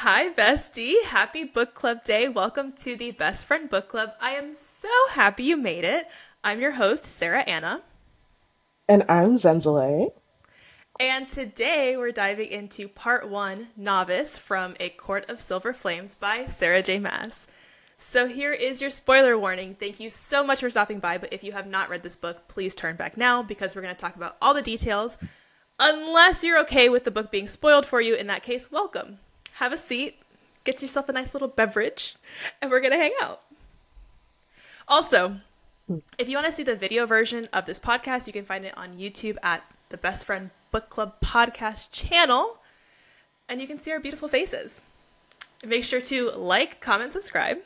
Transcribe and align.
Hi, 0.00 0.28
bestie. 0.28 1.02
Happy 1.04 1.42
book 1.42 1.72
club 1.72 2.04
day. 2.04 2.28
Welcome 2.28 2.72
to 2.72 2.96
the 2.96 3.12
Best 3.12 3.46
Friend 3.46 3.66
Book 3.66 3.88
Club. 3.88 4.10
I 4.20 4.32
am 4.32 4.52
so 4.52 4.90
happy 5.12 5.44
you 5.44 5.56
made 5.56 5.84
it. 5.84 6.06
I'm 6.44 6.60
your 6.60 6.72
host, 6.72 7.06
Sara 7.06 7.40
Ana. 7.40 7.80
And 8.90 9.04
I'm 9.08 9.38
Zenzele. 9.38 10.12
And 11.00 11.30
today 11.30 11.96
we're 11.96 12.12
diving 12.12 12.50
into 12.50 12.88
part 12.88 13.30
one 13.30 13.68
Novice 13.74 14.36
from 14.36 14.76
A 14.80 14.90
Court 14.90 15.30
of 15.30 15.40
Silver 15.40 15.72
Flames 15.72 16.14
by 16.14 16.44
Sarah 16.44 16.82
J. 16.82 16.98
Maas. 16.98 17.46
So 17.96 18.26
here 18.26 18.52
is 18.52 18.82
your 18.82 18.90
spoiler 18.90 19.38
warning. 19.38 19.74
Thank 19.74 19.98
you 19.98 20.10
so 20.10 20.44
much 20.44 20.60
for 20.60 20.68
stopping 20.68 21.00
by, 21.00 21.16
but 21.16 21.32
if 21.32 21.42
you 21.42 21.52
have 21.52 21.66
not 21.66 21.88
read 21.88 22.02
this 22.02 22.16
book, 22.16 22.48
please 22.48 22.74
turn 22.74 22.96
back 22.96 23.16
now 23.16 23.42
because 23.42 23.74
we're 23.74 23.80
going 23.80 23.94
to 23.94 24.00
talk 24.00 24.16
about 24.16 24.36
all 24.42 24.52
the 24.52 24.60
details. 24.60 25.16
Unless 25.80 26.44
you're 26.44 26.60
okay 26.60 26.90
with 26.90 27.04
the 27.04 27.10
book 27.10 27.30
being 27.30 27.48
spoiled 27.48 27.86
for 27.86 28.02
you, 28.02 28.14
in 28.14 28.26
that 28.26 28.42
case, 28.42 28.70
welcome. 28.70 29.20
Have 29.56 29.72
a 29.72 29.78
seat, 29.78 30.18
get 30.64 30.82
yourself 30.82 31.08
a 31.08 31.12
nice 31.12 31.32
little 31.32 31.48
beverage, 31.48 32.16
and 32.60 32.70
we're 32.70 32.80
going 32.80 32.92
to 32.92 32.98
hang 32.98 33.12
out. 33.22 33.40
Also, 34.86 35.36
if 36.18 36.28
you 36.28 36.36
want 36.36 36.46
to 36.46 36.52
see 36.52 36.62
the 36.62 36.76
video 36.76 37.06
version 37.06 37.48
of 37.54 37.64
this 37.64 37.80
podcast, 37.80 38.26
you 38.26 38.34
can 38.34 38.44
find 38.44 38.66
it 38.66 38.76
on 38.76 38.92
YouTube 38.92 39.38
at 39.42 39.64
the 39.88 39.96
Best 39.96 40.26
Friend 40.26 40.50
Book 40.72 40.90
Club 40.90 41.14
podcast 41.24 41.90
channel, 41.90 42.58
and 43.48 43.58
you 43.58 43.66
can 43.66 43.78
see 43.78 43.90
our 43.92 43.98
beautiful 43.98 44.28
faces. 44.28 44.82
Make 45.64 45.84
sure 45.84 46.02
to 46.02 46.32
like, 46.32 46.82
comment, 46.82 47.14
subscribe. 47.14 47.56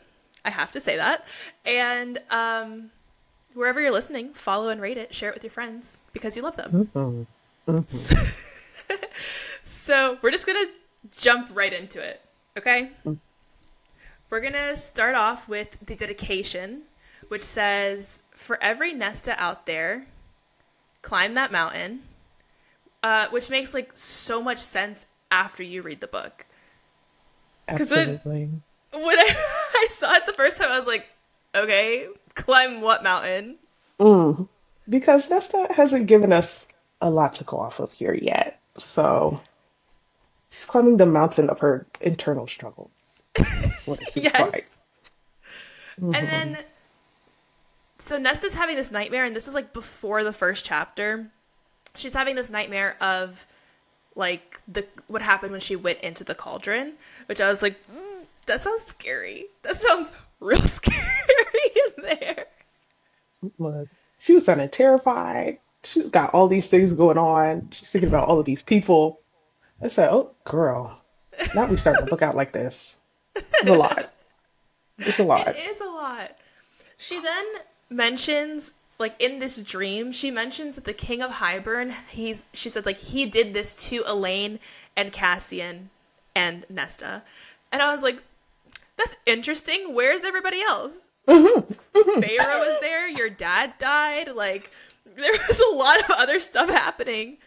I 0.44 0.50
have 0.50 0.70
to 0.70 0.80
say 0.80 0.96
that. 0.96 1.26
And 1.64 2.20
um, 2.30 2.92
wherever 3.52 3.80
you're 3.80 3.90
listening, 3.90 4.32
follow 4.32 4.68
and 4.68 4.80
rate 4.80 4.96
it, 4.96 5.12
share 5.12 5.30
it 5.30 5.34
with 5.34 5.42
your 5.42 5.50
friends 5.50 5.98
because 6.12 6.36
you 6.36 6.42
love 6.42 6.54
them. 6.54 6.88
Mm-hmm. 6.94 7.72
Mm-hmm. 7.72 8.94
so 9.64 10.18
we're 10.22 10.30
just 10.30 10.46
going 10.46 10.64
to 10.64 10.72
jump 11.16 11.50
right 11.52 11.72
into 11.72 12.00
it, 12.00 12.20
okay? 12.56 12.90
Mm. 13.04 13.18
We're 14.28 14.40
going 14.40 14.52
to 14.52 14.76
start 14.76 15.14
off 15.14 15.48
with 15.48 15.76
the 15.84 15.96
dedication, 15.96 16.82
which 17.28 17.42
says 17.42 18.20
For 18.32 18.62
every 18.62 18.92
Nesta 18.92 19.34
out 19.42 19.66
there, 19.66 20.06
climb 21.02 21.34
that 21.34 21.50
mountain, 21.50 22.02
uh, 23.02 23.26
which 23.28 23.50
makes 23.50 23.74
like 23.74 23.90
so 23.94 24.42
much 24.42 24.58
sense 24.58 25.06
after 25.30 25.62
you 25.62 25.82
read 25.82 26.00
the 26.00 26.06
book. 26.06 26.46
Absolutely. 27.66 28.50
When, 28.92 29.02
when 29.02 29.18
I, 29.18 29.34
I 29.74 29.88
saw 29.90 30.14
it 30.14 30.26
the 30.26 30.32
first 30.32 30.58
time, 30.58 30.70
I 30.70 30.78
was 30.78 30.86
like, 30.86 31.06
okay, 31.54 32.06
climb 32.34 32.80
what 32.80 33.02
mountain? 33.02 33.56
Mm. 33.98 34.48
Because 34.88 35.30
Nesta 35.30 35.68
hasn't 35.70 36.06
given 36.06 36.32
us 36.32 36.66
a 37.00 37.10
lot 37.10 37.34
to 37.34 37.44
go 37.44 37.58
off 37.58 37.80
of 37.80 37.92
here 37.92 38.14
yet. 38.14 38.60
So 38.78 39.40
she's 40.50 40.64
climbing 40.64 40.96
the 40.96 41.06
mountain 41.06 41.48
of 41.48 41.58
her 41.60 41.86
internal 42.00 42.46
struggles. 42.46 43.22
That's 43.34 43.86
what 43.86 44.00
it 44.16 44.24
yes. 44.24 44.40
like. 44.40 44.66
Mm-hmm. 46.00 46.14
And 46.14 46.28
then, 46.28 46.58
so 47.98 48.18
Nesta's 48.18 48.54
having 48.54 48.76
this 48.76 48.90
nightmare, 48.90 49.24
and 49.24 49.34
this 49.34 49.48
is 49.48 49.54
like 49.54 49.72
before 49.72 50.24
the 50.24 50.32
first 50.32 50.64
chapter. 50.64 51.30
She's 51.94 52.14
having 52.14 52.36
this 52.36 52.50
nightmare 52.50 52.96
of 53.00 53.46
like 54.14 54.60
the 54.68 54.86
what 55.08 55.22
happened 55.22 55.52
when 55.52 55.60
she 55.60 55.76
went 55.76 56.00
into 56.00 56.24
the 56.24 56.34
cauldron, 56.34 56.94
which 57.26 57.40
I 57.40 57.48
was 57.48 57.62
like, 57.62 57.76
mm, 57.90 58.24
that 58.46 58.62
sounds 58.62 58.82
scary. 58.86 59.46
That 59.62 59.76
sounds 59.76 60.12
real 60.40 60.62
scary 60.62 61.00
in 61.74 62.02
there. 62.02 62.46
Look, 63.58 63.88
she 64.18 64.34
was 64.34 64.44
sounding 64.44 64.68
terrified. 64.68 65.58
She's 65.84 66.10
got 66.10 66.34
all 66.34 66.48
these 66.48 66.68
things 66.68 66.92
going 66.92 67.18
on. 67.18 67.68
She's 67.72 67.90
thinking 67.90 68.08
about 68.08 68.28
all 68.28 68.38
of 68.38 68.46
these 68.46 68.62
people. 68.62 69.20
I 69.82 69.88
said, 69.88 70.10
"Oh, 70.10 70.34
girl, 70.44 71.00
now 71.54 71.66
we 71.66 71.76
start 71.76 71.98
to 71.98 72.04
look 72.06 72.22
out 72.22 72.36
like 72.36 72.52
this. 72.52 73.00
It's 73.34 73.66
a 73.66 73.74
lot. 73.74 74.12
It's 74.98 75.18
a 75.18 75.24
lot. 75.24 75.48
It 75.48 75.56
is 75.56 75.80
a 75.80 75.86
lot." 75.86 76.36
She 76.98 77.20
then 77.20 77.44
mentions 77.88 78.72
like 79.00 79.16
in 79.18 79.40
this 79.40 79.56
dream 79.56 80.12
she 80.12 80.30
mentions 80.30 80.76
that 80.76 80.84
the 80.84 80.92
king 80.92 81.22
of 81.22 81.32
hybern 81.32 81.92
he's 82.10 82.44
she 82.52 82.68
said 82.68 82.86
like 82.86 82.98
he 82.98 83.26
did 83.26 83.52
this 83.52 83.74
to 83.74 84.04
Elain 84.06 84.60
and 84.96 85.12
cassian 85.12 85.90
and 86.36 86.64
nesta 86.68 87.22
and 87.72 87.82
i 87.82 87.92
was 87.92 88.02
like 88.02 88.22
that's 88.96 89.16
interesting 89.26 89.94
where's 89.94 90.22
everybody 90.22 90.60
else 90.60 91.08
mm-hmm. 91.26 91.72
Feyre 91.94 92.58
was 92.60 92.78
there 92.80 93.08
your 93.08 93.30
dad 93.30 93.72
died 93.78 94.32
like 94.36 94.70
there 95.16 95.32
was 95.32 95.60
a 95.60 95.74
lot 95.74 95.98
of 96.04 96.10
other 96.10 96.38
stuff 96.38 96.68
happening 96.68 97.38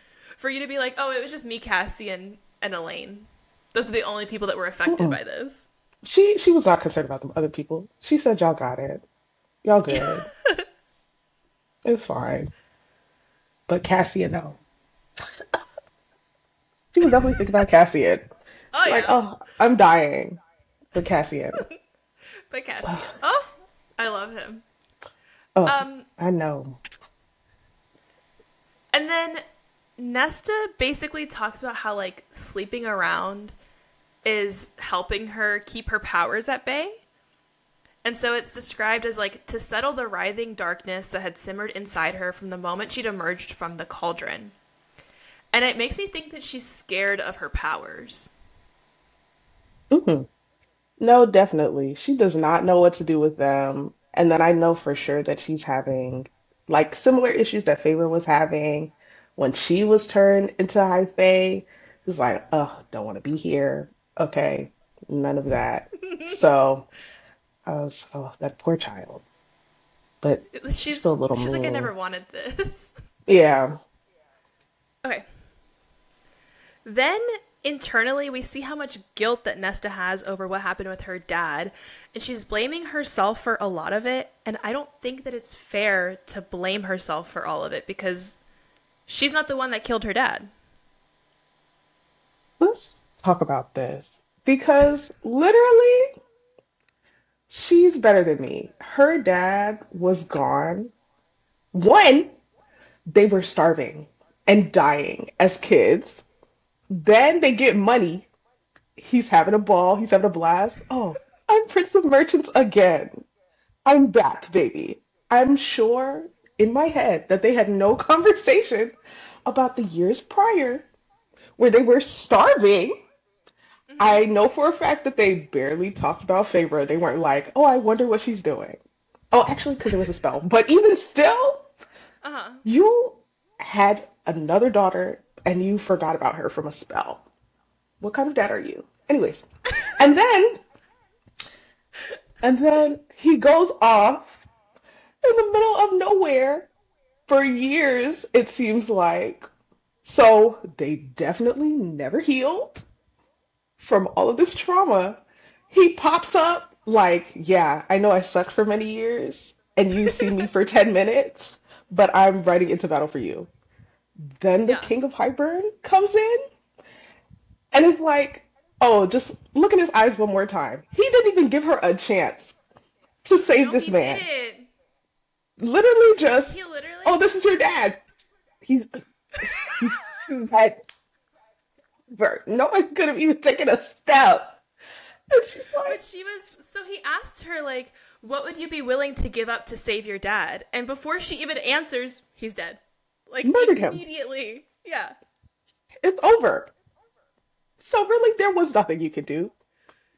for 0.43 0.49
you 0.49 0.59
to 0.59 0.67
be 0.67 0.77
like, 0.77 0.95
oh, 0.97 1.13
it 1.13 1.23
was 1.23 1.31
just 1.31 1.45
me, 1.45 1.57
Cassie, 1.57 2.09
and 2.09 2.37
and 2.61 2.73
Elain. 2.73 3.27
Those 3.71 3.87
are 3.87 3.93
the 3.93 4.03
only 4.03 4.25
people 4.25 4.47
that 4.47 4.57
were 4.57 4.65
affected 4.65 4.97
Mm-mm. 4.99 5.09
by 5.09 5.23
this. 5.23 5.69
She 6.03 6.37
she 6.37 6.51
was 6.51 6.65
not 6.65 6.81
concerned 6.81 7.05
about 7.05 7.21
the 7.21 7.29
other 7.37 7.47
people. 7.47 7.87
She 8.01 8.17
said, 8.17 8.41
"Y'all 8.41 8.53
got 8.53 8.77
it. 8.77 9.01
Y'all 9.63 9.81
good. 9.81 10.25
it's 11.85 12.05
fine." 12.05 12.49
But 13.67 13.85
Cassian, 13.85 14.33
no. 14.33 14.57
she 16.93 16.99
was 16.99 17.11
definitely 17.11 17.37
thinking 17.37 17.55
about 17.55 17.69
Cassian. 17.69 18.19
Oh 18.73 18.85
like, 18.89 19.05
yeah. 19.05 19.13
oh, 19.13 19.39
I'm 19.61 19.77
dying. 19.77 20.39
But 20.91 21.05
Cassian. 21.05 21.53
but 22.51 22.65
Cassian. 22.65 22.97
oh, 23.23 23.45
I 23.97 24.09
love 24.09 24.33
him. 24.33 24.61
Oh, 25.55 25.65
um, 25.65 26.03
I 26.19 26.31
know. 26.31 26.79
And 28.91 29.09
then 29.09 29.39
Nesta 29.97 30.69
basically 30.77 31.25
talks 31.25 31.61
about 31.61 31.75
how 31.77 31.95
like 31.95 32.25
sleeping 32.31 32.85
around 32.85 33.51
is 34.25 34.71
helping 34.77 35.27
her 35.27 35.59
keep 35.59 35.89
her 35.89 35.99
powers 35.99 36.47
at 36.47 36.65
bay. 36.65 36.91
And 38.05 38.17
so 38.17 38.33
it's 38.33 38.53
described 38.53 39.05
as 39.05 39.17
like 39.17 39.45
to 39.47 39.59
settle 39.59 39.93
the 39.93 40.07
writhing 40.07 40.55
darkness 40.55 41.09
that 41.09 41.21
had 41.21 41.37
simmered 41.37 41.71
inside 41.71 42.15
her 42.15 42.33
from 42.33 42.49
the 42.49 42.57
moment 42.57 42.91
she'd 42.91 43.05
emerged 43.05 43.53
from 43.53 43.77
the 43.77 43.85
cauldron. 43.85 44.51
And 45.53 45.63
it 45.63 45.77
makes 45.77 45.97
me 45.97 46.07
think 46.07 46.31
that 46.31 46.43
she's 46.43 46.65
scared 46.65 47.21
of 47.21 47.37
her 47.37 47.49
powers. 47.49 48.29
Mm-hmm. 49.91 50.23
No, 50.99 51.25
definitely. 51.25 51.95
She 51.95 52.17
does 52.17 52.35
not 52.35 52.65
know 52.65 52.79
what 52.79 52.95
to 52.95 53.03
do 53.03 53.19
with 53.19 53.37
them. 53.37 53.93
And 54.13 54.29
then 54.29 54.41
I 54.41 54.51
know 54.51 54.73
for 54.73 54.95
sure 54.95 55.21
that 55.23 55.39
she's 55.39 55.63
having 55.63 56.27
like 56.67 56.95
similar 56.95 57.29
issues 57.29 57.65
that 57.65 57.83
Feyre 57.83 58.09
was 58.09 58.25
having 58.25 58.91
when 59.35 59.53
she 59.53 59.83
was 59.83 60.07
turned 60.07 60.53
into 60.59 60.79
High 60.79 61.05
Fae, 61.05 61.65
it 61.65 61.67
was 62.05 62.19
like, 62.19 62.47
oh, 62.51 62.79
don't 62.91 63.05
want 63.05 63.23
to 63.23 63.29
be 63.29 63.37
here. 63.37 63.89
Okay, 64.19 64.71
none 65.09 65.37
of 65.37 65.45
that. 65.45 65.91
so 66.27 66.87
I 67.65 67.73
was, 67.73 68.05
oh, 68.13 68.33
that 68.39 68.59
poor 68.59 68.77
child. 68.77 69.21
But 70.21 70.41
she's, 70.63 70.79
she's 70.79 70.99
still 70.99 71.13
a 71.13 71.15
little. 71.15 71.35
She's 71.35 71.51
like, 71.51 71.65
I 71.65 71.69
never 71.69 71.93
wanted 71.93 72.25
this. 72.31 72.91
Yeah. 73.25 73.77
Okay. 75.05 75.23
Then 76.83 77.21
internally, 77.63 78.29
we 78.29 78.41
see 78.41 78.59
how 78.59 78.75
much 78.75 78.99
guilt 79.15 79.45
that 79.45 79.57
Nesta 79.57 79.87
has 79.87 80.23
over 80.23 80.45
what 80.45 80.59
happened 80.59 80.89
with 80.89 81.01
her 81.03 81.19
dad, 81.19 81.71
and 82.13 82.21
she's 82.21 82.43
blaming 82.43 82.87
herself 82.87 83.41
for 83.41 83.57
a 83.61 83.67
lot 83.69 83.93
of 83.93 84.05
it. 84.05 84.29
And 84.45 84.57
I 84.61 84.73
don't 84.73 84.89
think 85.01 85.23
that 85.23 85.33
it's 85.33 85.55
fair 85.55 86.17
to 86.27 86.41
blame 86.41 86.83
herself 86.83 87.31
for 87.31 87.45
all 87.45 87.63
of 87.63 87.71
it 87.71 87.87
because 87.87 88.37
She's 89.05 89.33
not 89.33 89.47
the 89.47 89.57
one 89.57 89.71
that 89.71 89.83
killed 89.83 90.03
her 90.03 90.13
dad. 90.13 90.49
Let's 92.59 93.01
talk 93.17 93.41
about 93.41 93.73
this 93.73 94.23
because 94.45 95.11
literally, 95.23 96.21
she's 97.47 97.97
better 97.97 98.23
than 98.23 98.41
me. 98.41 98.71
Her 98.81 99.17
dad 99.17 99.79
was 99.91 100.23
gone. 100.23 100.89
One, 101.71 102.29
they 103.05 103.25
were 103.25 103.41
starving 103.41 104.07
and 104.47 104.71
dying 104.71 105.31
as 105.39 105.57
kids. 105.57 106.23
Then 106.89 107.39
they 107.39 107.53
get 107.53 107.75
money. 107.75 108.27
He's 108.95 109.27
having 109.27 109.53
a 109.53 109.59
ball. 109.59 109.95
He's 109.95 110.11
having 110.11 110.27
a 110.27 110.29
blast. 110.29 110.81
Oh, 110.89 111.15
I'm 111.49 111.67
Prince 111.67 111.95
of 111.95 112.05
Merchants 112.05 112.49
again. 112.55 113.23
I'm 113.85 114.07
back, 114.07 114.51
baby. 114.51 115.01
I'm 115.29 115.55
sure 115.57 116.27
in 116.63 116.73
my 116.73 116.87
head 116.87 117.29
that 117.29 117.41
they 117.41 117.53
had 117.53 117.69
no 117.69 117.95
conversation 118.11 118.91
about 119.45 119.75
the 119.75 119.83
years 119.83 120.21
prior 120.21 120.83
where 121.57 121.69
they 121.69 121.81
were 121.81 122.01
starving. 122.01 122.89
Mm-hmm. 122.89 123.97
I 123.99 124.25
know 124.25 124.47
for 124.47 124.69
a 124.69 124.73
fact 124.73 125.03
that 125.03 125.17
they 125.17 125.35
barely 125.35 125.91
talked 125.91 126.23
about 126.23 126.47
Feyre. 126.47 126.87
They 126.87 126.97
weren't 126.97 127.19
like, 127.19 127.51
oh, 127.55 127.63
I 127.63 127.77
wonder 127.77 128.07
what 128.07 128.21
she's 128.21 128.41
doing. 128.41 128.77
Oh, 129.31 129.45
actually, 129.47 129.75
because 129.75 129.93
it 129.93 129.97
was 129.97 130.09
a 130.09 130.13
spell. 130.13 130.39
But 130.41 130.69
even 130.69 130.95
still, 130.95 131.61
uh-huh. 132.23 132.51
you 132.63 133.13
had 133.59 134.07
another 134.25 134.69
daughter 134.69 135.23
and 135.45 135.63
you 135.63 135.77
forgot 135.77 136.15
about 136.15 136.35
her 136.35 136.49
from 136.49 136.67
a 136.67 136.71
spell. 136.71 137.19
What 137.99 138.13
kind 138.13 138.29
of 138.29 138.35
dad 138.35 138.51
are 138.51 138.59
you? 138.59 138.85
Anyways, 139.09 139.43
and 139.99 140.17
then, 140.17 140.45
and 142.41 142.57
then 142.57 142.99
he 143.15 143.37
goes 143.37 143.71
off 143.81 144.32
in 145.29 145.35
the 145.37 145.51
middle 145.53 145.75
of 145.77 145.93
nowhere 145.93 146.69
for 147.27 147.43
years, 147.43 148.25
it 148.33 148.49
seems 148.49 148.89
like. 148.89 149.49
So 150.03 150.59
they 150.77 150.95
definitely 150.95 151.73
never 151.73 152.19
healed 152.19 152.83
from 153.77 154.07
all 154.15 154.29
of 154.29 154.37
this 154.37 154.55
trauma, 154.55 155.19
he 155.67 155.93
pops 155.93 156.35
up 156.35 156.75
like, 156.85 157.31
yeah, 157.35 157.83
I 157.89 157.97
know 157.99 158.11
I 158.11 158.21
sucked 158.21 158.51
for 158.51 158.65
many 158.65 158.85
years 158.93 159.53
and 159.77 159.91
you've 159.93 160.11
seen 160.11 160.35
me 160.35 160.47
for 160.47 160.65
10 160.65 160.93
minutes, 160.93 161.59
but 161.91 162.15
I'm 162.15 162.43
riding 162.43 162.69
into 162.69 162.87
battle 162.87 163.07
for 163.07 163.19
you. 163.19 163.47
Then 164.41 164.65
the 164.67 164.73
Yeah. 164.73 164.79
King 164.81 165.03
of 165.03 165.13
Hybern 165.13 165.63
comes 165.83 166.15
in 166.15 166.37
and 167.73 167.85
is 167.85 167.99
like, 167.99 168.45
oh, 168.81 169.05
just 169.07 169.35
look 169.53 169.73
in 169.73 169.79
his 169.79 169.89
eyes 169.91 170.17
one 170.17 170.29
more 170.29 170.45
time. 170.45 170.83
He 170.91 171.03
didn't 171.03 171.31
even 171.31 171.49
give 171.49 171.63
her 171.65 171.79
a 171.81 171.93
chance 171.93 172.53
to 173.25 173.37
save 173.37 173.67
No, 173.67 173.71
this 173.71 173.87
man. 173.87 174.19
didn't. 174.19 174.62
Literally 175.59 176.17
just, 176.17 176.55
He 176.55 176.63
literally. 176.63 177.03
oh, 177.05 177.17
this 177.17 177.35
is 177.35 177.45
your 177.45 177.57
dad. 177.57 178.01
He's, 178.61 178.87
he's 180.27 180.49
had, 180.49 180.81
no 182.47 182.67
one 182.67 182.93
could 182.95 183.07
have 183.07 183.19
even 183.19 183.41
taken 183.41 183.69
a 183.69 183.77
step. 183.77 184.49
And 185.31 185.41
she's 185.45 185.71
But 185.73 186.01
she 186.01 186.23
was 186.23 186.43
so 186.43 186.83
he 186.83 186.99
asked 187.05 187.43
her 187.43 187.61
like, 187.63 187.93
"What 188.21 188.43
would 188.43 188.57
you 188.57 188.67
be 188.67 188.81
willing 188.81 189.15
to 189.15 189.29
give 189.29 189.47
up 189.47 189.65
to 189.67 189.77
save 189.77 190.05
your 190.05 190.17
dad?" 190.19 190.65
And 190.73 190.85
before 190.85 191.19
she 191.19 191.41
even 191.41 191.57
answers, 191.59 192.21
he's 192.35 192.53
dead. 192.53 192.77
Like 193.31 193.45
Murdered 193.45 193.77
him. 193.79 193.93
immediately. 193.93 194.65
Yeah. 194.85 195.13
it's 196.03 196.19
over. 196.23 196.67
So 197.79 198.05
really, 198.05 198.35
there 198.37 198.51
was 198.51 198.73
nothing 198.73 198.99
you 198.99 199.09
could 199.09 199.25
do. 199.25 199.51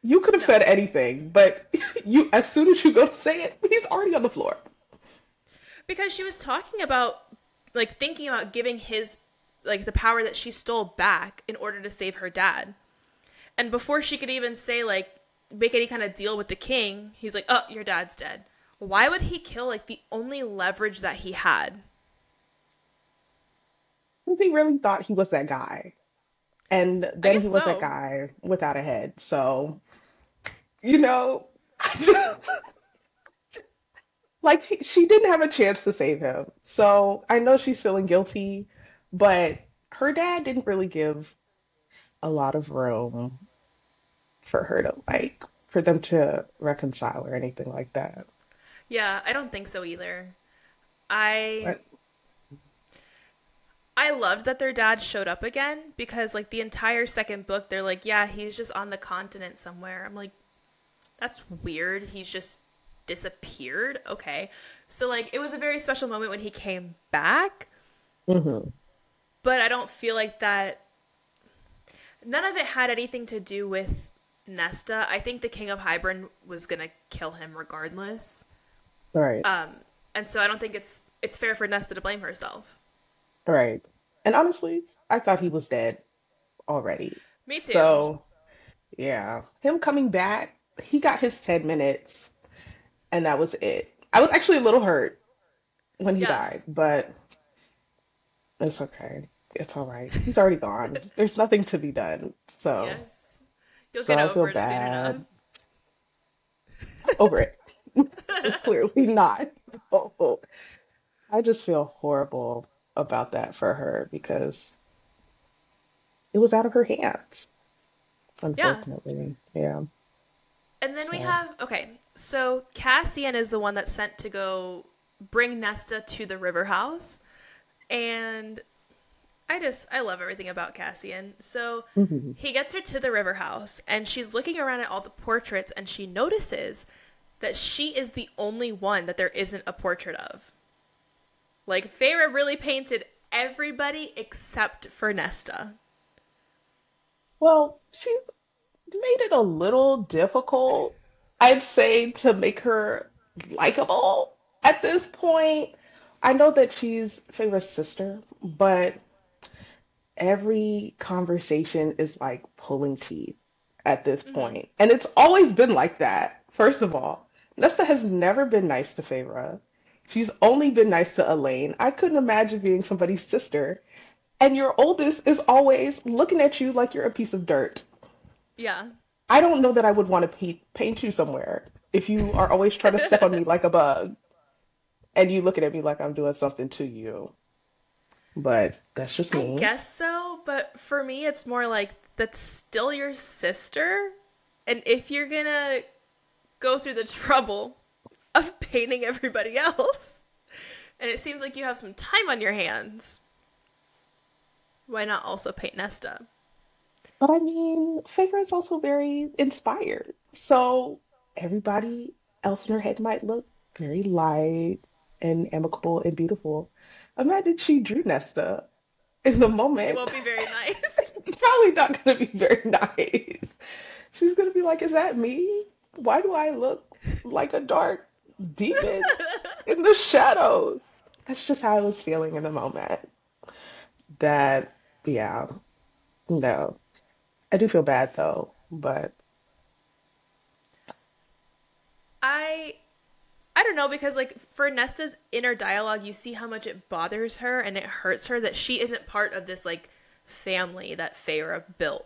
You 0.01 0.19
could 0.21 0.33
have 0.33 0.41
No. 0.41 0.47
said 0.47 0.63
anything, 0.63 1.29
but 1.29 1.73
you, 2.05 2.29
as 2.33 2.51
soon 2.51 2.67
as 2.69 2.83
you 2.83 2.91
go 2.91 3.07
to 3.07 3.15
say 3.15 3.43
it, 3.43 3.57
he's 3.69 3.85
already 3.85 4.15
on 4.15 4.23
the 4.23 4.29
floor. 4.29 4.57
Because 5.87 6.13
she 6.13 6.23
was 6.23 6.35
talking 6.35 6.81
about 6.81 7.21
like 7.73 7.97
thinking 7.97 8.27
about 8.27 8.53
giving 8.53 8.77
his 8.77 9.17
like 9.63 9.85
the 9.85 9.91
power 9.91 10.23
that 10.23 10.35
she 10.35 10.51
stole 10.51 10.85
back 10.97 11.43
in 11.47 11.55
order 11.55 11.81
to 11.81 11.89
save 11.89 12.15
her 12.15 12.29
dad. 12.29 12.73
And 13.57 13.71
before 13.71 14.01
she 14.01 14.17
could 14.17 14.29
even 14.29 14.55
say 14.55 14.83
like 14.83 15.09
make 15.53 15.75
any 15.75 15.87
kind 15.87 16.03
of 16.03 16.15
deal 16.15 16.37
with 16.37 16.47
the 16.47 16.55
king, 16.55 17.11
he's 17.15 17.33
like, 17.33 17.45
"Oh, 17.49 17.63
your 17.69 17.83
dad's 17.83 18.15
dead." 18.15 18.45
Why 18.79 19.07
would 19.09 19.21
he 19.21 19.39
kill 19.39 19.67
like 19.67 19.87
the 19.87 19.99
only 20.11 20.43
leverage 20.43 21.01
that 21.01 21.17
he 21.17 21.31
had? 21.31 21.81
Because 24.25 24.39
he 24.39 24.49
really 24.49 24.77
thought 24.77 25.03
he 25.03 25.13
was 25.13 25.29
that 25.29 25.47
guy. 25.47 25.93
And 26.71 27.09
then 27.15 27.41
he 27.41 27.47
was 27.47 27.63
so. 27.63 27.69
that 27.69 27.79
guy 27.79 28.31
without 28.41 28.75
a 28.75 28.81
head. 28.81 29.13
So, 29.17 29.79
you 30.81 30.97
know, 30.97 31.47
I 31.79 31.89
just, 31.95 32.49
like, 34.45 34.63
she, 34.63 34.77
she 34.77 35.07
didn't 35.07 35.29
have 35.29 35.41
a 35.41 35.47
chance 35.47 35.83
to 35.83 35.93
save 35.93 36.19
him. 36.19 36.45
So 36.63 37.25
I 37.29 37.39
know 37.39 37.57
she's 37.57 37.81
feeling 37.81 38.05
guilty, 38.05 38.67
but 39.11 39.59
her 39.91 40.13
dad 40.13 40.43
didn't 40.45 40.65
really 40.65 40.87
give 40.87 41.35
a 42.23 42.29
lot 42.29 42.55
of 42.55 42.71
room 42.71 43.39
for 44.41 44.63
her 44.63 44.83
to, 44.83 44.95
like, 45.07 45.43
for 45.67 45.81
them 45.81 45.99
to 45.99 46.45
reconcile 46.59 47.27
or 47.27 47.35
anything 47.35 47.69
like 47.69 47.91
that. 47.93 48.25
Yeah, 48.87 49.21
I 49.25 49.33
don't 49.33 49.51
think 49.51 49.67
so 49.67 49.83
either. 49.83 50.35
I 51.09 51.63
Right. 51.65 51.81
I 53.97 54.11
loved 54.11 54.45
that 54.45 54.59
their 54.59 54.73
dad 54.73 55.01
showed 55.01 55.27
up 55.27 55.41
again 55.43 55.93
because 55.95 56.33
like 56.33 56.49
the 56.49 56.61
entire 56.61 57.05
second 57.05 57.47
book 57.47 57.69
they're 57.69 57.81
like, 57.81 58.05
yeah, 58.05 58.27
he's 58.27 58.57
just 58.57 58.71
on 58.73 58.89
the 58.89 58.97
continent 58.97 59.57
somewhere. 59.57 60.05
I'm 60.05 60.15
like 60.15 60.31
that's 61.19 61.43
weird. 61.63 62.03
He's 62.03 62.29
just 62.29 62.59
disappeared. 63.07 63.99
Okay. 64.07 64.49
So 64.87 65.07
like 65.07 65.33
it 65.33 65.39
was 65.39 65.53
a 65.53 65.57
very 65.57 65.79
special 65.79 66.07
moment 66.07 66.31
when 66.31 66.39
he 66.39 66.49
came 66.49 66.95
back, 67.11 67.67
hmm 68.27 68.59
but 69.43 69.61
I 69.61 69.67
don't 69.67 69.91
feel 69.91 70.15
like 70.15 70.39
that 70.39 70.81
none 72.25 72.45
of 72.45 72.57
it 72.57 72.65
had 72.65 72.89
anything 72.89 73.27
to 73.27 73.39
do 73.39 73.69
with 73.69 74.09
Nesta. 74.47 75.05
I 75.07 75.19
think 75.19 75.41
the 75.41 75.49
King 75.49 75.69
of 75.69 75.79
Hybern 75.79 76.29
was 76.47 76.65
going 76.65 76.79
to 76.79 76.89
kill 77.11 77.31
him 77.31 77.55
regardless. 77.55 78.43
Right. 79.13 79.45
Um 79.45 79.69
and 80.15 80.27
so 80.27 80.39
I 80.39 80.47
don't 80.47 80.59
think 80.59 80.75
it's 80.75 81.03
it's 81.21 81.37
fair 81.37 81.55
for 81.55 81.67
Nesta 81.67 81.93
to 81.93 82.01
blame 82.01 82.21
herself. 82.21 82.79
Right. 83.47 83.85
And 84.23 84.35
honestly, 84.35 84.83
I 85.09 85.19
thought 85.19 85.39
he 85.39 85.49
was 85.49 85.67
dead 85.67 85.99
already. 86.67 87.15
Me 87.45 87.59
too. 87.59 87.73
So, 87.73 88.23
yeah, 88.97 89.43
him 89.59 89.79
coming 89.79 90.09
back, 90.09 90.55
he 90.81 90.99
got 90.99 91.19
his 91.19 91.39
10 91.41 91.67
minutes 91.67 92.31
and 93.15 93.25
that 93.25 93.39
was 93.39 93.53
it. 93.55 93.93
I 94.11 94.19
was 94.19 94.29
actually 94.31 94.57
a 94.57 94.61
little 94.61 94.81
hurt 94.81 95.19
when 95.99 96.15
he 96.17 96.21
Yeah. 96.23 96.27
died, 96.27 96.63
but 96.67 97.09
it's 98.59 98.81
okay. 98.81 99.29
It's 99.55 99.77
all 99.77 99.85
right. 99.85 100.13
He's 100.13 100.37
already 100.37 100.57
gone. 100.57 100.97
There's 101.15 101.37
nothing 101.37 101.63
to 101.65 101.77
be 101.77 101.93
done. 101.93 102.33
So, 102.49 102.85
Yes. 102.87 103.39
You'll 103.93 104.03
so 104.03 104.13
get 104.15 104.19
I 104.19 104.27
feel 104.27 104.43
over 104.43 104.49
it 104.49 104.53
soon 104.55 104.63
bad. 104.67 105.25
over 107.17 107.39
it. 107.39 107.57
it's 107.95 108.57
clearly 108.57 109.07
not. 109.07 109.49
So, 109.93 110.41
I 111.31 111.41
just 111.41 111.63
feel 111.65 111.85
horrible 111.85 112.67
about 112.97 113.31
that 113.31 113.55
for 113.55 113.73
her 113.73 114.09
because 114.11 114.75
it 116.33 116.39
was 116.39 116.53
out 116.53 116.65
of 116.65 116.73
her 116.73 116.83
hands, 116.83 117.47
unfortunately. 118.43 119.37
Yeah. 119.53 119.83
And 120.81 120.95
then 120.97 121.09
we 121.09 121.17
have 121.17 121.55
okay, 121.61 121.89
so 122.15 122.63
Cassian 122.73 123.35
is 123.35 123.49
the 123.49 123.59
one 123.59 123.75
that's 123.75 123.91
sent 123.91 124.17
to 124.19 124.29
go 124.29 124.85
bring 125.31 125.59
Nesta 125.59 126.01
to 126.01 126.25
the 126.25 126.37
river 126.37 126.65
house. 126.65 127.19
And 127.89 128.61
I 129.49 129.59
just 129.59 129.87
I 129.91 130.01
love 130.01 130.21
everything 130.21 130.49
about 130.49 130.73
Cassian. 130.75 131.33
So 131.39 131.85
Mhm. 131.95 132.35
he 132.37 132.51
gets 132.51 132.73
her 132.73 132.81
to 132.81 132.99
the 132.99 133.11
river 133.11 133.35
house 133.35 133.81
and 133.87 134.07
she's 134.07 134.33
looking 134.33 134.57
around 134.59 134.79
at 134.81 134.89
all 134.89 135.01
the 135.01 135.09
portraits 135.09 135.71
and 135.77 135.87
she 135.87 136.07
notices 136.07 136.85
that 137.41 137.55
she 137.55 137.89
is 137.95 138.11
the 138.11 138.29
only 138.37 138.71
one 138.71 139.05
that 139.05 139.17
there 139.17 139.29
isn't 139.29 139.63
a 139.67 139.73
portrait 139.73 140.15
of. 140.15 140.51
Like 141.67 141.93
Feyre 141.93 142.33
really 142.33 142.55
painted 142.57 143.05
everybody 143.31 144.13
except 144.17 144.87
for 144.87 145.13
Nesta. 145.13 145.73
Well, 147.39 147.79
she's 147.93 148.29
made 148.93 149.21
it 149.21 149.31
a 149.31 149.41
little 149.41 149.97
difficult, 150.03 150.95
I'd 151.39 151.61
say, 151.61 152.11
to 152.11 152.33
make 152.33 152.61
her 152.61 153.11
likable 153.51 154.33
at 154.63 154.81
this 154.81 155.07
point. 155.07 155.71
I 156.23 156.33
know 156.33 156.51
that 156.51 156.73
she's 156.73 157.21
Feyre's 157.31 157.69
sister, 157.69 158.21
but 158.41 158.95
every 160.17 160.95
conversation 160.97 161.95
is 161.97 162.19
like 162.19 162.43
pulling 162.55 162.97
teeth 162.97 163.37
at 163.85 164.05
this 164.05 164.23
mm-hmm. 164.23 164.33
point. 164.33 164.69
And 164.79 164.91
it's 164.91 165.07
always 165.15 165.53
been 165.53 165.73
like 165.73 165.99
that, 165.99 166.43
first 166.51 166.81
of 166.81 166.95
all. 166.95 167.29
Nesta 167.57 167.85
has 167.85 168.03
never 168.03 168.45
been 168.45 168.67
nice 168.67 168.95
to 168.95 169.01
Feyre. 169.01 169.59
She's 170.09 170.31
only 170.41 170.71
been 170.71 170.89
nice 170.89 171.15
to 171.15 171.31
Elain. 171.31 171.75
I 171.79 171.91
couldn't 171.91 172.17
imagine 172.17 172.59
being 172.59 172.83
somebody's 172.83 173.25
sister. 173.25 173.81
And 174.39 174.57
your 174.57 174.75
oldest 174.77 175.27
is 175.27 175.39
always 175.47 176.05
looking 176.05 176.41
at 176.41 176.59
you 176.59 176.73
like 176.73 176.93
you're 176.93 177.05
a 177.05 177.11
piece 177.11 177.33
of 177.33 177.45
dirt. 177.45 177.83
Yeah. 178.57 178.87
I 179.29 179.41
don't 179.41 179.61
know 179.61 179.71
that 179.71 179.85
I 179.85 179.91
would 179.91 180.07
want 180.07 180.29
to 180.29 180.37
pe- 180.37 180.61
paint 180.73 181.03
you 181.03 181.11
somewhere 181.11 181.65
if 181.93 182.09
you 182.09 182.31
are 182.33 182.51
always 182.51 182.75
trying 182.75 182.93
to 182.93 182.99
step 182.99 183.23
on 183.23 183.31
me 183.31 183.43
like 183.43 183.63
a 183.63 183.69
bug 183.69 184.15
and 185.15 185.31
you 185.31 185.41
looking 185.41 185.63
at 185.63 185.73
me 185.73 185.81
like 185.81 186.01
I'm 186.01 186.13
doing 186.13 186.33
something 186.33 186.69
to 186.69 186.85
you. 186.85 187.33
But 188.35 188.79
that's 188.95 189.15
just 189.15 189.33
me. 189.33 189.55
I 189.55 189.59
guess 189.59 189.93
so, 189.93 190.41
but 190.45 190.77
for 190.79 191.03
me, 191.03 191.25
it's 191.25 191.45
more 191.45 191.67
like 191.67 191.91
that's 192.17 192.39
still 192.39 192.93
your 192.93 193.15
sister. 193.15 194.11
And 194.67 194.83
if 194.85 195.09
you're 195.09 195.27
gonna 195.27 195.79
go 196.59 196.77
through 196.77 196.95
the 196.95 197.03
trouble 197.05 197.77
of 198.33 198.59
painting 198.59 199.05
everybody 199.05 199.57
else, 199.57 200.21
and 200.99 201.09
it 201.09 201.19
seems 201.21 201.39
like 201.39 201.55
you 201.55 201.63
have 201.63 201.77
some 201.77 201.93
time 201.93 202.29
on 202.29 202.41
your 202.41 202.51
hands, 202.51 203.21
why 204.85 205.05
not 205.05 205.23
also 205.23 205.53
paint 205.53 205.77
Nesta? 205.77 206.27
But 207.19 207.29
I 207.29 207.39
mean, 207.39 208.01
Feyre 208.03 208.41
is 208.41 208.51
also 208.51 208.79
very 208.79 209.29
inspired. 209.37 210.13
So 210.33 210.99
everybody 211.37 212.13
else 212.43 212.65
in 212.65 212.73
her 212.73 212.79
head 212.79 212.99
might 212.99 213.23
look 213.23 213.47
very 213.77 214.03
light 214.03 214.79
and 215.21 215.53
amicable 215.53 216.01
and 216.01 216.15
beautiful. 216.15 216.69
Imagine 217.17 217.57
she 217.57 217.79
drew 217.79 218.03
Nesta 218.03 218.65
in 219.23 219.39
the 219.39 219.47
moment. 219.47 219.91
It 219.91 219.95
won't 219.95 220.13
be 220.13 220.19
very 220.21 220.43
nice. 220.43 221.11
Probably 221.25 221.71
not 221.71 222.03
going 222.03 222.17
to 222.17 222.25
be 222.25 222.37
very 222.37 222.61
nice. 222.65 223.57
She's 224.11 224.35
going 224.35 224.49
to 224.49 224.53
be 224.53 224.61
like, 224.61 224.81
Is 224.81 224.91
that 224.91 225.17
me? 225.17 225.65
Why 225.95 226.21
do 226.21 226.33
I 226.33 226.51
look 226.51 226.95
like 227.23 227.53
a 227.53 227.59
dark 227.61 228.07
demon 228.55 229.01
in 229.67 229.81
the 229.81 229.93
shadows? 229.93 230.81
That's 231.25 231.47
just 231.47 231.61
how 231.61 231.77
I 231.77 231.81
was 231.81 232.01
feeling 232.01 232.35
in 232.35 232.43
the 232.43 232.51
moment. 232.51 232.99
That, 234.19 234.75
yeah, 235.05 235.47
no. 236.29 236.77
I 237.51 237.57
do 237.57 237.67
feel 237.67 237.81
bad 237.83 238.13
though, 238.13 238.53
but 238.69 239.13
I 242.21 242.75
I 243.55 243.63
don't 243.63 243.75
know 243.75 243.87
because 243.87 244.15
like 244.15 244.35
for 244.53 244.69
Nesta's 244.69 245.15
inner 245.31 245.55
dialogue, 245.55 246.03
you 246.03 246.13
see 246.13 246.33
how 246.33 246.47
much 246.47 246.67
it 246.67 246.89
bothers 246.89 247.37
her 247.37 247.59
and 247.61 247.77
it 247.77 247.85
hurts 247.85 248.27
her 248.27 248.39
that 248.41 248.55
she 248.55 248.81
isn't 248.81 249.07
part 249.07 249.33
of 249.33 249.45
this 249.47 249.65
like 249.65 249.89
family 250.25 250.95
that 250.95 251.15
Feyre 251.15 251.63
built. 251.77 252.05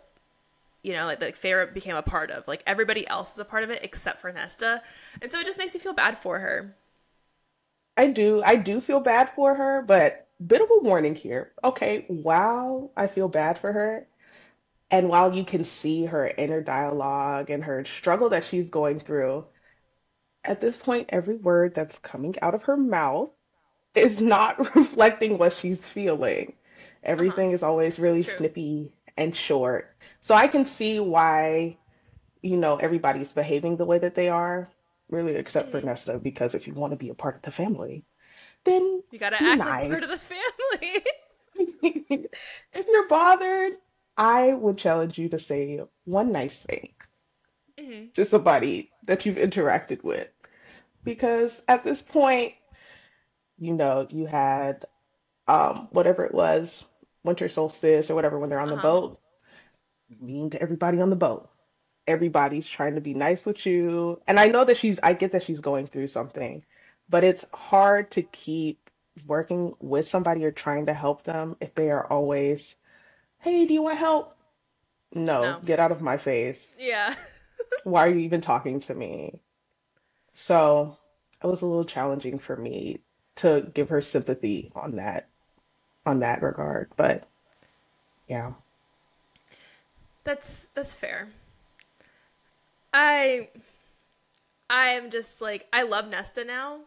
you 0.82 0.92
know, 0.94 1.06
like, 1.06 1.20
like 1.20 1.36
Feyre 1.36 1.72
became 1.72 1.96
a 1.96 2.02
part 2.02 2.30
of. 2.30 2.46
Like 2.48 2.62
everybody 2.66 3.06
else 3.08 3.34
is 3.34 3.38
a 3.38 3.44
part 3.44 3.64
of 3.64 3.70
it 3.70 3.80
except 3.82 4.20
for 4.20 4.32
Nesta. 4.32 4.82
And 5.22 5.30
so 5.30 5.38
it 5.40 5.46
just 5.46 5.58
makes 5.58 5.74
me 5.74 5.80
feel 5.80 5.92
bad 5.92 6.18
for 6.18 6.38
her. 6.40 6.76
I 7.96 8.08
do. 8.08 8.42
I 8.44 8.56
do 8.56 8.80
feel 8.80 9.00
bad 9.00 9.30
for 9.30 9.54
her, 9.54 9.82
but 9.82 10.26
bit 10.44 10.60
of 10.62 10.68
a 10.70 10.78
warning 10.82 11.14
here. 11.14 11.52
Okay, 11.62 12.04
while 12.08 12.92
I 12.96 13.06
feel 13.06 13.28
bad 13.28 13.58
for 13.58 13.72
her, 13.72 14.06
and 14.90 15.08
while 15.08 15.34
you 15.34 15.44
can 15.44 15.64
see 15.64 16.06
her 16.06 16.26
inner 16.26 16.60
dialogue 16.62 17.50
and 17.50 17.64
her 17.64 17.84
struggle 17.84 18.30
that 18.30 18.44
she's 18.44 18.70
going 18.70 19.00
through, 19.00 19.46
at 20.44 20.60
this 20.60 20.76
point, 20.76 21.08
every 21.10 21.36
word 21.36 21.74
that's 21.74 21.98
coming 21.98 22.34
out 22.42 22.54
of 22.54 22.64
her 22.64 22.76
mouth 22.76 23.30
is 23.94 24.20
not 24.20 24.74
reflecting 24.76 25.38
what 25.38 25.52
she's 25.52 25.86
feeling. 25.86 26.54
Uh-huh. 27.16 27.40
Everything 27.40 27.52
is 27.52 27.62
always 27.62 27.98
really 27.98 28.22
True. 28.22 28.24
snippy 28.24 28.92
and 29.16 29.34
short. 29.36 29.94
So 30.20 30.34
I 30.34 30.48
can 30.48 30.66
see 30.66 31.00
why, 31.00 31.78
you 32.42 32.56
know, 32.56 32.76
everybody's 32.76 33.32
behaving 33.32 33.76
the 33.76 33.84
way 33.86 33.98
that 33.98 34.14
they 34.14 34.28
are, 34.28 34.68
really, 35.10 35.36
except 35.36 35.70
for 35.70 35.80
hmm 35.80 35.82
Nesta, 35.82 36.18
because 36.18 36.54
if 36.54 36.66
you 36.66 36.74
want 36.74 36.92
to 36.92 36.96
be 36.98 37.10
a 37.10 37.14
part 37.14 37.36
of 37.36 37.42
the 37.42 37.52
family, 37.52 38.04
then 38.64 39.02
You 39.10 39.18
gotta 39.18 39.36
act 39.36 39.66
like 39.66 39.80
part 39.88 40.02
of 40.02 40.08
the 40.10 40.16
family. 40.16 41.04
If 42.72 42.86
you're 42.88 43.08
bothered, 43.08 43.72
I 44.20 44.52
would 44.52 44.76
challenge 44.76 45.18
you 45.18 45.30
to 45.30 45.38
say 45.38 45.80
one 46.04 46.30
nice 46.30 46.62
thing 46.62 46.92
mm-hmm. 47.78 48.10
to 48.12 48.26
somebody 48.26 48.90
that 49.04 49.24
you've 49.24 49.36
interacted 49.36 50.04
with. 50.04 50.28
Because 51.02 51.62
at 51.66 51.84
this 51.84 52.02
point, 52.02 52.52
you 53.58 53.72
know, 53.72 54.06
you 54.10 54.26
had 54.26 54.84
um 55.48 55.88
whatever 55.90 56.26
it 56.26 56.34
was, 56.34 56.84
winter 57.24 57.48
solstice 57.48 58.10
or 58.10 58.14
whatever 58.14 58.38
when 58.38 58.50
they're 58.50 58.60
on 58.60 58.68
Uh 58.68 58.76
the 58.76 58.82
boat, 58.82 59.20
mean 60.20 60.50
to 60.50 60.60
everybody 60.60 61.00
on 61.00 61.10
the 61.10 61.16
boat. 61.16 61.48
Everybody's 62.06 62.68
trying 62.68 62.96
to 62.96 63.00
be 63.00 63.14
nice 63.14 63.46
with 63.46 63.64
you. 63.64 64.20
And 64.26 64.38
I 64.38 64.48
know 64.48 64.64
that 64.64 64.76
she's 64.76 65.00
I 65.02 65.14
get 65.14 65.32
that 65.32 65.44
she's 65.44 65.60
going 65.60 65.86
through 65.86 66.08
something, 66.08 66.62
but 67.08 67.24
it's 67.24 67.46
hard 67.54 68.10
to 68.12 68.22
keep 68.22 68.90
working 69.26 69.74
with 69.80 70.08
somebody 70.08 70.44
or 70.44 70.52
trying 70.52 70.86
to 70.86 70.94
help 70.94 71.22
them 71.22 71.56
if 71.60 71.74
they 71.74 71.90
are 71.90 72.06
always, 72.06 72.76
"Hey, 73.40 73.66
do 73.66 73.74
you 73.74 73.82
want 73.82 73.98
help?" 73.98 74.36
No, 75.14 75.56
No. 75.56 75.62
get 75.64 75.80
out 75.80 75.92
of 75.92 76.02
my 76.02 76.16
face. 76.18 76.78
Yeah. 76.78 77.14
Why 77.82 78.06
are 78.06 78.10
you 78.10 78.20
even 78.20 78.40
talking 78.40 78.80
to 78.80 78.94
me? 78.94 79.42
So 80.34 80.98
it 81.42 81.46
was 81.46 81.62
a 81.62 81.66
little 81.66 81.84
challenging 81.84 82.38
for 82.40 82.56
me 82.56 83.02
to 83.36 83.70
give 83.74 83.90
her 83.90 84.02
sympathy 84.02 84.72
on 84.74 84.96
that 84.96 85.30
on 86.06 86.20
that 86.20 86.42
regard. 86.42 86.92
But 86.96 87.28
yeah. 88.28 88.54
That's 90.24 90.68
that's 90.74 90.94
fair. 90.94 91.28
I 92.92 93.48
I 94.68 94.88
am 94.88 95.10
just 95.10 95.40
like 95.40 95.66
I 95.72 95.82
love 95.82 96.08
Nesta 96.08 96.44
now. 96.44 96.82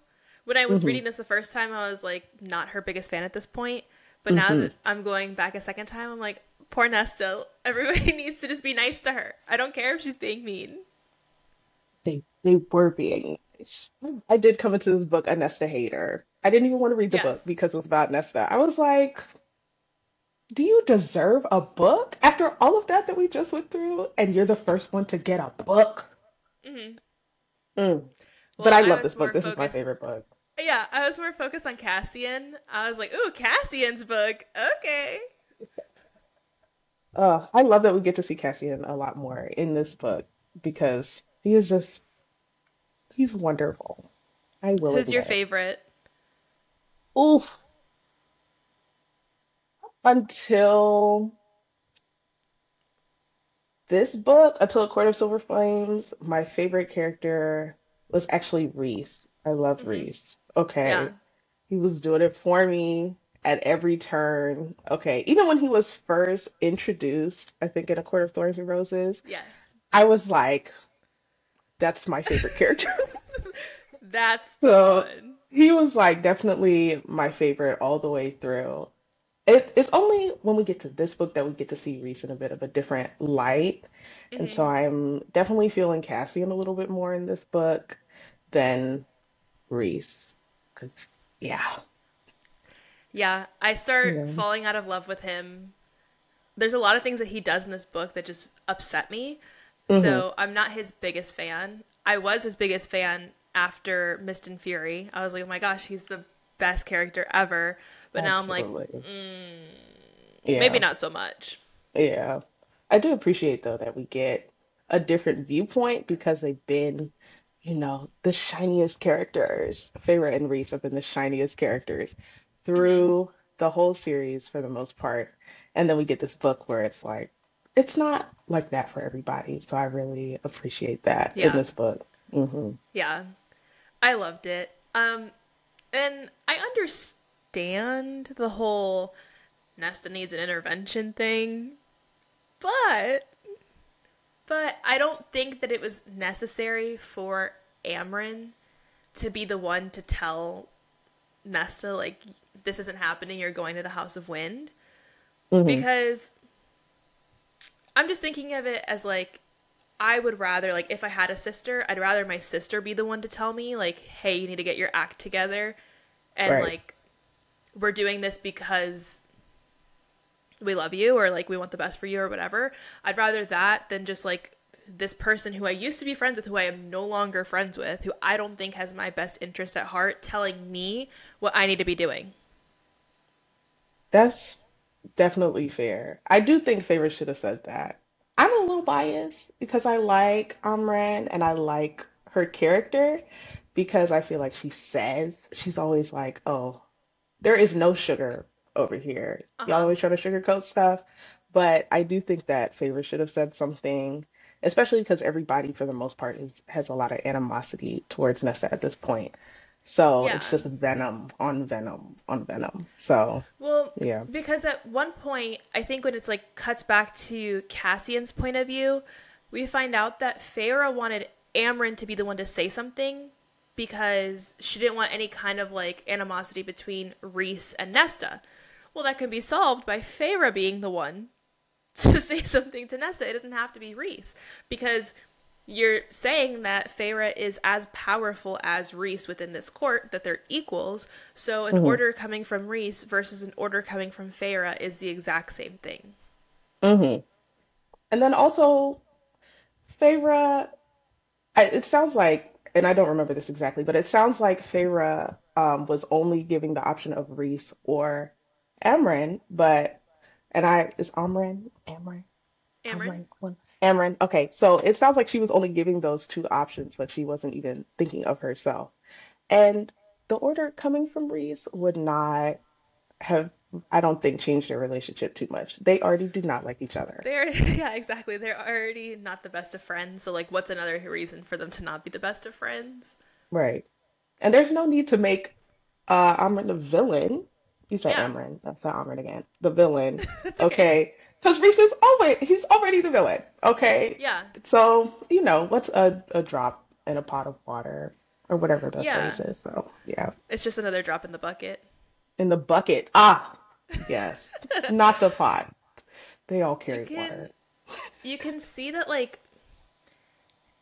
When 0.46 0.58
I 0.58 0.66
was 0.66 0.84
hmm 0.84 0.86
reading 0.86 1.04
this 1.04 1.18
the 1.18 1.24
first 1.24 1.54
time, 1.54 1.72
I 1.72 1.90
was 1.90 2.04
like 2.04 2.28
not 2.42 2.70
her 2.70 2.82
biggest 2.82 3.10
fan 3.10 3.24
at 3.24 3.34
this 3.34 3.46
point. 3.46 3.84
But 4.24 4.36
now 4.36 4.54
hmm 4.54 4.60
that 4.60 4.74
I'm 4.86 5.04
going 5.04 5.34
back 5.34 5.56
a 5.56 5.62
second 5.62 5.86
time, 5.88 6.12
I'm 6.12 6.20
like, 6.20 6.42
poor 6.70 6.88
Nesta. 6.90 7.48
Everybody 7.66 8.12
needs 8.14 8.40
to 8.42 8.48
just 8.48 8.64
be 8.64 8.74
nice 8.74 9.00
to 9.02 9.14
her. 9.14 9.36
I 9.48 9.58
don't 9.58 9.74
care 9.74 9.96
if 9.96 10.02
she's 10.02 10.18
being 10.18 10.44
mean. 10.44 10.80
They 12.06 12.24
they 12.44 12.56
were 12.72 12.92
being 12.96 13.38
nice. 13.60 13.90
I 14.30 14.38
did 14.38 14.58
come 14.58 14.74
into 14.74 14.92
this 14.92 15.04
book 15.06 15.28
a 15.28 15.36
Nesta 15.36 15.68
hater. 15.68 16.26
I 16.42 16.50
didn't 16.50 16.68
even 16.68 16.80
want 16.80 16.92
to 16.92 16.96
read 16.96 17.12
the 17.12 17.18
book 17.20 17.44
because 17.46 17.74
it 17.74 17.78
was 17.78 17.86
about 17.86 18.10
Nesta. 18.12 18.48
I 18.50 18.58
was 18.58 18.78
like, 18.78 19.22
do 20.54 20.64
you 20.64 20.82
deserve 20.86 21.46
a 21.52 21.60
book 21.60 22.18
after 22.22 22.56
all 22.62 22.78
of 22.78 22.88
that 22.88 23.08
that 23.08 23.18
we 23.18 23.28
just 23.28 23.52
went 23.52 23.70
through? 23.70 24.08
And 24.18 24.34
you're 24.34 24.46
the 24.46 24.56
first 24.56 24.94
one 24.94 25.04
to 25.08 25.18
get 25.18 25.42
a 25.42 25.50
book? 25.64 26.06
hmm 26.64 26.98
Mm. 27.78 28.10
But 28.64 28.74
I 28.74 28.82
I 28.82 28.82
love 28.82 29.04
this 29.04 29.14
book. 29.16 29.32
This 29.34 29.46
is 29.46 29.58
my 29.58 29.68
favorite 29.68 30.00
book. 30.00 30.26
Yeah, 30.60 30.86
I 30.92 31.08
was 31.08 31.18
more 31.20 31.34
focused 31.34 31.66
on 31.66 31.78
Cassian. 31.78 32.58
I 32.72 32.90
was 32.90 32.98
like, 32.98 33.14
ooh, 33.14 33.32
Cassian's 33.32 34.04
book. 34.04 34.44
Okay. 34.80 35.20
Uh, 37.16 37.48
I 37.54 37.64
love 37.64 37.84
that 37.84 37.96
we 37.96 38.02
get 38.02 38.18
to 38.18 38.24
see 38.24 38.36
Cassian 38.36 38.86
a 38.86 38.96
lot 38.96 39.18
more 39.18 39.40
in 39.40 39.74
this 39.74 39.96
book 39.96 40.28
because 40.62 41.24
he 41.42 41.56
is 41.56 41.68
just, 41.68 42.04
he's 43.14 43.34
wonderful. 43.34 44.12
I 44.62 44.76
will 44.76 44.94
Who's 44.94 45.12
your 45.12 45.24
favorite? 45.24 45.82
Oof. 47.18 47.74
Until 50.06 51.34
this 53.88 54.14
book, 54.14 54.58
until 54.60 54.84
A 54.84 54.88
Court 54.90 55.08
of 55.08 55.16
Silver 55.16 55.40
Flames, 55.40 56.14
my 56.20 56.44
favorite 56.44 56.90
character 56.90 57.78
was 58.10 58.26
actually 58.30 58.68
Rhys. 58.68 59.30
I 59.46 59.52
loved 59.52 59.84
hmm 59.84 59.86
Rhys. 59.86 60.36
Yeah. 60.84 61.10
Okay. 61.10 61.14
He 61.70 61.78
was 61.78 62.02
doing 62.02 62.22
it 62.24 62.36
for 62.36 62.66
me 62.68 63.18
at 63.46 63.60
every 63.64 63.98
turn. 63.98 64.76
Okay. 64.92 65.24
Even 65.28 65.48
when 65.48 65.58
he 65.60 65.68
was 65.70 65.94
first 65.94 66.50
introduced, 66.62 67.56
I 67.62 67.68
think 67.68 67.90
in 67.90 67.98
A 68.00 68.04
Court 68.04 68.24
of 68.24 68.32
Thorns 68.32 68.60
and 68.60 68.68
Roses, 68.68 69.24
Yes. 69.24 69.74
I 69.94 70.06
was 70.06 70.30
like, 70.30 70.74
that's 71.80 72.08
my 72.08 72.22
favorite 72.22 72.56
character. 72.56 72.90
That's 74.02 74.56
So 74.62 75.06
one. 75.06 75.38
he 75.52 75.72
was 75.72 75.96
like 75.96 76.24
definitely 76.24 77.02
my 77.06 77.30
favorite 77.32 77.80
all 77.82 78.00
the 78.00 78.10
way 78.10 78.32
through. 78.32 78.88
It, 79.48 79.74
it's 79.76 79.90
only 79.94 80.30
when 80.44 80.56
we 80.58 80.64
get 80.64 80.82
to 80.82 80.90
this 80.90 81.16
book 81.16 81.36
that 81.36 81.46
we 81.48 81.54
get 81.54 81.70
to 81.70 81.76
see 81.78 82.02
Rhys 82.02 82.24
in 82.24 82.32
a 82.32 82.36
bit 82.36 82.52
of 82.52 82.64
a 82.64 82.68
different 82.68 83.12
light. 83.20 83.86
And 84.38 84.50
hmm 84.50 84.52
so 84.52 84.66
I'm 84.68 85.20
definitely 85.34 85.70
feeling 85.70 86.02
Cassian 86.04 86.52
a 86.52 86.56
little 86.56 86.76
bit 86.76 86.90
more 86.90 87.14
in 87.14 87.26
this 87.28 87.44
book 87.46 87.98
than 88.52 89.06
Rhys. 89.70 90.36
Because, 90.74 91.08
yeah, 91.40 91.80
Yeah, 93.12 93.46
I 93.62 93.74
start 93.76 94.28
yeah. 94.28 94.28
falling 94.28 94.66
out 94.66 94.76
of 94.76 94.88
love 94.88 95.08
with 95.08 95.22
him. 95.22 95.74
There's 96.58 96.74
a 96.74 96.80
lot 96.80 96.98
of 96.98 97.04
things 97.04 97.20
that 97.20 97.30
he 97.30 97.42
does 97.42 97.66
in 97.66 97.72
this 97.72 97.86
book 97.86 98.14
that 98.16 98.26
just 98.26 98.50
upset 98.68 99.12
me. 99.12 99.40
hmm 99.90 100.20
So 100.20 100.34
I'm 100.38 100.54
not 100.54 100.74
his 100.74 100.92
biggest 100.92 101.36
fan. 101.36 101.84
I 102.06 102.18
was 102.18 102.44
his 102.44 102.56
biggest 102.58 102.90
fan 102.90 103.32
after 103.56 104.20
Mist 104.24 104.48
and 104.48 104.62
Fury. 104.62 105.10
I 105.14 105.24
was 105.24 105.34
like, 105.34 105.44
oh 105.44 105.48
my 105.48 105.60
gosh, 105.60 105.88
he's 105.88 106.06
the 106.06 106.26
best 106.60 106.86
character 106.86 107.28
ever. 107.32 107.80
But 108.14 108.24
now 108.24 108.40
I'm 108.40 108.48
like, 108.48 108.68
Absolutely. 108.68 109.06
mm, 109.06 109.58
maybe 110.58 110.80
not 110.80 110.98
so 110.98 111.10
much. 111.10 111.60
yeah. 111.94 112.42
I 112.90 113.00
do 113.00 113.14
appreciate, 113.14 113.64
though, 113.64 113.78
that 113.78 113.96
we 113.96 114.06
get 114.06 114.52
a 114.90 115.00
different 115.00 115.48
viewpoint 115.48 116.08
because 116.08 116.42
they've 116.42 116.64
been, 116.68 117.12
you 117.64 117.76
know, 117.76 118.10
the 118.24 118.34
shiniest 118.34 119.00
characters. 119.00 119.92
Feyre 120.06 120.34
and 120.34 120.50
Rhys 120.50 120.72
have 120.72 120.82
been 120.82 120.96
the 120.96 121.02
shiniest 121.02 121.58
characters 121.58 122.14
through 122.66 123.32
the 123.58 123.70
whole 123.70 123.94
series 123.94 124.50
for 124.50 124.62
the 124.62 124.70
most 124.70 124.98
part. 124.98 125.34
And 125.74 125.90
then 125.90 125.98
we 125.98 126.06
get 126.06 126.20
this 126.20 126.36
book 126.36 126.68
where 126.68 126.84
it's 126.84 127.04
like, 127.04 127.32
it's 127.76 127.98
not 127.98 128.30
like 128.48 128.70
that 128.72 128.90
for 128.90 129.02
everybody. 129.02 129.62
So 129.62 129.78
I 129.78 129.86
really 129.86 130.40
appreciate 130.44 131.04
that 131.04 131.36
in 131.38 131.54
this 131.54 131.72
book. 131.72 132.06
hmm 132.32 132.72
yeah. 132.92 133.24
I 134.02 134.14
loved 134.16 134.46
it. 134.46 134.70
Um, 134.94 135.32
and 135.94 136.30
I 136.48 136.56
understand 136.56 138.34
the 138.36 138.50
whole 138.50 139.16
Nesta 139.78 140.10
needs 140.10 140.34
an 140.34 140.40
intervention 140.40 141.14
thing, 141.14 141.74
but 142.60 143.33
but 144.48 144.78
I 144.86 144.98
don't 144.98 145.26
think 145.32 145.62
that 145.62 145.72
it 145.72 145.82
was 145.82 146.02
necessary 146.16 146.98
for 146.98 147.54
Amren 147.86 148.50
to 149.16 149.30
be 149.30 149.46
the 149.46 149.58
one 149.58 149.90
to 149.92 150.02
tell 150.02 150.68
Nesta 151.46 151.94
like 151.96 152.22
this 152.64 152.80
isn't 152.80 152.98
happening, 152.98 153.40
you're 153.40 153.52
going 153.52 153.76
to 153.76 153.84
the 153.84 153.90
House 153.90 154.16
of 154.16 154.30
Wind 154.30 154.72
hmm 155.52 155.84
because 155.84 156.32
I'm 157.96 158.08
just 158.08 158.22
thinking 158.22 158.54
of 158.54 158.66
it 158.66 158.84
as 158.88 159.06
like 159.06 159.40
I 160.00 160.20
would 160.20 160.40
rather 160.40 160.74
like 160.74 160.88
if 160.90 161.04
I 161.04 161.10
had 161.10 161.30
a 161.30 161.36
sister, 161.36 161.86
I'd 161.90 162.00
rather 162.00 162.26
my 162.26 162.38
sister 162.38 162.82
be 162.82 162.94
the 162.94 163.06
one 163.06 163.22
to 163.22 163.28
tell 163.28 163.54
me 163.54 163.76
like, 163.76 164.00
"Hey, 164.00 164.36
you 164.38 164.48
need 164.48 164.58
to 164.58 164.64
get 164.64 164.78
your 164.78 164.92
act 164.94 165.20
together." 165.20 165.76
And 166.36 166.60
Right. 166.60 166.62
like 166.62 166.96
we're 167.80 167.94
doing 167.94 168.22
this 168.22 168.38
because 168.40 169.22
we 170.64 170.76
love 170.76 170.94
you 170.94 171.18
or 171.18 171.30
like 171.30 171.50
we 171.50 171.58
want 171.58 171.72
the 171.72 171.78
best 171.78 172.00
for 172.00 172.06
you 172.06 172.20
or 172.20 172.30
whatever. 172.30 172.72
I'd 173.04 173.18
rather 173.18 173.46
that 173.46 173.90
than 173.90 174.06
just 174.06 174.26
like 174.26 174.56
this 174.88 175.14
person 175.14 175.54
who 175.54 175.66
I 175.66 175.72
used 175.72 176.00
to 176.00 176.06
be 176.06 176.14
friends 176.14 176.36
with 176.38 176.46
who 176.46 176.58
I 176.58 176.64
am 176.64 176.90
no 176.90 177.06
longer 177.06 177.44
friends 177.44 177.78
with, 177.78 178.04
who 178.04 178.14
I 178.22 178.38
don't 178.38 178.58
think 178.58 178.74
has 178.76 178.94
my 178.94 179.10
best 179.10 179.38
interest 179.42 179.78
at 179.78 179.88
heart 179.88 180.22
telling 180.22 180.72
me 180.72 181.10
what 181.40 181.56
I 181.56 181.68
need 181.68 181.80
to 181.80 181.86
be 181.86 181.96
doing. 181.96 182.34
That's 184.12 184.64
definitely 185.16 185.70
fair. 185.70 186.20
I 186.28 186.40
do 186.40 186.60
think 186.60 186.86
Feyre 186.86 187.10
should 187.10 187.28
have 187.28 187.40
said 187.40 187.64
that. 187.66 188.00
I'm 188.38 188.54
a 188.54 188.66
little 188.66 188.84
biased 188.84 189.52
because 189.60 189.86
I 189.86 189.98
like 189.98 190.58
Amren 190.64 191.28
and 191.30 191.44
I 191.44 191.54
like 191.54 192.06
her 192.32 192.46
character 192.46 193.22
because 193.74 194.12
I 194.12 194.22
feel 194.22 194.40
like 194.40 194.56
she 194.56 194.70
says 194.70 195.50
she's 195.54 195.78
always 195.78 196.12
like, 196.12 196.42
"Oh, 196.46 196.82
there 197.42 197.56
is 197.56 197.76
no 197.76 197.94
sugar 197.94 198.46
over 198.76 198.96
here. 198.96 199.42
Y'all 199.66 199.78
Uh-huh. 199.78 199.84
always 199.84 200.00
try 200.00 200.10
to 200.10 200.16
sugarcoat 200.16 200.64
stuff." 200.64 201.04
but 201.52 201.88
I 201.92 202.04
do 202.04 202.20
think 202.20 202.48
that 202.48 202.76
Feyre 202.76 203.04
should 203.04 203.20
have 203.20 203.30
said 203.32 203.54
something, 203.56 204.26
especially 204.64 205.02
because 205.02 205.22
everybody, 205.22 205.72
for 205.72 205.86
the 205.86 205.94
most 205.94 206.18
part, 206.18 206.38
is, 206.38 206.62
has 206.68 206.90
a 206.90 206.94
lot 206.96 207.12
of 207.12 207.20
animosity 207.26 208.06
towards 208.10 208.42
Nesta 208.44 208.74
at 208.74 208.82
this 208.82 208.96
point. 208.96 209.36
So 209.86 210.30
it's 210.30 210.50
just 210.50 210.66
venom 210.66 211.28
on 211.40 211.66
venom 211.68 212.16
on 212.28 212.46
venom. 212.46 212.88
So 212.98 213.44
Well, 213.60 213.94
yeah. 214.00 214.26
because 214.30 214.66
at 214.66 214.86
one 214.86 215.12
point, 215.12 215.60
I 215.76 215.84
think 215.84 216.04
when 216.06 216.16
it's 216.16 216.28
like 216.28 216.56
cuts 216.56 216.84
back 216.84 217.16
to 217.30 217.62
Cassian's 217.70 218.32
point 218.32 218.56
of 218.56 218.68
view, 218.68 219.04
we 219.52 219.66
find 219.66 219.94
out 219.96 220.20
that 220.20 220.40
Feyre 220.40 220.94
wanted 220.94 221.28
Amren 221.56 221.96
to 221.98 222.06
be 222.06 222.16
the 222.16 222.26
one 222.26 222.38
to 222.38 222.46
say 222.46 222.70
something 222.70 223.30
because 223.76 224.56
she 224.60 224.80
didn't 224.80 224.96
want 224.96 225.14
any 225.14 225.28
kind 225.28 225.60
of 225.60 225.72
like 225.72 226.04
animosity 226.08 226.62
between 226.62 227.14
Rhys 227.22 227.74
and 227.74 227.92
Nesta. 227.92 228.42
Well, 228.94 229.04
that 229.06 229.18
can 229.18 229.30
be 229.30 229.42
solved 229.42 229.86
by 229.86 230.00
Feyre 230.00 230.54
being 230.54 230.82
the 230.82 230.90
one 230.90 231.30
to 231.96 232.20
say 232.22 232.44
something 232.44 232.88
to 232.90 232.98
Nessa. 232.98 233.30
It 233.30 233.34
doesn't 233.34 233.52
have 233.52 233.74
to 233.74 233.80
be 233.80 233.96
Rhys 233.96 234.36
because 234.70 235.14
you're 235.66 236.02
saying 236.10 236.64
that 236.64 236.96
Feyre 236.96 237.36
is 237.38 237.60
as 237.64 237.88
powerful 237.94 238.60
as 238.64 238.94
Rhys 238.94 239.28
within 239.28 239.54
this 239.54 239.70
court, 239.70 240.12
that 240.12 240.24
they're 240.24 240.42
equals. 240.50 241.08
So 241.36 241.66
an 241.68 241.78
order 241.84 242.12
coming 242.14 242.44
from 242.44 242.68
Rhys 242.68 243.04
versus 243.06 243.44
an 243.44 243.54
order 243.58 243.82
coming 243.82 244.12
from 244.12 244.32
Feyre 244.32 244.80
is 244.82 244.98
the 244.98 245.10
exact 245.10 245.54
same 245.54 245.80
thing. 245.82 246.16
hmm 246.82 247.18
And 248.12 248.22
then 248.22 248.34
also, 248.34 249.02
Feyre, 250.00 250.70
I, 251.56 251.64
it 251.66 251.86
sounds 251.86 252.16
like, 252.16 252.54
and 252.76 252.88
I 252.88 252.94
don't 252.94 253.10
remember 253.10 253.34
this 253.34 253.50
exactly, 253.50 253.84
but 253.84 253.96
it 253.96 254.06
sounds 254.06 254.40
like 254.42 254.66
Feyre 254.66 255.38
um, 255.58 255.86
was 255.88 256.06
only 256.12 256.44
giving 256.44 256.74
the 256.74 256.84
option 256.84 257.14
of 257.14 257.38
Rhys 257.38 257.74
or 257.84 258.34
Amren, 258.84 259.40
but, 259.50 260.02
and 260.52 260.66
I, 260.66 260.92
is 260.98 261.12
Amren? 261.12 261.70
Amren? 261.88 262.24
Amren? 262.86 263.26
Amren? 263.26 263.26
One. 263.40 264.18
Okay, 264.22 264.50
so 264.54 264.78
it 264.78 264.96
sounds 264.96 265.18
like 265.18 265.28
she 265.28 265.40
was 265.40 265.52
only 265.52 265.70
giving 265.70 266.00
those 266.00 266.28
two 266.28 266.48
options, 266.50 266.96
but 266.96 267.12
she 267.12 267.26
wasn't 267.26 267.56
even 267.56 267.86
thinking 267.98 268.26
of 268.26 268.40
herself. 268.40 268.92
And 269.50 269.92
the 270.28 270.36
order 270.36 270.72
coming 270.72 271.08
from 271.08 271.32
Rhys 271.32 271.68
would 271.74 271.98
not 271.98 272.60
have, 273.22 273.52
I 273.92 274.02
don't 274.02 274.22
think, 274.22 274.40
changed 274.40 274.70
their 274.70 274.80
relationship 274.80 275.36
too 275.36 275.48
much. 275.50 275.78
They 275.80 276.02
already 276.02 276.28
do 276.28 276.42
not 276.42 276.66
like 276.66 276.82
each 276.82 276.96
other. 276.96 277.22
They're 277.24 277.50
yeah, 277.52 277.96
exactly. 277.96 278.38
They're 278.38 278.60
already 278.60 279.16
not 279.16 279.44
the 279.44 279.50
best 279.50 279.76
of 279.76 279.82
friends. 279.82 280.24
So 280.24 280.32
like, 280.32 280.52
what's 280.52 280.70
another 280.70 281.00
reason 281.10 281.44
for 281.44 281.58
them 281.58 281.70
to 281.72 281.84
not 281.84 282.04
be 282.04 282.10
the 282.10 282.20
best 282.20 282.46
of 282.46 282.56
friends? 282.56 283.16
Right. 283.52 283.86
And 284.42 284.54
there's 284.54 284.72
no 284.72 284.86
need 284.86 285.10
to 285.10 285.18
make 285.18 285.56
uh 286.08 286.38
Amren 286.38 286.68
the 286.68 286.74
villain. 286.74 287.46
You 287.90 287.98
said 287.98 288.12
Yeah, 288.12 288.28
Amren. 288.28 288.60
I 288.66 288.74
said 288.76 288.94
Amren 288.94 289.20
again. 289.20 289.44
The 289.62 289.70
villain. 289.70 290.22
okay. 290.46 290.66
Okay. 290.66 291.14
Because 291.42 291.60
Rhys 291.60 291.78
is 291.78 291.94
always 292.02 292.38
he's 292.40 292.64
already 292.66 293.02
the 293.02 293.12
villain. 293.12 293.42
Okay. 293.64 294.16
Yeah, 294.20 294.44
So, 294.64 295.14
you 295.30 295.42
know, 295.42 295.66
what's 295.66 295.90
a, 295.90 296.24
a 296.32 296.42
drop 296.42 296.86
in 297.06 297.18
a 297.18 297.22
pot 297.22 297.48
of 297.48 297.58
water 297.66 298.16
or 298.50 298.58
whatever 298.58 298.90
the 298.90 299.04
yeah. 299.04 299.32
phrase 299.32 299.46
is. 299.48 299.60
So 299.60 299.92
yeah. 300.06 300.32
It's 300.50 300.64
just 300.64 300.78
another 300.78 301.02
drop 301.02 301.26
in 301.26 301.32
the 301.32 301.38
bucket. 301.38 301.84
In 302.38 302.50
the 302.50 302.58
bucket. 302.58 303.10
Ah, 303.14 303.58
yes. 304.10 304.50
Not 304.90 305.20
the 305.20 305.30
pot. 305.30 305.74
They 306.48 306.62
all 306.62 306.80
You 306.80 306.86
carry 306.86 307.06
can 307.06 307.18
water. 307.18 307.50
you 308.24 308.38
can 308.38 308.60
see 308.60 308.92
that 308.92 309.10
like 309.10 309.40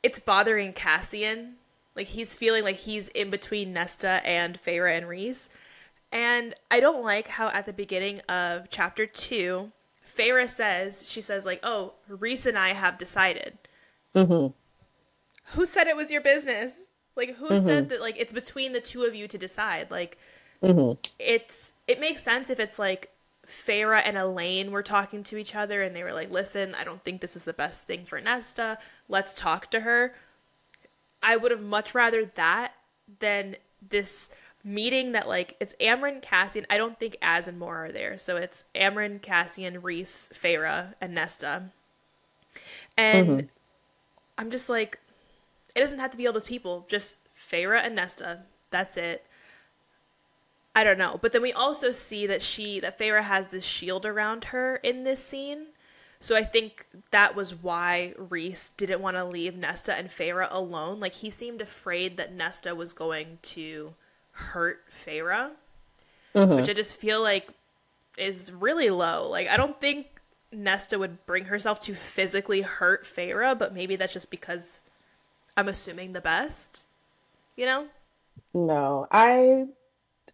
it's 0.04 0.20
bothering 0.20 0.74
Cassian. 0.74 1.56
Like 1.96 2.08
he's 2.08 2.36
feeling 2.36 2.64
like 2.64 2.78
he's 2.78 3.10
in 3.10 3.30
between 3.30 3.74
Nesta 3.74 4.22
and 4.26 4.62
Feyre 4.64 4.96
and 4.96 5.08
Rhys. 5.08 5.50
And 6.12 6.56
I 6.70 6.80
don't 6.80 7.04
like 7.04 7.28
how 7.30 7.48
at 7.50 7.66
the 7.66 7.74
beginning 7.74 8.20
of 8.28 8.70
chapter 8.70 9.06
two, 9.06 9.72
Feyre 10.06 10.50
says, 10.50 11.10
she 11.10 11.22
says 11.22 11.46
like, 11.46 11.60
"Oh, 11.64 11.94
Rhys 12.10 12.46
and 12.46 12.58
I 12.58 12.70
have 12.70 12.98
decided." 12.98 13.58
Mm-hmm. 14.16 14.48
Who 15.58 15.66
said 15.66 15.88
it 15.88 15.96
was 15.96 16.12
your 16.12 16.22
business? 16.22 16.82
Like 17.16 17.36
who 17.36 17.50
Mm-hmm. 17.50 17.66
said 17.66 17.90
that 17.90 18.02
like 18.02 18.16
it's 18.18 18.34
between 18.34 18.74
the 18.74 18.82
two 18.82 19.04
of 19.04 19.16
you 19.16 19.28
to 19.28 19.38
decide? 19.38 19.90
Like 19.92 20.18
Mm-hmm. 20.62 21.00
it's 21.18 21.74
it 21.88 22.00
makes 22.00 22.22
sense 22.22 22.50
if 22.50 22.60
it's 22.60 22.78
like 22.78 23.10
Feyre 23.48 24.02
and 24.06 24.18
Elain 24.18 24.70
were 24.72 24.84
talking 24.84 25.24
to 25.24 25.38
each 25.38 25.56
other 25.56 25.82
and 25.82 25.96
they 25.96 26.04
were 26.04 26.14
like, 26.14 26.30
"Listen, 26.30 26.76
I 26.76 26.84
don't 26.84 27.04
think 27.04 27.22
this 27.22 27.36
is 27.36 27.46
the 27.46 27.54
best 27.54 27.88
thing 27.88 28.06
for 28.06 28.20
Nesta. 28.22 28.78
Let's 29.10 29.34
talk 29.34 29.72
to 29.72 29.82
her." 29.82 30.14
I 31.24 31.38
would 31.38 31.52
have 31.52 31.62
much 31.62 31.94
rather 31.96 32.26
that 32.26 32.74
than 33.20 33.56
this 33.88 34.30
meeting 34.64 35.12
that 35.14 35.28
like 35.28 35.56
it's 35.60 35.76
Amren, 35.80 36.22
Cassian. 36.22 36.66
I 36.70 36.78
don't 36.78 37.00
think 37.00 37.18
Az 37.22 37.48
and 37.48 37.60
Mor 37.60 37.86
are 37.86 37.92
there, 37.92 38.18
so 38.18 38.38
it's 38.38 38.66
Amren, 38.76 39.22
Cassian, 39.22 39.82
Rhys, 39.82 40.30
Feyre, 40.34 40.94
and 41.00 41.14
Nesta. 41.16 41.64
Mm-hmm. 42.98 43.32
And 43.32 43.50
I'm 44.38 44.52
just 44.52 44.70
like, 44.70 45.00
it 45.76 45.80
doesn't 45.80 46.00
have 46.00 46.12
to 46.12 46.18
be 46.18 46.28
all 46.28 46.34
those 46.34 46.46
people. 46.46 46.86
Just 46.90 47.18
Feyre 47.38 47.80
and 47.84 47.96
Nesta. 47.96 48.40
That's 48.70 48.98
it. 48.98 49.26
I 50.76 50.84
don't 50.84 50.98
know. 50.98 51.20
But 51.22 51.34
then 51.34 51.42
we 51.42 51.52
also 51.52 51.92
see 51.92 52.28
that 52.28 52.42
she 52.42 52.80
that 52.80 52.98
Feyre 52.98 53.24
has 53.24 53.48
this 53.48 53.66
shield 53.66 54.06
around 54.06 54.46
her 54.46 54.78
in 54.78 55.04
this 55.04 55.24
scene. 55.24 55.68
So 56.20 56.36
I 56.36 56.44
think 56.44 56.86
that 57.10 57.36
was 57.36 57.56
why 57.56 58.14
Rhys 58.18 58.70
didn't 58.78 59.02
want 59.02 59.18
to 59.18 59.26
leave 59.26 59.58
Nesta 59.58 59.94
and 59.94 60.10
Feyre 60.10 60.48
alone. 60.50 61.00
Like 61.00 61.16
he 61.16 61.30
seemed 61.30 61.62
afraid 61.62 62.16
that 62.18 62.34
Nesta 62.34 62.76
was 62.76 62.94
going 62.94 63.40
to 63.42 63.96
hurt 64.32 64.84
Feyre, 64.92 65.52
mm-hmm. 66.36 66.56
which 66.56 66.70
I 66.70 66.74
just 66.74 66.96
feel 66.96 67.22
like 67.22 67.50
is 68.18 68.52
really 68.52 68.90
low. 68.90 69.30
Like 69.30 69.48
I 69.48 69.58
don't 69.58 69.80
think 69.80 70.08
Nesta 70.52 71.00
would 71.00 71.26
bring 71.26 71.46
herself 71.46 71.80
to 71.82 71.94
physically 71.94 72.62
hurt 72.62 73.06
Feyre, 73.06 73.58
but 73.58 73.74
maybe 73.74 73.96
that's 73.96 74.14
just 74.14 74.32
because 74.32 74.82
I'm 75.56 75.68
assuming 75.68 76.14
the 76.14 76.22
best, 76.22 76.88
you 77.56 77.66
know? 77.66 77.88
No, 78.54 79.08
I 79.12 79.68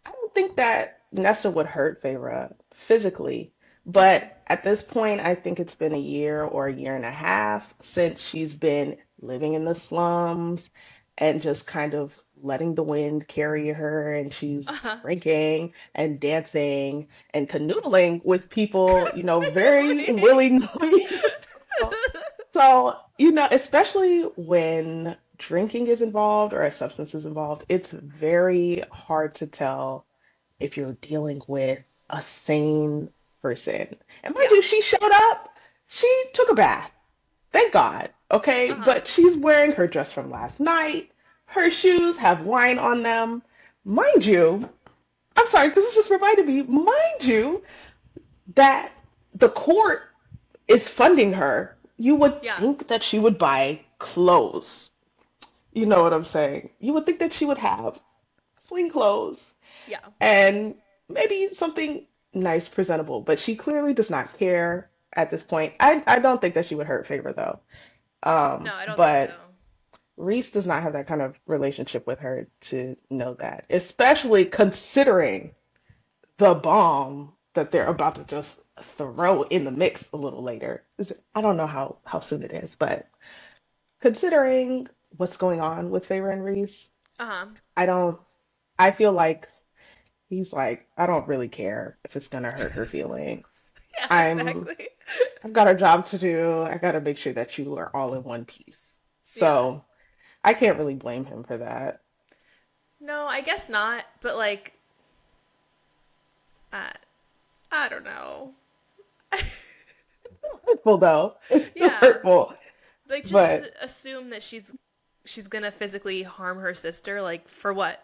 I 0.05 0.11
don't 0.11 0.33
think 0.33 0.55
that 0.55 1.01
Nesta 1.11 1.49
would 1.49 1.65
hurt 1.65 2.01
Feyre 2.01 2.53
physically, 2.73 3.51
but 3.85 4.41
at 4.47 4.63
this 4.63 4.81
point, 4.81 5.21
I 5.21 5.35
think 5.35 5.59
it's 5.59 5.75
been 5.75 5.93
a 5.93 5.99
year 5.99 6.43
or 6.43 6.67
a 6.67 6.73
year 6.73 6.95
and 6.95 7.05
a 7.05 7.11
half 7.11 7.73
since 7.81 8.21
she's 8.21 8.53
been 8.53 8.97
living 9.21 9.53
in 9.53 9.65
the 9.65 9.75
slums 9.75 10.69
and 11.17 11.41
just 11.41 11.67
kind 11.67 11.93
of 11.93 12.17
letting 12.41 12.75
the 12.75 12.83
wind 12.83 13.27
carry 13.27 13.69
her, 13.69 14.13
and 14.13 14.33
she's 14.33 14.67
Uh-huh. 14.67 14.97
drinking 15.01 15.73
and 15.95 16.19
dancing 16.19 17.07
and 17.33 17.49
canoodling 17.49 18.23
with 18.25 18.49
people, 18.49 19.09
you 19.15 19.23
know, 19.23 19.39
very 19.41 19.87
Really? 19.87 20.13
willy-nilly. 20.13 21.07
So, 22.53 22.97
you 23.17 23.31
know, 23.31 23.47
especially 23.51 24.21
when 24.23 25.15
drinking 25.37 25.87
is 25.87 26.01
involved 26.01 26.53
or 26.53 26.61
a 26.61 26.71
substance 26.71 27.13
is 27.13 27.25
involved, 27.25 27.65
it's 27.69 27.91
very 27.91 28.83
hard 28.91 29.35
to 29.35 29.47
tell 29.47 30.05
if 30.59 30.77
you're 30.77 30.93
dealing 30.93 31.41
with 31.47 31.83
a 32.09 32.21
sane 32.21 33.09
person. 33.41 33.95
And 34.23 34.33
mind 34.33 34.47
Yeah. 34.49 34.55
you, 34.55 34.61
she 34.61 34.81
showed 34.81 35.11
up, 35.11 35.49
she 35.87 36.23
took 36.33 36.49
a 36.51 36.55
bath. 36.55 36.91
Thank 37.51 37.73
God. 37.73 38.11
Okay. 38.31 38.71
Uh-huh. 38.71 38.83
But 38.85 39.07
she's 39.07 39.37
wearing 39.37 39.73
her 39.73 39.87
dress 39.87 40.11
from 40.13 40.31
last 40.31 40.59
night. 40.59 41.11
Her 41.47 41.71
shoes 41.71 42.17
have 42.17 42.41
wine 42.45 42.77
on 42.79 43.03
them. 43.03 43.41
Mind 43.83 44.25
you, 44.25 44.69
I'm 45.35 45.47
sorry, 45.47 45.69
because 45.69 45.85
this 45.85 45.95
just 45.95 46.11
reminded 46.11 46.47
me, 46.47 46.63
mind 46.63 47.21
you, 47.23 47.63
that 48.55 48.91
the 49.33 49.49
court 49.49 50.01
is 50.67 50.87
funding 50.89 51.33
her. 51.33 51.75
You 51.97 52.15
would 52.17 52.39
Yeah. 52.41 52.57
think 52.59 52.87
that 52.87 53.03
she 53.03 53.19
would 53.19 53.37
buy 53.37 53.81
clothes. 53.99 54.91
You 55.73 55.85
know 55.85 56.03
what 56.03 56.13
I'm 56.13 56.23
saying? 56.23 56.71
You 56.79 56.93
would 56.93 57.05
think 57.05 57.19
that 57.19 57.33
she 57.33 57.45
would 57.45 57.57
have 57.59 57.99
clean 58.67 58.89
clothes 58.89 59.53
Yeah. 59.87 59.99
and 60.19 60.75
maybe 61.09 61.49
something 61.53 62.05
nice, 62.33 62.67
presentable, 62.67 63.21
but 63.21 63.39
she 63.39 63.55
clearly 63.55 63.93
does 63.93 64.09
not 64.09 64.33
care 64.37 64.89
at 65.13 65.31
this 65.31 65.43
point. 65.43 65.73
I, 65.79 66.03
I 66.05 66.19
don't 66.19 66.39
think 66.41 66.55
that 66.55 66.65
she 66.65 66.75
would 66.75 66.87
hurt 66.87 67.07
Feyre 67.07 67.33
though. 67.35 67.59
Um, 68.23 68.63
No, 68.63 68.73
I 68.73 68.85
don't 68.85 68.95
think 68.97 69.07
but 69.07 69.29
so. 69.29 69.35
Rhys 70.17 70.51
does 70.51 70.67
not 70.67 70.83
have 70.83 70.93
that 70.93 71.07
kind 71.07 71.21
of 71.21 71.39
relationship 71.47 72.07
with 72.07 72.19
her 72.19 72.47
to 72.61 72.95
know 73.09 73.35
that, 73.35 73.65
especially 73.69 74.45
considering 74.45 75.55
the 76.37 76.55
bomb 76.55 77.33
that 77.53 77.71
they're 77.71 77.87
about 77.87 78.15
to 78.15 78.23
just 78.25 78.59
throw 78.81 79.43
in 79.43 79.65
the 79.65 79.71
mix 79.71 80.09
a 80.11 80.17
little 80.17 80.43
later. 80.43 80.83
Is 80.97 81.11
it- 81.11 81.21
I 81.35 81.41
don't 81.41 81.57
know 81.57 81.67
how 81.67 81.97
how 82.05 82.19
soon 82.19 82.43
it 82.43 82.51
is, 82.51 82.75
but 82.75 83.07
considering 83.99 84.87
what's 85.15 85.37
going 85.37 85.61
on 85.61 85.89
with 85.89 86.07
Feyre 86.07 86.31
and 86.31 86.43
Rhys, 86.43 86.91
Uh-huh. 87.19 87.47
I 87.75 87.85
don't. 87.85 88.19
I 88.77 88.91
feel 88.91 89.11
like 89.11 89.49
he's 90.29 90.53
like, 90.53 90.87
I 90.97 91.07
don't 91.07 91.27
really 91.27 91.49
care 91.49 91.97
if 92.05 92.15
it's 92.15 92.27
gonna 92.27 92.51
hurt 92.51 92.73
her 92.73 92.85
feelings. 92.85 93.45
Yeah, 93.99 94.07
I'm 94.11 94.39
exactly. 94.39 94.89
I've 95.43 95.53
got 95.53 95.67
a 95.67 95.73
job 95.73 96.05
to 96.07 96.19
do. 96.19 96.61
I 96.61 96.77
gotta 96.77 97.01
make 97.01 97.17
sure 97.17 97.33
that 97.33 97.57
you 97.57 97.77
are 97.77 97.89
all 97.95 98.13
in 98.13 98.23
one 98.23 98.45
piece. 98.45 98.99
So 99.23 99.85
I 100.47 100.53
can't 100.53 100.77
really 100.77 100.95
blame 100.95 101.25
him 101.25 101.43
for 101.43 101.57
that. 101.57 101.99
No, 103.01 103.25
I 103.27 103.41
guess 103.41 103.69
not, 103.69 104.05
but 104.21 104.37
like 104.37 104.73
I 106.71 106.93
I 107.69 107.89
don't 107.89 108.05
know. 108.05 108.53
It's 109.33 109.43
hurtful 110.65 110.97
though. 110.97 111.35
It's 111.49 111.67
still 111.71 111.87
Yeah. 111.87 111.97
hurtful. 111.99 112.53
Like 113.09 113.23
just 113.23 113.33
But- 113.33 113.73
assume 113.81 114.29
that 114.29 114.41
she's 114.41 114.73
she's 115.25 115.49
gonna 115.49 115.71
physically 115.71 116.23
harm 116.23 116.59
her 116.59 116.73
sister. 116.73 117.21
Like 117.21 117.47
for 117.49 117.73
what? 117.73 118.03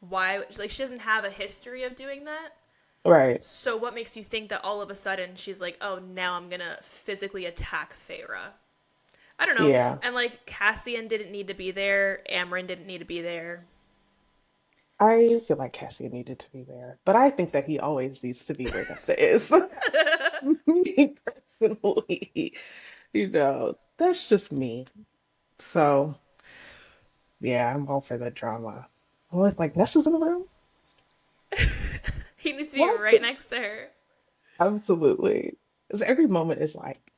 Why? 0.00 0.42
Like 0.58 0.70
she 0.70 0.82
doesn't 0.82 1.00
have 1.00 1.26
a 1.26 1.30
history 1.30 1.82
of 1.82 1.94
doing 1.94 2.24
that. 2.24 2.52
Right. 3.04 3.44
So 3.44 3.76
what 3.76 3.94
makes 3.94 4.16
you 4.16 4.24
think 4.24 4.48
that 4.48 4.64
all 4.64 4.80
of 4.80 4.90
a 4.90 4.94
sudden 4.94 5.36
she's 5.36 5.60
like, 5.60 5.76
oh, 5.82 5.98
now 5.98 6.34
I'm 6.34 6.48
gonna 6.48 6.78
physically 6.80 7.44
attack 7.44 7.94
Feyre? 8.08 8.52
I 9.40 9.46
don't 9.46 9.56
know. 9.56 9.72
Yeah. 9.72 9.98
And 10.02 10.14
like 10.14 10.46
Cassian 10.46 11.08
didn't 11.08 11.32
need 11.32 11.48
to 11.48 11.54
be 11.54 11.72
there. 11.72 12.22
Amren 12.32 12.68
didn't 12.68 12.86
need 12.86 12.98
to 13.00 13.06
be 13.06 13.22
there. 13.22 13.66
I 15.00 15.40
feel 15.48 15.56
like 15.56 15.72
Cassian 15.72 16.12
needed 16.12 16.38
to 16.40 16.52
be 16.52 16.62
there, 16.62 17.00
but 17.04 17.16
I 17.16 17.30
think 17.30 17.52
that 17.52 17.64
he 17.64 17.80
always 17.80 18.22
needs 18.22 18.44
to 18.46 18.54
be 18.54 18.68
where 18.68 18.86
Nesta 18.86 19.18
is. 19.34 19.50
Me 20.66 21.16
personally, 21.24 22.56
you 23.12 23.28
know, 23.28 23.76
that's 23.98 24.28
just 24.28 24.52
me. 24.52 24.86
So, 25.60 26.16
yeah, 27.40 27.74
I'm 27.74 27.88
all 27.88 28.00
for 28.00 28.16
the 28.18 28.30
drama. 28.30 28.88
I 29.32 29.36
was 29.36 29.58
like, 29.58 29.76
Nesta's 29.76 30.06
in 30.06 30.12
the 30.12 30.18
room? 30.20 30.46
He 32.36 32.52
needs 32.52 32.70
to 32.70 32.74
be 32.76 32.80
What? 32.80 33.00
right 33.00 33.20
next 33.20 33.46
to 33.46 33.56
her. 33.56 33.88
Absolutely. 34.60 35.58
Because 35.88 36.02
every 36.02 36.26
moment 36.28 36.62
is 36.62 36.74
like, 36.76 37.09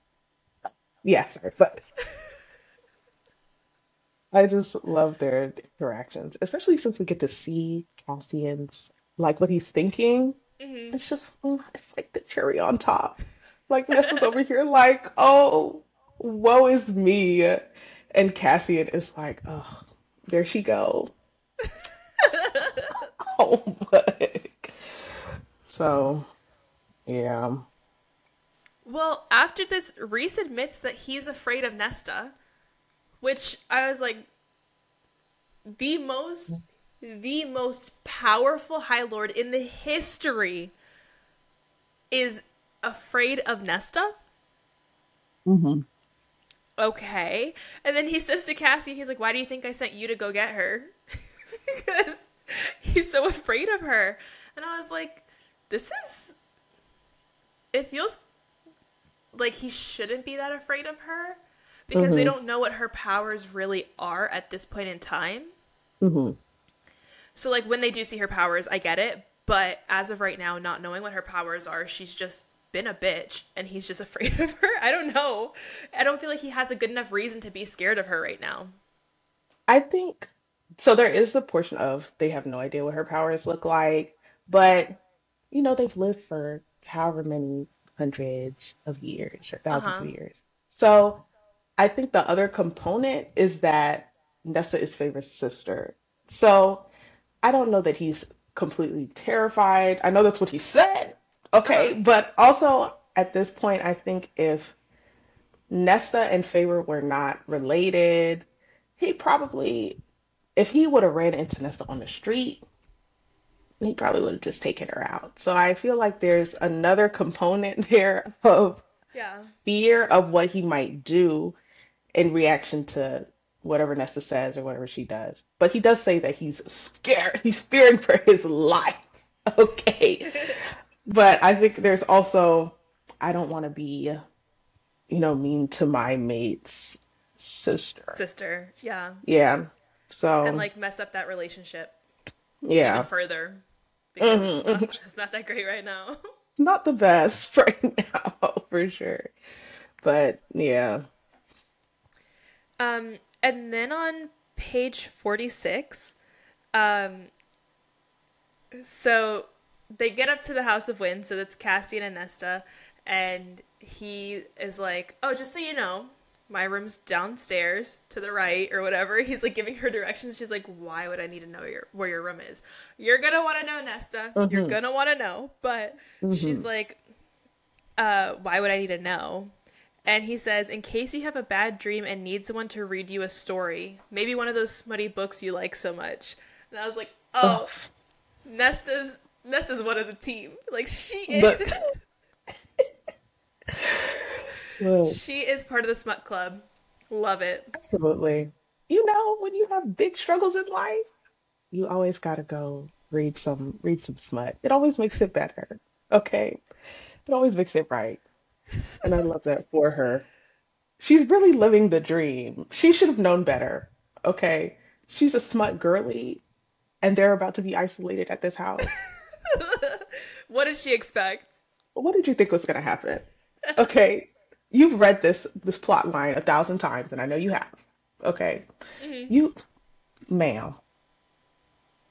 yeah, 1.04 1.28
sorry, 1.28 1.54
sorry. 1.54 1.70
I 4.32 4.46
just 4.46 4.74
love 4.84 5.18
their 5.18 5.52
interactions, 5.78 6.36
especially 6.40 6.76
since 6.78 6.98
we 6.98 7.04
get 7.04 7.20
to 7.20 7.28
see 7.28 7.86
Cassian's, 8.06 8.90
like 9.18 9.40
what 9.40 9.50
he's 9.50 9.70
thinking. 9.70 10.34
hmm 10.60 10.94
It's 10.94 11.08
just, 11.08 11.40
mm, 11.42 11.60
it's 11.74 11.96
like 11.96 12.12
the 12.12 12.20
cherry 12.20 12.58
on 12.58 12.78
top. 12.78 13.20
Like 13.68 13.88
Nessa's 13.88 14.22
over 14.22 14.42
here, 14.42 14.64
like, 14.64 15.12
oh, 15.16 15.84
woe 16.18 16.66
is 16.66 16.92
me. 16.92 17.44
And 18.10 18.34
Cassian 18.34 18.88
is 18.88 19.16
like, 19.16 19.42
oh, 19.46 19.82
there 20.28 20.44
she 20.44 20.62
go. 20.62 21.08
Oh, 23.38 23.76
but. 23.90 24.40
So, 25.68 26.24
yeah. 27.06 27.58
Well, 28.92 29.24
after 29.30 29.64
this, 29.64 29.94
Rhys 29.98 30.36
admits 30.36 30.78
that 30.80 30.94
he's 30.94 31.26
afraid 31.26 31.64
of 31.64 31.72
Nesta, 31.72 32.32
which 33.20 33.56
I 33.70 33.88
was 33.88 34.02
like, 34.02 34.18
the 35.64 35.96
most, 35.96 36.60
the 37.00 37.46
most 37.46 38.04
powerful 38.04 38.80
High 38.80 39.04
Lord 39.04 39.30
in 39.30 39.50
the 39.50 39.62
history 39.62 40.72
is 42.10 42.42
afraid 42.82 43.38
of 43.40 43.62
Nesta. 43.62 44.10
hmm 45.44 45.80
Okay, 46.78 47.54
and 47.84 47.96
then 47.96 48.08
he 48.08 48.18
says 48.18 48.44
to 48.44 48.54
Cassie, 48.54 48.94
he's 48.94 49.08
like, 49.08 49.20
"Why 49.20 49.32
do 49.32 49.38
you 49.38 49.46
think 49.46 49.64
I 49.64 49.72
sent 49.72 49.92
you 49.92 50.08
to 50.08 50.16
go 50.16 50.32
get 50.32 50.54
her?" 50.54 50.84
because 51.76 52.26
he's 52.80 53.10
so 53.10 53.26
afraid 53.26 53.68
of 53.68 53.80
her, 53.80 54.18
and 54.56 54.64
I 54.64 54.78
was 54.78 54.90
like, 54.90 55.22
"This 55.70 55.90
is." 56.04 56.34
It 57.72 57.88
feels 57.88 58.18
like 59.36 59.54
he 59.54 59.68
shouldn't 59.70 60.24
be 60.24 60.36
that 60.36 60.52
afraid 60.52 60.86
of 60.86 60.98
her 61.00 61.36
because 61.88 62.14
they 62.14 62.24
Mhm. 62.24 62.24
don't 62.24 62.44
know 62.44 62.58
what 62.58 62.74
her 62.74 62.88
powers 62.88 63.48
really 63.52 63.86
are 63.98 64.28
at 64.28 64.50
this 64.50 64.64
point 64.64 64.88
in 64.88 64.98
time. 64.98 65.44
hmm 66.00 66.32
So 67.34 67.50
like 67.50 67.64
when 67.64 67.80
they 67.80 67.90
do 67.90 68.04
see 68.04 68.18
her 68.18 68.28
powers, 68.28 68.68
I 68.68 68.78
get 68.78 68.98
it, 68.98 69.24
but 69.46 69.80
as 69.88 70.10
of 70.10 70.20
right 70.20 70.38
now, 70.38 70.58
not 70.58 70.80
knowing 70.82 71.02
what 71.02 71.12
her 71.12 71.22
powers 71.22 71.66
are, 71.66 71.86
she's 71.86 72.14
just 72.14 72.46
been 72.72 72.86
a 72.86 72.94
bitch 72.94 73.42
and 73.56 73.68
he's 73.68 73.86
just 73.86 74.00
afraid 74.00 74.38
of 74.40 74.52
her. 74.54 74.68
I 74.80 74.90
don't 74.90 75.12
know. 75.12 75.52
I 75.96 76.04
don't 76.04 76.20
feel 76.20 76.30
like 76.30 76.40
he 76.40 76.50
has 76.50 76.70
a 76.70 76.76
good 76.76 76.90
enough 76.90 77.12
reason 77.12 77.40
to 77.42 77.50
be 77.50 77.64
scared 77.64 77.98
of 77.98 78.06
her 78.06 78.20
right 78.20 78.40
now. 78.40 78.68
I 79.66 79.80
think 79.80 80.28
so. 80.78 80.94
There 80.94 81.12
is 81.12 81.32
the 81.32 81.42
portion 81.42 81.78
of 81.78 82.12
they 82.18 82.30
have 82.30 82.46
no 82.46 82.58
idea 82.60 82.84
what 82.84 82.94
her 82.94 83.04
powers 83.04 83.44
look 83.46 83.64
like, 83.64 84.16
but 84.48 85.00
you 85.50 85.62
know, 85.62 85.74
they've 85.74 85.96
lived 85.96 86.20
for 86.20 86.62
however 86.84 87.22
many 87.24 87.68
hundreds 87.98 88.74
of 88.86 88.98
years 89.00 89.52
or 89.52 89.58
1000s 89.58 89.86
Uh-huh. 89.86 90.04
of 90.04 90.10
years. 90.10 90.42
So 90.68 91.24
I 91.76 91.88
think 91.88 92.12
the 92.12 92.26
other 92.28 92.48
component 92.48 93.28
is 93.36 93.60
that 93.60 94.12
Nessa 94.44 94.80
is 94.80 94.94
Feyre's 94.96 95.30
sister. 95.30 95.94
So 96.28 96.86
I 97.42 97.52
don't 97.52 97.70
know 97.70 97.82
that 97.82 97.96
he's 97.96 98.24
completely 98.54 99.06
terrified. 99.14 100.00
I 100.04 100.10
know 100.10 100.22
that's 100.22 100.40
what 100.40 100.50
he 100.50 100.58
said. 100.58 101.16
Okay, 101.54 101.92
but 101.94 102.32
also 102.38 102.94
at 103.14 103.32
this 103.32 103.50
point, 103.50 103.84
I 103.84 103.94
think 103.94 104.30
if 104.36 104.74
Nesta 105.68 106.18
and 106.20 106.44
Favor 106.44 106.80
were 106.82 107.02
not 107.02 107.40
related, 107.46 108.44
he 108.96 109.12
probably, 109.12 110.00
if 110.56 110.70
he 110.70 110.86
would 110.86 111.02
have 111.02 111.14
ran 111.14 111.34
into 111.34 111.62
Nesta 111.62 111.84
on 111.88 111.98
the 111.98 112.06
street, 112.06 112.62
he 113.82 113.94
probably 113.94 114.22
would 114.22 114.32
have 114.34 114.40
just 114.40 114.62
taken 114.62 114.88
her 114.88 115.02
out. 115.02 115.38
So 115.38 115.54
I 115.54 115.74
feel 115.74 115.96
like 115.96 116.20
there's 116.20 116.54
another 116.60 117.08
component 117.08 117.88
there 117.90 118.32
of 118.44 118.82
Yeah. 119.14 119.42
fear 119.64 120.04
of 120.04 120.30
what 120.30 120.50
he 120.50 120.62
might 120.62 121.04
do 121.04 121.54
in 122.14 122.32
reaction 122.32 122.84
to 122.86 123.26
whatever 123.62 123.94
Nesta 123.94 124.20
says 124.20 124.58
or 124.58 124.64
whatever 124.64 124.86
she 124.86 125.04
does. 125.04 125.42
But 125.58 125.72
he 125.72 125.80
does 125.80 126.00
say 126.02 126.20
that 126.20 126.34
he's 126.34 126.62
scared, 126.72 127.40
he's 127.42 127.60
fearing 127.60 127.98
for 127.98 128.16
his 128.16 128.44
life. 128.44 128.96
Okay. 129.58 130.30
But 131.04 131.42
I 131.42 131.56
think 131.56 131.74
there's 131.74 132.04
also, 132.04 132.76
I 133.20 133.32
don't 133.32 133.50
want 133.50 133.64
to 133.64 133.70
be, 133.70 134.16
you 135.08 135.18
know, 135.18 135.34
mean 135.34 135.66
to 135.68 135.84
my 135.86 136.16
mate's 136.16 136.96
sister. 137.38 138.04
Sister. 138.14 138.72
Yeah. 138.82 139.14
Yeah. 139.24 139.66
So, 140.10 140.46
And 140.46 140.56
like 140.56 140.76
mess 140.76 141.00
up 141.00 141.14
that 141.14 141.26
relationship 141.26 141.92
yeah, 142.62 142.94
even 142.98 143.06
further. 143.06 143.56
Because 144.14 144.42
it's, 144.42 144.64
Mhm. 144.64 144.64
not, 144.64 144.82
it's 145.04 145.16
not 145.16 145.32
that 145.32 145.46
great 145.46 145.66
right 145.66 145.84
now. 145.84 146.16
not 146.58 146.84
the 146.84 146.92
best 146.92 147.56
right 147.56 147.82
now, 147.82 148.64
for 148.70 148.88
sure. 148.88 149.30
But 150.02 150.42
yeah. 150.54 151.02
Um, 152.78 153.18
and 153.42 153.72
then 153.72 153.92
on 153.92 154.30
page 154.56 155.06
46, 155.06 156.14
um, 156.74 157.28
so 158.82 159.46
they 159.96 160.10
get 160.10 160.28
up 160.28 160.40
to 160.42 160.54
the 160.54 160.62
House 160.62 160.88
of 160.88 161.00
Wind, 161.00 161.26
so 161.26 161.36
that's 161.36 161.54
Cassian 161.54 162.02
and 162.02 162.14
Nesta, 162.14 162.64
and 163.06 163.62
he 163.78 164.42
is 164.58 164.78
like, 164.78 165.16
oh, 165.22 165.34
just 165.34 165.52
so 165.52 165.58
you 165.58 165.74
know, 165.74 166.06
my 166.52 166.64
room's 166.64 166.98
downstairs 166.98 168.02
to 168.10 168.20
the 168.20 168.30
right 168.30 168.68
or 168.72 168.82
whatever. 168.82 169.20
He's 169.22 169.42
like 169.42 169.54
giving 169.54 169.74
her 169.76 169.88
directions. 169.90 170.36
She's 170.36 170.50
like, 170.50 170.66
why 170.66 171.08
would 171.08 171.18
I 171.18 171.26
need 171.26 171.40
to 171.40 171.46
know 171.48 171.64
your 171.64 171.86
where 171.92 172.08
your 172.08 172.22
room 172.22 172.40
is? 172.40 172.62
You're 172.98 173.18
gonna 173.18 173.42
want 173.42 173.58
to 173.60 173.66
know, 173.66 173.80
Nesta. 173.82 174.32
You're 174.50 174.64
Mhm. 174.66 174.68
gonna 174.68 174.92
want 174.92 175.08
to 175.08 175.16
know. 175.16 175.50
But 175.62 175.96
she's 176.34 176.64
like, 176.64 176.98
uh, 177.98 178.34
why 178.42 178.60
would 178.60 178.70
I 178.70 178.78
need 178.78 178.88
to 178.88 178.98
know? 178.98 179.50
And 180.04 180.24
he 180.24 180.36
says, 180.36 180.68
in 180.68 180.82
case 180.82 181.14
you 181.14 181.22
have 181.22 181.36
a 181.36 181.42
bad 181.44 181.78
dream 181.78 182.04
and 182.04 182.24
need 182.24 182.44
someone 182.44 182.68
to 182.68 182.84
read 182.84 183.08
you 183.08 183.22
a 183.22 183.28
story, 183.28 184.00
maybe 184.10 184.34
one 184.34 184.48
of 184.48 184.54
those 184.54 184.70
smutty 184.72 185.06
books 185.08 185.42
you 185.42 185.52
like 185.52 185.74
so 185.76 185.92
much. 185.92 186.36
And 186.70 186.78
I 186.80 186.86
was 186.86 186.96
like, 186.96 187.10
oh, 187.34 187.68
Nesta's 188.44 189.18
Nesta's 189.44 189.82
one 189.82 189.98
of 189.98 190.06
the 190.06 190.12
team. 190.14 190.52
Like 190.70 190.88
she 190.88 191.18
is. 191.18 191.42
But- 191.42 191.62
Look, 194.82 195.14
she 195.14 195.40
is 195.40 195.64
part 195.64 195.84
of 195.84 195.88
the 195.88 195.94
smut 195.94 196.24
club. 196.24 196.62
Love 197.10 197.42
it. 197.42 197.68
absolutely. 197.74 198.50
You 198.88 199.04
know, 199.04 199.36
when 199.40 199.54
you 199.54 199.66
have 199.68 199.96
big 199.96 200.16
struggles 200.16 200.56
in 200.56 200.64
life, 200.66 200.96
you 201.70 201.86
always 201.86 202.18
gotta 202.18 202.42
go 202.42 202.88
read 203.10 203.38
some 203.38 203.78
read 203.82 204.02
some 204.02 204.16
smut. 204.16 204.56
It 204.62 204.72
always 204.72 204.98
makes 204.98 205.20
it 205.20 205.32
better. 205.32 205.78
Okay? 206.10 206.58
It 207.26 207.32
always 207.32 207.56
makes 207.56 207.76
it 207.76 207.86
right. 207.90 208.20
And 209.04 209.14
I 209.14 209.20
love 209.20 209.42
that 209.44 209.70
for 209.70 209.90
her. 209.90 210.24
She's 211.00 211.28
really 211.28 211.52
living 211.52 211.88
the 211.88 212.00
dream. 212.00 212.66
She 212.70 212.92
should 212.92 213.08
have 213.08 213.18
known 213.18 213.44
better. 213.44 213.90
Okay? 214.24 214.78
She's 215.08 215.34
a 215.34 215.40
smut 215.40 215.78
girly, 215.78 216.42
and 217.02 217.16
they're 217.16 217.32
about 217.32 217.56
to 217.56 217.62
be 217.62 217.76
isolated 217.76 218.28
at 218.28 218.40
this 218.40 218.56
house. 218.56 218.84
what 220.48 220.64
did 220.64 220.78
she 220.78 220.94
expect? 220.94 221.58
What 221.94 222.14
did 222.14 222.26
you 222.26 222.34
think 222.34 222.52
was 222.52 222.64
gonna 222.64 222.80
happen? 222.80 223.20
Okay, 223.78 224.30
you've 224.72 224.98
read 224.98 225.22
this 225.22 225.46
this 225.64 225.78
plot 225.78 226.08
line 226.08 226.34
a 226.34 226.40
thousand 226.40 226.78
times, 226.78 227.12
and 227.12 227.20
I 227.20 227.26
know 227.26 227.36
you 227.36 227.50
have. 227.50 227.72
Okay, 228.24 228.64
mm-hmm. 229.02 229.32
you, 229.32 229.54
ma'am, 230.28 230.74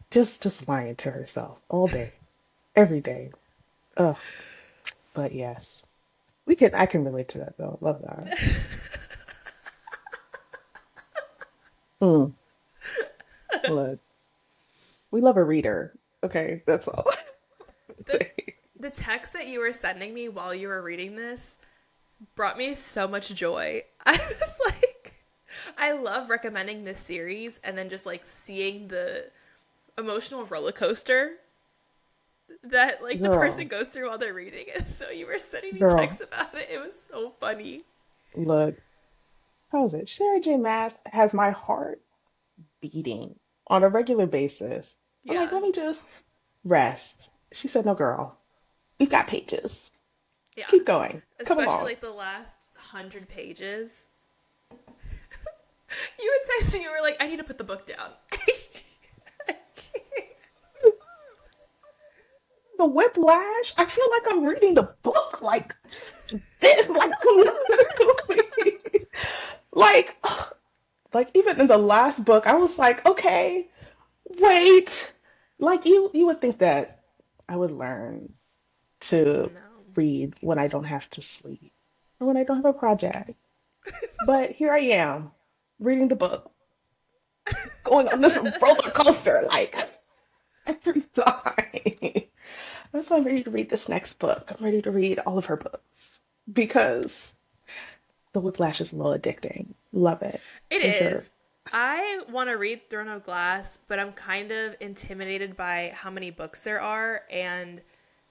just 0.09 0.41
just 0.41 0.67
lying 0.67 0.95
to 0.97 1.11
herself 1.11 1.59
all 1.69 1.87
day, 1.87 2.13
every 2.75 3.01
day. 3.01 3.31
Ugh. 3.97 4.17
But 5.13 5.33
yes, 5.33 5.83
we 6.45 6.55
can. 6.55 6.73
I 6.73 6.85
can 6.85 7.03
relate 7.03 7.29
to 7.29 7.39
that 7.39 7.57
though. 7.57 7.77
Love 7.81 8.01
that. 8.03 8.39
Mm. 12.01 12.33
Look, 13.69 13.99
we 15.11 15.21
love 15.21 15.37
a 15.37 15.43
reader. 15.43 15.93
Okay, 16.23 16.63
that's 16.65 16.87
all. 16.87 17.05
The, 18.05 18.27
the 18.79 18.89
text 18.89 19.33
that 19.33 19.47
you 19.47 19.59
were 19.59 19.73
sending 19.73 20.13
me 20.13 20.27
while 20.27 20.53
you 20.53 20.67
were 20.67 20.81
reading 20.81 21.15
this 21.15 21.59
brought 22.35 22.57
me 22.57 22.73
so 22.73 23.07
much 23.07 23.33
joy. 23.33 23.83
I 24.05 24.11
was 24.11 24.59
like, 24.65 25.13
I 25.77 25.93
love 25.93 26.29
recommending 26.29 26.83
this 26.83 26.99
series 26.99 27.59
and 27.63 27.77
then 27.77 27.89
just 27.89 28.05
like 28.05 28.23
seeing 28.25 28.87
the 28.87 29.29
emotional 29.97 30.45
roller 30.45 30.71
coaster 30.71 31.33
that 32.63 33.01
like 33.01 33.19
the 33.19 33.29
person 33.29 33.67
goes 33.67 33.89
through 33.89 34.07
while 34.07 34.17
they're 34.17 34.33
reading 34.33 34.65
it. 34.67 34.87
So 34.87 35.09
you 35.09 35.25
were 35.25 35.39
sending 35.39 35.73
me 35.73 35.79
Girl. 35.79 35.97
texts 35.97 36.21
about 36.21 36.53
it. 36.55 36.69
It 36.71 36.79
was 36.79 36.99
so 36.99 37.33
funny. 37.39 37.83
Look, 38.35 38.75
how 39.71 39.87
is 39.87 39.93
it? 39.93 40.09
Sarah 40.09 40.39
J. 40.39 40.57
Maas 40.57 40.99
has 41.05 41.33
my 41.33 41.51
heart 41.51 42.01
beating 42.81 43.35
on 43.67 43.83
a 43.83 43.89
regular 43.89 44.27
basis. 44.27 44.95
I'm 45.29 45.35
like, 45.35 45.51
let 45.51 45.61
me 45.61 45.71
just 45.71 46.21
rest. 46.63 47.29
She 47.51 47.67
said, 47.67 47.85
no, 47.85 47.93
girl, 47.93 48.37
we've 48.99 49.09
got 49.09 49.27
pages. 49.27 49.91
Yeah. 50.55 50.65
Keep 50.67 50.85
going. 50.85 51.21
Come 51.45 51.59
Especially 51.59 51.85
like 51.85 52.01
the 52.01 52.11
last 52.11 52.71
hundred 52.75 53.29
pages. 53.29 54.05
you 54.71 54.77
would 56.19 56.59
text 56.59 56.73
me, 56.75 56.83
you 56.83 56.91
were 56.91 57.01
like, 57.01 57.17
I 57.19 57.27
need 57.27 57.37
to 57.37 57.43
put 57.43 57.57
the 57.57 57.63
book 57.63 57.85
down. 57.85 58.11
The 62.81 62.87
whiplash. 62.87 63.75
I 63.77 63.85
feel 63.85 64.05
like 64.09 64.23
I'm 64.31 64.43
reading 64.43 64.73
the 64.73 64.91
book 65.03 65.39
like 65.43 65.75
this, 66.61 66.89
like 66.89 67.11
like, 69.71 70.17
like 71.13 71.29
even 71.35 71.61
in 71.61 71.67
the 71.67 71.77
last 71.77 72.25
book, 72.25 72.47
I 72.47 72.55
was 72.55 72.79
like, 72.79 73.05
okay, 73.05 73.69
wait. 74.39 75.13
Like 75.59 75.85
you, 75.85 76.09
you 76.11 76.25
would 76.25 76.41
think 76.41 76.57
that 76.57 77.03
I 77.47 77.55
would 77.55 77.69
learn 77.69 78.33
to 79.01 79.51
No. 79.53 79.70
Read 79.95 80.35
when 80.41 80.59
I 80.59 80.67
don't 80.67 80.83
have 80.85 81.09
to 81.11 81.21
sleep 81.21 81.73
or 82.19 82.27
when 82.27 82.37
I 82.37 82.43
don't 82.43 82.57
have 82.57 82.65
a 82.65 82.73
project. 82.73 83.31
But 84.25 84.51
here 84.51 84.71
I 84.71 84.79
am, 84.79 85.31
reading 85.79 86.07
the 86.07 86.15
book, 86.15 86.51
going 87.83 88.07
on 88.07 88.21
this 88.21 88.37
roller 88.61 88.91
coaster, 88.93 89.41
like 89.47 89.75
every 90.67 91.01
time. 91.01 92.23
That's 92.91 93.09
why 93.09 93.17
I'm 93.17 93.23
ready 93.23 93.43
to 93.43 93.51
read 93.51 93.69
this 93.69 93.89
next 93.89 94.19
book. 94.19 94.51
I'm 94.51 94.63
ready 94.63 94.81
to 94.81 94.91
read 94.91 95.19
all 95.19 95.37
of 95.37 95.45
her 95.45 95.57
books 95.57 96.19
because 96.51 97.33
the 98.33 98.39
whiplash 98.39 98.81
is 98.81 98.91
a 98.91 98.97
little 98.97 99.17
addicting. 99.17 99.73
Love 99.93 100.21
it. 100.21 100.41
It 100.69 100.81
For 100.81 100.91
sure. 100.91 101.17
is. 101.17 101.31
I 101.73 102.21
want 102.29 102.49
to 102.49 102.53
read 102.57 102.89
Throne 102.89 103.07
of 103.07 103.23
Glass, 103.23 103.79
but 103.87 103.99
I'm 103.99 104.13
kind 104.13 104.51
of 104.51 104.75
intimidated 104.79 105.55
by 105.55 105.93
how 105.95 106.09
many 106.09 106.31
books 106.31 106.61
there 106.61 106.81
are 106.81 107.23
and 107.31 107.81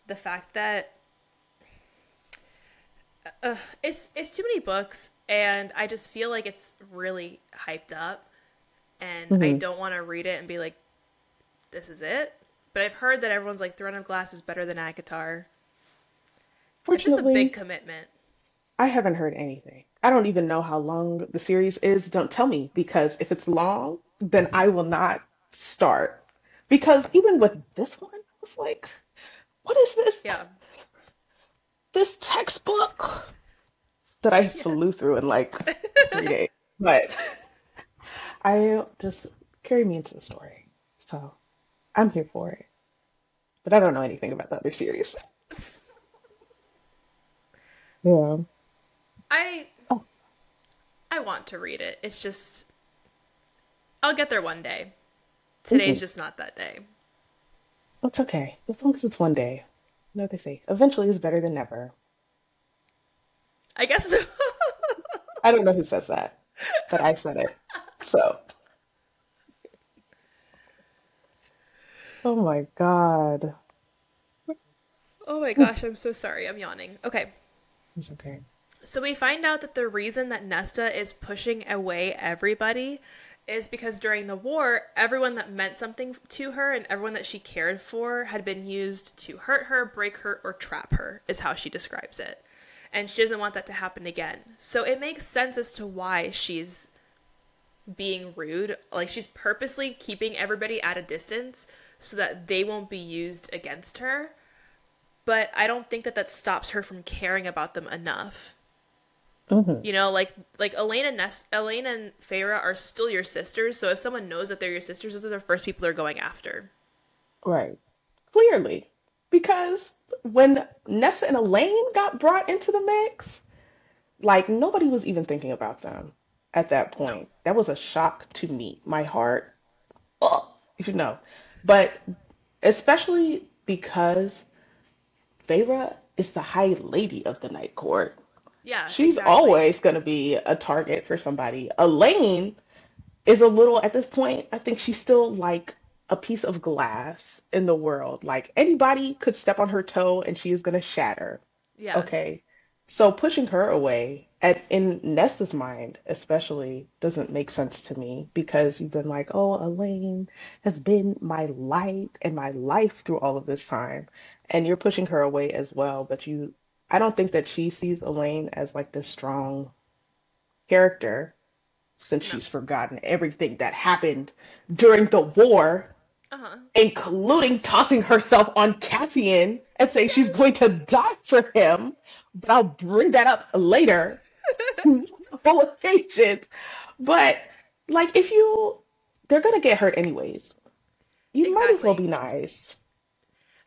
the 0.07 0.17
fact 0.17 0.55
that 0.55 0.93
uh, 3.43 3.57
it's 3.83 4.09
it's 4.15 4.31
too 4.31 4.43
many 4.43 4.61
books, 4.61 5.11
and 5.29 5.73
I 5.77 5.87
just 5.87 6.11
feel 6.11 6.31
like 6.31 6.47
it's 6.47 6.75
really 6.93 7.41
hyped 7.67 7.93
up, 7.95 8.27
and 9.01 9.37
I 9.41 9.53
Mhm. 9.53 9.61
don't 9.61 9.79
want 9.79 9.95
to 9.95 10.03
read 10.03 10.27
it 10.27 10.39
and 10.39 10.49
be 10.49 10.59
like, 10.59 10.77
"This 11.73 11.89
is 11.89 12.03
it." 12.03 12.35
But 12.75 12.85
I've 12.85 12.95
heard 12.95 13.23
that 13.23 13.33
everyone's 13.33 13.61
like 13.61 13.77
Throne 13.77 13.95
of 13.97 14.05
Glass 14.05 14.35
is 14.35 14.43
better 14.43 14.67
than 14.67 14.79
ACOTAR. 14.79 15.47
It's 16.93 17.03
just 17.03 17.19
a 17.19 17.23
big 17.23 17.53
commitment. 17.53 18.09
I 18.81 18.87
haven't 18.89 19.15
heard 19.15 19.35
anything. 19.35 19.85
I 20.03 20.11
don't 20.11 20.27
even 20.27 20.49
know 20.49 20.61
how 20.61 20.79
long 20.79 21.19
the 21.19 21.39
series 21.39 21.79
is. 21.79 22.09
Don't 22.09 22.33
tell 22.33 22.49
me 22.49 22.73
because 22.75 23.17
if 23.21 23.31
it's 23.31 23.47
long, 23.47 24.01
then 24.19 24.49
I 24.53 24.67
will 24.69 24.83
not 24.83 25.23
start. 25.53 26.25
Because 26.69 27.07
even 27.15 27.39
with 27.39 27.63
this 27.77 28.01
one, 28.01 28.11
I 28.13 28.37
was 28.41 28.59
like, 28.59 28.91
what 29.65 29.79
is 29.79 29.95
this? 29.97 30.25
Yeah. 30.25 30.47
This 31.93 32.17
textbook 32.21 33.35
that 34.23 34.33
I 34.33 34.47
flew 34.47 34.93
through 34.93 35.17
in 35.17 35.27
like 35.29 35.57
three 36.13 36.29
days. 36.37 36.49
But 36.79 37.03
I 38.45 38.85
just 39.01 39.27
carry 39.63 39.85
me 39.85 39.97
into 39.97 40.15
the 40.15 40.21
story. 40.21 40.69
So 40.99 41.35
I'm 41.95 42.11
here 42.11 42.25
for 42.25 42.51
it. 42.51 42.67
But 43.65 43.73
I 43.73 43.81
don't 43.81 43.95
know 43.95 44.03
anything 44.03 44.33
about 44.33 44.51
the 44.51 44.57
other 44.57 44.73
series. 44.73 45.35
Yeah. 48.03 48.39
I 49.31 49.67
Oh. 49.91 50.03
I 51.11 51.19
want 51.21 51.47
to 51.49 51.59
read 51.59 51.83
it. 51.83 51.99
It's 52.03 52.23
just 52.23 52.65
I'll 54.03 54.15
get 54.15 54.31
there 54.31 54.41
one 54.41 54.63
day. 54.63 54.95
Today's 55.65 55.99
Mhm. 55.99 56.01
just 56.01 56.17
not 56.17 56.39
that 56.39 56.57
day. 56.57 56.79
It's 58.03 58.19
okay. 58.21 58.57
As 58.71 58.83
long 58.83 58.95
as 58.95 59.05
it's 59.05 59.19
one 59.19 59.35
day. 59.35 59.65
What 60.13 60.31
they 60.31 60.39
say? 60.39 60.63
Eventually 60.69 61.09
is 61.09 61.19
better 61.19 61.41
than 61.41 61.55
never. 61.55 61.93
I 63.77 63.87
guess 63.87 64.11
so. 64.11 64.19
I 65.45 65.53
don't 65.53 65.65
know 65.65 65.73
who 65.73 65.85
says 65.85 66.07
that, 66.09 66.39
but 66.91 67.01
I 67.01 67.15
said 67.15 67.37
it. 67.37 67.57
So. 68.01 68.39
Oh 72.25 72.37
my 72.37 72.67
God. 72.75 73.55
oh 75.27 75.41
my 75.41 75.53
gosh, 75.55 75.83
I'm 75.83 75.97
so 75.97 76.13
sorry. 76.13 76.49
I'm 76.49 76.59
yawning. 76.59 76.97
Okay. 77.05 77.33
It's 77.97 78.11
okay. 78.13 78.41
So 78.83 79.03
we 79.03 79.15
find 79.15 79.45
out 79.45 79.61
that 79.61 79.75
the 79.75 79.89
reason 79.89 80.31
that 80.31 80.45
Nesta 80.45 80.99
is 80.99 81.13
pushing 81.13 81.69
away 81.71 82.15
everybody 82.15 83.01
is 83.47 83.69
because 83.69 83.99
during 83.99 84.27
the 84.27 84.37
war, 84.37 84.83
everyone 84.97 85.35
that 85.35 85.53
meant 85.53 85.77
something 85.77 86.17
to 86.29 86.53
her 86.53 86.73
and 86.73 86.87
everyone 86.89 87.15
that 87.15 87.27
she 87.27 87.39
cared 87.39 87.81
for 87.81 88.25
had 88.25 88.45
been 88.45 88.67
used 88.67 89.17
to 89.19 89.39
hurt 89.39 89.67
her, 89.67 89.85
break 89.85 90.19
her, 90.19 90.41
or 90.45 90.53
trap 90.53 90.93
her, 90.93 91.23
is 91.27 91.41
how 91.41 91.55
she 91.55 91.69
describes 91.69 92.21
it. 92.21 92.45
And 92.93 93.11
she 93.11 93.23
doesn't 93.23 93.41
want 93.41 93.55
that 93.55 93.67
to 93.67 93.73
happen 93.73 94.07
again. 94.07 94.39
So 94.59 94.85
it 94.85 95.01
makes 95.01 95.27
sense 95.27 95.59
as 95.59 95.73
to 95.73 95.87
why 95.87 96.31
she's 96.31 96.89
being 97.97 98.33
rude. 98.37 98.77
Like 98.93 99.09
she's 99.09 99.27
purposely 99.29 99.93
keeping 99.93 100.37
everybody 100.37 100.81
at 100.83 100.99
a 100.99 101.03
distance 101.03 101.67
so 101.99 102.17
that 102.17 102.47
they 102.47 102.65
won't 102.65 102.91
be 102.91 102.99
used 102.99 103.51
against 103.53 103.99
her. 103.99 104.31
But 105.25 105.51
I 105.55 105.67
don't 105.67 105.89
think 105.89 106.05
that 106.05 106.15
that 106.15 106.31
stops 106.31 106.71
her 106.71 106.83
from 106.83 107.03
caring 107.03 107.47
about 107.47 107.75
them 107.75 107.87
enough. 107.89 108.55
Hmm 109.51 109.81
You 109.83 109.93
know, 109.93 110.11
like 110.11 110.33
like 110.59 110.75
Elain 110.77 111.07
and 111.07 111.17
Ness, 111.17 111.45
Elain 111.53 111.85
and 111.85 112.13
Feyre 112.23 112.59
are 112.59 112.75
still 112.75 113.11
your 113.11 113.25
sisters. 113.25 113.77
So 113.77 113.89
if 113.89 113.99
someone 113.99 114.29
knows 114.29 114.49
that 114.49 114.61
they're 114.61 114.71
your 114.71 114.81
sisters, 114.81 115.13
those 115.13 115.25
are 115.25 115.29
the 115.29 115.41
first 115.41 115.65
people 115.65 115.83
they're 115.83 115.93
going 115.93 116.21
after. 116.21 116.71
Right. 117.45 117.77
Clearly. 118.33 118.89
Because 119.31 119.95
when 120.23 120.67
Nessa 120.87 121.27
and 121.27 121.37
Elain 121.37 121.93
got 121.95 122.21
brought 122.21 122.49
into 122.49 122.73
the 122.73 122.81
mix, 122.81 123.41
like 124.23 124.49
nobody 124.49 124.87
was 124.87 125.05
even 125.05 125.25
thinking 125.25 125.53
about 125.53 125.83
them 125.83 126.13
at 126.55 126.69
that 126.71 126.93
point. 126.93 127.29
That 127.45 127.57
was 127.57 127.69
a 127.69 127.77
shock 127.77 128.33
to 128.35 128.49
me. 128.49 128.81
My 128.85 129.03
heart, 129.03 129.53
oh, 130.21 130.49
you 130.79 130.93
know. 130.93 131.19
But 131.65 131.93
especially 132.63 133.49
because 133.67 134.45
Feyre 135.49 135.97
is 136.17 136.31
the 136.31 136.41
high 136.41 136.77
lady 136.81 137.25
of 137.27 137.41
the 137.41 137.49
night 137.49 137.75
court. 137.75 138.17
Yeah, 138.63 138.89
She's 138.89 139.17
exactly. 139.17 139.33
always 139.33 139.81
going 139.81 139.95
to 139.95 140.01
be 140.01 140.35
a 140.35 140.57
target 140.57 141.07
for 141.07 141.17
somebody. 141.17 141.71
Elain 141.79 142.57
is 143.27 143.41
a 143.41 143.49
little, 143.49 143.81
at 143.83 143.93
this 143.93 144.07
point, 144.07 144.47
I 144.53 144.59
think 144.59 144.79
she's 144.79 144.99
still 144.99 145.33
like 145.33 145.75
a 146.09 146.17
piece 146.17 146.45
of 146.45 146.61
glass 146.61 147.41
in 147.53 147.67
the 147.67 147.75
world. 147.75 148.25
Like 148.25 148.53
anybody 148.57 149.15
could 149.15 149.37
step 149.37 149.61
on 149.61 149.71
her 149.71 149.83
toe 149.83 150.23
and 150.23 150.37
she 150.37 150.51
is 150.51 150.63
going 150.63 150.75
to 150.75 150.81
shatter. 150.81 151.41
Yeah. 151.77 152.01
Okay. 152.01 152.43
So 152.89 153.13
pushing 153.13 153.47
her 153.49 153.69
away, 153.69 154.29
at, 154.43 154.63
in 154.71 155.01
Nesta's 155.03 155.55
mind 155.55 155.99
especially, 156.07 156.89
doesn't 157.01 157.31
make 157.31 157.51
sense 157.51 157.83
to 157.83 157.99
me 157.99 158.29
because 158.35 158.81
you've 158.81 158.91
been 158.91 159.09
like, 159.09 159.35
oh, 159.35 159.55
Elain 159.65 160.29
has 160.63 160.81
been 160.81 161.17
my 161.21 161.45
light 161.47 162.11
and 162.23 162.35
my 162.35 162.51
life 162.51 163.03
through 163.03 163.21
all 163.21 163.37
of 163.37 163.47
this 163.47 163.67
time. 163.69 164.09
And 164.49 164.67
you're 164.67 164.77
pushing 164.77 165.07
her 165.07 165.21
away 165.21 165.51
as 165.51 165.73
well. 165.73 166.05
But 166.05 166.27
you, 166.27 166.55
I 166.91 166.99
don't 166.99 167.17
think 167.17 167.33
that 167.33 167.47
she 167.49 167.71
sees 167.71 168.03
Elain 168.03 168.51
as 168.53 168.75
like 168.75 168.93
this 168.93 169.09
strong 169.09 169.71
character 170.69 171.35
since 171.99 172.25
No. 172.33 172.39
she's 172.39 172.49
forgotten 172.49 173.01
everything 173.03 173.57
that 173.59 173.75
happened 173.75 174.33
during 174.73 175.07
the 175.07 175.21
war 175.21 175.95
Uh 176.33 176.39
huh. 176.39 176.57
including 176.75 177.61
tossing 177.61 178.03
herself 178.03 178.51
on 178.57 178.75
Cassian 178.81 179.61
and 179.77 179.91
saying 179.91 180.09
she's 180.11 180.31
going 180.31 180.55
to 180.55 180.69
die 180.69 181.15
for 181.23 181.51
him. 181.55 181.97
But 182.35 182.51
I'll 182.51 182.65
bring 182.65 183.13
that 183.13 183.27
up 183.27 183.49
later. 183.55 184.21
Multiple 184.85 185.61
occasions. 185.63 186.49
But 186.99 187.39
like 187.89 188.17
if 188.17 188.31
you 188.31 188.79
they're 189.29 189.41
gonna 189.41 189.61
get 189.61 189.79
hurt 189.79 189.95
anyways. 189.97 190.55
You 191.33 191.55
might 191.55 191.71
as 191.71 191.83
well 191.85 191.95
be 191.95 192.07
nice. 192.09 192.77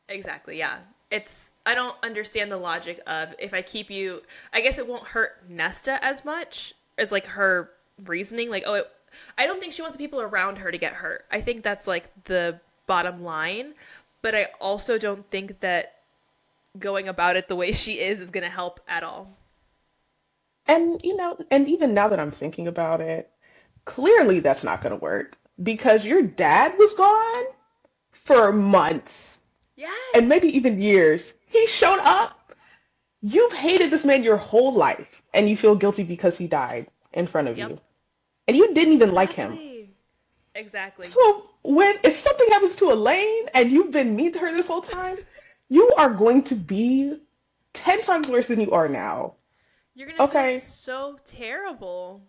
Exactly. 0.09 0.57
Yeah. 0.57 0.79
It's 1.13 1.53
I 1.63 1.75
don't 1.75 1.95
understand 2.01 2.51
the 2.51 2.57
logic 2.57 2.99
of 3.05 3.35
if 3.37 3.53
I 3.53 3.61
keep 3.61 3.91
you. 3.91 4.23
I 4.51 4.61
guess 4.61 4.79
it 4.79 4.87
won't 4.87 5.05
hurt 5.05 5.43
Nesta 5.47 6.03
as 6.03 6.25
much 6.25 6.73
as 6.97 7.11
like 7.11 7.27
her 7.27 7.69
reasoning. 8.03 8.49
Like, 8.49 8.63
oh, 8.65 8.73
it, 8.73 8.91
I 9.37 9.45
don't 9.45 9.59
think 9.59 9.73
she 9.73 9.83
wants 9.83 9.95
the 9.95 10.03
people 10.03 10.21
around 10.21 10.57
her 10.57 10.71
to 10.71 10.77
get 10.79 10.93
hurt. 10.93 11.23
I 11.31 11.39
think 11.39 11.61
that's 11.61 11.85
like 11.85 12.09
the 12.23 12.59
bottom 12.87 13.23
line. 13.23 13.75
But 14.23 14.33
I 14.33 14.47
also 14.59 14.97
don't 14.97 15.29
think 15.29 15.59
that 15.59 15.99
going 16.79 17.07
about 17.07 17.35
it 17.35 17.47
the 17.47 17.55
way 17.55 17.73
she 17.73 17.99
is 17.99 18.19
is 18.19 18.31
going 18.31 18.43
to 18.43 18.49
help 18.49 18.79
at 18.87 19.03
all. 19.03 19.37
And 20.65 20.99
you 21.03 21.15
know, 21.15 21.37
and 21.51 21.67
even 21.67 21.93
now 21.93 22.07
that 22.07 22.19
I'm 22.19 22.31
thinking 22.31 22.67
about 22.67 23.01
it, 23.01 23.29
clearly 23.85 24.39
that's 24.39 24.63
not 24.63 24.81
going 24.81 24.97
to 24.97 24.99
work 24.99 25.37
because 25.61 26.07
your 26.07 26.23
dad 26.23 26.73
was 26.79 26.95
gone 26.95 27.43
for 28.13 28.51
months 28.51 29.37
and 30.15 30.29
maybe 30.29 30.47
even 30.57 30.81
years. 30.81 31.33
He 31.47 31.67
showed 31.67 31.99
up. 31.99 32.39
You've 33.21 33.53
hated 33.53 33.89
this 33.89 34.03
man 34.05 34.23
your 34.23 34.37
whole 34.37 34.73
life 34.73 35.21
and 35.33 35.49
you 35.49 35.55
feel 35.55 35.75
guilty 35.75 36.03
because 36.03 36.37
he 36.37 36.47
died 36.47 36.87
in 37.13 37.25
front 37.27 37.47
of 37.47 37.57
Yep. 37.57 37.69
you. 37.69 37.79
And 38.47 38.57
you 38.57 38.73
didn't 38.73 38.93
even 38.93 39.13
like 39.13 39.33
him. 39.33 39.51
Exactly. 39.53 39.89
Exactly. 40.55 41.07
So 41.07 41.49
when 41.63 41.97
if 42.03 42.19
something 42.19 42.47
happens 42.49 42.75
to 42.77 42.91
Elain 42.91 43.47
and 43.53 43.71
you've 43.71 43.91
been 43.91 44.15
mean 44.15 44.33
to 44.33 44.39
her 44.39 44.51
this 44.51 44.67
whole 44.67 44.81
time, 44.81 45.17
you 45.69 45.93
are 45.97 46.09
going 46.09 46.43
to 46.43 46.55
be 46.55 47.17
10 47.73 48.01
times 48.01 48.29
worse 48.29 48.47
than 48.47 48.59
you 48.59 48.71
are 48.71 48.89
now. 48.89 49.35
You're 49.95 50.07
gonna 50.07 50.19
feel 50.19 50.29
Okay. 50.29 50.59
so 50.59 51.17
terrible. 51.25 52.21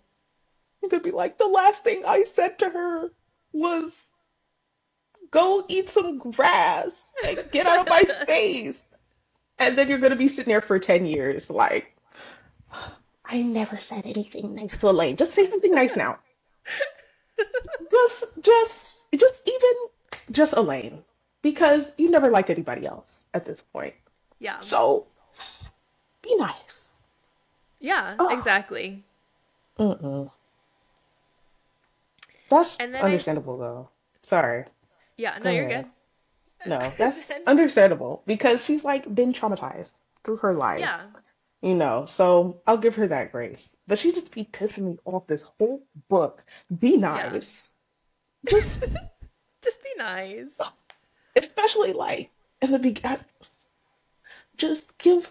You're 0.80 0.90
gonna 0.90 1.02
be 1.02 1.10
like, 1.10 1.38
the 1.38 1.48
last 1.48 1.82
thing 1.84 2.04
I 2.06 2.24
said 2.24 2.58
to 2.60 2.70
her 2.70 3.10
was 3.52 4.10
go 5.30 5.64
eat 5.68 5.90
some 5.90 6.18
grass. 6.18 7.10
Like, 7.22 7.50
get 7.52 7.66
out 7.66 7.80
of 7.80 7.88
my 7.88 8.02
face. 8.26 8.84
And 9.58 9.76
then 9.78 9.88
you're 9.88 9.98
gonna 9.98 10.16
be 10.16 10.28
sitting 10.28 10.50
there 10.52 10.60
for 10.60 10.78
10 10.78 11.06
years, 11.06 11.50
like, 11.50 11.90
I 13.24 13.40
never 13.42 13.78
said 13.78 14.04
anything 14.04 14.54
nice 14.54 14.76
to 14.78 14.88
Elain. 14.90 15.16
Just 15.16 15.32
say 15.34 15.46
something 15.46 15.74
nice 15.74 15.96
now. 15.96 16.18
Just, 17.90 18.24
just, 18.42 18.88
just 19.16 19.42
even, 19.48 19.72
just 20.30 20.52
Elain. 20.54 21.02
Because 21.42 21.92
you 21.98 22.10
never 22.10 22.30
liked 22.30 22.50
anybody 22.50 22.86
else 22.86 23.24
at 23.34 23.44
this 23.44 23.60
point. 23.62 23.94
Yeah. 24.38 24.60
So, 24.60 25.06
be 26.22 26.36
nice. 26.36 26.96
Yeah, 27.80 28.16
Oh, 28.18 28.34
exactly. 28.34 29.04
mm-mm. 29.78 30.30
That's 32.50 32.76
And 32.78 32.94
then 32.94 33.02
I, 33.02 33.06
understandable, 33.06 33.58
though. 33.58 33.88
Sorry. 34.22 34.64
Yeah, 35.16 35.38
no, 35.38 35.44
Go 35.44 35.50
you're 35.50 35.66
ahead. 35.66 35.84
good. 35.84 35.90
No, 36.66 36.90
that's 36.96 37.30
understandable 37.46 38.22
because 38.26 38.64
she's 38.64 38.84
like 38.84 39.12
been 39.14 39.34
traumatized 39.34 40.00
through 40.24 40.38
her 40.38 40.54
life, 40.54 40.80
yeah, 40.80 41.02
you 41.60 41.74
know. 41.74 42.06
So 42.06 42.62
I'll 42.66 42.78
give 42.78 42.94
her 42.96 43.06
that 43.08 43.32
grace. 43.32 43.76
But 43.86 43.98
she 43.98 44.12
just 44.12 44.32
be 44.34 44.44
pissing 44.44 44.84
me 44.84 44.98
off 45.04 45.26
this 45.26 45.42
whole 45.42 45.82
book. 46.08 46.42
Be 46.78 46.92
yeah. 46.92 47.28
nice. 47.30 47.68
Just 48.48 48.82
Just 49.62 49.82
be 49.82 49.90
nice. 49.98 50.58
especially 51.36 51.92
like 51.92 52.30
in 52.62 52.70
the 52.70 52.78
beginning, 52.78 53.18
just 54.56 54.96
give 54.96 55.30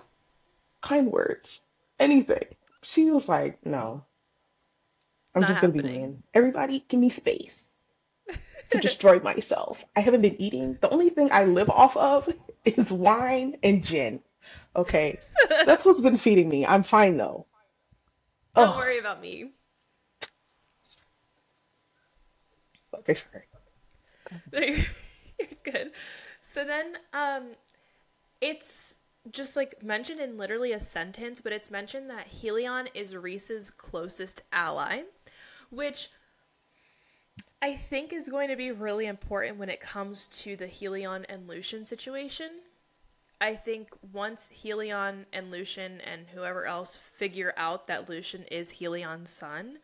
kind 0.81 1.11
words. 1.11 1.61
Anything. 1.99 2.45
She 2.83 3.09
was 3.09 3.27
like, 3.27 3.65
no, 3.65 4.05
I'm 5.33 5.41
Not 5.41 5.47
just 5.47 5.61
gonna 5.61 5.73
be 5.73 5.81
mean. 5.81 6.21
Everybody 6.33 6.85
give 6.87 6.99
me 6.99 7.09
space 7.09 7.72
to 8.71 8.79
destroy 8.79 9.19
myself. 9.19 9.83
I 9.95 10.01
haven't 10.01 10.21
been 10.21 10.41
eating. 10.41 10.77
The 10.81 10.89
only 10.89 11.09
thing 11.09 11.29
I 11.31 11.45
live 11.45 11.69
off 11.69 11.95
of 11.97 12.29
is 12.65 12.91
wine 12.91 13.57
and 13.63 13.83
gin. 13.83 14.21
Okay. 14.75 15.19
That's 15.65 15.85
what's 15.85 16.01
been 16.01 16.17
feeding 16.17 16.49
me. 16.49 16.65
I'm 16.65 16.83
fine 16.83 17.17
though. 17.17 17.47
Don't 18.55 18.75
Oh, 18.75 18.77
worry 18.77 18.99
about 18.99 19.21
me. 19.21 19.51
okay, 22.93 23.13
sorry. 23.15 23.43
No, 24.51 24.59
You're, 24.59 24.75
you're 25.39 25.47
good. 25.63 25.91
So 26.41 26.63
then, 26.65 26.97
um, 27.13 27.51
it's 28.41 28.97
just 29.31 29.55
like 29.55 29.81
mentioned 29.83 30.19
in 30.19 30.37
literally 30.37 30.71
a 30.73 30.79
sentence, 30.79 31.41
but 31.41 31.53
it's 31.53 31.71
mentioned 31.71 32.09
that 32.09 32.27
Helion 32.29 32.87
is 32.93 33.15
Rhys's 33.15 33.71
closest 33.71 34.41
ally, 34.51 35.03
which 35.69 36.09
I 37.63 37.75
think 37.75 38.11
is 38.11 38.27
going 38.27 38.49
to 38.49 38.57
be 38.57 38.71
really 38.71 39.05
important 39.05 39.57
when 39.57 39.69
it 39.69 39.79
comes 39.79 40.27
to 40.43 40.57
the 40.57 40.67
Helion 40.67 41.23
and 41.29 41.47
Lucien 41.47 41.85
situation. 41.85 42.49
I 43.39 43.55
think 43.55 43.87
once 44.11 44.49
Helion 44.53 45.23
and 45.31 45.49
Lucien 45.49 46.01
and 46.01 46.25
whoever 46.33 46.65
else 46.65 46.97
figure 46.97 47.53
out 47.55 47.87
that 47.87 48.09
Lucien 48.09 48.43
is 48.51 48.73
Helion's 48.73 49.29
son 49.29 49.77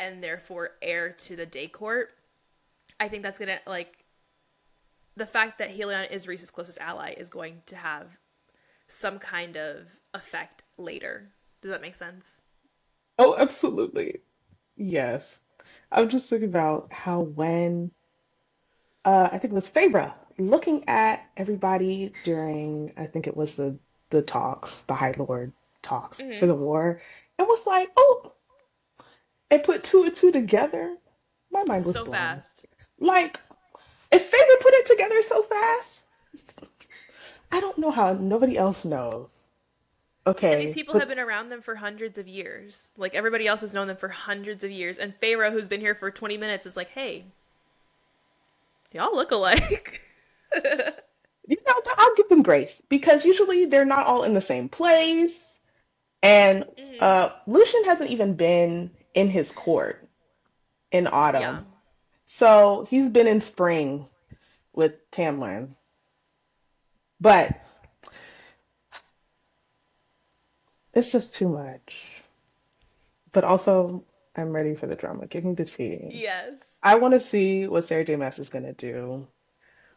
and 0.00 0.24
therefore 0.24 0.70
heir 0.82 1.10
to 1.10 1.36
the 1.36 1.46
Day 1.46 1.68
Court, 1.68 2.10
I 2.98 3.06
think 3.06 3.22
that's 3.22 3.38
gonna 3.38 3.60
like 3.64 4.04
the 5.14 5.24
fact 5.24 5.60
that 5.60 5.70
Helion 5.70 6.10
is 6.10 6.26
Rhys's 6.26 6.50
closest 6.50 6.78
ally 6.78 7.14
is 7.16 7.28
going 7.28 7.62
to 7.66 7.76
have 7.76 8.18
some 8.88 9.20
kind 9.20 9.56
of 9.56 10.00
effect 10.14 10.64
later. 10.76 11.30
Does 11.62 11.70
that 11.70 11.80
make 11.80 11.94
sense? 11.94 12.40
Oh, 13.20 13.36
absolutely. 13.38 14.22
Yes. 14.76 15.38
I'm 15.90 16.08
just 16.08 16.30
thinking 16.30 16.48
about 16.48 16.92
how 16.92 17.20
when 17.22 17.90
uh 19.04 19.28
I 19.32 19.38
think 19.38 19.52
it 19.52 19.54
was 19.54 19.70
Feyre 19.70 20.12
looking 20.38 20.84
at 20.88 21.24
everybody 21.36 22.14
during 22.24 22.92
I 22.96 23.06
think 23.06 23.26
it 23.26 23.36
was 23.36 23.54
the 23.54 23.78
the 24.10 24.22
talks, 24.22 24.82
the 24.82 24.94
High 24.94 25.14
Lord 25.18 25.52
talks 25.82 26.20
for 26.20 26.46
hmm 26.46 26.46
the 26.46 26.54
war, 26.54 27.00
and 27.38 27.48
was 27.48 27.66
like, 27.66 27.90
oh, 27.96 28.32
and 29.50 29.62
put 29.64 29.82
two 29.84 30.04
and 30.04 30.14
two 30.14 30.30
together. 30.32 30.96
My 31.50 31.64
mind 31.64 31.84
was 31.84 31.94
So 31.94 32.04
blown. 32.04 32.12
fast. 32.12 32.64
Like, 32.98 33.40
if 34.12 34.30
Feyre 34.30 34.60
put 34.60 34.74
it 34.74 34.86
together 34.86 35.22
so 35.22 35.42
fast, 35.42 36.04
I 37.50 37.58
don't 37.58 37.78
know 37.78 37.90
how 37.90 38.12
nobody 38.12 38.56
else 38.56 38.84
knows. 38.84 39.45
And 40.50 40.60
these 40.60 40.72
Okay, 40.72 40.74
people 40.74 40.94
have 40.96 41.08
been 41.08 41.18
around 41.18 41.48
them 41.50 41.62
for 41.62 41.74
hundreds 41.76 42.18
of 42.18 42.28
years. 42.28 42.90
Like 42.96 43.14
everybody 43.14 43.46
else 43.46 43.60
has 43.62 43.74
known 43.74 43.88
them 43.88 43.96
for 43.96 44.08
hundreds 44.08 44.64
of 44.64 44.70
years. 44.70 44.98
And 44.98 45.18
Feyre, 45.20 45.52
who's 45.52 45.68
been 45.68 45.80
here 45.80 45.94
for 45.94 46.10
20 46.10 46.36
minutes, 46.36 46.66
is 46.66 46.76
like, 46.76 46.90
hey, 46.90 47.26
y'all 48.92 49.14
look 49.14 49.30
alike. 49.30 50.00
you 51.48 51.56
know, 51.66 51.74
I'll 51.96 52.14
give 52.16 52.28
them 52.28 52.42
grace 52.42 52.82
because 52.88 53.24
usually 53.24 53.66
they're 53.66 53.84
not 53.84 54.06
all 54.06 54.24
in 54.24 54.34
the 54.34 54.40
same 54.40 54.68
place. 54.68 55.58
And 56.22 56.64
hmm 56.76 57.00
uh, 57.00 57.30
Lucien 57.46 57.84
hasn't 57.84 58.10
even 58.10 58.34
been 58.34 58.92
in 59.14 59.28
his 59.28 59.52
court 59.52 60.08
in 60.92 61.08
Yeah. 61.32 61.60
autumn. 61.60 61.66
So 62.26 62.86
he's 62.90 63.10
been 63.10 63.28
in 63.28 63.40
spring 63.42 64.08
with 64.74 64.94
Tamlin. 65.12 65.74
But 67.20 67.52
it's 70.96 71.12
just 71.12 71.34
too 71.34 71.48
much. 71.48 72.22
But 73.32 73.44
also, 73.44 74.02
I'm 74.34 74.50
ready 74.50 74.74
for 74.74 74.86
the 74.86 74.96
drama. 74.96 75.26
Give 75.26 75.44
me 75.44 75.54
the 75.54 75.66
tea. 75.66 76.08
Yes. 76.10 76.78
I 76.82 76.96
want 76.96 77.14
to 77.14 77.20
see 77.20 77.66
what 77.66 77.84
Sarah 77.84 78.04
J. 78.04 78.16
Maas 78.16 78.38
is 78.38 78.48
going 78.48 78.64
to 78.64 78.72
do 78.72 79.26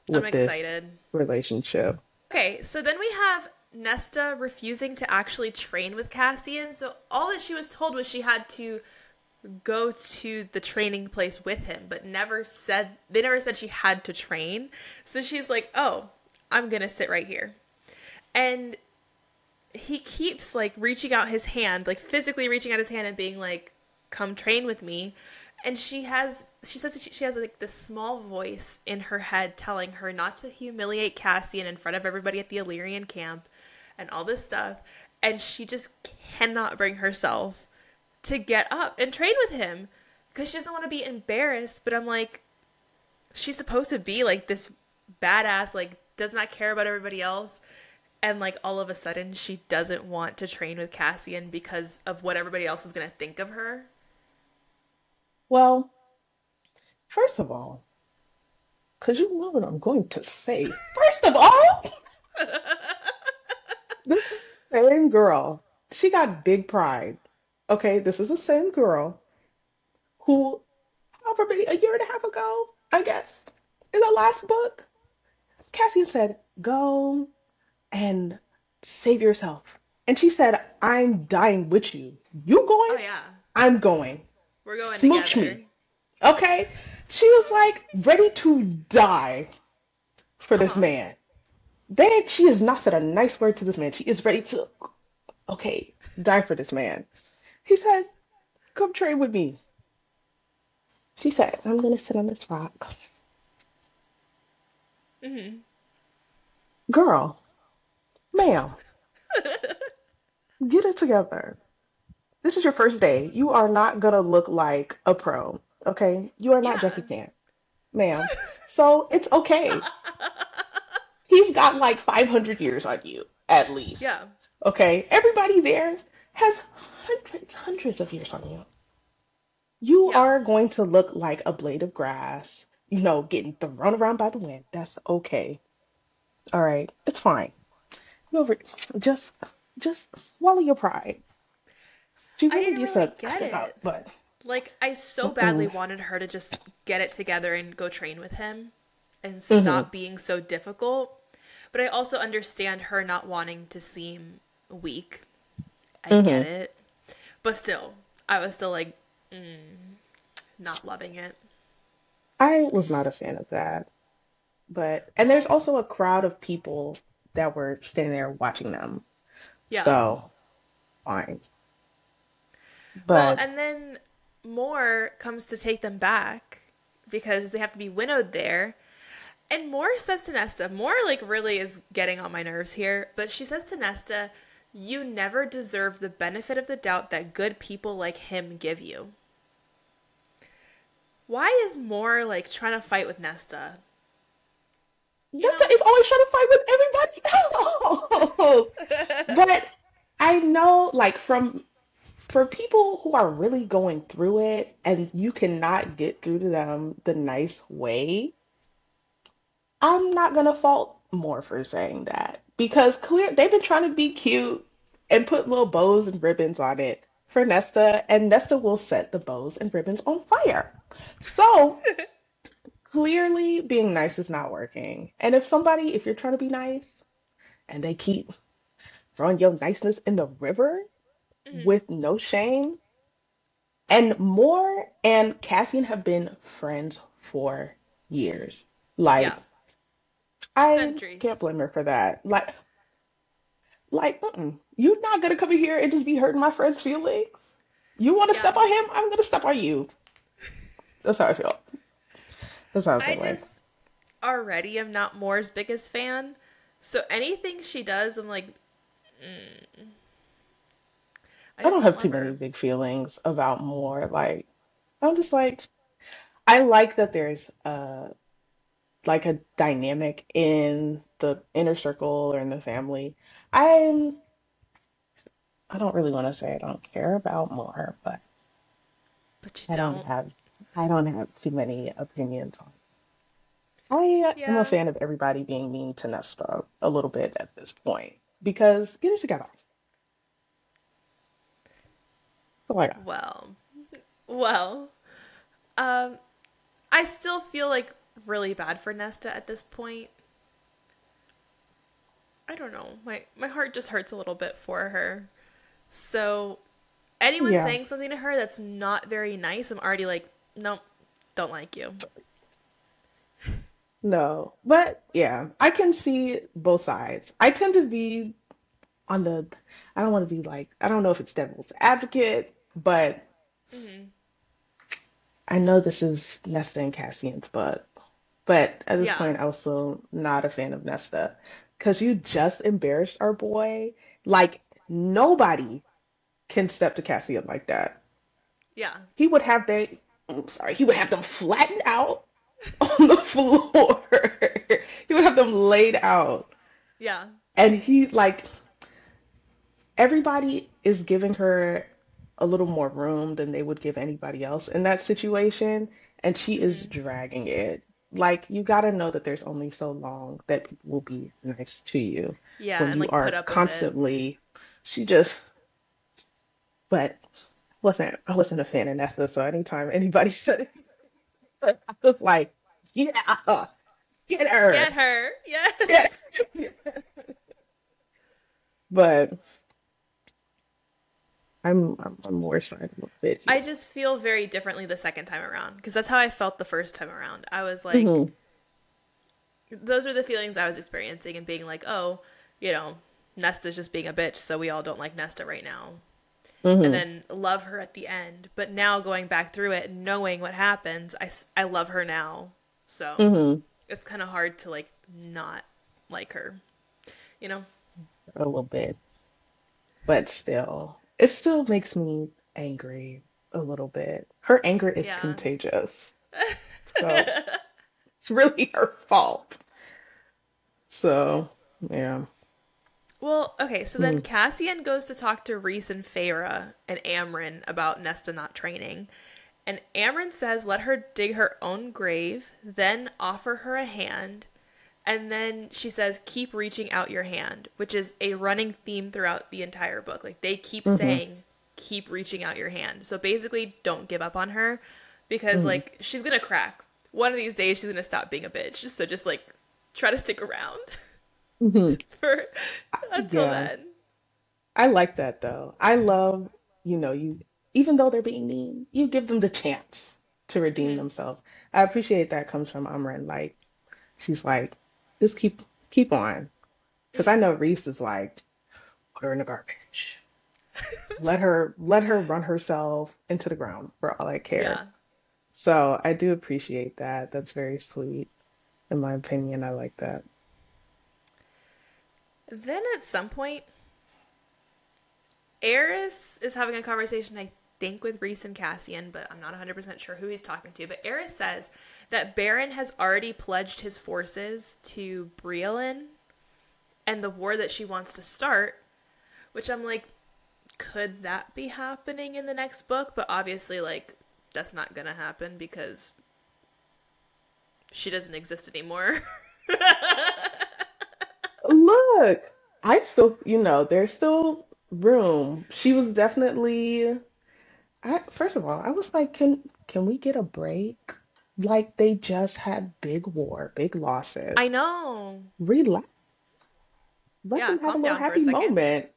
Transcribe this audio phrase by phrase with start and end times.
[0.09, 0.91] I'm with this excited.
[1.13, 1.99] relationship.
[2.31, 6.73] Okay, so then we have Nesta refusing to actually train with Cassian.
[6.73, 8.81] So all that she was told was she had to
[9.63, 14.03] go to the training place with him, but never said they never said she had
[14.03, 14.69] to train.
[15.05, 16.09] So she's like, "Oh,
[16.51, 17.55] I'm going to sit right here."
[18.35, 18.75] And
[19.73, 23.39] he keeps like reaching out his hand, like physically reaching out his hand and being
[23.39, 23.73] like,
[24.09, 25.15] "Come train with me."
[25.63, 29.57] And she has she says she, she has like this small voice in her head
[29.57, 33.47] telling her not to humiliate Cassian in front of everybody at the Illyrian camp
[33.97, 34.81] and all this stuff.
[35.21, 35.89] And she just
[36.37, 37.67] cannot bring herself
[38.23, 39.89] to get up and train with him
[40.29, 41.83] because she doesn't want to be embarrassed.
[41.83, 42.41] But I'm like,
[43.33, 44.71] she's supposed to be like this
[45.21, 47.59] badass, like does not care about everybody else.
[48.21, 52.23] And like all of a sudden, she doesn't want to train with Cassian because of
[52.23, 53.85] what everybody else is gonna think of her.
[55.47, 55.89] Well,
[57.07, 57.83] first of all,
[58.99, 60.65] because you know what I'm going to say.
[60.65, 61.83] First of all,
[64.05, 65.63] this is the same girl.
[65.91, 67.17] She got big pride.
[67.69, 69.19] Okay, this is the same girl
[70.19, 70.59] who,
[71.23, 73.45] however many, a year and a half ago, I guess,
[73.93, 74.85] in the last book,
[75.71, 77.27] Cassian said, go
[77.91, 78.37] and
[78.83, 82.17] save yourself And she said, I'm dying with you.
[82.45, 83.01] You Oh going?
[83.03, 83.21] yeah.
[83.55, 84.21] I'm going.
[84.65, 85.55] We're going Smooch together.
[85.57, 85.67] me.
[86.23, 86.67] Okay?
[87.09, 89.47] She was like ready to die
[90.39, 90.81] for this Uh-huh.
[90.81, 91.15] man.
[91.89, 93.91] Then she has not said a nice word to this man.
[93.91, 94.67] She is ready to,
[95.49, 97.05] okay, die for this man.
[97.63, 98.03] He said,
[98.75, 99.59] Come trade with me.
[101.17, 102.87] She said, I'm going to sit on this rock.
[105.23, 105.57] hmm
[106.91, 107.39] Girl,
[108.33, 108.71] ma'am,
[110.67, 111.57] get it together.
[112.43, 113.29] This is your first day.
[113.33, 116.31] You are not going to look like a pro, okay?
[116.37, 116.89] You are not Yeah.
[116.89, 117.31] Jackie Chan,
[117.93, 118.27] ma'am.
[118.67, 119.79] So it's okay.
[121.27, 124.01] He's got like 500 years on you, at least.
[124.01, 124.19] Yeah.
[124.65, 125.05] Okay?
[125.09, 125.97] Everybody there
[126.33, 126.61] has
[127.05, 128.65] hundreds, hundreds of years on you.
[129.81, 130.19] You Yeah.
[130.19, 134.29] are going to look like a blade of grass, you know, getting thrown around by
[134.29, 134.63] the wind.
[134.71, 135.59] That's okay.
[136.51, 137.51] All right, it's fine.
[138.33, 138.57] Over,
[138.97, 139.35] just,
[139.77, 141.21] just swallow your pride.
[142.37, 144.07] She I really didn't really to get it out, but
[144.43, 148.33] Like I so badly wanted her to just get it together and go train with
[148.33, 148.71] him
[149.23, 149.83] and Mhm.
[149.83, 151.13] stop being so difficult.
[151.71, 155.21] But I also understand her not wanting to seem weak.
[156.03, 156.15] I Mhm.
[156.15, 156.75] get it.
[157.43, 157.95] But still,
[158.29, 158.97] I was still like
[159.31, 159.75] mm,
[160.59, 161.35] not loving it.
[162.41, 163.87] I was not a fan of that.
[164.69, 166.97] But and there's also a crowd of people
[167.33, 169.03] that were standing there watching them.
[169.69, 169.83] Yeah.
[169.83, 170.31] So
[171.05, 171.39] fine.
[173.07, 173.99] well, But and then
[174.43, 176.59] Mor comes to take them back
[177.09, 178.75] because they have to be winnowed there.
[179.51, 183.31] And Mor says to Nesta, Mor like really is getting on my nerves here, but
[183.31, 184.31] she says to Nesta,
[184.73, 189.13] "You never deserve the benefit of the doubt that good people like him give you."
[191.25, 193.77] Why is Mor like trying to fight with Nesta?
[195.31, 198.69] Nesta is always trying to fight with everybody else.
[199.35, 199.67] But
[200.19, 201.63] I know, like, from
[202.17, 206.99] for people who are really going through it and you cannot get through to them
[207.03, 208.33] the nice way,
[209.81, 214.11] I'm not gonna fault Mor for saying that because clear they've been trying to be
[214.11, 214.65] cute
[215.09, 219.19] and put little bows and ribbons on it for Nesta, and Nesta will set the
[219.19, 220.73] bows and ribbons on fire.
[221.21, 221.79] So
[222.91, 225.11] clearly being nice is not working.
[225.19, 227.03] And if somebody, if you're trying to be nice
[227.67, 228.31] and they keep
[229.13, 230.83] throwing your niceness in the river
[231.45, 231.65] Mhm.
[231.65, 232.79] with no shame,
[233.89, 237.75] and Mor and Cassian have been friends for
[238.09, 238.65] years.
[238.97, 239.39] Like, Yeah.
[240.55, 241.21] I Centuries.
[241.21, 242.25] can't blame her for that.
[242.25, 242.49] Like,
[243.91, 244.59] like, mm-mm.
[244.75, 247.27] you're not gonna come in here and just be hurting my friend's feelings.
[247.97, 248.41] You want to Yeah.
[248.41, 248.85] step on him?
[248.91, 249.89] I'm gonna step on you.
[251.03, 251.57] That's how I feel.
[252.73, 253.39] That's how I like.
[253.39, 253.63] just
[254.23, 256.35] already am not Mor's biggest fan.
[256.81, 258.47] So anything she does, I'm like,
[259.23, 259.87] mm.
[261.57, 264.07] I I don't have too many big feelings about Mor.
[264.07, 264.47] Like,
[265.01, 265.67] I'm just like,
[266.47, 268.09] I like that there's uh
[269.05, 273.15] like a dynamic in the inner circle or in the family.
[273.53, 274.19] I'm
[275.69, 278.19] I don't really want to say I don't care about Mor, but
[279.41, 280.07] But you I don't don't.
[280.07, 280.33] have
[280.75, 282.71] I don't have too many opinions on.
[283.91, 287.55] I uh, am a fan of everybody being mean to Nesta a little bit at
[287.55, 288.13] this point
[288.43, 289.47] because get it together.
[292.69, 292.97] Oh my God.
[293.03, 293.55] Well,
[294.27, 294.89] well,
[295.77, 296.17] um,
[296.91, 297.93] I still feel like
[298.25, 300.09] really bad for Nesta at this point.
[302.47, 302.99] I don't know.
[303.05, 305.29] My my heart just hurts a little bit for her.
[305.91, 306.59] So
[307.21, 307.63] anyone Yeah.
[307.65, 310.29] saying something to her that's not very nice, I'm already like,
[310.61, 310.81] nope,
[311.35, 311.93] don't like you.
[314.03, 317.33] No, but yeah, I can see both sides.
[317.39, 318.35] I tend to be
[319.07, 319.47] on the,
[319.95, 323.23] I don't want to be like, I don't know if it's devil's advocate, but
[323.71, 324.11] hmm
[325.49, 327.85] I know this is Nesta and Cassian's butt.
[328.45, 329.17] But at this Yeah.
[329.17, 331.37] point, I'm still not a fan of Nesta
[331.77, 333.95] because you just embarrassed our boy.
[334.25, 335.83] Like, nobody
[336.49, 338.01] can step to Cassian like that.
[338.75, 338.97] Yeah.
[339.15, 339.99] He would have they,
[340.29, 342.25] I'm sorry, he would have them flattened out
[342.81, 344.01] on the floor.
[345.07, 346.53] He would have them laid out.
[346.99, 347.27] Yeah.
[347.55, 348.43] And he, like,
[349.97, 351.85] everybody is giving her
[352.37, 355.89] a little more room than they would give anybody else in that situation.
[356.23, 357.83] And she is dragging it.
[358.11, 361.99] Like, you gotta know that there's only so long that people will be nice to
[361.99, 364.39] you Yeah, when and you like are constantly.
[364.83, 365.39] She just,
[366.89, 367.17] but
[367.81, 370.67] wasn't I wasn't a fan of Nesta, so anytime anybody said
[371.63, 372.53] it, I was like,
[372.93, 373.11] yeah,
[374.27, 374.71] get her.
[374.73, 375.29] Get her.
[375.45, 376.25] Yes.
[376.55, 376.75] Yes.
[378.91, 379.33] But
[381.63, 383.41] I'm I'm, I'm more side of a bitch.
[383.47, 386.65] I just feel very differently the second time around because that's how I felt the
[386.65, 387.45] first time around.
[387.51, 388.31] I was like, Mhm.
[389.71, 392.21] those are the feelings I was experiencing and being like, oh,
[392.59, 392.97] you know,
[393.35, 395.93] Nesta's just being a bitch, so we all don't like Nesta right now.
[396.63, 396.83] Mhm.
[396.85, 398.49] And then love her at the end.
[398.55, 402.51] But now going back through it, knowing what happens, I, I love her now.
[402.87, 403.63] So Mhm.
[403.87, 405.63] it's kind of hard to like not
[406.09, 406.59] like her,
[407.39, 407.65] you know?
[408.35, 408.95] a little bit,
[410.05, 414.27] but still, it still makes me angry a little bit.
[414.41, 415.19] Her anger is Yeah.
[415.19, 416.13] contagious,
[416.99, 417.25] so
[418.17, 419.57] it's really her fault.
[420.89, 421.49] So
[421.89, 422.25] yeah.
[423.21, 424.21] Well, okay, so then hmm.
[424.21, 429.09] Cassian goes to talk to Rhys and Feyre and Amren about Nesta not training.
[429.67, 434.47] And Amren says let her dig her own grave, then offer her a hand.
[435.05, 439.51] And then she says keep reaching out your hand, which is a running theme throughout
[439.51, 440.23] the entire book.
[440.23, 440.97] Like they keep mm-hmm.
[440.97, 441.43] saying
[441.75, 443.05] keep reaching out your hand.
[443.05, 444.81] So basically don't give up on her
[445.27, 445.67] because mm-hmm.
[445.67, 446.83] like she's going to crack.
[447.11, 448.89] One of these days she's going to stop being a bitch.
[448.89, 449.45] So just like
[449.93, 450.79] try to stick around
[451.61, 452.01] Mhm.
[452.19, 452.45] for
[453.13, 453.49] until Yeah.
[453.49, 453.87] then.
[454.75, 455.75] I like that though.
[455.79, 456.49] I love,
[456.83, 457.39] you know, you
[457.75, 461.41] even though they're being mean, you give them the chance to redeem themselves.
[461.71, 463.27] I appreciate that comes from Amren.
[463.27, 463.55] Like
[464.17, 464.77] she's like,
[465.21, 466.49] just keep keep on.
[467.11, 468.43] Because I know Rhys is like,
[469.15, 470.19] put her in the garbage.
[471.19, 474.81] Let her let her run herself into the ground for all I care.
[474.81, 474.87] Yeah.
[475.53, 477.31] So I do appreciate that.
[477.31, 478.29] That's very sweet.
[478.91, 480.23] In my opinion, I like that.
[482.51, 483.63] Then at some point,
[485.61, 489.99] Eris is having a conversation, I think, with Rhys and Cassian, but I'm not 100%
[489.99, 490.87] sure who he's talking to.
[490.87, 491.69] But Eris says
[492.09, 496.05] that Beron has already pledged his forces to Briallyn
[497.05, 498.75] and the war that she wants to start,
[499.51, 500.05] which I'm like,
[500.77, 503.13] could that be happening in the next book?
[503.15, 504.15] But obviously, like,
[504.53, 506.13] that's not gonna happen because
[507.91, 509.21] she doesn't exist anymore.
[511.67, 512.41] Look,
[512.83, 515.65] I still, you know, there's still room.
[515.69, 517.17] She was definitely,
[518.03, 520.97] I, first of all, I was like, can can we get a break?
[521.57, 524.53] Like they just had big war, big losses.
[524.55, 525.43] I know.
[525.59, 526.67] Relax.
[527.43, 528.61] Let Yeah, them have a calm little down for a happy second.
[528.69, 529.07] moment.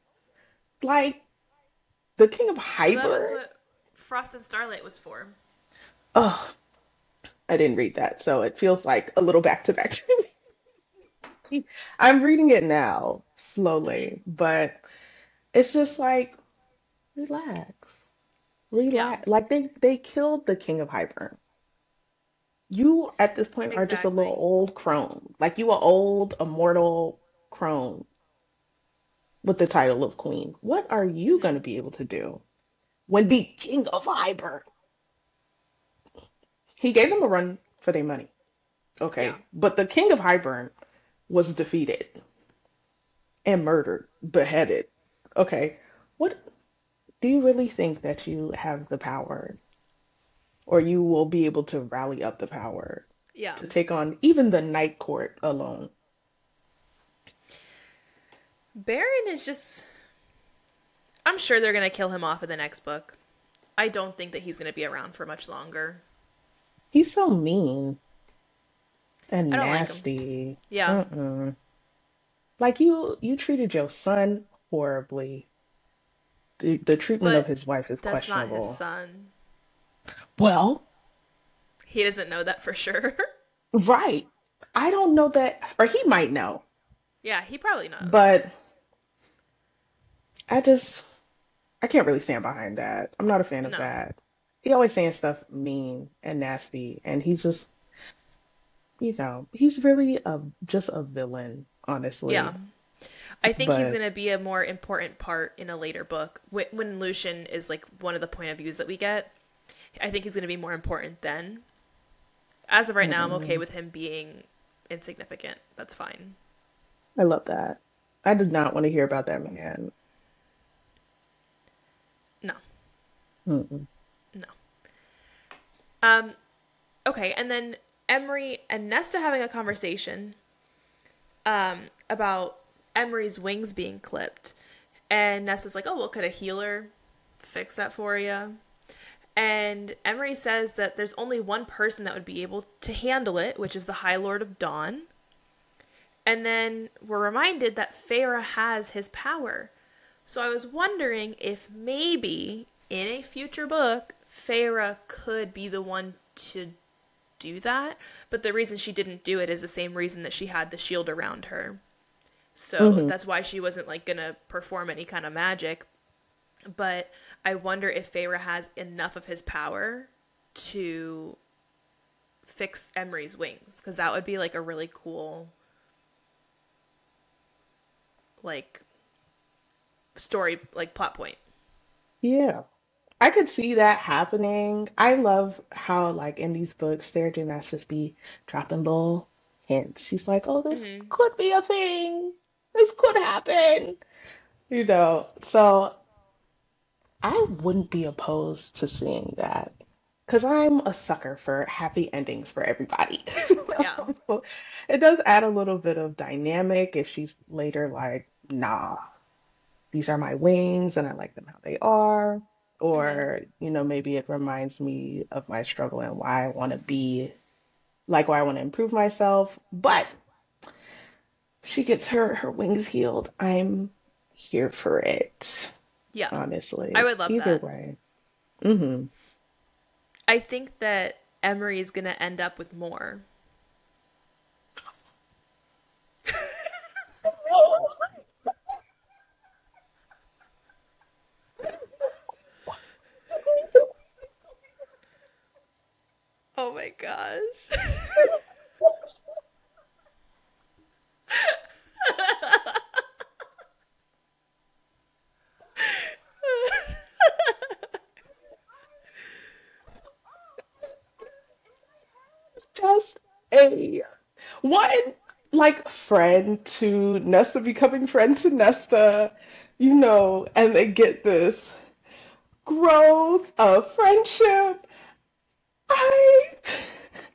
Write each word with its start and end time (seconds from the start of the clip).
Like 0.81 1.21
the 2.17 2.27
King 2.27 2.49
of 2.49 2.55
That 2.57 2.63
was 2.63 2.95
Hybern. 2.95 3.31
what 3.31 3.53
Frost 3.93 4.33
and 4.33 4.43
Starlight 4.43 4.83
was 4.83 4.97
for. 4.97 5.27
Oh, 6.15 6.53
I 7.49 7.57
didn't 7.57 7.77
read 7.77 7.95
that, 7.95 8.21
so 8.21 8.41
it 8.41 8.57
feels 8.57 8.85
like 8.85 9.11
a 9.15 9.21
little 9.21 9.41
back 9.41 9.63
to 9.65 9.73
back 9.73 9.91
to 9.91 10.03
me. 10.19 10.25
I'm 11.99 12.23
reading 12.23 12.49
it 12.49 12.63
now, 12.63 13.23
slowly, 13.35 14.21
but 14.25 14.79
it's 15.53 15.73
just 15.73 15.99
like 15.99 16.35
relax. 17.15 18.09
Yeah, 18.71 18.79
Relax. 18.79 19.27
Like 19.27 19.49
they 19.49 19.69
they 19.81 19.97
killed 19.97 20.47
the 20.47 20.55
King 20.55 20.81
of 20.81 20.89
Hybern. 20.89 21.37
You 22.69 23.11
at 23.19 23.35
this 23.35 23.47
point 23.47 23.75
are 23.75 23.85
just 23.85 24.03
a 24.03 24.09
little 24.09 24.33
exactly. 24.33 24.43
old 24.43 24.73
crone. 24.73 25.33
Like 25.39 25.57
you 25.59 25.69
are 25.71 25.79
old 25.79 26.35
immortal 26.39 27.19
crone 27.51 28.05
with 29.43 29.59
the 29.59 29.67
title 29.67 30.03
of 30.03 30.17
queen. 30.17 30.55
What 30.61 30.91
are 30.91 31.05
you 31.05 31.39
going 31.39 31.53
to 31.53 31.61
be 31.61 31.77
able 31.77 31.91
to 31.91 32.03
do 32.03 32.41
when 33.05 33.27
the 33.27 33.43
King 33.43 33.87
of 33.87 34.05
Hybern? 34.05 34.61
He 36.75 36.93
gave 36.93 37.09
them 37.09 37.21
a 37.21 37.27
run 37.27 37.59
for 37.79 37.91
their 37.91 38.03
money. 38.03 38.27
Yeah, 38.99 39.07
Okay. 39.07 39.35
But 39.53 39.75
the 39.75 39.85
King 39.85 40.11
of 40.11 40.19
Hybern 40.19 40.71
was 41.29 41.53
defeated 41.53 42.07
and 43.45 43.65
murdered, 43.65 44.07
beheaded. 44.29 44.85
Okay. 45.35 45.77
What 46.17 46.37
do 47.21 47.27
you 47.27 47.41
really 47.41 47.67
think 47.67 48.01
that 48.01 48.27
you 48.27 48.51
have 48.55 48.87
the 48.89 48.97
power 48.97 49.57
or 50.65 50.79
you 50.79 51.03
will 51.03 51.25
be 51.25 51.45
able 51.45 51.63
to 51.63 51.81
rally 51.81 52.23
up 52.23 52.39
the 52.39 52.47
power 52.47 53.05
yeah. 53.33 53.55
to 53.55 53.67
take 53.67 53.91
on 53.91 54.17
even 54.21 54.49
the 54.49 54.61
Night 54.61 54.99
Court 54.99 55.37
alone? 55.43 55.89
Beron 58.75 59.27
is 59.27 59.45
just. 59.45 59.85
I'm 61.25 61.37
sure 61.37 61.59
they're 61.59 61.73
gonna 61.73 61.89
kill 61.89 62.09
him 62.09 62.23
off 62.23 62.43
in 62.43 62.49
the 62.49 62.57
next 62.57 62.81
book. 62.81 63.17
I 63.77 63.87
don't 63.87 64.17
think 64.17 64.31
that 64.31 64.41
he's 64.41 64.57
gonna 64.57 64.73
be 64.73 64.85
around 64.85 65.13
for 65.13 65.25
much 65.25 65.47
longer. 65.47 66.01
He's 66.89 67.11
so 67.11 67.29
mean 67.29 67.99
and 69.29 69.51
don't 69.51 69.59
like 69.59 69.79
nasty. 69.81 70.57
Yeah. 70.69 71.51
Like 72.59 72.79
you 72.79 73.17
you 73.21 73.35
treated 73.35 73.73
your 73.73 73.89
son 73.89 74.45
horribly. 74.69 75.47
The, 76.59 76.77
the 76.77 76.95
treatment 76.95 77.35
of 77.35 77.45
his 77.45 77.65
wife 77.67 77.89
is 77.91 77.99
that's 78.01 78.29
not 78.29 78.47
his 78.47 78.49
questionable. 78.49 78.73
son. 78.73 79.27
Well, 80.39 80.83
He 81.85 82.03
doesn't 82.03 82.29
know 82.29 82.43
that 82.43 82.61
for 82.61 82.73
sure. 82.73 83.15
right. 83.73 84.25
I 84.75 84.91
don't 84.91 85.13
know 85.15 85.27
that, 85.29 85.61
or 85.77 85.85
he 85.87 86.03
might 86.05 86.31
know, 86.31 86.63
yeah, 87.21 87.41
he 87.41 87.57
probably 87.57 87.89
knows. 87.89 88.07
but 88.09 88.49
I 90.49 90.61
just 90.61 91.03
I 91.81 91.87
can't 91.87 92.07
really 92.07 92.21
stand 92.21 92.43
behind 92.43 92.77
that. 92.77 93.13
I'm 93.19 93.27
not 93.27 93.41
a 93.41 93.43
fan 93.45 93.65
of 93.65 93.71
No. 93.73 93.77
that. 93.79 94.17
He 94.61 94.71
always 94.71 94.93
saying 94.93 95.11
stuff 95.13 95.43
mean 95.49 96.09
and 96.21 96.39
nasty, 96.39 97.01
and 97.03 97.21
he's 97.21 97.43
just, 97.43 97.67
you 99.03 99.13
know, 99.19 99.47
he's 99.51 99.83
really 99.83 100.17
a 100.25 100.39
just 100.65 100.89
a 100.89 101.03
villain, 101.03 101.65
honestly. 101.87 102.33
Yeah. 102.33 102.53
I 103.43 103.51
think 103.51 103.73
he's 103.73 103.91
going 103.91 104.01
to 104.03 104.11
be 104.11 104.29
a 104.29 104.39
more 104.39 104.63
important 104.63 105.19
part 105.19 105.53
in 105.57 105.69
a 105.69 105.75
later 105.75 106.05
book 106.05 106.39
wh- 106.53 106.73
when 106.73 106.99
Lucien 106.99 107.45
is 107.47 107.69
like 107.69 107.85
one 107.99 108.15
of 108.15 108.21
the 108.21 108.27
point 108.27 108.49
of 108.51 108.57
views 108.57 108.77
that 108.77 108.87
we 108.87 108.95
get. 108.95 109.33
I 109.99 110.09
think 110.09 110.23
he's 110.23 110.35
going 110.35 110.43
to 110.43 110.47
be 110.47 110.55
more 110.55 110.71
important 110.71 111.21
then. 111.21 111.63
As 112.69 112.87
of 112.89 112.95
right 112.95 113.09
now, 113.09 113.25
I'm 113.25 113.33
okay 113.33 113.57
with 113.57 113.73
him 113.73 113.89
being 113.89 114.43
insignificant. 114.89 115.57
That's 115.75 115.93
fine. 115.93 116.35
I 117.17 117.23
love 117.23 117.43
that. 117.45 117.79
I 118.23 118.33
did 118.35 118.53
not 118.53 118.73
want 118.73 118.85
to 118.85 118.91
hear 118.91 119.03
about 119.03 119.27
that 119.27 119.43
man. 119.43 119.91
No, 122.41 122.53
Mm-mm. 123.47 123.85
no. 124.33 124.47
Um, 126.01 126.33
okay, 127.05 127.33
and 127.33 127.51
then 127.51 127.75
Emerie 128.13 128.59
and 128.69 128.87
Nesta 128.87 129.19
having 129.19 129.41
a 129.41 129.47
conversation 129.47 130.35
um, 131.47 131.89
about 132.11 132.59
Emerie's 132.95 133.39
wings 133.39 133.73
being 133.73 133.99
clipped, 133.99 134.53
and 135.09 135.45
Nesta's 135.45 135.73
like, 135.73 135.87
"Oh, 135.87 135.97
well, 135.97 136.09
could 136.09 136.23
a 136.23 136.29
healer 136.29 136.89
fix 137.39 137.75
that 137.75 137.91
for 137.91 138.15
you?" 138.15 138.57
And 139.35 139.95
Emerie 140.05 140.35
says 140.35 140.73
that 140.73 140.95
there's 140.95 141.15
only 141.15 141.39
one 141.39 141.65
person 141.65 142.03
that 142.03 142.13
would 142.13 142.23
be 142.23 142.43
able 142.43 142.65
to 142.81 142.93
handle 142.93 143.39
it, 143.39 143.57
which 143.57 143.75
is 143.75 143.85
the 143.85 143.93
High 143.93 144.17
Lord 144.17 144.43
of 144.43 144.59
Dawn. 144.59 145.03
And 146.23 146.45
then 146.45 146.89
we're 147.05 147.17
reminded 147.17 147.75
that 147.75 147.95
Feyre 147.95 148.43
has 148.43 148.89
his 148.89 149.09
power, 149.09 149.71
So 150.23 150.39
I 150.39 150.49
was 150.49 150.67
wondering 150.67 151.35
if 151.39 151.67
maybe 151.71 152.67
in 152.91 153.07
a 153.07 153.23
future 153.23 153.65
book, 153.65 154.13
Feyre 154.29 154.97
could 155.07 155.51
be 155.51 155.67
the 155.67 155.81
one 155.81 156.13
to 156.35 156.73
do 157.43 157.59
that. 157.59 157.97
But 158.29 158.41
the 158.41 158.53
reason 158.53 158.77
she 158.77 158.93
didn't 158.93 159.23
do 159.23 159.39
it 159.39 159.49
is 159.49 159.61
the 159.61 159.67
same 159.67 159.93
reason 159.93 160.23
that 160.23 160.33
she 160.33 160.47
had 160.47 160.71
the 160.71 160.77
shield 160.77 161.09
around 161.09 161.45
her. 161.45 161.79
So 162.55 162.79
mm-hmm. 162.79 163.07
that's 163.07 163.27
why 163.27 163.41
she 163.41 163.59
wasn't 163.59 163.87
like 163.87 164.05
gonna 164.05 164.37
perform 164.47 164.89
any 164.89 165.05
kind 165.05 165.25
of 165.25 165.33
magic. 165.33 165.85
But 166.75 167.11
I 167.43 167.55
wonder 167.55 167.89
if 167.89 168.11
Feyre 168.11 168.39
has 168.39 168.69
enough 168.77 169.15
of 169.15 169.25
his 169.25 169.41
power 169.41 170.07
to 170.53 171.35
fix 172.45 172.91
Emerie's 172.95 173.37
wings 173.37 173.81
because 173.81 173.97
that 173.97 174.13
would 174.13 174.25
be 174.25 174.37
like 174.37 174.55
a 174.55 174.61
really 174.61 174.89
cool 174.93 175.49
like 178.43 178.81
story 180.15 180.59
like 180.73 180.93
plot 180.93 181.15
point. 181.15 181.37
Yeah. 182.21 182.61
I 183.23 183.29
could 183.29 183.49
see 183.49 183.75
that 183.75 183.99
happening. 183.99 184.89
I 184.97 185.13
love 185.13 185.61
how 185.71 186.11
like 186.11 186.39
in 186.39 186.51
these 186.51 186.73
books 186.73 187.09
Sarah 187.09 187.31
J 187.31 187.45
Maas 187.45 187.71
just 187.71 187.87
be 187.87 188.17
dropping 188.47 188.79
little 188.79 189.29
hints. 189.61 190.05
She's 190.05 190.27
like, 190.27 190.45
Oh, 190.49 190.61
this 190.61 190.85
mm-hmm. 190.85 191.07
could 191.07 191.37
be 191.37 191.53
a 191.53 191.61
thing. 191.61 192.33
This 192.75 192.91
could 192.97 193.15
happen. 193.15 193.95
You 194.69 194.83
know. 194.83 195.27
So 195.43 195.95
I 197.21 197.45
wouldn't 197.61 197.91
be 197.91 198.03
opposed 198.03 198.75
to 198.81 198.89
seeing 198.89 199.35
that 199.37 199.71
because 200.25 200.43
I'm 200.43 200.81
a 200.81 200.93
sucker 200.93 201.37
for 201.37 201.65
happy 201.69 202.11
endings 202.11 202.51
for 202.51 202.61
everybody. 202.61 203.23
yeah. 203.79 204.05
it 204.89 204.97
does 204.97 205.21
add 205.25 205.43
a 205.43 205.49
little 205.49 205.77
bit 205.77 205.97
of 205.97 206.17
dynamic 206.17 206.97
if 206.97 207.07
she's 207.07 207.37
later 207.47 207.87
like, 207.87 208.27
nah, 208.51 208.97
these 209.91 210.09
are 210.09 210.17
my 210.17 210.35
wings 210.35 210.97
and 210.97 211.07
I 211.07 211.13
like 211.13 211.35
them 211.35 211.45
how 211.47 211.59
they 211.63 211.77
are. 211.77 212.41
Or, 212.83 213.05
mm-hmm. 213.05 213.63
you 213.63 213.71
know, 213.71 213.85
maybe 213.85 214.17
it 214.17 214.25
reminds 214.27 214.81
me 214.81 215.25
of 215.31 215.47
my 215.47 215.63
struggle 215.63 216.01
and 216.01 216.17
why 216.17 216.43
I 216.43 216.47
want 216.49 216.73
to 216.73 216.77
be 216.77 217.33
like 218.09 218.27
why 218.27 218.39
I 218.39 218.41
want 218.41 218.57
to 218.57 218.61
improve 218.61 218.91
myself. 218.91 219.57
But 219.71 220.05
she 221.63 221.85
gets 221.85 222.09
her 222.09 222.35
her 222.35 222.51
wings 222.51 222.85
healed. 222.85 223.31
I'm 223.39 223.89
here 224.33 224.69
for 224.69 224.99
it. 224.99 225.73
Yeah. 226.11 226.27
Honestly. 226.29 226.91
I 226.93 227.05
would 227.05 227.19
love 227.19 227.31
Either 227.31 227.53
that. 227.53 227.63
way. 227.63 227.95
Mm-hmm. 228.61 229.05
I 230.27 230.39
think 230.39 230.77
that 230.79 231.19
Emerie 231.41 231.79
is 231.79 231.89
going 231.89 232.03
to 232.03 232.21
end 232.21 232.41
up 232.41 232.57
with 232.57 232.73
Mor. 232.73 233.21
Oh 246.63 246.73
my 246.73 246.93
gosh. 246.97 247.77
Just 262.75 263.19
a 263.51 264.01
one 264.61 264.89
like 265.51 265.89
friend 265.89 266.63
to 266.65 267.19
Nesta 267.19 267.59
becoming 267.59 268.07
friend 268.07 268.37
to 268.37 268.49
Nesta, 268.49 269.33
you 269.79 269.93
know, 269.93 270.47
and 270.55 270.73
they 270.73 270.87
get 270.87 271.25
this 271.25 271.71
growth 272.63 273.51
of 273.57 273.93
friendship. 273.95 274.87
I 275.89 276.43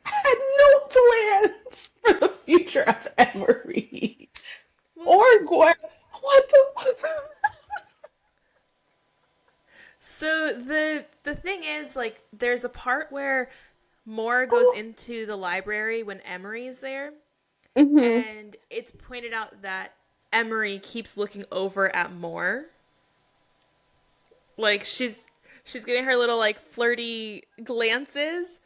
had 0.02 0.38
no 0.58 0.80
plans 0.90 1.88
for 2.02 2.28
future 2.78 2.90
of 2.90 3.08
Emerie 3.34 4.28
or 5.04 5.44
Gwen. 5.44 5.74
What 6.20 6.48
the 6.48 7.08
So 10.00 10.52
the 10.52 11.04
the 11.22 11.34
thing 11.34 11.64
is 11.64 11.94
like 11.94 12.20
there's 12.32 12.64
a 12.64 12.68
part 12.68 13.12
where 13.12 13.50
Mor 14.04 14.46
goes 14.46 14.74
into 14.74 15.26
the 15.26 15.36
library 15.36 16.02
when 16.02 16.20
Emerie's 16.22 16.80
there, 16.80 17.12
mm-hmm. 17.76 17.98
and 17.98 18.56
it's 18.70 18.90
pointed 18.90 19.32
out 19.32 19.62
that 19.62 19.94
Emerie 20.32 20.78
keeps 20.78 21.16
looking 21.16 21.44
over 21.52 21.94
at 21.94 22.12
Mor. 22.12 22.66
Like 24.56 24.84
she's 24.84 25.26
she's 25.62 25.84
giving 25.84 26.04
her 26.04 26.16
little 26.16 26.38
like 26.38 26.58
flirty 26.58 27.44
glances, 27.62 28.58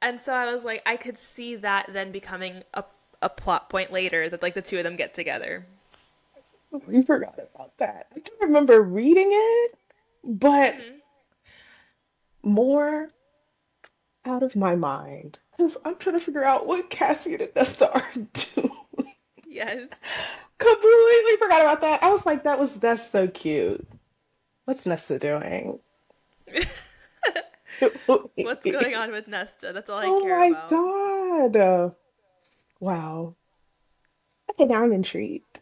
and 0.00 0.20
so 0.20 0.32
I 0.32 0.52
was 0.52 0.64
like, 0.64 0.82
I 0.86 0.96
could 0.96 1.18
see 1.18 1.56
that 1.56 1.92
then 1.92 2.10
becoming 2.10 2.64
a 2.74 2.84
a 3.26 3.28
plot 3.28 3.68
point 3.68 3.92
later 3.92 4.28
that 4.28 4.40
like 4.40 4.54
the 4.54 4.62
two 4.62 4.78
of 4.78 4.84
them 4.84 4.96
get 4.96 5.12
together. 5.12 5.66
We 6.86 7.02
forgot 7.02 7.38
about 7.38 7.76
that. 7.78 8.06
I 8.14 8.20
don't 8.20 8.40
remember 8.40 8.80
reading 8.80 9.28
it, 9.30 9.74
but 10.24 10.74
mm-hmm. 10.74 12.50
Mor 12.50 13.10
out 14.24 14.42
of 14.42 14.56
my 14.56 14.76
mind 14.76 15.38
because 15.50 15.76
I'm 15.84 15.96
trying 15.96 16.18
to 16.18 16.24
figure 16.24 16.44
out 16.44 16.66
what 16.66 16.90
Cassian 16.90 17.40
and 17.40 17.50
Nesta 17.54 17.92
are 17.92 18.12
doing. 18.32 19.14
Yes. 19.46 19.88
Completely 20.58 21.36
forgot 21.38 21.62
about 21.62 21.80
that. 21.80 22.02
I 22.02 22.10
was 22.10 22.24
like, 22.24 22.44
that 22.44 22.58
was 22.58 22.72
that's 22.74 23.10
so 23.10 23.26
cute. 23.26 23.86
What's 24.64 24.86
Nesta 24.86 25.18
doing? 25.18 25.80
What's 28.36 28.64
going 28.64 28.94
on 28.94 29.10
with 29.12 29.28
Nesta? 29.28 29.72
That's 29.72 29.90
all 29.90 29.98
I 29.98 30.06
oh 30.06 30.22
care 30.22 30.50
about. 30.50 30.72
Oh 30.72 31.48
my 31.52 31.58
god. 31.58 31.94
Wow. 32.80 33.34
Okay, 34.50 34.64
now 34.66 34.82
I'm 34.82 34.92
intrigued. 34.92 35.60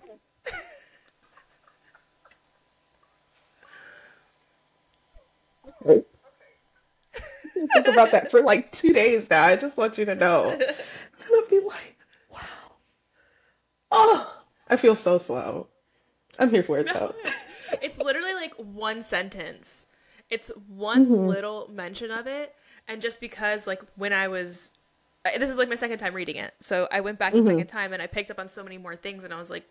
think 7.75 7.89
about 7.89 8.13
that 8.13 8.31
for 8.31 8.43
like 8.43 8.73
two 8.73 8.93
days 8.93 9.29
now. 9.31 9.45
I 9.45 9.57
just 9.57 9.77
want 9.77 9.99
you 9.99 10.05
to 10.07 10.15
know. 10.15 10.51
I'm 10.61 11.29
gonna 11.29 11.47
be 11.49 11.61
like, 11.61 11.99
wow. 12.33 12.41
Oh, 13.91 14.43
I 14.69 14.77
feel 14.77 14.97
so 14.97 15.19
slow. 15.19 15.69
I'm 16.39 16.51
here 16.51 16.63
for 16.63 16.79
it 16.79 16.89
though. 16.93 17.15
it's 17.83 17.99
literally 17.99 18.35
like 18.35 18.55
one 18.55 19.03
sentence. 19.03 19.87
It's 20.31 20.51
one 20.69 21.07
mm-hmm. 21.07 21.27
little 21.27 21.69
mention 21.73 22.11
of 22.11 22.27
it, 22.27 22.55
and 22.89 23.03
just 23.03 23.21
because 23.21 23.67
like 23.67 23.83
when 23.97 24.13
I 24.13 24.29
was, 24.29 24.71
this 25.39 25.51
is 25.51 25.57
like 25.57 25.69
my 25.69 25.75
second 25.75 25.99
time 25.99 26.15
reading 26.15 26.37
it, 26.37 26.55
so 26.61 26.89
I 26.93 27.01
went 27.01 27.19
back 27.19 27.33
mm-hmm. 27.33 27.45
the 27.45 27.51
second 27.51 27.67
time 27.67 27.93
and 27.93 28.03
I 28.03 28.07
picked 28.07 28.31
up 28.31 28.39
on 28.39 28.49
so 28.49 28.63
many 28.63 28.79
more 28.79 28.97
things, 28.97 29.25
and 29.25 29.33
I 29.33 29.39
was 29.39 29.51
like, 29.51 29.65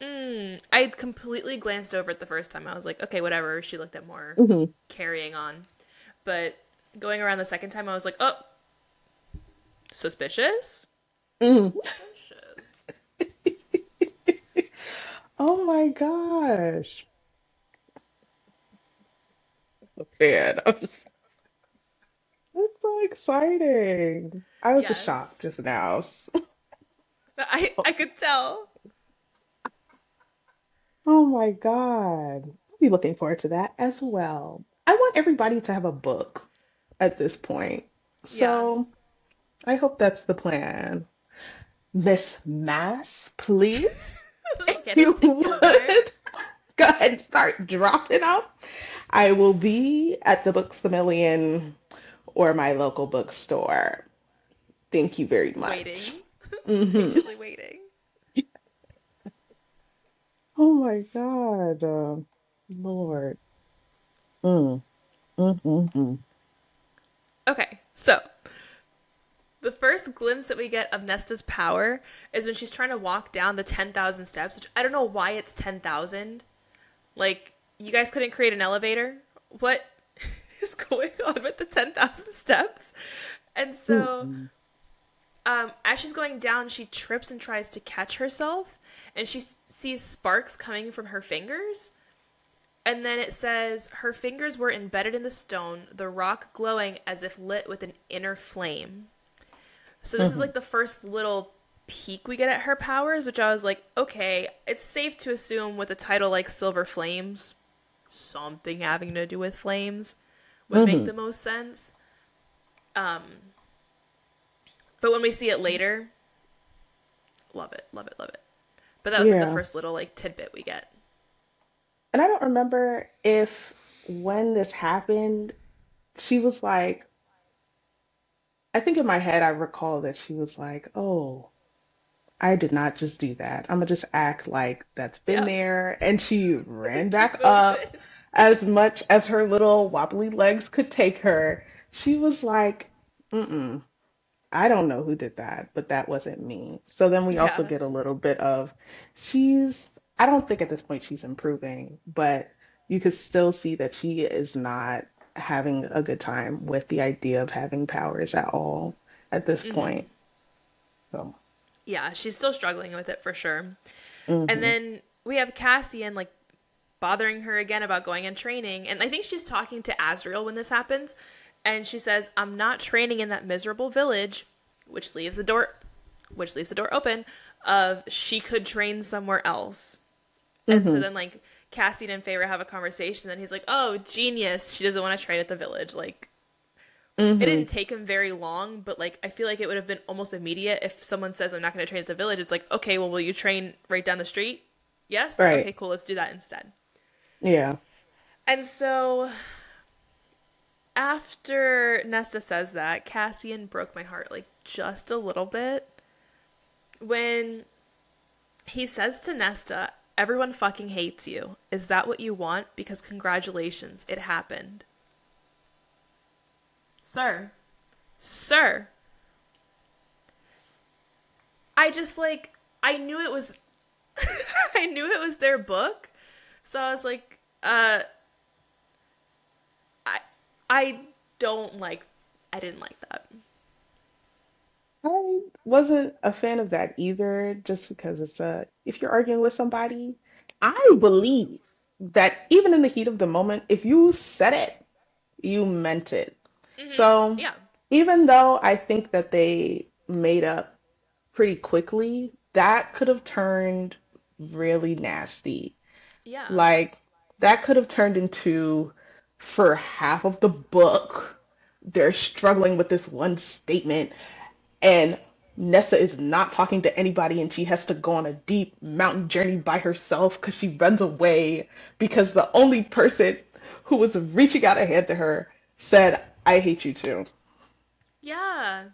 mm. 0.00 0.60
I 0.72 0.86
completely 0.86 1.56
glanced 1.56 1.94
over 1.94 2.10
it 2.10 2.20
the 2.20 2.26
first 2.26 2.50
time. 2.50 2.66
I 2.66 2.74
was 2.74 2.84
like, 2.84 3.02
okay, 3.02 3.20
whatever. 3.20 3.62
She 3.62 3.78
looked 3.78 3.96
at 3.96 4.06
Mor 4.06 4.34
mm-hmm. 4.36 4.70
carrying 4.88 5.34
on, 5.34 5.66
but 6.24 6.56
going 6.98 7.20
around 7.20 7.38
the 7.38 7.44
second 7.44 7.70
time, 7.70 7.88
I 7.88 7.94
was 7.94 8.04
like, 8.04 8.16
oh, 8.20 8.34
suspicious. 9.92 10.86
Mm. 11.40 11.72
Suspicious. 11.72 12.82
oh 15.38 15.64
my 15.64 15.88
gosh. 15.88 17.06
Man, 20.20 20.60
that's 20.64 20.86
so 22.88 23.04
exciting. 23.04 24.44
I 24.62 24.74
was 24.74 24.82
yes. 24.82 24.90
just 24.90 25.04
shocked 25.04 25.42
just 25.42 25.60
now. 25.60 26.02
I 27.38 27.72
I 27.84 27.92
could 27.92 28.16
tell. 28.16 28.68
Oh 31.06 31.26
my 31.26 31.52
god. 31.52 32.44
I'll 32.44 32.78
be 32.80 32.88
looking 32.88 33.14
forward 33.14 33.40
to 33.40 33.48
that 33.48 33.74
as 33.78 34.00
well. 34.02 34.64
I 34.86 34.94
want 34.94 35.16
everybody 35.16 35.60
to 35.62 35.74
have 35.74 35.84
a 35.84 35.92
book 35.92 36.48
at 37.00 37.18
this 37.18 37.36
point. 37.36 37.84
So 38.24 38.88
yeah. 39.66 39.72
I 39.72 39.76
hope 39.76 39.98
that's 39.98 40.24
the 40.24 40.34
plan. 40.34 41.06
Miss 41.94 42.38
Maas, 42.44 43.30
please. 43.36 44.22
if 44.68 44.96
you 44.96 45.12
would 45.12 45.60
go 46.76 46.88
ahead 46.88 47.12
and 47.12 47.20
start 47.20 47.66
dropping 47.66 48.22
off. 48.22 48.46
I 49.10 49.32
will 49.32 49.54
be 49.54 50.18
at 50.22 50.44
the 50.44 50.52
Books 50.52 50.84
a 50.84 50.88
Million 50.88 51.74
or 52.38 52.54
my 52.54 52.72
local 52.72 53.04
bookstore. 53.08 54.04
Thank 54.92 55.18
you 55.18 55.26
very 55.26 55.52
much. 55.52 55.70
Waiting. 55.70 56.02
Mm-hmm. 56.66 56.92
Patiently 56.92 57.36
waiting. 57.36 57.78
Oh 60.60 60.74
my 60.74 61.04
God. 61.14 61.84
Uh, 61.84 62.16
Lord. 62.68 63.38
Mm. 64.42 64.82
Mm-hmm. 65.38 66.14
Okay, 67.46 67.78
so 67.94 68.20
the 69.60 69.70
first 69.70 70.14
glimpse 70.14 70.48
that 70.48 70.56
we 70.56 70.68
get 70.68 70.92
of 70.92 71.02
Nesta's 71.02 71.42
power 71.42 72.00
is 72.32 72.44
when 72.44 72.54
she's 72.54 72.72
trying 72.72 72.88
to 72.90 72.98
walk 72.98 73.30
down 73.30 73.54
the 73.56 73.62
10,000 73.62 74.26
steps, 74.26 74.56
which 74.56 74.66
I 74.74 74.82
don't 74.82 74.92
know 74.92 75.04
why 75.04 75.30
it's 75.32 75.54
10,000. 75.54 76.42
Like, 77.14 77.52
you 77.78 77.92
guys 77.92 78.10
couldn't 78.10 78.32
create 78.32 78.52
an 78.52 78.60
elevator? 78.60 79.18
What 79.60 79.84
is 80.62 80.74
going 80.74 81.10
on 81.26 81.42
with 81.42 81.58
the 81.58 81.64
10,000 81.64 82.32
steps? 82.32 82.92
And 83.56 83.74
so, 83.74 84.28
um, 85.46 85.72
as 85.84 85.98
she's 86.00 86.12
going 86.12 86.38
down, 86.38 86.68
she 86.68 86.84
trips 86.86 87.30
and 87.30 87.40
tries 87.40 87.68
to 87.70 87.80
catch 87.80 88.16
herself, 88.18 88.78
and 89.16 89.26
she 89.28 89.38
s- 89.38 89.56
sees 89.68 90.02
sparks 90.02 90.56
coming 90.56 90.92
from 90.92 91.06
her 91.06 91.20
fingers. 91.20 91.90
And 92.86 93.04
then 93.04 93.18
it 93.18 93.32
says, 93.32 93.88
Her 93.88 94.12
fingers 94.12 94.56
were 94.56 94.70
embedded 94.70 95.14
in 95.14 95.22
the 95.22 95.30
stone, 95.30 95.88
the 95.92 96.08
rock 96.08 96.52
glowing 96.52 96.98
as 97.06 97.22
if 97.22 97.38
lit 97.38 97.68
with 97.68 97.82
an 97.82 97.94
inner 98.08 98.36
flame. 98.36 99.08
So, 100.02 100.16
this 100.16 100.32
is 100.32 100.38
like 100.38 100.54
the 100.54 100.60
first 100.60 101.02
little 101.02 101.52
peek 101.86 102.28
we 102.28 102.36
get 102.36 102.48
at 102.48 102.62
her 102.62 102.76
powers, 102.76 103.26
which 103.26 103.40
I 103.40 103.52
was 103.52 103.64
like, 103.64 103.82
okay, 103.96 104.48
it's 104.66 104.84
safe 104.84 105.16
to 105.18 105.32
assume 105.32 105.76
with 105.76 105.90
a 105.90 105.94
title 105.94 106.30
like 106.30 106.48
Silver 106.48 106.84
Flames, 106.84 107.54
something 108.08 108.80
having 108.80 109.14
to 109.14 109.26
do 109.26 109.38
with 109.38 109.56
flames 109.56 110.14
would 110.70 110.84
make 110.84 111.04
the 111.04 111.12
most 111.12 111.40
sense. 111.40 111.92
Um, 112.96 113.22
but 115.00 115.12
when 115.12 115.22
we 115.22 115.30
see 115.30 115.50
it 115.50 115.60
later, 115.60 116.10
love 117.54 117.72
it, 117.72 117.86
love 117.92 118.06
it, 118.06 118.14
love 118.18 118.28
it. 118.30 118.40
But 119.02 119.10
that 119.10 119.20
was 119.20 119.30
like 119.30 119.40
the 119.40 119.46
first 119.46 119.74
little 119.74 119.92
like 119.92 120.14
tidbit 120.14 120.50
we 120.54 120.62
get. 120.62 120.92
And 122.12 122.20
I 122.20 122.26
don't 122.26 122.42
remember 122.42 123.10
if 123.24 123.72
when 124.04 124.52
this 124.52 124.72
happened, 124.72 125.54
she 126.18 126.40
was 126.40 126.62
like, 126.62 127.06
I 128.74 128.80
think 128.80 128.96
in 128.96 129.04
my 129.06 129.18
head, 129.18 129.42
I 129.42 129.48
recall 129.50 130.00
that 130.02 130.16
she 130.16 130.32
was 130.32 130.58
like, 130.58 130.88
oh, 130.94 131.50
I 132.40 132.56
did 132.56 132.72
not 132.72 132.96
just 132.96 133.20
do 133.20 133.34
that. 133.36 133.66
I'm 133.70 133.78
gonna 133.78 133.86
just 133.86 134.06
act 134.12 134.48
like 134.48 134.86
that's 134.96 135.20
been 135.20 135.44
Yep. 135.44 135.46
there. 135.46 135.98
And 136.02 136.20
she 136.22 136.54
ran 136.56 137.10
back 137.10 137.40
up 137.44 137.96
as 138.38 138.64
much 138.64 139.02
as 139.10 139.26
her 139.26 139.46
little 139.46 139.90
wobbly 139.90 140.30
legs 140.30 140.68
could 140.68 140.90
take 140.90 141.18
her. 141.18 141.64
She 141.90 142.16
was 142.16 142.44
like, 142.44 142.88
mm-mm, 143.32 143.82
I 144.52 144.68
don't 144.68 144.88
know 144.88 145.02
who 145.02 145.16
did 145.16 145.36
that, 145.36 145.70
but 145.74 145.88
that 145.88 146.08
wasn't 146.08 146.40
me. 146.40 146.80
So 146.86 147.08
then 147.10 147.26
we 147.26 147.38
also 147.38 147.64
get 147.64 147.82
a 147.82 147.88
little 147.88 148.14
bit 148.14 148.38
of 148.38 148.72
she's, 149.16 149.98
I 150.18 150.26
don't 150.26 150.46
think 150.46 150.62
at 150.62 150.70
this 150.70 150.80
point 150.80 151.02
she's 151.02 151.24
improving, 151.24 151.98
but 152.06 152.48
you 152.86 153.00
could 153.00 153.14
still 153.14 153.52
see 153.52 153.74
that 153.74 153.94
she 153.94 154.20
is 154.20 154.54
not 154.54 155.06
having 155.34 155.86
a 155.90 156.00
good 156.00 156.20
time 156.20 156.64
with 156.64 156.86
the 156.88 157.00
idea 157.00 157.42
of 157.42 157.50
having 157.50 157.88
powers 157.88 158.34
at 158.34 158.48
all 158.48 158.94
at 159.32 159.46
this 159.46 159.64
mm-hmm. 159.64 159.74
point. 159.74 160.08
So, 161.10 161.34
Yeah, 161.86 162.12
she's 162.12 162.36
still 162.36 162.52
struggling 162.52 162.92
with 162.92 163.08
it 163.08 163.20
for 163.22 163.34
sure. 163.34 163.76
And 164.28 164.48
mm-hmm. 164.48 164.60
then 164.60 165.00
we 165.24 165.36
have 165.36 165.54
Cassian 165.54 166.14
like 166.14 166.30
bothering 167.00 167.42
her 167.42 167.58
again 167.58 167.82
about 167.82 168.04
going 168.04 168.26
and 168.26 168.36
training. 168.36 168.88
And 168.88 169.02
I 169.02 169.08
think 169.08 169.24
she's 169.24 169.44
talking 169.44 169.82
to 169.84 169.92
Azriel 169.92 170.44
when 170.44 170.54
this 170.54 170.68
happens. 170.68 171.14
And 171.64 171.86
she 171.86 171.98
says, 171.98 172.30
I'm 172.36 172.56
not 172.56 172.80
training 172.80 173.20
in 173.20 173.28
that 173.28 173.46
miserable 173.46 173.90
village, 173.90 174.46
which 174.86 175.14
leaves 175.14 175.36
the 175.36 175.44
door 175.44 175.74
which 176.34 176.54
leaves 176.54 176.68
the 176.68 176.74
door 176.74 176.92
open 176.92 177.24
of 177.64 178.02
she 178.06 178.38
could 178.38 178.66
train 178.66 179.02
somewhere 179.02 179.46
else. 179.46 180.00
And 180.66 180.84
so 180.84 180.92
mm-hmm. 180.92 181.00
then 181.00 181.14
like 181.14 181.42
Cassie 181.70 182.10
and 182.10 182.22
Feyre 182.22 182.46
have 182.46 182.60
a 182.60 182.66
conversation 182.66 183.30
and 183.30 183.40
he's 183.40 183.50
like, 183.50 183.64
Oh, 183.66 183.98
genius. 183.98 184.74
She 184.74 184.84
doesn't 184.84 185.00
want 185.00 185.18
to 185.18 185.24
train 185.24 185.40
at 185.40 185.48
the 185.48 185.56
village. 185.56 185.94
Like 185.94 186.28
it 187.16 187.22
mm-hmm. 187.22 187.38
didn't 187.38 187.66
take 187.68 187.90
him 187.90 188.06
very 188.06 188.30
long, 188.32 188.80
but 188.80 188.98
like 188.98 189.18
I 189.24 189.28
feel 189.28 189.46
like 189.46 189.60
it 189.60 189.66
would 189.66 189.76
have 189.76 189.86
been 189.86 189.98
almost 190.06 190.34
immediate 190.34 190.80
if 190.82 191.02
someone 191.02 191.34
says 191.34 191.52
I'm 191.52 191.62
not 191.62 191.74
going 191.74 191.84
to 191.84 191.90
train 191.90 192.00
at 192.00 192.06
the 192.06 192.14
village. 192.14 192.38
It's 192.38 192.50
like, 192.50 192.70
okay, 192.70 192.98
well, 192.98 193.10
will 193.10 193.20
you 193.20 193.32
train 193.32 193.74
right 193.88 194.04
down 194.04 194.18
the 194.18 194.24
street? 194.24 194.64
Yes. 195.08 195.38
Right. 195.38 195.60
Okay, 195.60 195.72
cool. 195.72 195.88
Let's 195.88 196.02
do 196.02 196.14
that 196.14 196.32
instead. 196.32 196.72
Yeah. 197.40 197.76
And 198.46 198.66
so 198.66 199.30
after 200.96 202.02
Nesta 202.04 202.40
says 202.40 202.72
that, 202.72 203.04
Cassian 203.04 203.66
broke 203.66 203.94
my 203.94 204.02
heart 204.02 204.30
like 204.30 204.46
just 204.64 205.10
a 205.10 205.16
little 205.16 205.46
bit 205.46 205.88
when 207.00 207.64
he 208.66 208.86
says 208.86 209.20
to 209.20 209.34
Nesta, 209.34 209.92
"Everyone 210.16 210.52
fucking 210.52 210.90
hates 210.90 211.28
you. 211.28 211.56
Is 211.70 211.86
that 211.86 212.08
what 212.08 212.20
you 212.20 212.34
want? 212.34 212.66
Because 212.76 213.00
congratulations, 213.00 214.04
it 214.08 214.18
happened." 214.20 214.84
Sir. 217.04 217.52
Sir. 218.18 218.88
I 221.76 221.90
just 221.90 222.18
like 222.18 222.50
I 222.82 222.96
knew 222.96 223.20
it 223.20 223.30
was 223.30 223.54
I 224.74 224.86
knew 224.86 225.10
it 225.10 225.20
was 225.20 225.36
their 225.36 225.58
book. 225.58 226.10
So 226.68 226.78
I 226.78 226.92
was 226.92 227.02
like, 227.02 227.38
uh 227.62 228.00
I 230.04 230.18
I 230.68 231.00
don't 231.38 231.78
like 231.78 232.04
I 232.52 232.60
didn't 232.60 232.80
like 232.80 233.00
that. 233.08 233.24
I 235.02 235.40
wasn't 235.64 236.14
a 236.22 236.30
fan 236.30 236.58
of 236.58 236.68
that 236.70 236.92
either, 236.98 237.58
just 237.64 237.88
because 237.88 238.20
it's 238.20 238.38
a, 238.38 238.66
if 238.84 239.00
you're 239.00 239.10
arguing 239.10 239.40
with 239.40 239.54
somebody, 239.54 240.16
I 240.60 240.96
believe 240.98 241.60
that 242.00 242.36
even 242.50 242.74
in 242.74 242.82
the 242.82 242.88
heat 242.88 243.08
of 243.08 243.16
the 243.16 243.26
moment, 243.26 243.62
if 243.70 243.86
you 243.86 244.12
said 244.12 244.52
it, 244.52 244.76
you 245.40 245.64
meant 245.64 246.12
it. 246.12 246.36
So 246.84 247.34
Yeah. 247.38 247.54
even 247.88 248.26
though 248.26 248.60
I 248.62 248.76
think 248.76 249.12
that 249.12 249.30
they 249.32 249.88
made 250.06 250.44
up 250.44 250.76
pretty 251.32 251.56
quickly, 251.56 252.34
that 252.52 252.92
could 252.92 253.08
have 253.08 253.24
turned 253.24 253.96
really 254.38 254.96
nasty. 254.96 255.77
Yeah. 256.28 256.44
Like, 256.50 256.98
that 257.38 257.62
could 257.62 257.76
have 257.76 257.88
turned 257.88 258.18
into, 258.18 258.92
for 259.38 259.76
half 259.76 260.26
of 260.26 260.40
the 260.40 260.50
book, 260.50 261.40
they're 261.82 262.12
struggling 262.12 262.76
with 262.76 262.90
this 262.90 263.08
one 263.08 263.38
statement, 263.38 264.12
and 264.82 265.18
Nessa 265.56 265.98
is 265.98 266.18
not 266.18 266.52
talking 266.52 266.82
to 266.82 266.98
anybody, 266.98 267.40
and 267.40 267.50
she 267.50 267.64
has 267.64 267.86
to 267.86 267.94
go 267.94 268.12
on 268.12 268.26
a 268.26 268.34
deep 268.34 268.76
mountain 268.82 269.28
journey 269.28 269.56
by 269.56 269.78
herself 269.78 270.38
because 270.38 270.54
she 270.54 270.76
runs 270.76 271.00
away 271.00 271.70
because 271.98 272.34
the 272.34 272.54
only 272.54 272.82
person 272.84 273.38
who 273.84 273.96
was 273.96 274.14
reaching 274.14 274.66
out 274.66 274.76
a 274.76 274.84
hand 274.84 275.06
to 275.06 275.14
her 275.14 275.50
said, 275.78 276.22
I 276.44 276.58
hate 276.60 276.84
you 276.84 276.92
too. 276.92 277.24
Yeah. 278.20 278.84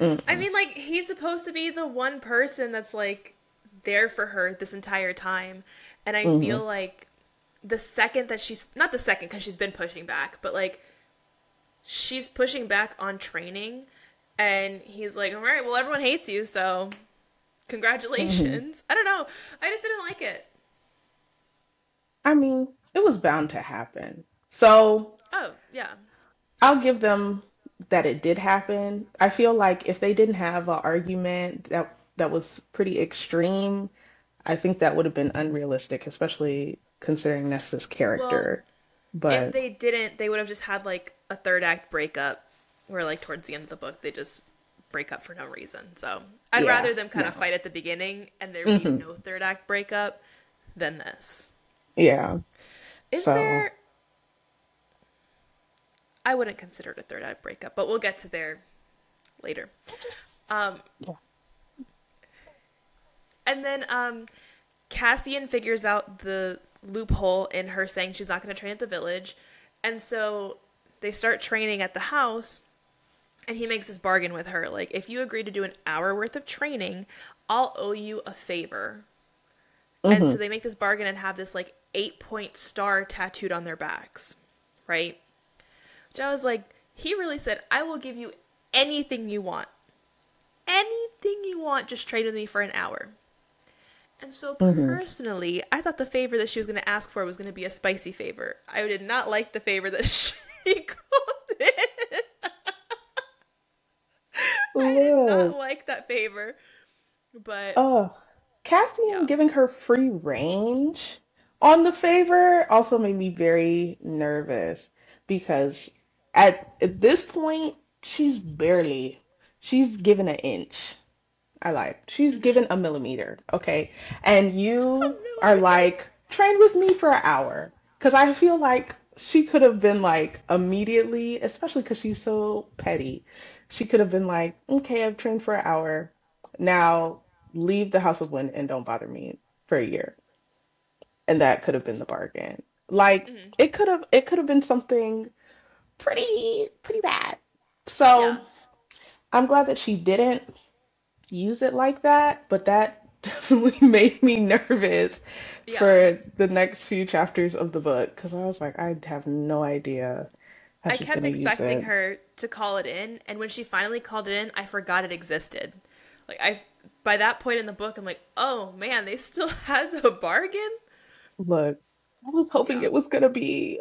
I 0.00 0.34
mean, 0.34 0.52
like, 0.52 0.72
he's 0.76 1.06
supposed 1.06 1.44
to 1.44 1.52
be 1.52 1.70
the 1.70 1.86
one 1.86 2.18
person 2.18 2.72
that's, 2.72 2.92
like, 2.92 3.36
there 3.84 4.08
for 4.08 4.26
her 4.26 4.56
this 4.58 4.72
entire 4.72 5.12
time. 5.12 5.62
And 6.04 6.16
I 6.16 6.24
mm-hmm. 6.24 6.40
feel 6.40 6.64
like 6.64 7.06
the 7.62 7.78
second 7.78 8.28
that 8.28 8.40
she's, 8.40 8.68
not 8.74 8.92
the 8.92 8.98
second 8.98 9.28
because 9.28 9.42
she's 9.42 9.56
been 9.56 9.72
pushing 9.72 10.06
back, 10.06 10.38
but, 10.42 10.54
like, 10.54 10.80
she's 11.84 12.28
pushing 12.28 12.66
back 12.66 12.96
on 12.98 13.18
training. 13.18 13.84
And 14.38 14.80
he's 14.82 15.16
like, 15.16 15.34
all 15.34 15.40
right, 15.40 15.64
well, 15.64 15.76
everyone 15.76 16.00
hates 16.00 16.28
you, 16.28 16.44
so 16.44 16.90
congratulations. 17.68 18.78
Mm-hmm. 18.78 18.90
I 18.90 18.94
don't 18.94 19.04
know. 19.04 19.26
I 19.60 19.70
just 19.70 19.82
didn't 19.82 20.04
like 20.06 20.22
it. 20.22 20.46
I 22.24 22.34
mean, 22.34 22.68
it 22.94 23.04
was 23.04 23.18
bound 23.18 23.50
to 23.50 23.60
happen. 23.60 24.24
So 24.50 25.14
Oh, 25.32 25.50
yeah. 25.72 25.88
I'll 26.60 26.80
give 26.80 27.00
them 27.00 27.42
that 27.88 28.06
it 28.06 28.22
did 28.22 28.38
happen. 28.38 29.06
I 29.18 29.28
feel 29.28 29.54
like 29.54 29.88
if 29.88 29.98
they 29.98 30.14
didn't 30.14 30.34
have 30.34 30.68
an 30.68 30.80
argument 30.84 31.64
that 31.64 31.96
that 32.16 32.30
was 32.30 32.60
pretty 32.72 33.00
extreme, 33.00 33.90
I 34.44 34.56
think 34.56 34.80
that 34.80 34.96
would 34.96 35.04
have 35.04 35.14
been 35.14 35.32
unrealistic, 35.34 36.06
especially 36.06 36.78
considering 37.00 37.48
Nesta's 37.48 37.86
character. 37.86 38.64
if 39.14 39.20
But 39.20 39.42
if 39.44 39.52
they 39.52 39.68
didn't, 39.70 40.18
they 40.18 40.28
would 40.28 40.38
have 40.38 40.48
just 40.48 40.62
had, 40.62 40.84
like, 40.84 41.14
a 41.30 41.36
third 41.36 41.62
act 41.62 41.90
breakup 41.90 42.44
where, 42.88 43.04
like, 43.04 43.20
towards 43.20 43.46
the 43.46 43.54
end 43.54 43.64
of 43.64 43.70
the 43.70 43.76
book, 43.76 44.00
they 44.00 44.10
just 44.10 44.42
break 44.90 45.12
up 45.12 45.22
for 45.24 45.34
no 45.34 45.46
reason. 45.46 45.96
So 45.96 46.22
I'd 46.52 46.64
Yeah, 46.64 46.70
rather 46.70 46.92
them 46.94 47.08
kind 47.08 47.26
of 47.26 47.34
fight 47.34 47.52
at 47.54 47.62
the 47.62 47.70
beginning 47.70 48.30
and 48.40 48.54
there 48.54 48.64
be 48.64 48.78
no 48.84 49.14
third 49.14 49.42
act 49.42 49.66
breakup 49.66 50.20
than 50.76 50.98
this. 50.98 51.50
yeah, 51.96 52.38
Is 53.10 53.24
So- 53.24 53.34
there. 53.34 53.74
I 56.24 56.34
wouldn't 56.34 56.56
consider 56.58 56.92
it 56.92 56.98
a 56.98 57.02
third 57.02 57.22
act 57.22 57.42
breakup, 57.42 57.74
but 57.74 57.88
we'll 57.88 57.98
get 57.98 58.18
to 58.18 58.28
there 58.28 58.62
later. 59.42 59.70
Um, 60.48 60.80
Yeah. 61.00 61.14
And 63.46 63.64
then 63.64 63.84
um, 63.88 64.26
Cassian 64.88 65.48
figures 65.48 65.84
out 65.84 66.20
the 66.20 66.60
loophole 66.86 67.46
in 67.46 67.68
her 67.68 67.86
saying 67.86 68.12
she's 68.12 68.28
not 68.28 68.42
going 68.42 68.54
to 68.54 68.58
train 68.58 68.72
at 68.72 68.78
the 68.78 68.86
village. 68.86 69.36
And 69.82 70.02
so 70.02 70.58
they 71.00 71.10
start 71.10 71.40
training 71.40 71.82
at 71.82 71.94
the 71.94 72.00
house. 72.00 72.60
And 73.48 73.56
he 73.56 73.66
makes 73.66 73.88
this 73.88 73.98
bargain 73.98 74.32
with 74.32 74.48
her 74.48 74.68
like, 74.68 74.90
if 74.92 75.08
you 75.08 75.20
agree 75.20 75.42
to 75.42 75.50
do 75.50 75.64
an 75.64 75.72
hour 75.86 76.14
worth 76.14 76.36
of 76.36 76.44
training, 76.44 77.06
I'll 77.48 77.74
owe 77.76 77.92
you 77.92 78.22
a 78.24 78.32
favor. 78.32 79.04
And 80.04 80.26
so 80.26 80.36
they 80.36 80.48
make 80.48 80.62
this 80.62 80.74
bargain 80.74 81.06
and 81.06 81.18
have 81.18 81.36
this 81.36 81.54
like 81.54 81.74
eight 81.94 82.18
point 82.18 82.56
star 82.56 83.04
tattooed 83.04 83.52
on 83.52 83.64
their 83.64 83.76
backs, 83.76 84.34
right? 84.86 85.18
Which 86.08 86.20
I 86.20 86.32
was 86.32 86.44
like, 86.44 86.62
he 86.94 87.14
really 87.14 87.38
said, 87.38 87.60
I 87.70 87.82
will 87.82 87.98
give 87.98 88.16
you 88.16 88.32
anything 88.74 89.28
you 89.28 89.40
want. 89.40 89.68
Anything 90.66 91.44
you 91.44 91.60
want, 91.60 91.88
just 91.88 92.08
trade 92.08 92.26
with 92.26 92.34
me 92.34 92.46
for 92.46 92.60
an 92.60 92.72
hour. 92.74 93.08
And 94.22 94.32
so 94.32 94.54
hmm 94.60 94.96
personally, 94.96 95.62
I 95.72 95.82
thought 95.82 95.98
the 95.98 96.06
favor 96.06 96.38
that 96.38 96.48
she 96.48 96.60
was 96.60 96.66
going 96.66 96.78
to 96.80 96.88
ask 96.88 97.10
for 97.10 97.24
was 97.24 97.36
going 97.36 97.48
to 97.48 97.52
be 97.54 97.64
a 97.64 97.70
spicy 97.70 98.12
favor. 98.12 98.56
I 98.68 98.86
did 98.86 99.02
not 99.02 99.28
like 99.28 99.52
the 99.52 99.60
favor 99.60 99.90
that 99.90 100.06
she 100.06 100.34
called 100.74 101.60
in. 101.60 101.68
I 104.78 104.94
did 104.94 105.16
not 105.26 105.56
like 105.58 105.86
that 105.86 106.08
favor. 106.08 106.56
But 107.34 107.76
uh, 107.76 108.08
Cassian 108.64 109.08
yeah. 109.08 109.24
giving 109.26 109.48
her 109.50 109.68
free 109.68 110.10
range 110.10 111.18
on 111.60 111.84
the 111.84 111.92
favor 111.92 112.70
also 112.70 112.98
made 112.98 113.16
me 113.16 113.30
very 113.30 113.98
nervous 114.02 114.90
because 115.26 115.90
at, 116.34 116.74
at 116.80 117.00
this 117.00 117.22
point, 117.22 117.76
she's 118.02 118.38
barely, 118.38 119.22
she's 119.60 119.96
given 119.96 120.28
an 120.28 120.36
inch. 120.36 120.96
I 121.62 121.72
lied. 121.72 121.96
She's 122.08 122.38
given 122.38 122.66
a 122.70 122.76
millimeter, 122.76 123.38
okay? 123.52 123.90
And 124.22 124.52
you 124.60 125.16
are 125.42 125.56
like, 125.56 126.10
train 126.30 126.58
with 126.58 126.74
me 126.76 126.94
for 126.94 127.10
an 127.12 127.20
hour. 127.24 127.72
Because 127.98 128.14
I 128.14 128.32
feel 128.34 128.58
like 128.58 128.96
she 129.16 129.44
could 129.44 129.62
have 129.62 129.80
been 129.80 130.02
like 130.02 130.42
immediately, 130.50 131.40
especially 131.40 131.82
because 131.82 131.98
she's 131.98 132.20
so 132.22 132.68
petty. 132.76 133.24
She 133.68 133.86
could 133.86 134.00
have 134.00 134.10
been 134.10 134.26
like, 134.26 134.56
okay, 134.68 135.04
I've 135.04 135.16
trained 135.16 135.42
for 135.42 135.54
an 135.54 135.62
hour. 135.64 136.12
Now 136.58 137.22
leave 137.54 137.90
the 137.92 138.00
House 138.00 138.20
of 138.20 138.32
Wind 138.32 138.50
and 138.54 138.68
don't 138.68 138.86
bother 138.86 139.08
me 139.08 139.38
for 139.66 139.78
a 139.78 139.84
year. 139.84 140.16
And 141.28 141.40
that 141.40 141.62
could 141.62 141.74
have 141.74 141.84
been 141.84 141.98
the 141.98 142.04
bargain. 142.04 142.62
Like, 142.88 143.28
hmm 143.28 143.50
it 143.58 143.72
could 143.72 143.88
have 143.88 144.04
it 144.12 144.26
could 144.26 144.38
have 144.38 144.46
been 144.46 144.62
something 144.62 145.30
pretty 145.98 146.68
pretty 146.82 147.00
bad. 147.00 147.38
So 147.86 148.20
Yeah. 148.20 148.38
I'm 149.32 149.46
glad 149.46 149.66
that 149.68 149.78
she 149.78 149.96
didn't. 149.96 150.42
Use 151.32 151.62
it 151.62 151.74
like 151.74 152.02
that, 152.02 152.48
but 152.48 152.66
that 152.66 153.08
definitely 153.22 153.88
made 153.88 154.22
me 154.22 154.40
nervous 154.40 155.20
Yeah. 155.66 155.94
for 156.04 156.22
the 156.36 156.48
next 156.48 156.86
few 156.86 157.06
chapters 157.06 157.54
of 157.56 157.72
the 157.72 157.80
book 157.80 158.14
because 158.16 158.34
I 158.34 158.44
was 158.46 158.60
like, 158.60 158.78
I 158.78 158.96
have 159.06 159.26
no 159.26 159.62
idea 159.64 160.30
how 160.82 160.90
I 160.90 160.96
kept 160.96 161.24
expecting 161.24 161.82
her 161.82 162.18
to 162.36 162.46
call 162.48 162.76
it 162.76 162.86
in, 162.86 163.20
and 163.26 163.38
when 163.40 163.48
she 163.48 163.64
finally 163.64 163.98
called 164.00 164.28
it 164.28 164.32
in, 164.34 164.50
I 164.54 164.64
forgot 164.66 165.04
it 165.04 165.10
existed. 165.12 165.72
Like 166.28 166.40
I 166.40 166.62
by 167.04 167.16
that 167.16 167.40
point 167.40 167.58
in 167.58 167.66
the 167.66 167.72
book, 167.72 167.98
I'm 167.98 168.04
like, 168.04 168.20
"Oh 168.36 168.70
man, 168.72 169.04
they 169.04 169.16
still 169.16 169.48
had 169.66 169.90
the 170.02 170.10
bargain?" 170.12 170.70
Look, 171.38 171.78
I 172.26 172.30
was 172.30 172.48
hoping 172.50 172.80
Yeah. 172.80 172.82
it 172.82 172.90
was 172.92 173.06
gonna 173.08 173.28
be 173.28 173.80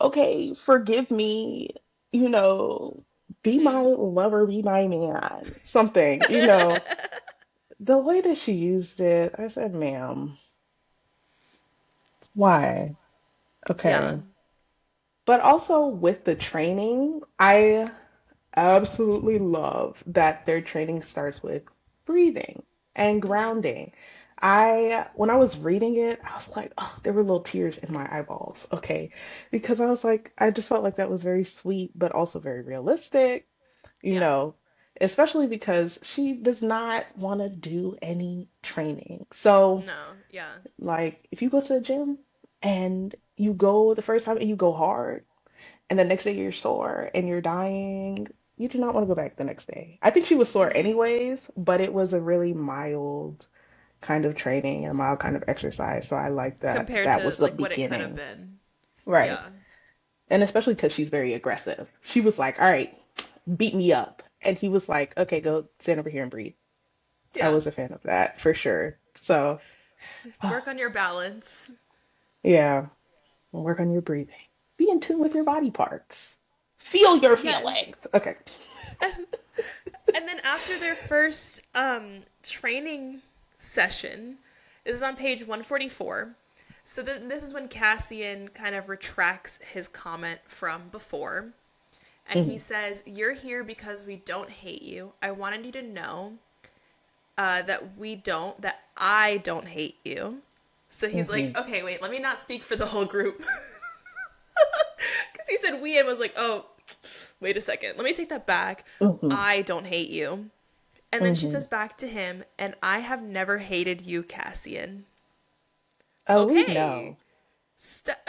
okay, 0.00 0.54
forgive 0.54 1.10
me, 1.10 1.70
you 2.12 2.28
know, 2.28 3.04
be 3.44 3.60
my 3.60 3.80
lover, 3.80 4.46
be 4.46 4.62
my 4.62 4.88
man, 4.88 5.54
something, 5.64 6.26
you 6.28 6.42
know. 6.42 6.84
The 7.80 7.98
way 7.98 8.20
that 8.22 8.38
she 8.38 8.52
used 8.52 9.00
it, 9.00 9.34
I 9.38 9.48
said, 9.48 9.74
ma'am, 9.74 10.38
why? 12.34 12.96
Yeah. 13.84 14.14
Okay. 14.14 14.22
But 15.26 15.40
also 15.40 15.86
with 15.88 16.24
the 16.24 16.34
training, 16.34 17.22
I 17.38 17.90
absolutely 18.56 19.38
love 19.38 20.02
that 20.06 20.46
their 20.46 20.62
training 20.62 21.02
starts 21.02 21.42
with 21.42 21.64
breathing 22.06 22.62
and 22.96 23.22
grounding. 23.22 23.92
I, 24.40 25.06
when 25.14 25.30
I 25.30 25.36
was 25.36 25.58
reading 25.58 25.96
it, 25.96 26.20
I 26.24 26.34
was 26.36 26.54
like, 26.56 26.72
oh, 26.78 26.98
there 27.02 27.12
were 27.12 27.22
little 27.22 27.40
tears 27.42 27.78
in 27.78 27.92
my 27.92 28.06
eyeballs, 28.10 28.66
okay? 28.72 29.10
Because 29.50 29.80
I 29.80 29.86
was 29.86 30.04
like, 30.04 30.32
I 30.38 30.50
just 30.50 30.68
felt 30.68 30.82
like 30.84 30.96
that 30.96 31.10
was 31.10 31.22
very 31.22 31.44
sweet, 31.44 31.92
but 31.96 32.12
also 32.12 32.40
very 32.40 32.62
realistic, 32.62 33.48
you 34.02 34.14
Yeah. 34.14 34.20
know, 34.20 34.56
especially 35.00 35.46
because 35.48 35.98
she 36.02 36.34
does 36.34 36.62
not 36.62 37.06
want 37.16 37.40
to 37.40 37.48
do 37.50 37.96
any 38.02 38.48
training. 38.62 39.26
So, 39.32 39.84
No. 39.86 40.16
Yeah. 40.30 40.54
like, 40.78 41.26
if 41.30 41.42
you 41.42 41.50
go 41.50 41.60
to 41.60 41.74
the 41.74 41.80
gym 41.80 42.18
and 42.62 43.14
you 43.36 43.52
go 43.54 43.94
the 43.94 44.02
first 44.02 44.24
time 44.24 44.36
and 44.38 44.48
you 44.48 44.56
go 44.56 44.72
hard, 44.72 45.24
and 45.90 45.98
the 45.98 46.04
next 46.04 46.24
day 46.24 46.32
you're 46.34 46.52
sore 46.52 47.10
and 47.14 47.28
you're 47.28 47.40
dying, 47.40 48.28
you 48.56 48.68
do 48.68 48.78
not 48.78 48.94
want 48.94 49.04
to 49.04 49.08
go 49.08 49.14
back 49.14 49.36
the 49.36 49.44
next 49.44 49.66
day. 49.68 49.98
I 50.02 50.10
think 50.10 50.26
she 50.26 50.34
was 50.36 50.50
sore 50.50 50.70
hmm 50.70 50.74
anyways, 50.74 51.50
but 51.56 51.80
it 51.80 51.92
was 51.92 52.12
a 52.14 52.20
really 52.20 52.54
mild 52.54 53.46
kind 54.04 54.26
of 54.26 54.36
training 54.36 54.86
and 54.86 54.96
mild 54.98 55.20
kind 55.20 55.36
of 55.36 55.44
exercise. 55.48 56.08
So 56.08 56.16
I 56.16 56.28
like 56.28 56.60
that 56.60 56.76
Compared 56.76 57.04
that 57.04 57.22
to 57.22 57.26
was 57.26 57.38
the 57.38 57.42
like 57.42 57.58
what 57.58 57.72
it 57.72 57.84
could 57.84 58.00
have 58.00 58.10
beginning. 58.10 58.16
been. 58.16 58.60
Right. 59.06 59.30
Yeah. 59.30 59.48
And 60.30 60.42
especially 60.42 60.74
because 60.74 60.92
she's 60.92 61.08
very 61.10 61.34
aggressive. 61.34 61.88
She 62.02 62.20
was 62.20 62.38
like, 62.38 62.60
all 62.60 62.68
right, 62.70 62.94
beat 63.56 63.74
me 63.74 63.92
up. 63.92 64.22
And 64.42 64.58
he 64.58 64.68
was 64.68 64.88
like, 64.88 65.16
okay, 65.18 65.40
go 65.40 65.68
stand 65.80 66.00
over 66.00 66.10
here 66.10 66.22
and 66.22 66.30
breathe. 66.30 66.54
I 67.40 67.50
was 67.50 67.66
a 67.66 67.72
fan 67.72 67.92
of 67.92 68.02
that 68.04 68.40
for 68.40 68.54
sure. 68.54 68.98
So, 69.16 69.60
Work 70.48 70.68
on 70.68 70.78
your 70.78 70.90
balance. 70.90 71.72
yeah, 72.42 72.86
work 73.52 73.80
on 73.80 73.90
your 73.92 74.02
breathing. 74.02 74.34
Be 74.78 74.90
in 74.90 75.00
tune 75.00 75.20
with 75.20 75.34
your 75.34 75.44
body 75.44 75.70
parts. 75.70 76.38
Feel 76.78 77.18
your 77.18 77.36
Yes. 77.36 77.62
feelings. 77.64 78.06
Okay. 78.14 78.36
And 80.14 80.26
then 80.28 80.40
after 80.44 80.78
their 80.78 80.96
first 80.96 81.62
um 81.74 82.24
training 82.42 83.22
session, 83.64 84.38
this 84.84 84.96
is 84.96 85.02
on 85.02 85.16
page 85.16 85.40
144. 85.46 86.36
So 86.84 87.02
th- 87.02 87.22
this 87.28 87.42
is 87.42 87.54
when 87.54 87.68
Cassian 87.68 88.48
kind 88.48 88.74
of 88.74 88.88
retracts 88.88 89.58
his 89.72 89.88
comment 89.88 90.40
from 90.46 90.88
before. 90.90 91.52
And 92.26 92.40
he 92.42 92.52
hmm 92.52 92.58
says, 92.58 93.02
You're 93.06 93.32
here 93.34 93.64
because 93.64 94.04
we 94.04 94.16
don't 94.16 94.50
hate 94.50 94.82
you. 94.82 95.12
I 95.22 95.30
wanted 95.32 95.66
you 95.66 95.72
to 95.72 95.82
know 95.82 96.34
uh, 97.36 97.62
that 97.62 97.96
we 97.98 98.14
don't, 98.14 98.60
that 98.60 98.80
I 98.96 99.38
don't 99.38 99.66
hate 99.66 99.96
you. 100.04 100.38
So 100.90 101.08
he's 101.08 101.28
hmm 101.28 101.28
like, 101.28 101.56
Okay, 101.58 101.82
wait, 101.82 102.00
let 102.02 102.10
me 102.10 102.18
not 102.18 102.40
speak 102.40 102.62
for 102.62 102.76
the 102.76 102.86
whole 102.86 103.04
group. 103.04 103.44
Because 105.32 105.48
he 105.48 105.58
said 105.58 105.80
we 105.82 105.98
and 105.98 106.06
was 106.06 106.18
like, 106.20 106.34
Oh, 106.36 106.66
wait 107.40 107.56
a 107.56 107.60
second. 107.60 107.96
Let 107.96 108.04
me 108.04 108.14
take 108.14 108.28
that 108.30 108.46
back. 108.46 108.84
hmm 109.00 109.30
I 109.30 109.62
don't 109.62 109.86
hate 109.86 110.10
you. 110.10 110.50
And 111.14 111.24
then 111.24 111.34
she 111.34 111.46
hmm 111.46 111.46
says 111.46 111.68
back 111.68 111.96
to 111.98 112.08
him, 112.08 112.44
And 112.58 112.74
I 112.82 112.98
have 112.98 113.22
never 113.22 113.58
hated 113.58 114.02
you, 114.02 114.22
Cassian. 114.24 115.06
Oh, 116.28 116.44
we 116.44 116.66
Okay. 116.66 116.68
know. 116.68 117.16
Step 117.78 118.28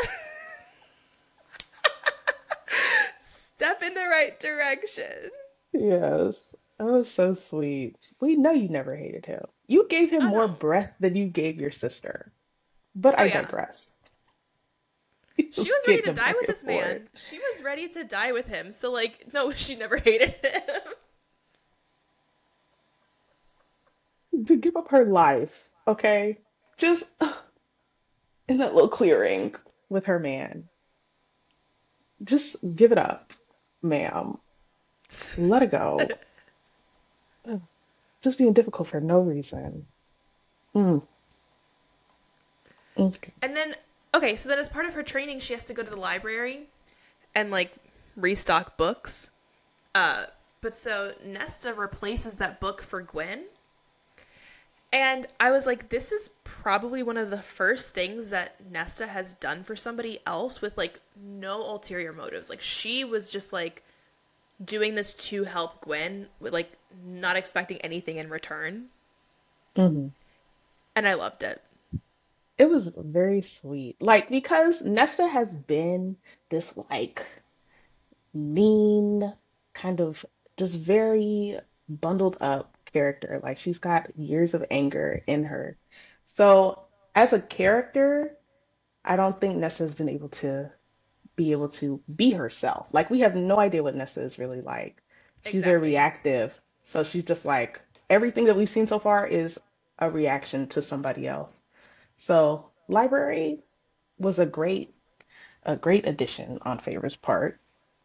step 3.20 3.82
in 3.84 3.94
the 3.94 4.08
right 4.08 4.40
direction. 4.40 5.32
Yes. 5.74 6.56
That 6.80 6.86
was 6.86 7.12
so 7.12 7.36
sweet. 7.36 7.98
We 8.20 8.36
know 8.36 8.50
you 8.52 8.68
never 8.68 8.96
hated 8.96 9.28
him. 9.28 9.46
You 9.68 9.88
gave 9.88 10.10
him 10.10 10.24
Oh 10.24 10.28
more 10.28 10.48
no. 10.48 10.48
breath 10.48 10.96
than 11.00 11.16
you 11.16 11.28
gave 11.28 11.62
your 11.62 11.70
sister. 11.72 12.34
But 12.96 13.18
Oh 13.18 13.22
I 13.22 13.28
yeah. 13.28 13.30
digress. 13.30 13.94
She 15.50 15.70
was 15.72 15.84
ready 15.86 16.02
to 16.04 16.12
die 16.12 16.34
with 16.34 16.46
this 16.48 16.64
man. 16.64 17.10
She 17.16 17.40
was 17.40 17.64
ready 17.64 17.88
to 17.90 18.04
die 18.04 18.32
with 18.32 18.48
him. 18.48 18.72
So 18.72 18.92
like, 18.92 19.34
no, 19.34 19.52
she 19.54 19.76
never 19.76 19.98
hated 19.98 20.36
him. 20.44 20.82
To 24.44 24.56
give 24.56 24.76
up 24.76 24.90
her 24.92 25.06
life, 25.06 25.70
okay? 25.88 26.38
Just 26.78 27.06
in 28.48 28.58
that 28.58 28.74
little 28.74 28.90
clearing 28.90 29.56
with 29.90 30.06
her 30.06 30.20
man. 30.20 30.68
Just 32.24 32.56
give 32.76 32.92
it 32.92 32.98
up, 32.98 33.34
ma'am. 33.82 34.38
Let 35.38 35.64
it 35.64 35.72
go. 35.72 36.00
Just 38.22 38.38
being 38.38 38.54
difficult 38.54 38.88
for 38.88 39.00
no 39.00 39.20
reason. 39.20 39.86
Mm, 40.74 41.06
okay. 42.98 43.32
And 43.42 43.56
then 43.56 43.76
okay, 44.14 44.36
so 44.36 44.50
then 44.50 44.60
as 44.60 44.70
part 44.70 44.86
of 44.86 44.94
her 44.94 45.04
training, 45.04 45.40
she 45.40 45.54
has 45.54 45.64
to 45.66 45.74
go 45.74 45.84
to 45.84 45.90
the 45.90 46.00
library 46.00 46.70
and 47.34 47.52
like 47.52 47.72
restock 48.16 48.78
books. 48.78 49.30
Uh, 49.94 50.26
but 50.62 50.76
so 50.76 51.14
Nesta 51.24 51.74
replaces 51.74 52.36
that 52.36 52.60
book 52.60 52.82
for 52.82 53.02
Gwen, 53.02 53.46
and 54.96 55.28
I 55.42 55.52
was 55.52 55.66
like, 55.66 55.90
this 55.90 56.14
is 56.14 56.30
probably 56.46 57.04
one 57.04 57.18
of 57.18 57.30
the 57.30 57.42
first 57.42 57.94
things 57.94 58.30
that 58.30 58.56
Nesta 58.72 59.08
has 59.08 59.34
done 59.34 59.66
for 59.66 59.76
somebody 59.76 60.20
else 60.26 60.62
with 60.62 60.78
like 60.78 61.02
no 61.22 61.62
ulterior 61.62 62.14
motives. 62.14 62.50
Like 62.50 62.62
she 62.62 63.04
was 63.04 63.30
just 63.30 63.52
like 63.52 63.84
doing 64.64 64.96
this 64.96 65.14
to 65.16 65.44
help 65.44 65.82
Gwen 65.82 66.28
with 66.40 66.54
like 66.54 66.72
not 67.06 67.36
expecting 67.36 67.78
anything 67.80 68.16
in 68.18 68.30
return, 68.30 68.86
hmm 69.76 70.08
and 70.96 71.08
I 71.08 71.16
loved 71.16 71.44
it. 71.44 71.62
It 72.58 72.70
was 72.70 72.88
very 72.88 73.42
sweet. 73.42 74.02
Like, 74.02 74.30
because 74.30 74.82
Nesta 74.82 75.28
has 75.28 75.54
been 75.54 76.18
this, 76.50 76.78
like, 76.90 77.26
mean, 78.34 79.34
kind 79.74 80.02
of 80.02 80.26
just 80.58 80.76
very 80.78 81.60
bundled 81.90 82.38
up 82.42 82.75
character. 82.96 83.40
Like, 83.44 83.58
she's 83.60 83.80
got 83.80 84.18
years 84.18 84.54
of 84.54 84.66
anger 84.72 85.22
in 85.28 85.44
her. 85.46 85.78
So, 86.26 86.84
as 87.14 87.34
a 87.34 87.40
character, 87.40 88.38
I 89.04 89.16
don't 89.16 89.40
think 89.40 89.56
Nessa's 89.56 89.96
been 89.96 90.10
able 90.10 90.30
to 90.30 90.72
be 91.36 91.52
able 91.52 91.70
to 91.70 92.02
be 92.16 92.32
herself. 92.32 92.88
Like, 92.92 93.10
we 93.10 93.20
have 93.20 93.36
no 93.36 93.60
idea 93.60 93.84
what 93.84 93.96
Nessa 93.96 94.22
is 94.22 94.40
really 94.40 94.62
like. 94.62 95.02
She's 95.46 95.64
very 95.64 95.80
reactive. 95.80 96.60
So, 96.84 97.04
she's 97.04 97.24
just 97.24 97.46
like, 97.46 97.82
everything 98.10 98.46
that 98.46 98.56
we've 98.56 98.70
seen 98.70 98.88
so 98.88 99.00
far 99.00 99.28
is 99.28 99.60
a 100.00 100.10
reaction 100.10 100.68
to 100.68 100.82
somebody 100.82 101.28
else. 101.28 101.62
So 102.18 102.70
library 102.88 103.60
was 104.18 104.40
a 104.40 104.46
great 104.46 104.94
a 105.64 105.76
great 105.76 106.08
addition 106.08 106.60
on 106.62 106.78
Feyre's 106.78 107.16
part 107.16 107.60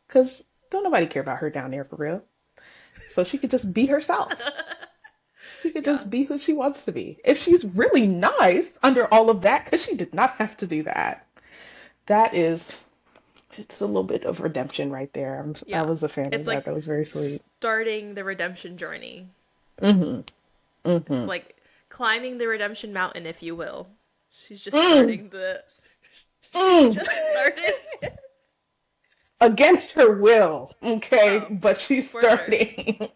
because 0.06 0.42
don't 0.70 0.84
nobody 0.84 1.06
care 1.06 1.22
about 1.22 1.38
her 1.38 1.50
down 1.50 1.70
there 1.70 1.84
for 1.84 1.96
real. 1.96 2.22
So 3.10 3.24
she 3.24 3.38
could 3.38 3.50
just 3.50 3.72
be 3.72 3.86
herself. 3.86 4.32
She 5.60 5.70
could 5.70 5.84
Yeah. 5.84 5.92
just 5.92 6.10
be 6.10 6.24
who 6.24 6.38
she 6.38 6.52
wants 6.52 6.84
to 6.86 6.92
be. 6.92 7.18
If 7.24 7.38
she's 7.38 7.64
really 7.64 8.06
nice 8.06 8.78
under 8.82 9.06
all 9.12 9.30
of 9.30 9.42
that, 9.42 9.64
because 9.64 9.84
she 9.84 9.94
did 9.96 10.14
not 10.14 10.36
have 10.36 10.56
to 10.58 10.66
do 10.66 10.82
that. 10.84 11.26
That 12.06 12.34
is, 12.34 12.78
it's 13.58 13.80
a 13.80 13.86
little 13.86 14.04
bit 14.04 14.24
of 14.24 14.40
redemption 14.40 14.90
right 14.90 15.12
there. 15.12 15.40
I'm, 15.40 15.54
I 15.72 15.82
was 15.82 16.02
a 16.02 16.08
fan 16.08 16.32
It's 16.32 16.42
of 16.42 16.46
like 16.46 16.58
that. 16.58 16.66
That 16.66 16.74
was 16.74 16.86
very 16.86 17.06
sweet. 17.06 17.42
starting 17.58 18.14
the 18.14 18.24
redemption 18.24 18.76
journey. 18.76 19.28
Mm 19.82 20.24
hmm 20.84 20.90
Mm-hmm. 20.90 21.14
It's 21.14 21.26
like 21.26 21.56
climbing 21.88 22.38
the 22.38 22.48
redemption 22.48 22.92
mountain, 22.92 23.26
if 23.26 23.42
you 23.42 23.54
will. 23.54 23.88
She's 24.30 24.62
just 24.62 24.78
Mm. 24.78 24.84
starting 24.86 25.28
the 25.30 25.62
Mm. 26.54 26.94
just 26.94 27.30
starting. 27.30 27.74
Against 29.42 29.92
her 29.92 30.12
will, 30.20 30.72
okay, 30.82 31.40
Oh, 31.40 31.48
but 31.50 31.80
she's 31.80 32.08
for 32.10 32.26
sure. 32.28 32.38
starting. 32.38 33.08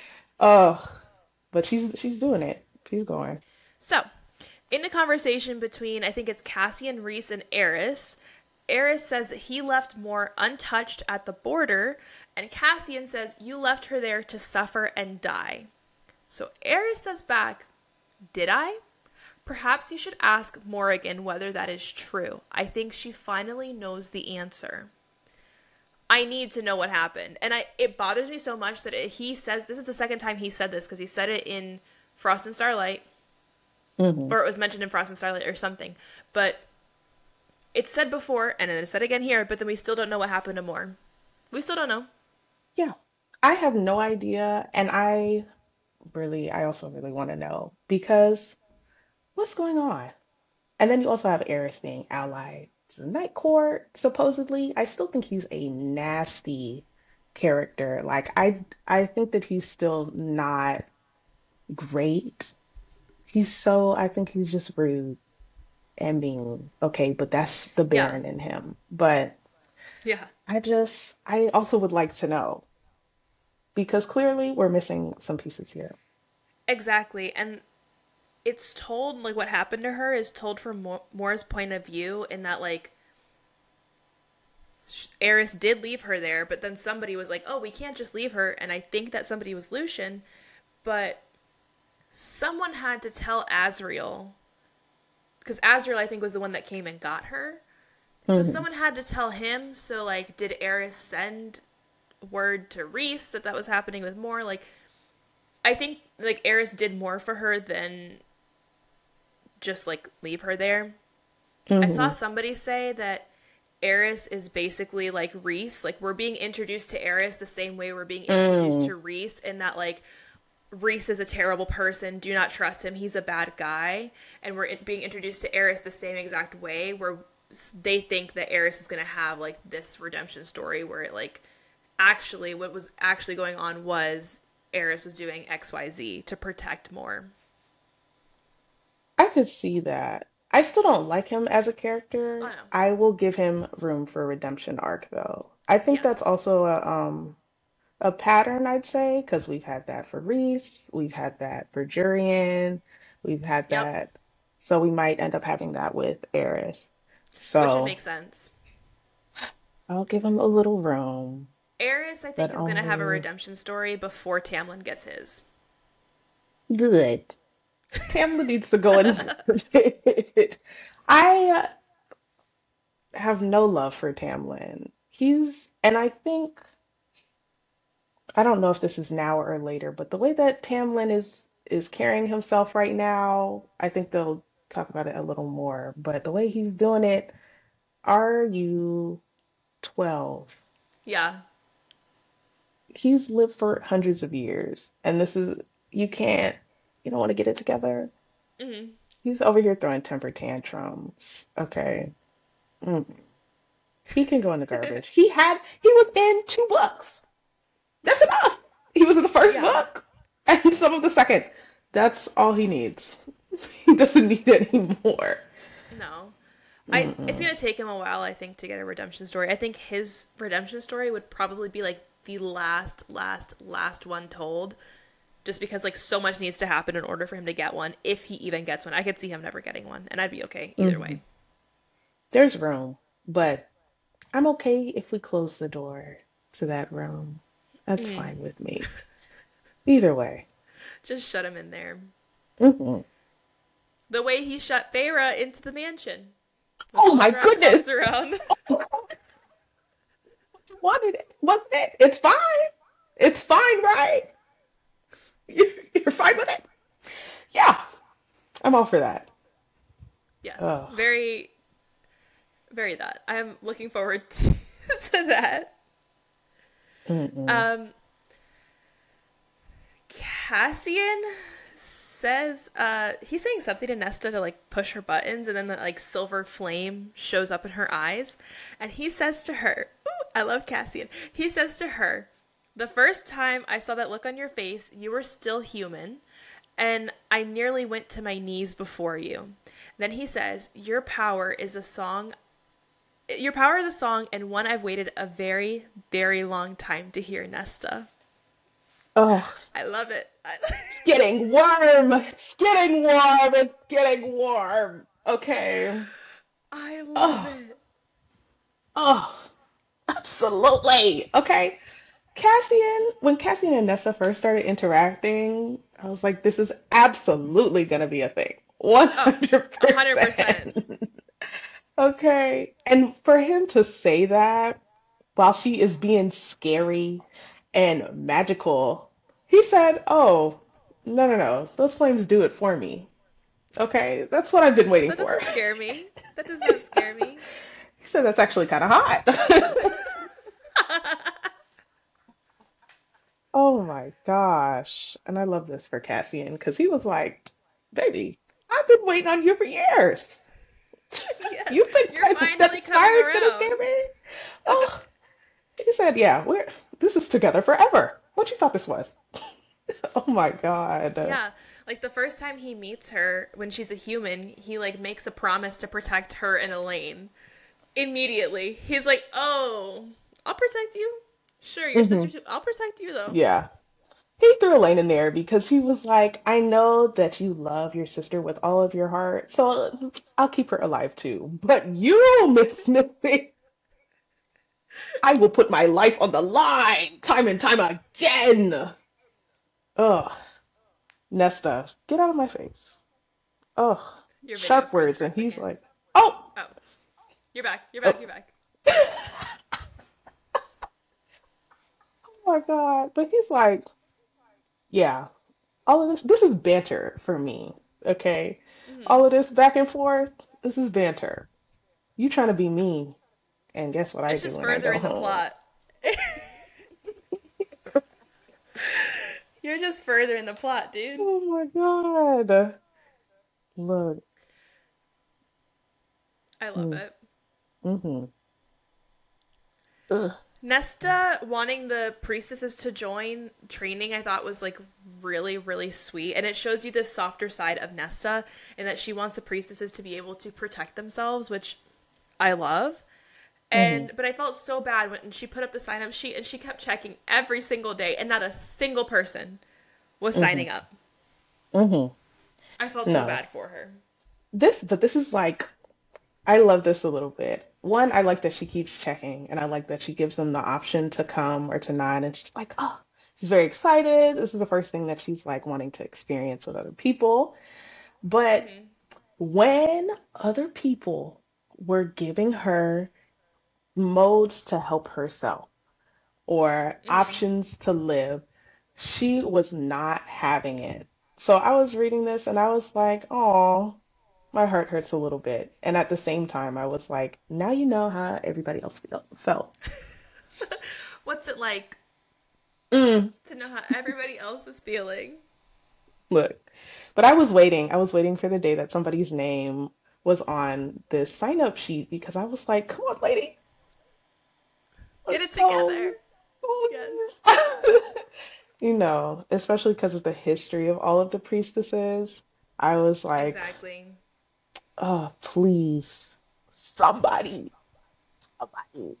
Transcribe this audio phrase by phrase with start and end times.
[0.40, 0.93] oh,
[1.54, 2.62] but she's she's doing it.
[2.90, 3.40] She's going.
[3.78, 4.02] So,
[4.70, 8.16] in a conversation between, I think it's Cassian Rhys and Eris,
[8.68, 11.98] Eris says that he left Mor untouched at the border,
[12.36, 15.66] and Cassian says, You left her there to suffer and die.
[16.28, 17.66] So Eris says back,
[18.32, 18.78] Did I?
[19.44, 22.40] Perhaps you should ask Morrigan whether that is true.
[22.50, 24.90] I think she finally knows the answer.
[26.10, 27.38] I need to know what happened.
[27.42, 30.18] And I it bothers me so much that it, he says this is the second
[30.18, 31.80] time he said this because he said it in
[32.16, 33.02] Frost and Starlight
[33.98, 35.96] hmm or it was mentioned in Frost and Starlight or something.
[36.32, 36.60] But
[37.74, 40.18] it's said before, and then it's said again here, but then we still don't know
[40.18, 40.96] what happened to Mor.
[41.50, 42.06] We still don't know.
[42.76, 42.92] Yeah,
[43.42, 45.46] I have no idea, and I
[46.14, 48.56] really, I also really want to know because
[49.34, 50.10] what's going on?
[50.78, 54.72] And then you also have Eris being allied the Night Court, supposedly.
[54.76, 56.84] I still think he's a nasty
[57.34, 58.00] character.
[58.04, 60.84] Like I, I think that he's still not
[61.74, 62.52] great.
[63.26, 65.16] He's so, I think he's just rude
[65.98, 66.70] and mean.
[66.82, 68.08] Okay, but that's the Yeah.
[68.08, 68.76] Beron in him.
[68.90, 69.36] But
[70.04, 70.24] Yeah.
[70.46, 72.64] I just, I also would like to know
[73.74, 75.94] because clearly we're missing some pieces here.
[76.68, 77.34] Exactly.
[77.34, 77.60] And
[78.44, 82.26] it's told, like, what happened to her is told from Mo- Mor's point of view,
[82.30, 82.90] in that, like,
[85.20, 88.32] Eris did leave her there, but then somebody was like, oh, we can't just leave
[88.32, 88.50] her.
[88.52, 90.22] And I think that somebody was Lucien,
[90.82, 91.22] but
[92.12, 94.32] someone had to tell Azriel,
[95.38, 97.60] because Azriel, I think, was the one that came and got her.
[98.26, 98.44] So Mhm.
[98.44, 99.74] someone had to tell him.
[99.74, 101.60] So, like, did Eris send
[102.30, 104.44] word to Rhys that that was happening with Mor?
[104.44, 104.62] Like,
[105.64, 108.20] I think like Eris did more for her than
[109.64, 110.94] just like leave her there.
[111.68, 112.12] I saw Mhm.
[112.12, 113.26] somebody say that
[113.82, 115.82] Eris is basically like Rhys.
[115.82, 118.86] Like we're being introduced to Eris the same way we're being introduced Mm.
[118.86, 120.02] to Rhys, in that like
[120.70, 122.18] Rhys is a terrible person.
[122.18, 122.94] Do not trust him.
[122.96, 124.10] He's a bad guy.
[124.42, 127.18] And we're being introduced to Eris the same exact way, where
[127.82, 131.40] they think that Eris is going to have like this redemption story where it like
[131.98, 134.40] actually what was actually going on was
[134.72, 137.30] Eris was doing XYZ to protect Mor.
[139.18, 140.28] I could see that.
[140.52, 142.38] I still don't like him as a character.
[142.42, 142.62] Oh, no.
[142.70, 145.50] I will give him room for a redemption arc though.
[145.68, 146.28] I think that's Yes.
[146.28, 147.36] also a um
[148.00, 152.82] a pattern I'd say because we've had that for Rhys, we've had that for Jurian,
[153.22, 153.82] we've had Yep.
[153.82, 154.18] that.
[154.58, 156.90] So we might end up having that with Eris.
[157.56, 158.50] Which would So make sense.
[159.88, 161.48] I'll give him a little room,
[161.78, 165.42] Eris, I think, is going to have a only redemption story before Tamlin gets his.
[166.74, 167.34] good.
[168.10, 169.16] Tamlin needs to go in.
[171.08, 171.68] I
[173.12, 174.90] have no love for Tamlin.
[175.10, 176.60] He's, and I think,
[178.34, 181.48] I don't know if this is now or later, but the way that Tamlin is
[181.70, 185.94] is carrying himself right now, I think they'll talk about it a little more.
[185.96, 187.32] But the way he's doing it,
[188.04, 189.20] are you
[189.82, 190.54] 12?
[191.04, 191.36] Yeah.
[192.94, 196.56] He's lived for hundreds of years, and this is, you can't,
[197.04, 198.10] you don't want to get it together.
[198.60, 198.86] hmm
[199.22, 201.46] He's over here throwing temper tantrums.
[201.56, 202.12] Okay.
[202.84, 203.06] Mm.
[204.14, 205.08] He can go in the garbage.
[205.08, 207.22] He had, he was in two books.
[208.02, 208.60] That's enough.
[208.94, 209.62] He was in the first Yeah.
[209.62, 210.04] book
[210.46, 211.44] and some of the second.
[211.92, 213.16] That's all he needs.
[213.86, 215.38] He doesn't need any more.
[215.96, 216.32] No.
[216.92, 219.50] I it's gonna take him a while, I think, to get a redemption story.
[219.50, 224.74] I think his redemption story would probably be like the last, last, last one told.
[225.44, 227.94] Just because like so much needs to happen in order for him to get one,
[228.02, 228.94] if he even gets one.
[228.94, 231.00] I could see him never getting one, and I'd be okay either Mhm.
[231.00, 231.20] way.
[232.30, 232.96] There's room,
[233.28, 233.68] but
[234.32, 236.18] I'm okay if we close the door
[236.52, 237.40] to that room.
[237.84, 238.16] That's Mm.
[238.16, 238.82] fine with me.
[239.86, 240.46] Either way.
[241.02, 242.00] Just shut him in there.
[242.58, 243.04] Mhm.
[244.08, 246.32] The way he shut Feyre into the mansion.
[246.94, 247.86] Oh my goodness.
[247.88, 248.40] around.
[250.80, 251.96] wanted it, wasn't it?
[252.00, 252.34] It's fine.
[253.16, 254.33] It's fine, right?
[255.48, 256.64] You- You're fine with it?
[257.52, 257.80] Yeah.
[258.62, 259.30] I'm all for that.
[260.42, 260.56] Yes.
[260.60, 260.88] Oh.
[260.94, 261.50] Very,
[262.72, 263.20] very that.
[263.28, 264.44] I'm looking forward to,
[265.00, 265.74] to that.
[267.08, 267.90] Um,
[270.08, 271.22] Cassian
[271.76, 275.76] says uh he's saying something to Nesta to like push her buttons and then the
[275.76, 278.36] like silver flame shows up in her eyes
[278.80, 282.28] and he says to her ooh, I love Cassian he says to her
[282.76, 286.18] the first time I saw that look on your face you were still human
[286.76, 289.54] and I nearly went to my knees before you
[289.98, 292.34] then he says your power is a song
[293.38, 297.20] your power is a song and one I've waited a very very long time to
[297.20, 298.08] hear Nesta
[299.16, 302.12] Oh, I love it it's getting warm.
[302.12, 303.54] It's getting warm.
[303.54, 305.06] It's getting warm.
[305.26, 306.02] Okay.
[306.72, 307.48] I love Oh.
[307.68, 307.76] it
[308.96, 309.34] Oh,
[310.08, 311.30] absolutely.
[311.34, 311.78] Okay.
[312.34, 318.00] Cassian, when Cassian and Nessa first started interacting, I was like, this is absolutely going
[318.00, 318.54] to be a thing.
[318.82, 319.70] 100%.
[319.80, 321.08] 100%.
[321.96, 322.74] Okay.
[322.86, 324.80] And for him to say that
[325.36, 327.20] while she is being scary
[327.72, 329.10] and magical,
[329.46, 330.58] he said, oh,
[331.06, 331.68] no, no, no.
[331.76, 333.08] Those flames do it for me.
[333.78, 334.26] Okay.
[334.30, 335.34] That's what I've been waiting That for.
[335.38, 336.06] doesn't scare me.
[336.36, 337.38] That does not scare me.
[337.98, 339.22] He said that's actually kind of hot.
[343.54, 345.16] Oh my gosh.
[345.26, 347.50] And I love this for Cassian because he was like,
[347.92, 348.36] baby,
[348.68, 350.50] I've been waiting on you for years.
[351.40, 353.78] Yes, You think you're that, finally coming around.
[354.66, 355.02] Oh,
[355.78, 356.66] he said, yeah, we're
[356.98, 358.20] this is together forever.
[358.34, 359.14] What you thought this was?
[360.16, 361.14] Oh my God.
[361.16, 361.50] Yeah,
[361.86, 365.30] like the first time he meets her when she's a human, he like makes a
[365.30, 367.28] promise to protect her and Elain.
[367.94, 370.08] Immediately, he's like, "Oh,
[370.46, 371.18] I'll protect you.
[371.64, 372.38] Sure, your sister mm-hmm.
[372.38, 372.44] too.
[372.46, 373.68] I'll protect you though." Yeah.
[374.40, 378.06] He threw Elain in there because he was like, I know that you love your
[378.06, 381.56] sister with all of your heart, so I'll keep her alive too.
[381.62, 383.54] But you, Miss Missy,
[385.22, 388.92] I will put my life on the line time and time again.
[389.96, 390.32] Ugh.
[391.30, 393.02] Nesta, get out of my face.
[393.76, 394.00] Ugh.
[394.56, 395.20] Sharp words.
[395.20, 395.80] And he's like,
[396.14, 396.66] oh, "Oh,
[397.54, 397.82] you're back.
[397.92, 398.16] You're back.
[398.16, 398.20] Oh.
[398.20, 398.53] You're back."
[402.46, 403.10] Oh my God.
[403.14, 403.84] But he's like,
[404.90, 405.26] yeah,
[405.86, 407.74] all of this, this is banter for me.
[408.04, 408.60] Okay.
[409.06, 410.30] All of this back and forth,
[410.62, 411.48] this is banter.
[412.16, 413.14] You trying to be mean.
[413.74, 415.18] And guess what I It's do just when I further go in the home?
[415.20, 415.52] plot.
[419.62, 421.18] You're just further in the plot, dude.
[421.20, 421.66] Oh my
[422.46, 422.74] God.
[423.76, 424.22] Look.
[426.60, 427.14] I love it.
[427.84, 428.24] Mm-hmm.
[430.10, 430.32] Ugh.
[430.64, 434.78] Nesta wanting the priestesses to join training, I thought was like
[435.20, 436.34] really, really sweet.
[436.34, 438.46] And it shows you this softer side of Nesta
[438.78, 441.76] and that she wants the priestesses to be able to protect themselves, which
[442.40, 443.02] I love.
[443.70, 446.46] And but I felt so bad when she put up the sign up sheet and
[446.46, 449.58] she kept checking every single day and not a single person
[450.18, 450.90] was signing up.
[451.74, 452.14] Mm-hmm.
[452.80, 453.90] I felt so bad for her.
[454.54, 455.68] This, but this is like,
[456.46, 457.70] I love this a little bit.
[457.84, 460.58] One, I like that she keeps checking, and I like that she gives them the
[460.58, 462.98] option to come or to not, and she's like, oh,
[463.36, 464.38] she's very excited.
[464.38, 467.56] This is the first thing that she's like wanting to experience with other people.
[468.22, 468.84] But mm-hmm.
[469.38, 471.42] when other people
[471.76, 473.10] were giving her
[473.94, 475.68] modes to help herself
[476.46, 477.10] or mm-hmm.
[477.10, 478.42] options to live,
[478.96, 481.06] she was not having it.
[481.36, 483.96] So I was reading this and I was like, oh,
[484.54, 485.76] my heart hurts a little bit.
[485.82, 489.24] And at the same time, I was like, now you know how everybody else feel,
[489.36, 489.76] felt.
[491.24, 491.98] What's it like
[492.92, 495.36] Mm, to know how everybody else is feeling?
[496.30, 496.58] look,
[497.14, 497.92] but I was waiting.
[497.92, 499.90] I was waiting for the day that somebody's name
[500.24, 503.96] was on this sign up sheet because I was like, come on, ladies.
[505.28, 505.88] Get it go.
[505.88, 506.14] together.
[506.62, 507.36] Please.
[508.80, 512.42] You know, especially because of the history of all of the priestesses,
[512.78, 514.16] I was like, Exactly.
[514.98, 516.36] Oh, please,
[516.70, 517.70] somebody,
[518.58, 519.16] somebody.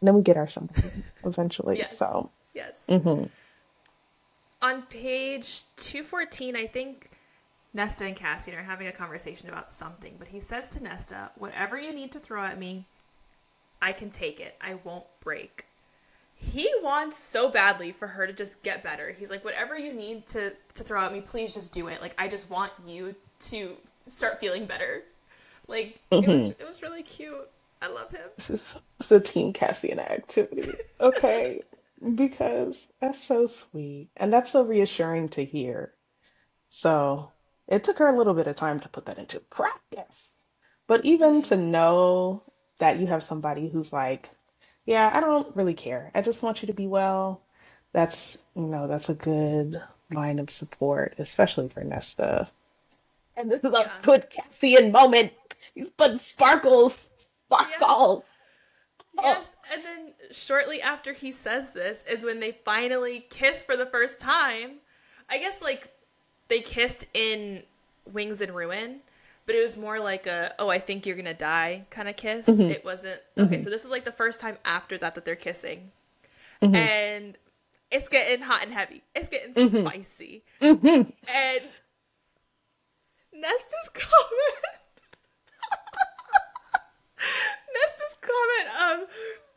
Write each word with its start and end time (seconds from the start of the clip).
And 0.00 0.08
then 0.08 0.14
we 0.14 0.22
get 0.22 0.36
our 0.36 0.48
somebody 0.48 0.90
eventually. 1.24 1.78
Yes. 1.78 1.96
So, 1.96 2.30
Yes. 2.54 2.72
hmm 2.88 3.24
On 4.60 4.82
page 4.82 5.62
214, 5.76 6.56
I 6.56 6.66
think 6.66 7.10
Nesta 7.72 8.04
and 8.04 8.16
Cassian 8.16 8.54
are 8.58 8.62
having 8.62 8.86
a 8.88 8.92
conversation 8.92 9.48
about 9.48 9.70
something, 9.70 10.16
but 10.18 10.28
he 10.28 10.40
says 10.40 10.70
to 10.70 10.82
Nesta, 10.82 11.30
Whatever 11.36 11.78
you 11.78 11.94
need 11.94 12.12
to 12.12 12.18
throw 12.20 12.42
at 12.44 12.58
me, 12.58 12.86
I 13.80 13.92
can 13.92 14.10
take 14.10 14.40
it. 14.40 14.56
I 14.60 14.74
won't 14.84 15.06
break. 15.20 15.66
He 16.42 16.70
wants 16.82 17.18
so 17.18 17.48
badly 17.48 17.92
for 17.92 18.08
her 18.08 18.26
to 18.26 18.32
just 18.32 18.62
get 18.62 18.82
better. 18.82 19.14
He's 19.18 19.30
like, 19.30 19.44
Whatever 19.44 19.78
you 19.78 19.92
need 19.92 20.26
to, 20.28 20.52
to 20.74 20.84
throw 20.84 21.04
at 21.04 21.12
me, 21.12 21.20
please 21.20 21.54
just 21.54 21.72
do 21.72 21.88
it. 21.88 22.02
Like, 22.02 22.14
I 22.18 22.28
just 22.28 22.50
want 22.50 22.72
you 22.86 23.14
to 23.40 23.76
start 24.06 24.40
feeling 24.40 24.66
better. 24.66 25.02
Like, 25.68 26.00
it, 26.10 26.26
was, 26.26 26.48
mm-hmm. 26.48 26.62
it 26.62 26.68
was 26.68 26.82
really 26.82 27.02
cute. 27.02 27.48
I 27.80 27.88
love 27.88 28.10
him. 28.10 28.28
this 28.36 28.50
is 28.50 28.78
it's 29.00 29.10
a 29.10 29.20
Team 29.20 29.52
Cassian 29.52 29.98
activity, 29.98 30.72
okay? 31.00 31.62
Because 32.16 32.84
that's 33.00 33.22
so 33.22 33.46
sweet, 33.46 34.08
and 34.16 34.32
that's 34.32 34.50
so 34.50 34.64
reassuring 34.64 35.28
to 35.30 35.44
hear. 35.44 35.94
So 36.70 37.30
it 37.68 37.84
took 37.84 37.98
her 37.98 38.08
a 38.08 38.16
little 38.16 38.34
bit 38.34 38.48
of 38.48 38.56
time 38.56 38.80
to 38.80 38.88
put 38.88 39.06
that 39.06 39.18
into 39.18 39.38
practice. 39.38 40.48
But 40.88 41.04
even 41.04 41.42
to 41.42 41.56
know 41.56 42.42
that 42.78 42.98
you 42.98 43.06
have 43.06 43.22
somebody 43.22 43.68
who's 43.68 43.92
like, 43.92 44.30
yeah, 44.86 45.10
I 45.12 45.20
don't 45.20 45.54
really 45.56 45.74
care. 45.74 46.10
I 46.14 46.22
just 46.22 46.42
want 46.42 46.62
you 46.62 46.66
to 46.68 46.74
be 46.74 46.86
well. 46.86 47.40
That's, 47.92 48.38
you 48.54 48.62
know, 48.62 48.86
that's 48.86 49.08
a 49.08 49.14
good 49.14 49.80
line 50.10 50.38
of 50.38 50.50
support, 50.50 51.14
especially 51.18 51.68
for 51.68 51.84
Nesta. 51.84 52.50
And 53.36 53.50
this 53.50 53.64
is 53.64 53.72
a 53.72 53.80
Yeah. 53.80 53.98
good 54.02 54.30
Cassian 54.30 54.92
moment. 54.92 55.32
He's 55.74 55.90
putting 55.90 56.18
sparkles, 56.18 57.10
Yes. 57.50 57.74
sparkle. 57.76 58.24
Oh. 59.18 59.22
Yes. 59.22 59.46
And 59.72 59.84
then 59.84 60.14
shortly 60.30 60.80
after 60.82 61.12
he 61.12 61.32
says 61.32 61.70
this 61.70 62.02
is 62.10 62.24
when 62.24 62.40
they 62.40 62.52
finally 62.64 63.26
kiss 63.30 63.62
for 63.62 63.76
the 63.76 63.86
first 63.86 64.20
time. 64.20 64.80
I 65.28 65.38
guess 65.38 65.62
like 65.62 65.88
they 66.48 66.60
kissed 66.60 67.06
in 67.14 67.62
Wings 68.10 68.40
and 68.40 68.54
Ruin, 68.54 69.00
but 69.46 69.54
it 69.54 69.62
was 69.62 69.76
more 69.76 69.98
like 70.00 70.26
a 70.26 70.54
oh 70.58 70.68
I 70.68 70.78
think 70.78 71.06
you're 71.06 71.16
gonna 71.16 71.34
die 71.34 71.86
kind 71.90 72.08
of 72.08 72.16
kiss. 72.16 72.46
hmm 72.46 72.62
It 72.62 72.84
wasn't 72.84 73.20
okay. 73.38 73.56
hmm 73.58 73.62
So 73.62 73.70
this 73.70 73.84
is 73.84 73.90
like 73.90 74.04
the 74.04 74.12
first 74.12 74.40
time 74.40 74.56
after 74.64 74.96
that 74.98 75.14
that 75.14 75.24
they're 75.24 75.36
kissing, 75.36 75.90
hmm 76.60 76.74
and 76.74 77.36
it's 77.90 78.08
getting 78.08 78.42
hot 78.44 78.62
and 78.62 78.72
heavy. 78.72 79.02
It's 79.14 79.28
getting 79.28 79.52
hmm 79.54 79.86
spicy, 79.86 80.42
hmm 80.60 80.86
and 80.86 81.62
Nesta's 83.34 83.88
comment. 83.94 84.64
Nesta's 87.74 88.16
comment. 88.20 88.68
Um, 89.02 89.06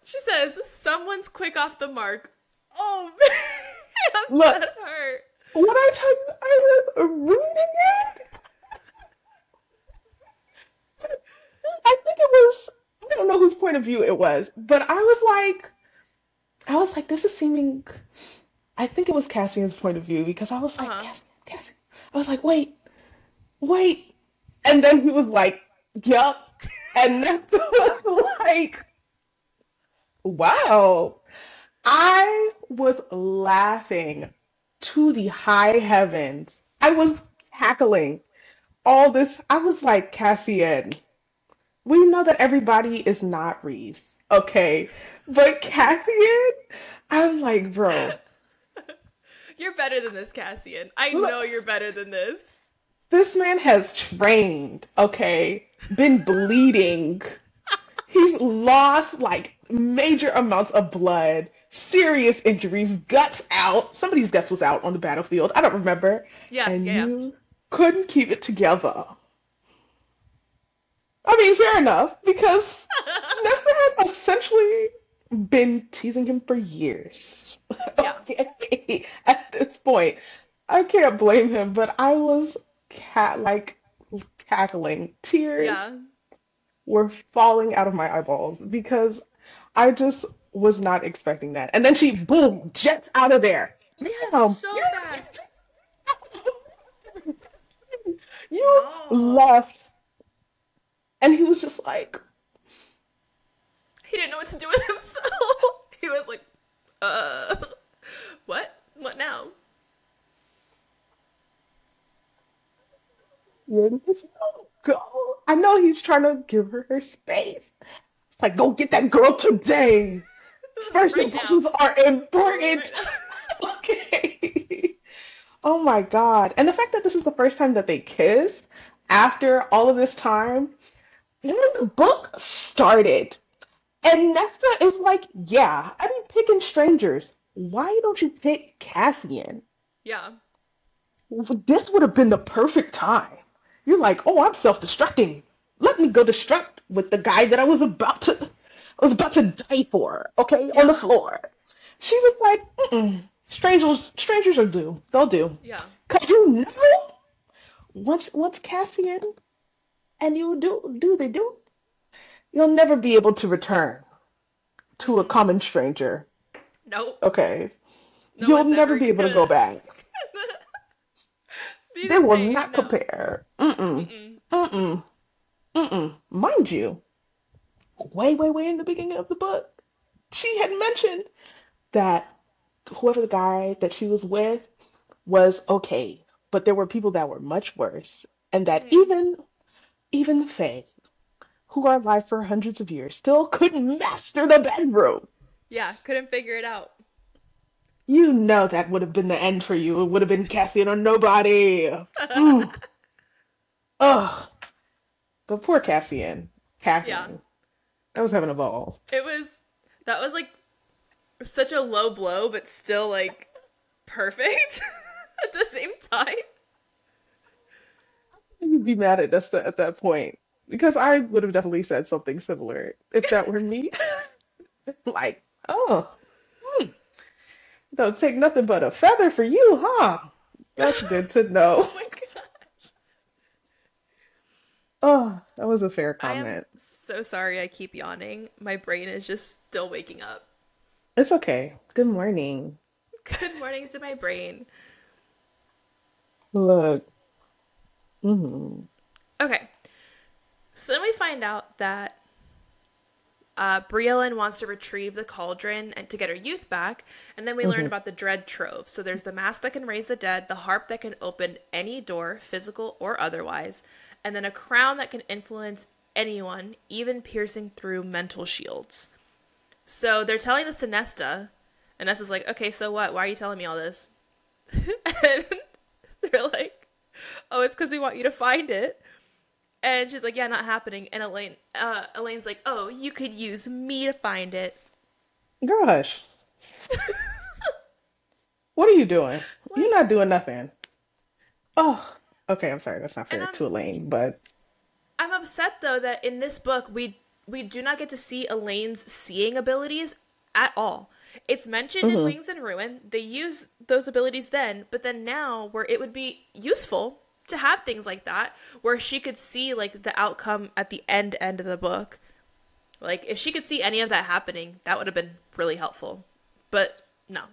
she 0.03 0.19
says 0.19 0.59
someone's 0.65 1.27
quick 1.27 1.57
off 1.57 1.79
the 1.79 1.87
mark. 1.87 2.31
Oh 2.77 3.11
man, 3.19 4.37
Look, 4.37 4.45
that 4.59 4.75
hurt. 4.83 5.21
what 5.53 5.75
I 5.77 5.89
tell 5.93 6.09
you, 6.09 6.27
I 6.41 6.59
was 6.61 7.09
reading 7.29 7.73
it. 8.17 8.24
I 11.85 11.95
think 12.03 12.17
it 12.19 12.29
was, 12.31 12.69
I 13.11 13.15
don't 13.15 13.27
know 13.27 13.39
whose 13.39 13.55
point 13.55 13.77
of 13.77 13.83
view 13.83 14.03
it 14.03 14.17
was, 14.17 14.51
but 14.57 14.89
I 14.89 14.95
was 14.95 15.23
like, 15.25 15.71
I 16.67 16.75
was 16.77 16.95
like, 16.95 17.07
this 17.07 17.25
is 17.25 17.35
seeming, 17.37 17.85
I 18.77 18.87
think 18.87 19.09
it 19.09 19.15
was 19.15 19.27
Cassian's 19.27 19.75
point 19.75 19.97
of 19.97 20.03
view 20.03 20.25
because 20.25 20.51
I 20.51 20.59
was 20.59 20.77
like, 20.77 20.89
huh. 20.89 21.01
Cassian, 21.01 21.27
Cassian. 21.45 21.75
I 22.13 22.17
was 22.17 22.27
like, 22.27 22.43
wait, 22.43 22.75
wait. 23.59 24.15
And 24.65 24.83
then 24.83 25.01
he 25.01 25.11
was 25.11 25.27
like, 25.27 25.61
yup. 26.03 26.41
And 26.97 27.21
Nesta 27.21 27.57
was 27.71 28.23
like, 28.45 28.83
wow. 30.23 31.21
I 31.83 32.51
was 32.69 32.99
laughing 33.11 34.33
to 34.81 35.13
the 35.13 35.27
high 35.27 35.77
heavens. 35.77 36.63
I 36.81 36.91
was 36.91 37.21
cackling 37.53 38.21
all 38.85 39.11
this. 39.11 39.41
I 39.49 39.57
was 39.57 39.83
like, 39.83 40.11
Cassian, 40.11 40.93
we 41.85 42.05
know 42.07 42.23
that 42.23 42.37
everybody 42.41 42.97
is 42.99 43.23
not 43.23 43.63
Rhys, 43.63 44.17
okay? 44.31 44.89
But 45.27 45.61
Cassian, 45.61 46.51
I'm 47.09 47.39
like, 47.39 47.73
bro, 47.73 48.11
You're 49.57 49.75
better 49.75 50.01
than 50.01 50.13
this, 50.13 50.31
Cassian. 50.33 50.89
I 50.97 51.11
look, 51.11 51.29
know 51.29 51.41
you're 51.41 51.61
better 51.61 51.91
than 51.91 52.09
this. 52.11 52.41
this 53.09 53.35
man 53.37 53.57
has 53.59 53.93
trained, 53.93 54.87
okay? 54.97 55.65
Been 55.95 56.23
bleeding. 56.23 57.21
He's 58.07 58.33
lost 58.41 59.19
like 59.19 59.55
major 59.69 60.29
amounts 60.29 60.71
of 60.71 60.91
blood, 60.91 61.49
serious 61.69 62.41
injuries, 62.41 62.97
guts 62.97 63.47
out. 63.51 63.95
Somebody's 63.95 64.31
guts 64.31 64.51
was 64.51 64.61
out 64.61 64.83
on 64.83 64.93
the 64.93 64.99
battlefield. 64.99 65.51
I 65.55 65.61
don't 65.61 65.73
remember. 65.73 66.27
Yeah, 66.49 66.69
And 66.69 66.85
yeah, 66.85 66.93
yeah. 66.93 67.05
you 67.05 67.33
couldn't 67.69 68.07
keep 68.09 68.31
it 68.31 68.41
together. 68.41 69.05
I 71.27 71.37
mean, 71.37 71.55
fair 71.55 71.77
enough, 71.79 72.15
because 72.23 72.87
Nesta 73.43 73.73
has 73.97 74.09
essentially 74.11 74.89
been 75.49 75.87
teasing 75.91 76.25
him 76.25 76.39
for 76.41 76.55
years. 76.55 77.57
yeah, 77.99 78.13
Okay, 78.29 79.05
at 79.25 79.51
this 79.51 79.77
point, 79.77 80.17
I 80.67 80.83
can't 80.83 81.17
blame 81.17 81.49
him, 81.49 81.73
but 81.73 81.95
I 81.99 82.13
was 82.13 82.57
cat 82.89 83.39
like 83.39 83.77
cackling. 84.49 85.15
Tears 85.21 85.65
yeah. 85.67 85.91
were 86.85 87.09
falling 87.09 87.75
out 87.75 87.87
of 87.87 87.93
my 87.93 88.13
eyeballs 88.13 88.59
because 88.59 89.21
I 89.75 89.91
just 89.91 90.25
was 90.53 90.79
not 90.79 91.03
expecting 91.03 91.53
that. 91.53 91.71
And 91.73 91.83
then 91.83 91.95
she, 91.95 92.15
boom, 92.15 92.71
jets 92.73 93.11
out 93.13 93.31
of 93.31 93.41
there. 93.41 93.75
Um, 93.99 94.07
yes, 94.07 94.31
Damn, 94.31 94.53
so 94.53 94.75
you 94.75 94.83
fast. 94.93 95.39
you 98.49 98.83
No. 99.11 99.15
left, 99.15 99.89
and 101.25 101.33
he 101.33 101.43
was 101.43 101.59
just 101.59 101.83
like, 101.87 102.21
He 104.05 104.15
didn't 104.15 104.29
know 104.29 104.37
what 104.37 104.47
to 104.47 104.57
do 104.57 104.67
with 104.67 104.81
himself. 104.87 105.25
He 105.99 106.07
was 106.09 106.27
like, 106.27 106.41
uh, 107.01 107.55
what? 108.45 108.79
What 108.95 109.17
now? 109.17 109.47
"You 113.67 113.99
go. 114.83 115.01
I 115.47 115.55
know 115.55 115.81
he's 115.81 115.99
trying 116.01 116.21
to 116.23 116.43
give 116.47 116.71
her 116.71 116.85
her 116.89 117.01
space. 117.01 117.71
It's 118.27 118.41
like, 118.41 118.55
go 118.55 118.69
get 118.71 118.91
that 118.91 119.09
girl 119.09 119.35
today. 119.35 120.21
First 120.91 121.17
Right 121.17 121.33
now. 121.33 121.39
impressions 121.39 121.65
are 121.65 121.97
important. 122.05 122.93
Right. 122.93 123.07
Okay. 123.77 124.95
Oh 125.63 125.81
my 125.81 126.01
God. 126.01 126.53
And 126.57 126.67
the 126.67 126.73
fact 126.73 126.91
that 126.91 127.03
this 127.03 127.15
is 127.15 127.23
the 127.23 127.31
first 127.31 127.57
time 127.57 127.75
that 127.75 127.87
they 127.87 127.99
kissed 127.99 128.67
after 129.09 129.61
all 129.73 129.89
of 129.89 129.95
this 129.95 130.15
time, 130.15 130.69
the 131.53 131.85
book 131.85 132.31
started, 132.37 133.37
and 134.03 134.33
Nesta 134.33 134.67
is 134.81 134.97
like, 134.97 135.25
yeah, 135.33 135.91
I've 135.99 136.09
been 136.09 136.23
picking 136.29 136.61
strangers. 136.61 137.35
Why 137.53 137.99
don't 138.01 138.21
you 138.21 138.29
pick 138.29 138.79
Cassian? 138.79 139.61
Yeah. 140.03 140.29
This 141.65 141.91
would 141.91 142.01
have 142.01 142.13
been 142.13 142.29
the 142.29 142.37
perfect 142.37 142.93
time. 142.93 143.37
You're 143.85 143.99
like, 143.99 144.25
oh, 144.25 144.43
I'm 144.43 144.53
self-destructing. 144.53 145.43
Let 145.79 145.99
me 145.99 146.07
go 146.07 146.23
destruct 146.23 146.79
with 146.89 147.11
the 147.11 147.17
guy 147.17 147.45
that 147.45 147.59
I 147.59 147.63
was 147.63 147.81
about 147.81 148.21
to, 148.23 148.49
I 148.99 149.05
was 149.05 149.11
about 149.11 149.33
to 149.33 149.43
die 149.43 149.83
for, 149.83 150.29
okay, 150.37 150.71
on 150.77 150.87
the 150.87 150.93
floor. 150.93 151.39
She 151.99 152.15
was 152.15 152.39
like, 152.41 152.61
mm-mm, 152.77 153.21
strangers, 153.47 154.13
strangers 154.17 154.57
are 154.57 154.65
do. 154.65 155.01
They'll 155.11 155.27
do. 155.27 155.57
Yeah. 155.63 155.81
Cause 156.07 156.29
you 156.29 156.47
know, 156.53 157.11
once 157.93 158.31
once 158.33 158.59
Cassian 158.59 159.21
and 160.25 160.35
you 160.37 160.55
do 160.59 160.95
do 160.99 161.15
they 161.17 161.27
do, 161.29 161.57
you'll 162.51 162.67
never 162.69 162.95
be 162.95 163.15
able 163.15 163.33
to 163.33 163.47
return 163.47 164.03
to 164.99 165.19
a 165.19 165.25
common 165.25 165.61
stranger. 165.61 166.27
Nope. 166.85 167.19
Okay, 167.23 167.71
No 168.39 168.47
you'll 168.47 168.63
never 168.65 168.95
be 168.97 169.09
able 169.09 169.23
to 169.23 169.33
go 169.33 169.45
back. 169.45 169.77
They 171.95 172.07
the 172.07 172.21
will 172.21 172.37
same. 172.37 172.53
not 172.53 172.71
No. 172.71 172.81
compare. 172.81 173.45
Mm-mm, 173.59 174.07
Mm-mm. 174.07 174.39
mm-mm, 174.51 175.03
mm-mm. 175.75 176.15
Mind 176.29 176.71
you, 176.71 177.01
way, 177.97 178.35
way, 178.35 178.49
way 178.51 178.67
in 178.67 178.77
the 178.77 178.83
beginning 178.83 179.17
of 179.17 179.27
the 179.29 179.35
book, 179.35 179.69
she 180.31 180.57
had 180.59 180.71
mentioned 180.77 181.25
that 181.93 182.27
whoever 182.95 183.21
the 183.21 183.27
guy 183.27 183.75
that 183.81 183.93
she 183.93 184.07
was 184.07 184.25
with 184.25 184.61
was 185.25 185.61
okay, 185.69 186.25
but 186.51 186.65
there 186.65 186.75
were 186.75 186.87
people 186.87 187.11
that 187.11 187.29
were 187.29 187.39
much 187.39 187.75
worse, 187.77 188.25
and 188.53 188.67
that 188.67 188.83
Mm. 188.85 188.93
even 188.93 189.37
even 190.15 190.39
the 190.39 190.45
Fae, 190.45 190.85
who 191.67 191.85
are 191.87 191.95
alive 191.95 192.27
for 192.27 192.41
hundreds 192.43 192.81
of 192.81 192.89
years, 192.89 193.15
still 193.15 193.45
couldn't 193.47 193.99
master 193.99 194.47
the 194.47 194.59
bedroom. 194.59 195.27
Yeah, 195.69 195.93
couldn't 196.03 196.31
figure 196.31 196.55
it 196.57 196.65
out. 196.65 196.91
You 198.07 198.33
know 198.33 198.67
that 198.67 198.89
would 198.89 199.01
have 199.01 199.13
been 199.13 199.27
the 199.27 199.41
end 199.41 199.63
for 199.63 199.75
you. 199.75 200.01
It 200.01 200.05
would 200.05 200.21
have 200.21 200.29
been 200.29 200.47
Cassian 200.47 200.87
or 200.87 200.95
nobody. 200.95 201.89
Mm. 202.19 202.73
Ugh. 203.99 204.47
But 205.47 205.63
poor 205.63 205.79
Cassian. 205.79 206.49
Yeah. 206.85 207.01
Cassian. 207.01 207.41
I 208.15 208.21
was 208.21 208.31
having 208.31 208.49
a 208.49 208.53
ball. 208.53 208.99
It 209.11 209.23
was 209.25 209.47
that 210.05 210.21
was 210.21 210.33
like 210.33 210.49
such 211.43 211.71
a 211.71 211.81
low 211.81 212.09
blow, 212.11 212.47
but 212.47 212.69
still 212.69 213.09
like 213.09 213.47
perfect 214.05 214.81
at 215.43 215.51
the 215.51 215.65
same 215.71 215.91
time. 216.11 216.35
You'd 218.59 218.85
be 218.85 218.95
mad 218.95 219.19
at 219.19 219.33
us 219.33 219.53
at 219.53 219.77
that 219.77 219.97
point. 219.97 220.39
Because 220.67 220.95
I 220.95 221.19
would 221.19 221.43
have 221.43 221.53
definitely 221.53 221.83
said 221.83 222.07
something 222.07 222.39
similar 222.39 222.95
if 223.13 223.29
that 223.29 223.47
were 223.47 223.59
me. 223.59 223.91
Like, 225.07 225.41
oh, 225.67 226.07
hmm, 226.63 226.85
don't 227.95 228.19
take 228.19 228.35
nothing 228.35 228.67
but 228.67 228.83
a 228.83 228.91
feather 228.91 229.31
for 229.31 229.41
you, 229.41 229.79
huh? 229.83 230.19
That's 230.77 231.01
good 231.01 231.31
to 231.31 231.49
know. 231.49 231.89
Oh. 235.07 235.07
Oh, 235.07 235.41
that 235.57 235.67
was 235.67 235.83
a 235.83 235.89
fair 235.89 236.15
comment. 236.15 236.65
so 236.75 237.21
sorry 237.21 237.61
I 237.61 237.67
keep 237.67 237.93
yawning. 237.93 238.49
My 238.59 238.75
brain 238.75 239.07
is 239.07 239.27
just 239.27 239.59
still 239.67 239.87
waking 239.87 240.23
up. 240.23 240.47
It's 241.15 241.31
okay. 241.31 241.73
Good 241.93 242.07
morning. 242.07 242.77
Good 243.39 243.59
morning 243.59 243.87
to 243.89 243.99
my 243.99 244.15
brain. 244.15 244.65
Look. 246.53 247.07
Hmm 248.25 248.81
Okay. 249.39 249.69
So 250.73 250.93
then 250.93 251.01
we 251.01 251.11
find 251.11 251.43
out 251.43 251.77
that 251.77 252.17
uh, 253.57 253.81
Briallyn 253.81 254.35
wants 254.35 254.59
to 254.59 254.67
retrieve 254.67 255.15
the 255.15 255.23
cauldron 255.23 255.93
and 255.93 256.09
to 256.09 256.17
get 256.17 256.29
her 256.29 256.35
youth 256.35 256.69
back, 256.69 257.05
and 257.37 257.47
then 257.47 257.55
we 257.55 257.65
learn 257.65 257.85
about 257.85 258.03
the 258.03 258.11
dread 258.11 258.47
trove. 258.47 258.89
So 258.89 259.01
there's 259.01 259.21
the 259.21 259.31
mask 259.31 259.61
that 259.61 259.73
can 259.73 259.85
raise 259.85 260.07
the 260.07 260.15
dead, 260.17 260.47
the 260.47 260.55
harp 260.55 260.89
that 260.89 261.01
can 261.01 261.15
open 261.21 261.57
any 261.71 262.01
door, 262.01 262.39
physical 262.41 262.97
or 262.99 263.19
otherwise, 263.19 263.83
and 264.23 264.35
then 264.35 264.43
a 264.43 264.51
crown 264.51 264.97
that 264.97 265.11
can 265.11 265.21
influence 265.29 265.87
anyone, 266.15 266.75
even 266.89 267.21
piercing 267.21 267.71
through 267.75 268.03
mental 268.03 268.45
shields. 268.45 269.07
So 269.85 270.23
they're 270.23 270.37
telling 270.37 270.65
this 270.65 270.77
to 270.77 270.87
Nesta, 270.87 271.49
and 271.99 272.07
Nesta's 272.07 272.29
like, 272.29 272.47
"Okay, 272.49 272.71
so 272.71 272.91
what? 272.91 273.13
Why 273.13 273.23
are 273.23 273.27
you 273.27 273.35
telling 273.35 273.57
me 273.57 273.65
all 273.65 273.75
this?" 273.77 274.07
and 274.73 275.45
they're 276.21 276.47
like, 276.47 276.84
"Oh, 277.51 277.61
it's 277.61 277.75
because 277.75 277.91
we 277.91 277.99
want 277.99 278.17
you 278.17 278.23
to 278.23 278.31
find 278.31 278.69
it." 278.69 279.01
And 279.83 280.09
she's 280.09 280.23
like, 280.23 280.35
"Yeah, 280.35 280.47
not 280.47 280.65
happening." 280.65 281.07
And 281.13 281.23
Elain, 281.23 281.55
uh, 281.75 282.05
Elain's 282.15 282.45
like, 282.45 282.59
"Oh, 282.65 282.87
you 282.87 283.11
could 283.11 283.33
use 283.33 283.67
me 283.67 284.05
to 284.05 284.13
find 284.13 284.53
it." 284.53 284.77
Girl, 285.65 285.85
hush. 285.85 286.23
What 288.75 288.89
are 288.89 288.93
you 288.93 289.05
doing? 289.05 289.41
You're 289.75 289.89
not 289.89 290.09
doing 290.09 290.29
nothing. 290.29 290.69
Oh, 291.77 292.15
okay. 292.49 292.71
I'm 292.71 292.79
sorry. 292.79 292.99
That's 292.99 293.15
not 293.15 293.29
fair 293.29 293.47
to 293.47 293.65
Elain, 293.65 294.09
but 294.09 294.39
I'm 295.17 295.31
upset 295.31 295.81
though 295.81 295.99
that 295.99 296.23
in 296.23 296.39
this 296.39 296.59
book 296.59 296.89
we 296.91 297.17
we 297.47 297.63
do 297.63 297.81
not 297.81 297.97
get 297.97 298.09
to 298.09 298.17
see 298.17 298.47
Elain's 298.47 299.09
seeing 299.11 299.55
abilities 299.57 300.15
at 300.53 300.73
all. 300.75 301.09
It's 301.47 301.67
mentioned 301.67 302.11
in 302.11 302.23
Wings 302.23 302.47
and 302.47 302.63
Ruin. 302.63 303.01
They 303.09 303.19
use 303.19 303.67
those 303.85 304.07
abilities 304.07 304.49
then, 304.49 304.85
but 304.89 305.03
then 305.03 305.23
now 305.23 305.67
where 305.71 305.85
it 305.89 305.99
would 305.99 306.13
be 306.13 306.47
useful 306.53 307.19
to 307.47 307.57
have 307.57 307.83
things 307.83 308.05
like 308.05 308.25
that 308.25 308.55
where 308.81 308.99
she 308.99 309.19
could 309.19 309.37
see 309.37 309.73
like 309.73 310.03
the 310.03 310.17
outcome 310.19 310.69
at 310.75 310.89
the 310.89 311.03
end 311.07 311.35
end 311.39 311.59
of 311.59 311.65
the 311.65 311.77
book. 311.77 312.19
Like 312.99 313.23
if 313.27 313.37
she 313.37 313.51
could 313.51 313.65
see 313.65 313.81
any 313.81 313.99
of 313.99 314.09
that 314.09 314.25
happening, 314.25 314.79
that 314.83 314.97
would 314.97 315.07
have 315.07 315.13
been 315.13 315.31
really 315.55 315.75
helpful. 315.75 316.25
But 316.71 317.01
no, 317.29 317.43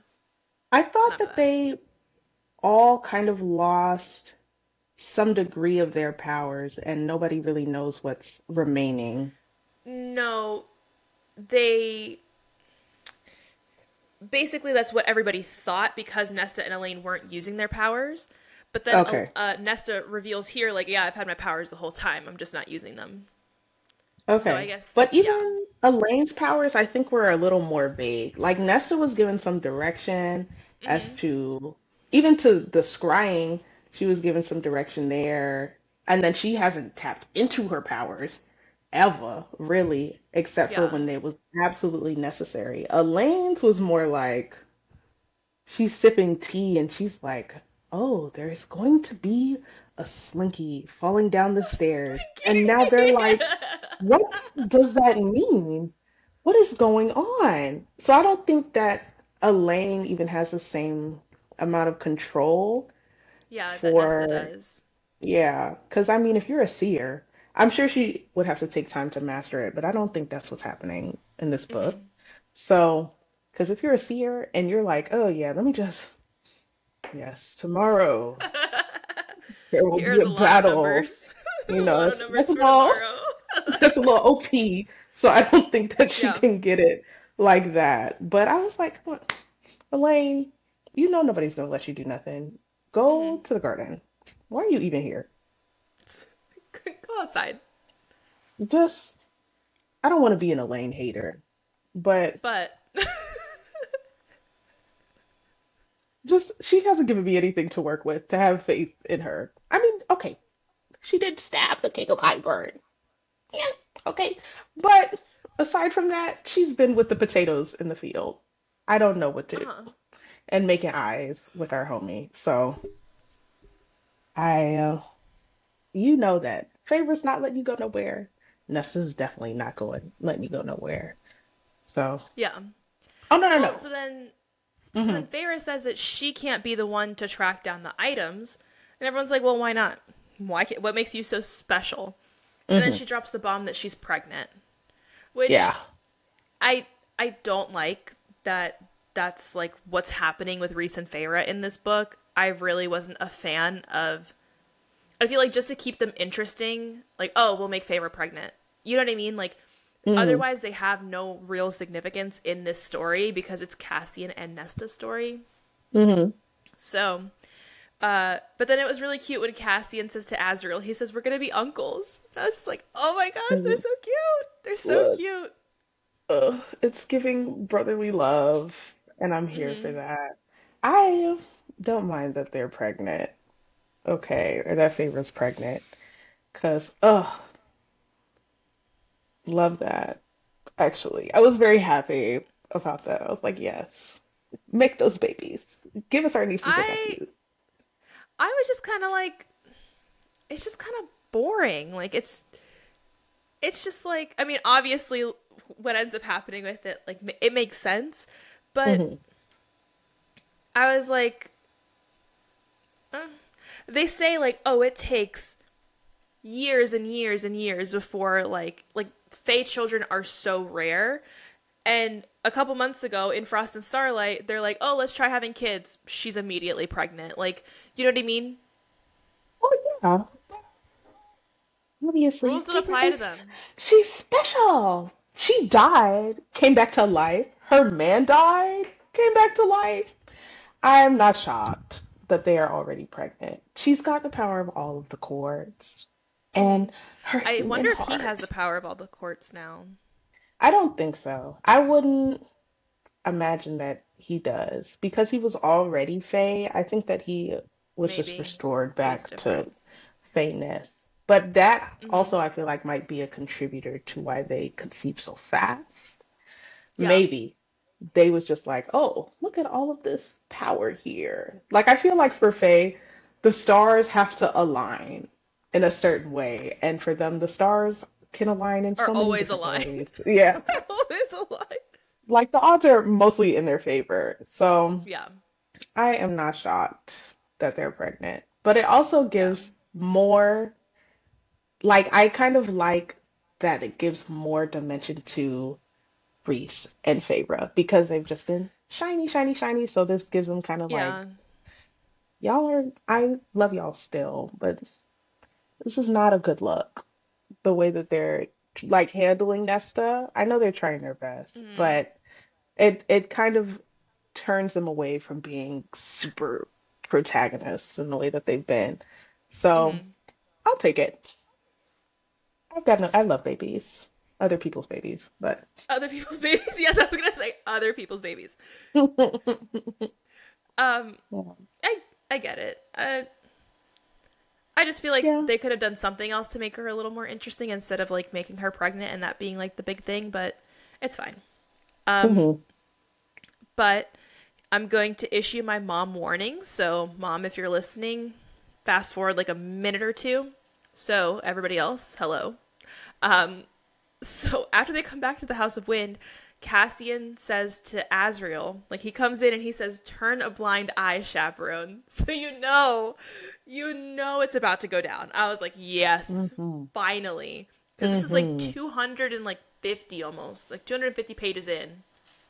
I 0.71 0.83
thought 0.83 1.19
that 1.19 1.29
that. 1.29 1.37
they 1.37 1.79
all 2.63 2.99
kind 2.99 3.29
of 3.29 3.43
lost 3.43 4.35
some 4.97 5.35
degree 5.35 5.81
of 5.81 5.93
their 5.93 6.13
powers, 6.13 6.79
and 6.79 7.07
nobody 7.07 7.41
really 7.41 7.67
knows 7.67 8.05
what's 8.05 8.41
remaining. 8.49 9.33
No, 9.85 10.65
they 11.37 12.19
basically 14.31 14.73
that's 14.73 14.93
what 14.93 15.05
everybody 15.07 15.43
thought 15.43 15.97
because 15.97 16.31
Nesta 16.31 16.65
and 16.65 16.73
Elain 16.73 17.03
weren't 17.03 17.33
using 17.33 17.57
their 17.57 17.69
powers. 17.69 18.29
But 18.73 18.85
then 18.85 19.03
uh, 19.07 19.17
Okay. 19.17 19.33
uh, 19.37 19.57
Nesta 19.61 20.05
reveals 20.07 20.49
here, 20.49 20.73
like, 20.73 20.89
yeah, 20.89 21.05
I've 21.05 21.15
had 21.15 21.27
my 21.27 21.35
powers 21.35 21.71
the 21.71 21.77
whole 21.77 21.93
time. 21.93 22.29
I'm 22.29 22.37
just 22.39 22.53
not 22.55 22.69
using 22.69 22.97
them. 22.97 23.29
Okay. 24.29 24.51
So 24.51 24.57
I 24.57 24.67
guess, 24.67 24.95
But 24.95 25.15
yeah. 25.17 25.45
even 25.45 25.67
Elain's 25.85 26.33
powers, 26.33 26.75
I 26.75 26.87
think, 26.87 27.13
were 27.13 27.31
a 27.31 27.37
little 27.37 27.61
more 27.61 27.89
vague. 27.89 28.37
Like 28.37 28.59
Nesta 28.59 28.97
was 28.97 29.15
given 29.15 29.39
some 29.39 29.61
direction 29.61 30.49
as 30.85 31.15
hmm 31.15 31.17
to, 31.17 31.77
even 32.11 32.37
to 32.39 32.59
the 32.61 32.81
scrying, 32.81 33.61
she 33.93 34.07
was 34.07 34.19
given 34.21 34.43
some 34.43 34.61
direction 34.61 35.09
there. 35.09 35.79
And 36.09 36.23
then 36.25 36.35
she 36.35 36.57
hasn't 36.57 36.97
tapped 36.97 37.27
into 37.35 37.69
her 37.69 37.81
powers 37.81 38.41
ever, 38.93 39.45
really, 39.59 40.21
except 40.33 40.75
for 40.75 40.87
when 40.89 41.09
it 41.09 41.23
was 41.23 41.39
absolutely 41.63 42.17
necessary. 42.17 42.87
Elain's 42.91 43.63
was 43.63 43.81
more 43.81 44.07
like 44.09 44.59
she's 45.67 45.93
sipping 45.93 46.39
tea 46.39 46.79
and 46.79 46.93
she's 46.93 47.21
like, 47.23 47.57
oh, 47.93 48.31
there's 48.35 48.65
going 48.67 49.03
to 49.05 49.15
be 49.15 49.59
a 49.99 50.07
slinky 50.07 50.87
falling 50.89 51.31
down 51.31 51.55
the 51.55 51.65
stairs. 51.65 52.27
And 52.45 52.67
now 52.67 52.87
they're 52.87 53.07
like, 53.09 53.49
what 53.99 54.51
does 54.69 54.95
that 54.95 55.19
mean? 55.19 55.93
What 56.43 56.57
is 56.57 56.75
going 56.75 57.13
on? 57.13 57.87
So 57.99 58.13
I 58.15 58.23
don't 58.23 58.47
think 58.47 58.75
that 58.75 59.05
Elain 59.43 60.07
even 60.07 60.29
has 60.29 60.51
the 60.51 60.59
same 60.61 61.21
amount 61.59 61.89
of 61.89 61.99
control 62.01 62.91
yeah, 63.49 63.79
for, 63.81 64.19
does. 64.19 64.83
yeah, 65.21 65.77
because 65.89 66.09
I 66.09 66.19
mean, 66.19 66.37
if 66.37 66.49
you're 66.49 66.61
a 66.63 66.69
seer, 66.69 67.27
I'm 67.55 67.71
sure 67.71 67.89
she 67.89 68.29
would 68.35 68.47
have 68.47 68.61
to 68.61 68.67
take 68.67 68.89
time 68.89 69.11
to 69.11 69.21
master 69.21 69.67
it, 69.67 69.75
but 69.75 69.85
I 69.85 69.93
don't 69.93 70.13
think 70.13 70.31
that's 70.31 70.51
what's 70.51 70.63
happening 70.63 71.19
in 71.39 71.51
this 71.51 71.67
book. 71.67 71.97
hmm 71.97 72.05
So, 72.55 73.13
because 73.53 73.71
if 73.71 73.83
you're 73.83 73.95
a 73.95 73.99
seer 73.99 74.51
and 74.55 74.71
you're 74.71 74.83
like, 74.85 75.11
oh 75.13 75.29
yeah, 75.29 75.53
let 75.53 75.65
me 75.65 75.73
just, 75.73 76.09
yes, 77.11 77.55
tomorrow 77.57 78.41
there 79.71 79.85
will 79.85 80.01
Here 80.01 80.05
be 80.05 80.21
a 80.21 80.27
battle. 80.27 81.09
You 81.69 81.83
know, 81.83 82.05
that's 82.05 82.23
that's 82.29 82.49
a 82.49 82.53
little 82.53 83.07
that's 83.81 83.97
a 83.97 84.01
little 84.01 84.21
OP. 84.21 84.47
So 85.15 85.29
I 85.29 85.43
don't 85.43 85.71
think 85.73 85.97
that 85.97 86.13
she 86.13 86.33
yeah. 86.33 86.35
can 86.35 86.61
get 86.61 86.81
it 86.81 87.05
like 87.39 87.75
that. 87.75 88.29
But 88.31 88.49
I 88.49 88.57
was 88.63 88.79
like, 88.79 89.05
"Come 89.05 89.21
Elain, 89.93 90.53
you 90.95 91.11
know 91.11 91.23
nobody's 91.23 91.55
gonna 91.55 91.71
let 91.71 91.89
you 91.89 91.95
do 91.95 92.05
nothing. 92.05 92.59
Go 92.93 93.39
hmm 93.39 93.43
to 93.45 93.55
the 93.55 93.61
garden. 93.61 94.03
Why 94.49 94.65
are 94.65 94.71
you 94.71 94.81
even 94.81 95.03
here? 95.03 95.31
Go 97.07 97.21
outside. 97.21 97.61
Just, 98.67 99.19
I 100.05 100.09
don't 100.11 100.23
want 100.23 100.33
to 100.33 100.39
be 100.39 100.53
an 100.53 100.59
Elain 100.61 100.93
hater, 100.93 101.43
but 101.95 102.41
But 102.43 102.79
just 106.27 106.53
she 106.63 106.81
hasn't 106.85 107.09
given 107.09 107.25
me 107.25 107.37
anything 107.37 107.69
to 107.71 107.83
work 107.83 108.05
with 108.05 108.29
to 108.29 108.39
have 108.39 108.63
faith 108.63 108.95
in 109.09 109.21
her. 109.21 109.53
I 109.71 109.79
mean, 109.81 110.01
okay, 110.11 110.39
she 111.01 111.19
did 111.19 111.41
stab 111.41 111.81
the 111.83 111.91
king 111.91 112.11
of 112.11 112.19
Hybern. 112.19 112.73
Yeah, 113.53 113.67
okay. 114.07 114.39
But 114.77 115.21
aside 115.59 115.93
from 115.93 116.09
that, 116.09 116.39
she's 116.47 116.73
been 116.73 116.95
with 116.95 117.09
the 117.09 117.17
potatoes 117.17 117.75
in 117.75 117.89
the 117.89 117.97
field. 117.97 118.39
I 118.89 118.99
don't 118.99 119.19
know 119.19 119.31
what 119.31 119.49
to 119.51 119.57
do. 119.57 119.67
uh-huh. 119.67 119.91
And 120.49 120.67
making 120.67 120.91
eyes 120.91 121.51
with 121.55 121.73
our 121.73 121.87
homie. 121.87 122.29
So 122.37 122.77
I, 124.37 124.75
uh, 124.77 125.01
you 125.93 126.17
know 126.17 126.39
that. 126.41 126.71
Feyre's 126.85 127.25
not 127.25 127.41
letting 127.43 127.59
you 127.59 127.63
go 127.65 127.77
nowhere. 127.79 128.29
Nesta's 128.69 129.15
definitely 129.15 129.55
not 129.55 129.77
going, 129.77 130.13
letting 130.21 130.43
you 130.43 130.49
go 130.49 130.63
nowhere. 130.63 131.17
So, 131.85 132.21
Yeah. 132.35 132.59
oh, 133.31 133.39
no, 133.39 133.49
no, 133.49 133.61
Well, 133.61 133.73
no. 133.73 133.79
so 133.79 133.89
then 133.89 134.29
so 134.95 135.11
hmm 135.11 135.13
then 135.13 135.27
Feyre 135.27 135.61
says 135.61 135.85
that 135.85 135.99
she 135.99 136.33
can't 136.33 136.63
be 136.65 136.75
the 136.75 136.87
one 136.87 137.15
to 137.17 137.29
track 137.29 137.63
down 137.63 137.83
the 137.83 137.95
items, 137.99 138.59
and 139.01 139.07
everyone's 139.07 139.31
like, 139.31 139.43
"Well, 139.43 139.59
why 139.59 139.73
not? 139.73 140.01
Why? 140.39 140.65
Can't, 140.65 140.83
what 140.83 140.95
makes 140.95 141.15
you 141.15 141.23
so 141.23 141.41
special?" 141.41 142.17
And 142.75 142.83
then 142.85 142.93
hmm 142.93 142.95
she 142.95 143.05
drops 143.05 143.31
the 143.33 143.39
bomb 143.39 143.65
that 143.67 143.77
she's 143.77 143.95
pregnant, 143.95 144.51
which 145.35 145.71
Yeah. 145.71 145.77
I 146.61 146.87
I 147.19 147.37
don't 147.43 147.73
like 147.73 148.15
that. 148.45 148.79
That's 149.15 149.55
like 149.55 149.75
what's 149.89 150.11
happening 150.11 150.59
with 150.61 150.73
Rhys 150.75 150.99
and 150.99 151.11
Feyre 151.11 151.47
in 151.47 151.61
this 151.61 151.77
book. 151.77 152.19
I 152.37 152.49
really 152.49 152.89
wasn't 152.89 153.19
a 153.21 153.29
fan 153.29 153.81
of. 153.93 154.33
I 155.21 155.27
feel 155.27 155.39
like 155.41 155.53
just 155.53 155.69
to 155.69 155.75
keep 155.77 155.99
them 155.99 156.13
interesting, 156.17 157.03
like 157.19 157.33
oh, 157.37 157.55
we'll 157.55 157.69
make 157.69 157.87
Feyre 157.87 158.13
pregnant. 158.13 158.53
You 158.85 158.97
know 158.97 159.05
what 159.05 159.13
I 159.13 159.17
mean? 159.17 159.37
Like 159.37 159.57
hmm 160.07 160.43
otherwise 160.43 160.61
they 160.61 160.73
have 160.73 161.05
no 161.05 161.39
real 161.47 161.73
significance 161.73 162.41
in 162.45 162.65
this 162.65 162.83
story 162.83 163.31
because 163.31 163.63
it's 163.63 163.75
Cassian 163.75 164.31
and 164.33 164.55
Nesta's 164.55 164.93
story. 164.93 165.41
hmm 165.93 166.33
So, 166.77 167.31
uh, 168.01 168.39
but 168.59 168.69
then 168.69 168.79
it 168.81 168.87
was 168.87 169.01
really 169.01 169.19
cute 169.19 169.41
when 169.41 169.53
Cassian 169.55 170.11
says 170.11 170.27
to 170.27 170.37
Azriel, 170.37 170.83
he 170.83 170.95
says, 170.95 171.15
We're 171.15 171.23
gonna 171.23 171.39
be 171.41 171.53
uncles. 171.53 172.21
And 172.35 172.43
I 172.45 172.47
was 172.47 172.57
just 172.57 172.67
like, 172.69 172.85
Oh 172.95 173.15
my 173.17 173.31
gosh, 173.31 173.63
they're 173.65 173.77
so 173.77 173.91
cute. 174.03 174.49
They're 174.65 174.77
so 174.79 175.07
Look, 175.07 175.13
cute. 175.13 175.55
uh, 176.29 176.61
it's 176.83 177.05
giving 177.05 177.67
brotherly 177.67 178.11
love, 178.13 178.95
and 179.19 179.35
I'm 179.35 179.47
here 179.47 179.75
for 179.75 179.93
hmm 179.93 179.93
that. 179.93 180.37
I 180.83 181.39
don't 181.81 182.07
mind 182.09 182.35
that 182.35 182.53
they're 182.53 182.69
pregnant, 182.69 183.31
okay, 184.07 184.63
or 184.67 184.77
that 184.77 184.95
Feyre's 184.95 185.31
pregnant, 185.33 185.85
because, 186.53 186.95
oh, 187.03 187.43
love 189.47 189.79
that. 189.81 190.23
Actually, 190.79 191.33
I 191.35 191.41
was 191.41 191.59
very 191.59 191.79
happy 191.79 192.41
about 192.73 193.05
that. 193.07 193.23
I 193.23 193.31
was 193.31 193.43
like, 193.43 193.61
yes, 193.61 194.21
make 194.73 194.99
those 194.99 195.19
babies. 195.19 195.87
Give 196.11 196.25
us 196.27 196.37
our 196.37 196.47
nieces 196.47 196.79
and 196.79 196.87
I 196.87 196.89
nephews. 196.89 197.29
I 198.39 198.47
was 198.47 198.67
just 198.67 198.83
kind 198.83 199.05
of 199.05 199.11
like, 199.11 199.47
it's 200.51 200.65
just 200.65 200.79
kind 200.79 200.95
of 201.01 201.07
boring. 201.31 201.95
Like 201.95 202.15
it's 202.15 202.45
it's 203.61 203.85
just 203.85 204.05
like 204.05 204.35
I 204.39 204.45
mean, 204.45 204.59
obviously, 204.65 205.23
what 205.77 205.97
ends 205.97 206.15
up 206.15 206.23
happening 206.23 206.65
with 206.65 206.85
it, 206.87 207.01
like 207.07 207.21
it 207.41 207.53
makes 207.53 207.79
sense, 207.79 208.27
but 208.75 209.03
hmm 209.03 209.15
I 210.75 210.97
was 210.97 211.09
like, 211.09 211.51
uh, 213.13 213.27
they 213.87 214.07
say 214.07 214.39
like, 214.39 214.61
oh, 214.67 214.83
it 214.83 214.97
takes 214.97 215.57
years 216.43 216.93
and 216.93 217.07
years 217.07 217.45
and 217.45 217.57
years 217.57 217.93
before 217.93 218.45
like 218.47 218.85
like 218.95 219.09
Fae 219.45 219.63
children 219.63 220.05
are 220.11 220.25
so 220.25 220.63
rare. 220.63 221.23
And 221.85 222.25
a 222.45 222.51
couple 222.51 222.75
months 222.75 223.03
ago 223.03 223.31
in 223.31 223.45
Frost 223.45 223.75
and 223.75 223.85
Starlight, 223.85 224.47
they're 224.47 224.61
like, 224.61 224.79
"Oh, 224.81 224.97
let's 224.97 225.15
try 225.15 225.29
having 225.29 225.53
kids." 225.53 225.99
She's 226.07 226.37
immediately 226.37 226.87
pregnant. 226.87 227.39
Like, 227.39 227.65
you 227.97 228.05
know 228.05 228.11
what 228.11 228.19
I 228.19 228.23
mean? 228.23 228.59
Oh, 229.63 229.79
yeah. 230.03 230.25
obviously, 232.07 232.51
Rules 232.51 232.67
don't 232.67 232.77
apply 232.77 233.11
to 233.11 233.17
them. 233.17 233.39
she's 233.79 234.13
special. 234.13 235.13
She 235.35 235.67
died, 235.69 236.43
came 236.55 236.75
back 236.75 236.93
to 236.93 237.05
life. 237.05 237.47
Her 237.61 237.91
man 237.91 238.25
died, 238.27 238.87
came 239.13 239.35
back 239.35 239.55
to 239.57 239.65
life. 239.65 240.15
I'm 240.83 241.17
not 241.17 241.37
shocked 241.37 242.03
that 242.29 242.45
they 242.45 242.59
are 242.59 242.71
already 242.73 243.07
pregnant. 243.07 243.63
She's 243.77 244.01
got 244.03 244.23
the 244.23 244.29
power 244.29 244.61
of 244.61 244.71
all 244.71 244.99
of 244.99 245.09
the 245.09 245.17
chords 245.17 246.07
and 246.55 246.91
her 247.23 247.43
I 247.45 247.63
wonder 247.63 247.91
if 247.91 248.01
he 248.01 248.19
has 248.19 248.41
the 248.41 248.47
power 248.49 248.77
of 248.77 248.85
all 248.85 248.95
the 248.95 249.07
courts 249.07 249.53
now. 249.53 249.87
I 250.61 250.71
don't 250.71 250.97
think 250.97 251.17
so. 251.17 251.59
I 251.65 251.81
wouldn't 251.81 252.47
imagine 253.27 253.79
that 253.79 254.05
he 254.17 254.39
does 254.39 254.97
because 255.01 255.31
he 255.31 255.39
was 255.39 255.57
already 255.57 256.21
Fae. 256.21 256.71
I 256.75 256.83
think 256.85 257.07
that 257.09 257.23
he 257.23 257.59
was 257.97 258.15
just 258.17 258.39
restored 258.39 258.95
back 258.95 259.37
to. 259.39 259.71
Faeness. 260.23 261.11
But 261.27 261.55
that 261.55 261.97
hmm 262.03 262.11
also 262.11 262.39
I 262.39 262.49
feel 262.51 262.67
like 262.67 262.85
might 262.85 263.09
be 263.09 263.23
a 263.23 263.27
contributor 263.29 263.99
to 264.01 264.21
why 264.21 264.43
they 264.43 264.71
conceive 264.71 265.21
so 265.21 265.35
fast. 265.35 266.23
Yeah. 266.97 267.09
Maybe 267.09 267.57
they 268.15 268.31
was 268.31 268.47
just 268.49 268.67
like, 268.67 268.89
oh, 268.95 269.33
look 269.43 269.59
at 269.59 269.67
all 269.67 269.91
of 269.91 270.03
this 270.03 270.41
power 270.49 270.91
here. 270.91 271.63
Like 271.71 271.89
I 271.89 271.97
feel 271.97 272.17
like 272.17 272.33
for 272.35 272.53
Fae, 272.53 272.97
the 273.43 273.53
stars 273.53 274.09
have 274.09 274.37
to 274.39 274.61
align 274.61 275.29
in 275.73 275.85
a 275.85 275.91
certain 275.91 276.33
way, 276.33 276.79
and 276.83 277.01
for 277.03 277.15
them, 277.15 277.39
the 277.39 277.49
stars 277.49 278.05
can 278.33 278.49
align 278.49 278.85
in 278.85 278.97
Are 278.99 279.07
so 279.07 279.15
always 279.15 279.51
aligned. 279.51 279.85
ways. 279.87 280.09
Yeah, 280.27 280.61
always 280.89 281.33
aligned. 281.33 281.79
like 282.29 282.53
the 282.53 282.61
odds 282.61 282.85
are 282.85 283.03
mostly 283.03 283.57
in 283.57 283.65
their 283.65 283.79
favor. 283.79 284.39
So 284.45 285.03
Yeah. 285.07 285.29
I 285.97 286.17
am 286.17 286.37
not 286.37 286.57
shocked 286.57 287.15
that 287.59 287.77
they're 287.77 287.91
pregnant, 287.93 288.45
but 288.63 288.77
it 288.77 288.85
also 288.85 289.25
Yeah. 289.25 289.29
gives 289.29 289.71
more, 289.95 290.75
like 291.83 292.13
I 292.13 292.29
kind 292.29 292.57
of 292.57 292.69
like 292.69 293.17
that 293.61 293.83
it 293.83 293.99
gives 293.99 294.29
more 294.29 294.67
dimension 294.67 295.17
to 295.23 295.79
Rhys 296.47 296.93
and 297.05 297.23
Feyre 297.23 297.75
because 297.75 298.09
they've 298.09 298.25
just 298.25 298.47
been 298.47 298.71
shiny, 298.89 299.29
shiny, 299.29 299.55
shiny. 299.55 299.87
So 299.87 300.05
this 300.05 300.25
gives 300.29 300.49
them 300.49 300.63
kind 300.63 300.83
of 300.83 300.91
like, 300.91 301.15
y'all 302.41 302.67
are, 302.71 302.85
I 303.07 303.37
love 303.55 303.73
y'all 303.75 303.93
still, 303.93 304.51
but 304.59 304.83
this 305.85 305.99
is 305.99 306.09
not 306.09 306.33
a 306.33 306.39
good 306.39 306.61
look. 306.61 307.05
The 307.63 307.75
way 307.75 307.91
that 307.91 308.11
they're 308.11 308.49
like 308.83 309.11
handling 309.11 309.67
Nesta. 309.67 310.31
I 310.35 310.45
know 310.45 310.59
they're 310.59 310.73
trying 310.73 311.03
their 311.03 311.15
best, 311.15 311.57
hmm 311.57 311.77
but 311.77 312.17
it 312.77 313.05
it 313.09 313.31
kind 313.31 313.57
of 313.57 313.81
turns 314.35 314.75
them 314.75 314.89
away 314.89 315.19
from 315.19 315.41
being 315.41 315.85
super 315.95 316.69
protagonists 317.09 317.99
in 317.99 318.11
the 318.11 318.17
way 318.17 318.31
that 318.31 318.47
they've 318.47 318.67
been. 318.67 319.01
So 319.51 319.93
hmm 319.93 320.13
I'll 320.67 320.77
take 320.77 320.99
it. 320.99 321.35
I've 322.75 322.85
got 322.85 323.01
no, 323.01 323.11
I 323.13 323.23
love 323.23 323.45
babies, 323.45 324.11
other 324.41 324.59
people's 324.59 324.87
babies, 324.87 325.31
but 325.41 325.65
Other 325.89 326.09
people's 326.09 326.39
babies. 326.43 326.79
Yes, 326.79 326.99
I 326.99 327.07
was 327.11 327.21
gonna 327.21 327.35
say 327.35 327.55
other 327.67 327.93
people's 327.93 328.21
babies. 328.21 328.57
Um, 330.79 331.17
yeah, 331.31 331.43
I 331.85 331.99
I 332.31 332.39
get 332.39 332.59
it. 332.59 332.79
Uh, 332.97 333.23
I 334.77 334.85
just 334.85 335.03
feel 335.03 335.13
like 335.13 335.25
yeah. 335.25 335.43
they 335.47 335.59
could 335.59 335.71
have 335.71 335.81
done 335.81 335.97
something 335.97 336.31
else 336.31 336.49
to 336.49 336.59
make 336.59 336.77
her 336.77 336.89
a 336.89 336.95
little 336.95 337.11
more 337.11 337.27
interesting 337.27 337.71
instead 337.71 338.01
of 338.01 338.11
like 338.11 338.33
making 338.33 338.59
her 338.59 338.71
pregnant 338.71 339.13
and 339.13 339.23
that 339.23 339.39
being 339.39 339.59
like 339.59 339.77
the 339.77 339.83
big 339.83 340.03
thing, 340.03 340.31
but 340.31 340.59
it's 341.01 341.17
fine. 341.17 341.37
Um, 342.07 342.35
hmm 342.35 342.53
but 343.77 344.15
I'm 344.71 344.87
going 344.87 345.15
to 345.17 345.37
issue 345.37 345.63
my 345.63 345.79
mom 345.79 346.15
warning. 346.15 346.63
So, 346.63 347.11
mom, 347.19 347.45
if 347.45 347.57
you're 347.57 347.69
listening, 347.69 348.35
fast 348.85 349.13
forward 349.13 349.37
like 349.37 349.49
a 349.49 349.55
minute 349.55 350.03
or 350.03 350.13
two. 350.13 350.49
So, 350.95 351.41
everybody 351.43 351.79
else, 351.79 352.17
hello. 352.19 352.55
Um, 353.23 353.65
so 354.23 354.69
after 354.73 354.93
they 354.93 355.03
come 355.03 355.21
back 355.21 355.41
to 355.41 355.47
the 355.47 355.55
House 355.55 355.77
of 355.77 355.89
Wind, 355.89 356.19
Cassian 356.63 357.37
says 357.37 357.79
to 357.81 358.07
Azriel, 358.13 358.83
like 358.91 359.01
he 359.01 359.13
comes 359.13 359.43
in 359.43 359.53
and 359.55 359.63
he 359.63 359.73
says, 359.73 360.01
"Turn 360.05 360.41
a 360.43 360.51
blind 360.51 360.91
eye, 360.97 361.23
chaperone." 361.23 362.03
So 362.09 362.33
you 362.33 362.59
know, 362.59 363.17
you 363.67 363.93
know 363.95 364.41
it's 364.41 364.55
about 364.55 364.81
to 364.81 364.89
go 364.89 365.01
down. 365.03 365.31
I 365.35 365.49
was 365.49 365.61
like, 365.61 365.75
"Yes, 365.77 366.53
hmm 366.59 366.85
finally," 366.95 367.69
because 367.97 368.13
this 368.13 368.23
is 368.25 368.33
like 368.33 368.57
hmm 368.57 368.59
200 368.59 369.33
and 369.33 369.45
like 369.45 369.61
50 369.83 370.23
almost, 370.23 370.71
like 370.71 370.85
250 370.85 371.35
pages 371.35 371.69
in, 371.69 372.05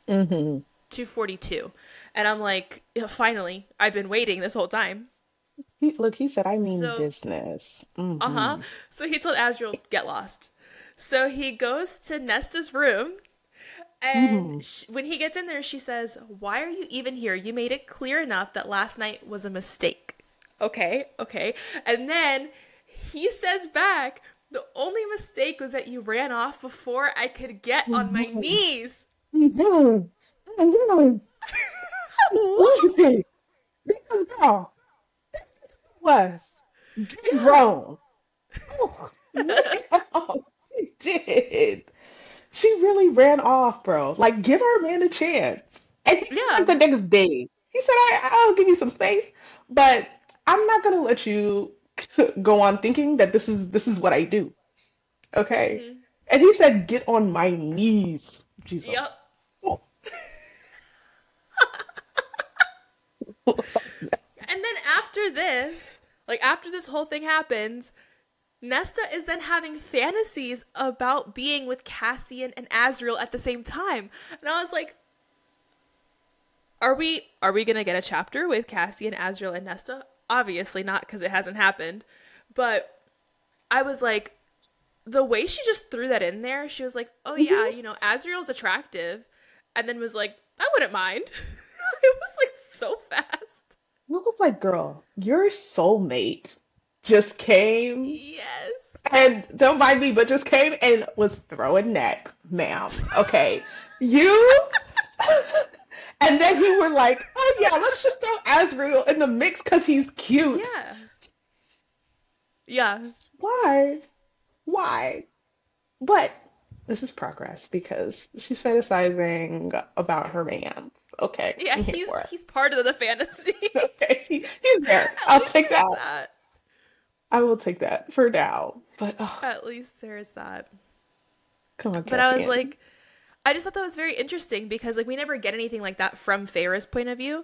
hmm 0.07 0.59
242, 0.89 1.71
and 2.15 2.27
I'm 2.27 2.39
like, 2.39 2.83
yeah, 2.95 3.07
"Finally, 3.07 3.67
I've 3.79 3.93
been 3.93 4.09
waiting 4.09 4.39
this 4.39 4.53
whole 4.53 4.67
time." 4.67 5.09
He, 5.79 5.91
look, 5.99 6.15
he 6.15 6.27
said, 6.29 6.47
I 6.47 6.57
mean 6.57 6.79
So, 6.79 6.93
business. 6.93 7.85
uh 8.21 8.29
huh. 8.29 8.57
So 8.89 9.07
he 9.07 9.19
told 9.19 9.35
Azriel, 9.35 9.77
"Get 9.89 10.05
lost." 10.07 10.49
So 10.97 11.29
he 11.29 11.51
goes 11.51 11.97
to 11.99 12.19
Nesta's 12.19 12.73
room 12.73 13.13
And 14.03 14.51
hmm 14.51 14.61
sh 14.61 14.83
when 14.89 15.05
he 15.05 15.17
gets 15.17 15.35
in 15.37 15.47
there, 15.47 15.63
she 15.63 15.79
says, 15.79 16.17
Why 16.27 16.61
are 16.63 16.69
you 16.69 16.85
even 16.89 17.15
here? 17.15 17.35
You 17.35 17.53
made 17.53 17.71
it 17.71 17.87
clear 17.87 18.21
enough 18.21 18.53
that 18.53 18.69
last 18.69 18.97
night 18.97 19.27
was 19.27 19.45
a 19.45 19.49
mistake. 19.49 20.15
Okay, 20.61 21.05
okay. 21.19 21.55
And 21.85 22.09
then 22.09 22.49
he 22.85 23.31
says 23.31 23.67
back, 23.67 24.21
The 24.51 24.65
only 24.75 25.05
mistake 25.05 25.59
was 25.59 25.71
that 25.71 25.87
you 25.87 26.01
ran 26.01 26.31
off 26.31 26.61
before 26.61 27.11
I 27.17 27.27
could 27.27 27.61
get 27.61 27.87
on 27.93 28.11
my 28.11 28.25
hmm 28.25 28.41
knees. 28.41 29.05
hmm 29.33 30.09
hmm 30.57 31.17
what? 32.31 32.81
Easy. 32.83 33.25
This 33.85 34.11
is 34.11 34.27
girl. 34.39 34.73
This 35.33 35.61
is 35.63 35.75
was. 36.01 36.61
Get 37.07 37.19
grown. 37.37 37.99
Oh, 40.13 40.43
she 40.77 40.91
did. 40.99 41.91
She 42.53 42.67
really 42.81 43.09
ran 43.09 43.41
off, 43.41 43.83
bro. 43.83 44.13
Like, 44.17 44.41
give 44.41 44.61
our 44.61 44.79
man 44.79 45.01
a 45.03 45.09
chance. 45.09 45.81
And 46.05 46.21
Yeah. 46.31 46.63
the 46.65 46.75
next 46.75 47.09
day, 47.09 47.49
he 47.69 47.81
said, 47.81 47.93
I, 47.93 48.29
I'll 48.31 48.55
give 48.55 48.67
you 48.67 48.75
some 48.75 48.89
space, 48.91 49.31
but 49.69 50.07
I'm 50.47 50.65
not 50.67 50.83
gonna 50.83 51.01
let 51.01 51.25
you 51.25 51.73
go 52.41 52.61
on 52.61 52.77
thinking 52.79 53.17
that 53.17 53.33
this 53.33 53.49
is 53.49 53.71
this 53.71 53.87
is 53.87 53.99
what 53.99 54.13
I 54.13 54.23
do. 54.25 54.53
Okay? 55.35 55.83
hmm 55.85 55.99
And 56.31 56.41
he 56.41 56.53
said, 56.53 56.87
get 56.87 57.07
on 57.07 57.31
my 57.31 57.49
knees, 57.51 58.43
Jesus. 58.65 58.93
Yep. 58.93 59.11
Oh. 59.63 59.81
And 64.47 64.63
then 64.63 64.75
after 64.97 65.31
this, 65.31 65.99
like 66.27 66.43
after 66.43 66.69
this 66.71 66.87
whole 66.87 67.05
thing 67.05 67.23
happens, 67.23 67.91
Nesta 68.63 69.01
is 69.13 69.25
then 69.25 69.41
having 69.41 69.75
fantasies 69.75 70.63
about 70.73 71.35
being 71.35 71.67
with 71.67 71.83
Cassian 71.83 72.53
and 72.55 72.69
Azriel 72.69 73.19
at 73.19 73.33
the 73.33 73.37
same 73.37 73.61
time. 73.61 74.09
And 74.39 74.49
I 74.49 74.63
was 74.63 74.71
like, 74.71 74.95
are 76.81 76.95
we 76.95 77.23
are 77.41 77.51
we 77.51 77.65
going 77.65 77.75
to 77.75 77.83
get 77.83 77.97
a 77.97 78.01
chapter 78.01 78.47
with 78.47 78.65
Cassian, 78.65 79.13
Azriel 79.13 79.53
and 79.53 79.65
Nesta? 79.65 80.05
Obviously 80.29 80.81
not 80.81 81.01
because 81.01 81.21
it 81.21 81.29
hasn't 81.29 81.57
happened. 81.57 82.05
But 82.55 83.01
I 83.69 83.81
was 83.81 84.01
like 84.01 84.37
the 85.05 85.25
way 85.25 85.45
she 85.45 85.61
just 85.65 85.91
threw 85.91 86.07
that 86.07 86.23
in 86.23 86.41
there, 86.41 86.69
she 86.69 86.85
was 86.85 86.95
like, 86.95 87.09
"Oh 87.25 87.35
yeah, 87.35 87.65
Mhm. 87.69 87.75
you 87.75 87.83
know, 87.83 87.95
Azriel's 88.01 88.47
attractive." 88.47 89.25
And 89.75 89.89
then 89.89 89.99
was 89.99 90.15
like, 90.15 90.37
"I 90.57 90.69
wouldn't 90.73 90.93
mind." 90.93 91.23
it 92.03 92.15
was 92.17 92.35
like 92.41 92.53
so 92.57 92.95
fast. 93.09 93.63
I 94.09 94.13
was 94.13 94.39
like, 94.39 94.61
girl, 94.61 95.03
your 95.17 95.49
soulmate 95.49 96.57
just 97.03 97.37
came 97.37 98.03
Yes. 98.05 98.71
and 99.11 99.43
don't 99.55 99.77
mind 99.77 99.99
me, 100.01 100.11
but 100.11 100.27
just 100.27 100.45
came 100.45 100.73
and 100.81 101.05
was 101.15 101.35
throwing 101.49 101.93
neck, 101.93 102.31
ma'am. 102.49 102.89
Okay. 103.17 103.61
You 103.99 104.59
and 106.21 106.39
then 106.41 106.61
you 106.61 106.79
were 106.81 106.89
like, 106.89 107.25
oh 107.35 107.55
yeah, 107.59 107.71
let's 107.73 108.01
just 108.03 108.19
throw 108.21 108.35
Azriel 108.45 109.07
in 109.07 109.19
the 109.19 109.27
mix 109.27 109.61
because 109.61 109.85
he's 109.85 110.09
cute. 110.11 110.61
Yeah. 110.75 110.95
Yeah. 112.65 113.07
Why? 113.39 113.99
Why? 114.65 115.25
But 116.01 116.31
this 116.87 117.03
is 117.03 117.11
progress 117.11 117.67
because 117.67 118.27
she's 118.37 118.61
fantasizing 118.63 119.81
about 119.97 120.31
her 120.31 120.43
man. 120.43 120.91
Okay, 121.21 121.55
Yeah, 121.59 121.77
he's 121.77 122.07
he's 122.29 122.43
part 122.43 122.73
of 122.73 122.83
the 122.85 122.93
fantasy. 122.93 123.53
Okay, 123.75 124.25
he- 124.27 124.45
he's 124.61 124.79
there. 124.79 125.11
I'll 125.27 125.39
take 125.41 125.69
that. 125.69 125.85
that. 125.95 126.32
I 127.33 127.41
will 127.41 127.57
take 127.57 127.79
that 127.79 128.13
for 128.13 128.29
now. 128.29 128.81
But 128.97 129.15
oh, 129.19 129.39
At 129.41 129.65
least 129.65 129.99
there's 130.01 130.29
that. 130.31 130.67
come 131.77 131.95
on, 131.95 132.03
But 132.03 132.19
I 132.19 132.37
was 132.37 132.47
like, 132.47 132.77
I 133.45 133.53
just 133.53 133.65
thought 133.65 133.73
that 133.73 133.81
was 133.81 133.95
very 133.95 134.13
interesting 134.13 134.67
because 134.67 134.95
like 134.95 135.07
we 135.07 135.15
never 135.15 135.35
get 135.37 135.53
anything 135.53 135.81
like 135.81 135.97
that 135.97 136.17
from 136.17 136.45
Feyre's 136.47 136.85
point 136.85 137.09
of 137.09 137.17
view. 137.17 137.43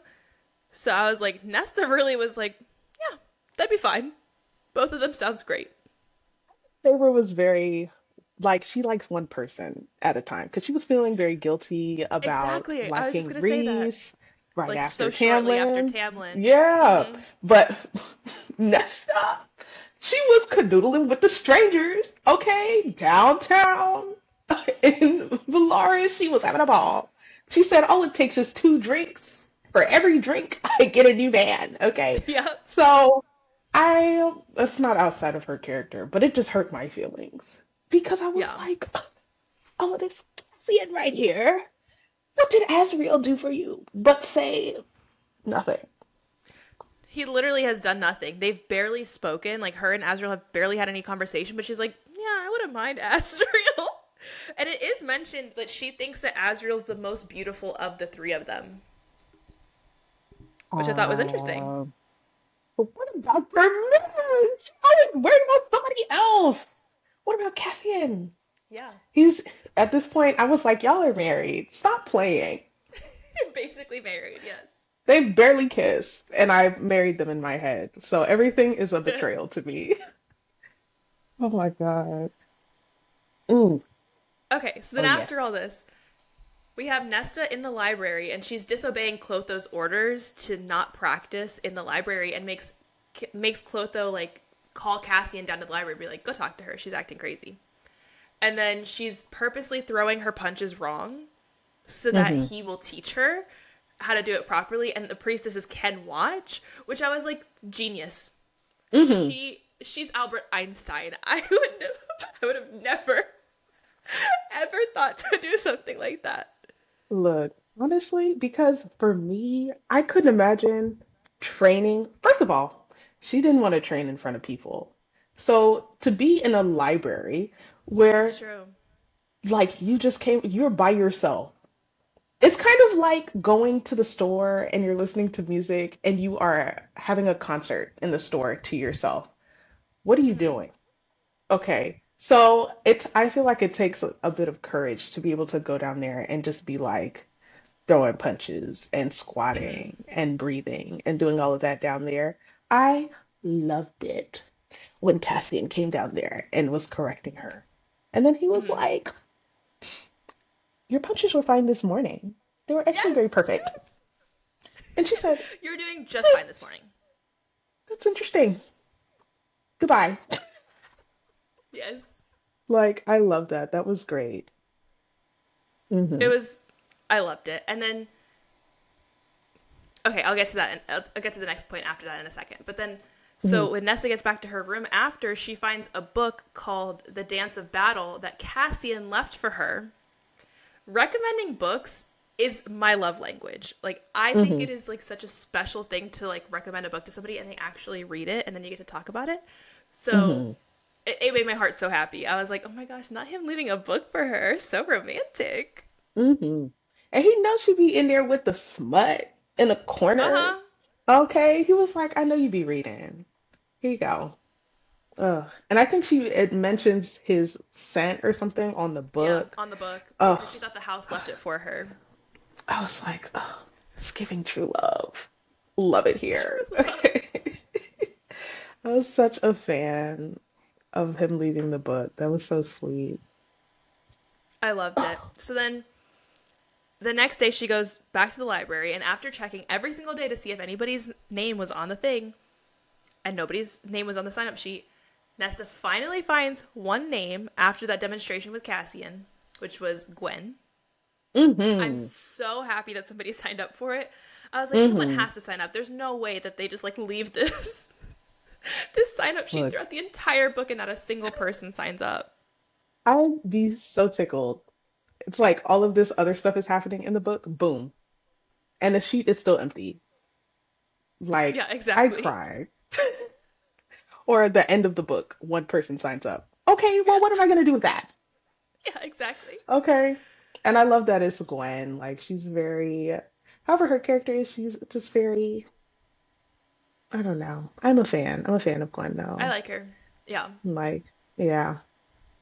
So 0.72 0.92
I 0.92 1.10
was 1.10 1.20
like, 1.20 1.44
Nesta 1.44 1.88
really 1.88 2.16
was 2.16 2.38
like, 2.38 2.56
yeah, 3.10 3.18
that'd 3.58 3.72
be 3.72 3.78
fine. 3.78 4.12
Both 4.76 4.94
of 4.94 5.00
them 5.00 5.14
sounds 5.14 5.44
great. 5.44 5.72
Feyre 6.86 7.12
was 7.12 7.34
very 7.34 7.92
like 8.40 8.64
she 8.64 8.84
likes 8.84 9.10
one 9.10 9.28
person 9.28 9.88
at 10.02 10.16
a 10.16 10.22
time 10.22 10.46
because 10.46 10.64
she 10.64 10.72
was 10.72 10.86
feeling 10.86 11.18
very 11.18 11.36
guilty 11.36 12.06
about 12.10 12.68
Exactly. 12.70 12.84
I 12.84 13.06
was 13.08 13.14
just 13.16 13.28
liking 13.28 13.28
gonna 13.28 13.42
say 13.42 13.62
that. 13.64 13.86
Rhys 13.86 14.14
right 14.56 14.70
Like 14.70 14.78
after 14.78 15.06
so 15.06 15.10
shortly 15.10 15.58
after 15.58 15.84
Tamlin. 15.84 16.36
Tamlin. 16.36 16.44
Yeah, 16.44 17.04
hmm 17.06 17.20
but 17.44 17.76
Nesta, 18.58 19.40
She 20.00 20.20
was 20.30 20.48
canoodling 20.48 21.08
with 21.10 21.22
the 21.22 21.30
strangers, 21.30 22.12
okay, 22.26 22.94
downtown 22.96 24.16
in 24.82 25.30
Velaris. 25.50 26.18
She 26.18 26.30
was 26.30 26.42
having 26.42 26.62
a 26.62 26.66
ball. 26.66 27.12
She 27.50 27.64
said, 27.64 27.84
all 27.84 28.04
it 28.04 28.14
takes 28.14 28.38
is 28.38 28.54
two 28.54 28.80
drinks. 28.80 29.36
For 29.72 29.84
every 29.84 30.20
drink, 30.20 30.60
I 30.80 30.86
get 30.86 31.06
a 31.06 31.14
new 31.14 31.32
man, 31.32 31.78
okay? 31.82 32.24
Yeah. 32.28 32.48
So 32.68 33.24
I, 33.74 34.34
that's 34.56 34.80
not 34.80 34.98
outside 34.98 35.36
of 35.36 35.46
her 35.46 35.58
character, 35.58 36.06
but 36.06 36.24
it 36.24 36.34
just 36.34 36.50
hurt 36.50 36.72
my 36.72 36.88
feelings 36.90 37.62
because 37.90 38.22
I 38.22 38.28
was 38.28 38.46
Yeah. 38.46 38.56
like, 38.56 38.86
oh, 39.80 39.98
this 39.98 40.24
Cassian 40.60 40.94
right 40.94 41.14
here. 41.14 41.62
What 42.36 42.50
did 42.50 42.68
Azriel 42.70 43.22
do 43.22 43.36
for 43.38 43.52
you? 43.52 43.86
But 43.94 44.24
say 44.24 44.78
nothing. 45.46 45.86
He 47.12 47.26
literally 47.26 47.64
has 47.64 47.80
done 47.80 48.00
nothing. 48.00 48.40
They've 48.40 48.68
barely 48.68 49.04
spoken. 49.04 49.62
Like 49.62 49.76
her 49.76 49.94
and 49.94 50.04
Azriel 50.04 50.30
have 50.30 50.54
barely 50.54 50.78
had 50.78 50.90
any 50.90 51.02
conversation, 51.02 51.56
but 51.56 51.66
she's 51.66 51.80
like, 51.80 51.96
"Yeah, 52.08 52.24
I 52.24 52.50
wouldn't 52.50 52.74
mind 52.74 53.00
Azriel." 53.04 53.88
And 54.58 54.70
it 54.70 54.82
is 54.84 55.02
mentioned 55.02 55.54
that 55.56 55.70
she 55.70 55.92
thinks 55.92 56.22
that 56.22 56.36
Azriel's 56.36 56.84
the 56.84 56.96
most 56.96 57.28
beautiful 57.28 57.76
of 57.76 57.98
the 57.98 58.06
three 58.06 58.32
of 58.32 58.46
them. 58.46 58.82
Which 60.72 60.88
I 60.88 60.94
thought 60.94 61.10
was 61.10 61.20
interesting. 61.20 61.92
But 62.78 62.96
what 62.96 63.10
about 63.16 63.48
was 63.54 64.72
worried 65.16 65.42
about 65.46 65.74
somebody 65.74 66.02
else. 66.12 66.80
What 67.24 67.40
about 67.40 67.56
Cassian? 67.56 68.32
Yeah. 68.70 68.92
He's 69.12 69.42
at 69.78 69.92
this 69.92 70.08
point. 70.08 70.40
I 70.40 70.46
was 70.46 70.64
like, 70.64 70.84
y'all 70.84 71.04
are 71.04 71.14
married. 71.14 71.70
Stop 71.72 72.06
playing. 72.06 72.62
Basically 73.56 74.00
married, 74.00 74.42
yes. 74.46 74.79
They 75.10 75.26
barely 75.26 75.68
kissed, 75.68 76.32
and 76.38 76.54
I 76.54 76.74
married 76.78 77.18
them 77.18 77.28
in 77.28 77.42
my 77.42 77.58
head. 77.58 78.02
So 78.02 78.24
everything 78.24 78.76
is 78.76 78.94
a 78.94 79.02
betrayal 79.02 79.50
to 79.50 79.62
me. 79.62 79.96
Oh 81.40 81.50
my 81.50 81.70
god. 81.70 82.32
Ooh. 83.52 83.84
Okay, 84.52 84.80
so 84.82 84.96
then 84.96 85.06
Oh, 85.06 85.06
after 85.06 85.40
yes. 85.40 85.40
all 85.40 85.52
this, 85.52 85.86
we 86.76 86.88
have 86.88 87.06
Nesta 87.08 87.52
in 87.54 87.62
the 87.64 87.72
library, 87.72 88.32
and 88.32 88.46
she's 88.46 88.66
disobeying 88.66 89.20
Clotho's 89.20 89.68
orders 89.68 90.32
to 90.34 90.58
not 90.58 90.94
practice 90.94 91.60
in 91.60 91.76
the 91.76 91.84
library, 91.84 92.34
and 92.36 92.46
makes 92.46 92.74
makes 93.34 93.62
Clotho 93.62 94.12
like 94.12 94.42
call 94.74 95.00
Cassian 95.00 95.46
down 95.46 95.60
to 95.60 95.66
the 95.66 95.72
library, 95.72 95.94
and 95.96 96.02
be 96.02 96.08
like, 96.08 96.24
"Go 96.26 96.34
talk 96.34 96.58
to 96.60 96.66
her. 96.66 96.78
She's 96.78 96.94
acting 96.94 97.18
crazy." 97.20 97.60
And 98.42 98.58
then 98.58 98.86
she's 98.86 99.24
purposely 99.32 99.82
throwing 99.82 100.22
her 100.22 100.32
punches 100.34 100.80
wrong, 100.80 101.26
so 101.88 102.12
that 102.12 102.36
Mm-hmm. 102.36 102.50
he 102.50 102.64
will 102.64 102.78
teach 102.78 103.14
her 103.14 103.46
how 104.00 104.14
to 104.14 104.24
do 104.24 104.34
it 104.34 104.48
properly. 104.48 104.96
And 104.96 105.08
the 105.08 105.16
priestesses 105.16 105.66
can 105.66 106.06
watch, 106.06 106.62
which 106.86 107.02
I 107.02 107.10
was 107.10 107.26
like, 107.26 107.46
genius. 107.70 108.30
Mm-hmm. 108.94 109.30
She 109.30 109.62
she's 109.82 110.12
Albert 110.14 110.44
Einstein. 110.52 111.16
I 111.24 111.44
would 111.50 111.90
I 112.42 112.46
would 112.46 112.56
have 112.56 112.74
never 112.82 113.24
ever 114.54 114.78
thought 114.94 115.18
to 115.18 115.40
do 115.42 115.58
something 115.58 115.98
like 115.98 116.24
that. 116.24 116.54
Look, 117.10 117.52
honestly, 117.80 118.36
because 118.36 118.88
for 119.00 119.14
me, 119.14 119.72
I 119.90 120.02
couldn't 120.02 120.34
imagine 120.34 121.02
training. 121.40 122.08
First 122.22 122.42
of 122.42 122.52
all, 122.52 122.88
she 123.20 123.42
didn't 123.42 123.62
want 123.62 123.76
to 123.76 123.82
train 123.82 124.08
in 124.08 124.18
front 124.18 124.36
of 124.36 124.44
people. 124.44 124.96
So 125.38 125.90
to 126.02 126.12
be 126.12 126.44
in 126.44 126.54
a 126.56 126.64
library 126.64 127.54
where 127.86 128.32
like 129.46 129.82
you 129.82 129.98
just 129.98 130.20
came, 130.20 130.42
you're 130.44 130.70
by 130.70 130.90
yourself. 130.90 131.54
It's 132.42 132.56
kind 132.56 132.80
of 132.92 132.98
like 132.98 133.32
going 133.42 133.82
to 133.84 133.96
the 133.96 134.04
store 134.04 134.70
and 134.72 134.84
you're 134.84 134.96
listening 134.96 135.30
to 135.32 135.44
music 135.44 136.00
and 136.04 136.18
you 136.20 136.38
are 136.38 136.90
having 136.96 137.28
a 137.28 137.36
concert 137.36 137.94
in 138.02 138.12
the 138.12 138.20
store 138.20 138.56
to 138.58 138.76
yourself. 138.78 139.30
What 140.04 140.20
are 140.20 140.24
you 140.24 140.34
doing? 140.34 140.72
Okay. 141.52 142.02
So 142.18 142.72
it's 142.86 143.08
I 143.16 143.30
feel 143.30 143.44
like 143.44 143.62
it 143.62 143.74
takes 143.74 144.04
a, 144.04 144.16
a 144.24 144.32
bit 144.32 144.48
of 144.50 144.62
courage 144.62 145.12
to 145.12 145.22
be 145.22 145.32
able 145.32 145.48
to 145.48 145.60
go 145.60 145.78
down 145.78 146.00
there 146.00 146.26
and 146.28 146.44
just 146.44 146.66
be 146.66 146.78
like 146.78 147.28
throwing 147.88 148.18
punches 148.18 148.90
and 148.94 149.14
squatting 149.14 150.04
and 150.08 150.38
breathing 150.38 151.02
and 151.06 151.20
doing 151.20 151.40
all 151.40 151.54
of 151.54 151.62
that 151.62 151.82
down 151.82 152.06
there. 152.06 152.38
I 152.72 153.10
loved 153.44 154.04
it 154.04 154.44
when 155.00 155.20
Cassian 155.20 155.70
came 155.70 155.90
down 155.90 156.16
there 156.16 156.48
and 156.54 156.72
was 156.72 156.88
correcting 156.88 157.38
her. 157.38 157.66
And 158.14 158.26
then 158.26 158.36
he 158.36 158.48
was 158.48 158.68
Mhm. 158.68 158.76
like, 158.76 159.14
Your 160.90 161.00
punches 161.00 161.34
were 161.34 161.44
fine 161.44 161.66
this 161.68 161.84
morning. 161.84 162.36
They 162.68 162.74
were 162.74 162.88
actually 162.88 163.14
very 163.14 163.30
perfect. 163.30 163.70
yes. 163.74 164.00
And 164.98 165.08
she 165.08 165.16
said, 165.16 165.40
You're 165.62 165.78
doing 165.78 166.06
just 166.06 166.28
fine 166.34 166.48
this 166.48 166.62
morning. 166.62 166.82
That's 167.88 168.06
interesting. 168.06 168.60
Goodbye. 169.80 170.18
Yes. 171.72 172.02
Like, 172.68 173.04
I 173.06 173.20
love 173.20 173.50
that. 173.50 173.72
That 173.74 173.86
was 173.86 174.04
great. 174.04 174.50
hmm 175.92 176.20
It 176.20 176.28
was 176.28 176.60
I 177.12 177.20
loved 177.20 177.48
it. 177.48 177.64
And 177.68 177.80
then 177.80 178.08
Okay, 180.06 180.24
I'll 180.24 180.36
get 180.36 180.48
to 180.50 180.56
that 180.56 180.72
and 180.72 180.82
I'll, 180.90 181.04
I'll 181.16 181.22
get 181.22 181.34
to 181.34 181.40
the 181.40 181.46
next 181.46 181.70
point 181.70 181.86
after 181.86 182.08
that 182.08 182.20
in 182.20 182.26
a 182.26 182.32
second. 182.32 182.64
But 182.66 182.78
then 182.78 182.98
so 183.38 183.70
when 183.70 183.86
Nessa 183.86 184.08
gets 184.08 184.22
back 184.22 184.42
to 184.42 184.48
her 184.50 184.64
room 184.64 184.88
after, 184.92 185.34
she 185.36 185.54
finds 185.56 185.90
a 185.94 186.02
book 186.02 186.44
called 186.54 187.04
The 187.08 187.24
Dance 187.24 187.56
of 187.56 187.72
Battle 187.72 188.18
that 188.20 188.40
Cassian 188.40 189.10
left 189.10 189.36
for 189.36 189.52
her. 189.52 189.94
Recommending 190.90 191.56
books 191.56 192.06
is 192.38 192.64
my 192.70 192.96
love 192.96 193.20
language. 193.20 193.76
Like 193.84 194.04
I 194.16 194.36
think 194.36 194.60
it 194.60 194.70
is 194.70 194.88
like 194.88 195.02
such 195.02 195.24
a 195.24 195.28
special 195.28 195.84
thing 195.84 196.10
to 196.12 196.28
like 196.28 196.46
recommend 196.50 196.86
a 196.86 196.90
book 196.90 197.06
to 197.06 197.12
somebody 197.12 197.38
and 197.38 197.50
they 197.50 197.56
actually 197.58 198.04
read 198.04 198.28
it 198.28 198.46
and 198.48 198.56
then 198.56 198.64
you 198.64 198.70
get 198.70 198.78
to 198.80 198.84
talk 198.86 199.10
about 199.10 199.30
it. 199.30 199.44
So 199.92 200.56
it, 201.06 201.18
it 201.22 201.34
made 201.34 201.46
my 201.48 201.54
heart 201.56 201.76
so 201.76 201.90
happy. 201.90 202.28
I 202.28 202.40
was 202.42 202.50
like, 202.50 202.64
oh 202.66 202.70
my 202.70 202.86
gosh, 202.86 203.12
not 203.12 203.28
him 203.28 203.46
leaving 203.48 203.70
a 203.70 203.78
book 203.78 204.12
for 204.12 204.26
her. 204.28 204.58
So 204.60 204.86
romantic. 204.86 205.86
hmm 206.16 206.68
And 207.12 207.24
he 207.24 207.42
knows 207.42 207.62
she'd 207.62 207.78
be 207.78 207.96
in 207.96 208.08
there 208.08 208.24
with 208.24 208.46
the 208.46 208.54
smut 208.54 209.34
in 209.58 209.72
a 209.72 209.76
corner. 209.76 210.30
Uh-huh. 210.30 210.62
Okay. 211.10 211.64
He 211.64 211.74
was 211.74 211.96
like, 211.96 212.18
I 212.18 212.26
know 212.26 212.36
you'd 212.36 212.52
be 212.52 212.66
reading. 212.66 213.26
Here 213.82 213.92
you 213.92 214.00
go. 214.00 214.39
Ugh. 215.20 215.46
And 215.70 215.78
I 215.78 215.84
think 215.84 216.06
she 216.06 216.28
it 216.28 216.54
mentions 216.54 217.18
his 217.18 217.58
scent 217.72 218.22
or 218.24 218.32
something 218.32 218.74
on 218.76 218.94
the 218.94 219.02
book. 219.02 219.54
Yeah, 219.56 219.62
on 219.62 219.70
the 219.70 219.76
book. 219.76 220.02
Because 220.18 220.52
she 220.52 220.60
thought 220.60 220.74
the 220.74 220.80
house 220.80 221.12
left 221.12 221.28
it 221.28 221.38
for 221.38 221.58
her. 221.58 221.90
I 222.68 222.82
was 222.82 223.04
like, 223.04 223.30
oh, 223.36 223.64
it's 223.98 224.12
giving 224.12 224.44
true 224.44 224.72
love. 224.82 225.30
Love 225.78 226.08
it 226.08 226.18
here. 226.18 226.66
Okay. 226.80 227.28
I 228.86 228.90
was 228.90 229.12
such 229.12 229.40
a 229.44 229.54
fan 229.54 230.40
of 230.94 231.18
him 231.18 231.38
leaving 231.38 231.70
the 231.70 231.80
book. 231.80 232.16
That 232.16 232.32
was 232.32 232.46
so 232.46 232.62
sweet. 232.62 233.20
I 234.64 234.72
loved 234.72 235.00
it. 235.00 235.18
So 235.38 235.54
then 235.54 235.84
the 237.02 237.14
next 237.14 237.40
day 237.40 237.52
she 237.52 237.68
goes 237.68 238.00
back 238.14 238.32
to 238.32 238.40
the 238.40 238.46
library 238.46 238.94
and 238.94 239.04
after 239.04 239.32
checking 239.32 239.66
every 239.70 239.92
single 239.92 240.14
day 240.14 240.30
to 240.30 240.36
see 240.38 240.52
if 240.52 240.62
anybody's 240.62 241.12
name 241.30 241.58
was 241.58 241.72
on 241.72 241.90
the 241.90 241.96
thing 241.96 242.34
and 243.26 243.36
nobody's 243.36 243.80
name 243.84 244.08
was 244.08 244.16
on 244.16 244.26
the 244.26 244.32
sign 244.32 244.48
up 244.48 244.58
sheet, 244.58 244.88
Nesta 245.40 245.66
finally 245.66 246.22
finds 246.22 246.66
one 246.74 247.10
name 247.10 247.50
after 247.58 247.88
that 247.88 248.02
demonstration 248.02 248.52
with 248.52 248.62
Cassian, 248.62 249.26
which 249.60 249.80
was 249.80 250.06
Gwen. 250.06 250.56
hmm 251.34 251.82
I'm 251.82 251.98
so 251.98 252.62
happy 252.64 252.94
that 252.94 253.08
somebody 253.08 253.32
signed 253.34 253.62
up 253.62 253.76
for 253.76 253.96
it. 253.96 254.12
I 254.52 254.62
was 254.62 254.72
like, 254.72 254.84
someone 254.84 255.10
has 255.10 255.34
to 255.36 255.42
sign 255.42 255.62
up. 255.62 255.72
There's 255.74 255.90
no 255.90 256.16
way 256.16 256.40
that 256.40 256.58
they 256.58 256.68
just 256.68 256.84
like 256.84 256.98
leave 256.98 257.34
this 257.34 257.88
this 258.96 259.16
sign 259.16 259.38
up 259.38 259.48
sheet 259.48 259.62
Look. 259.62 259.72
throughout 259.72 259.90
the 259.90 260.00
entire 260.00 260.50
book 260.50 260.70
and 260.72 260.78
not 260.78 260.90
a 260.90 260.98
single 260.98 261.32
person 261.32 261.72
signs 261.72 262.02
up. 262.02 262.34
I'd 263.06 263.44
be 263.48 263.72
so 263.72 264.08
tickled. 264.08 264.62
It's 265.28 265.40
like 265.40 265.62
all 265.66 265.84
of 265.84 265.96
this 265.96 266.12
other 266.18 266.36
stuff 266.36 266.58
is 266.58 266.66
happening 266.66 267.04
in 267.04 267.14
the 267.14 267.20
book. 267.20 267.44
Boom. 267.46 267.92
And 268.82 268.96
the 268.96 269.02
sheet 269.02 269.30
is 269.30 269.40
still 269.40 269.58
empty. 269.58 270.02
Like, 271.22 271.56
Yeah, 271.56 271.68
exactly. 271.70 272.20
I 272.20 272.22
cried. 272.22 272.68
or 274.30 274.44
at 274.44 274.54
the 274.54 274.70
end 274.70 274.86
of 274.86 274.94
the 274.94 275.02
book, 275.02 275.36
one 275.40 275.66
person 275.66 275.98
signs 275.98 276.24
up. 276.24 276.48
Okay, 276.68 277.02
well, 277.02 277.20
what 277.20 277.32
am 277.32 277.42
I 277.42 277.48
going 277.48 277.58
to 277.58 277.66
do 277.66 277.74
with 277.74 277.82
that? 277.82 278.10
Yeah, 278.88 279.02
exactly. 279.02 279.56
Okay. 279.68 280.16
And 280.64 280.78
I 280.78 280.84
love 280.84 281.08
that 281.08 281.22
it's 281.22 281.42
Gwen. 281.42 281.98
Like, 281.98 282.22
she's 282.22 282.46
very, 282.46 283.20
however 283.64 283.88
her 283.88 284.00
character 284.00 284.34
is, 284.34 284.50
she's 284.50 284.78
just 284.90 285.12
very, 285.12 285.66
I 287.12 287.22
don't 287.22 287.40
know. 287.40 287.70
I'm 287.84 288.00
a 288.00 288.06
fan. 288.06 288.46
I'm 288.48 288.54
a 288.54 288.60
fan 288.60 288.82
of 288.82 288.92
Gwen, 288.94 289.18
though. 289.18 289.36
I 289.38 289.50
like 289.50 289.68
her. 289.68 289.86
Yeah. 290.26 290.48
Like, 290.64 291.04
yeah. 291.36 291.80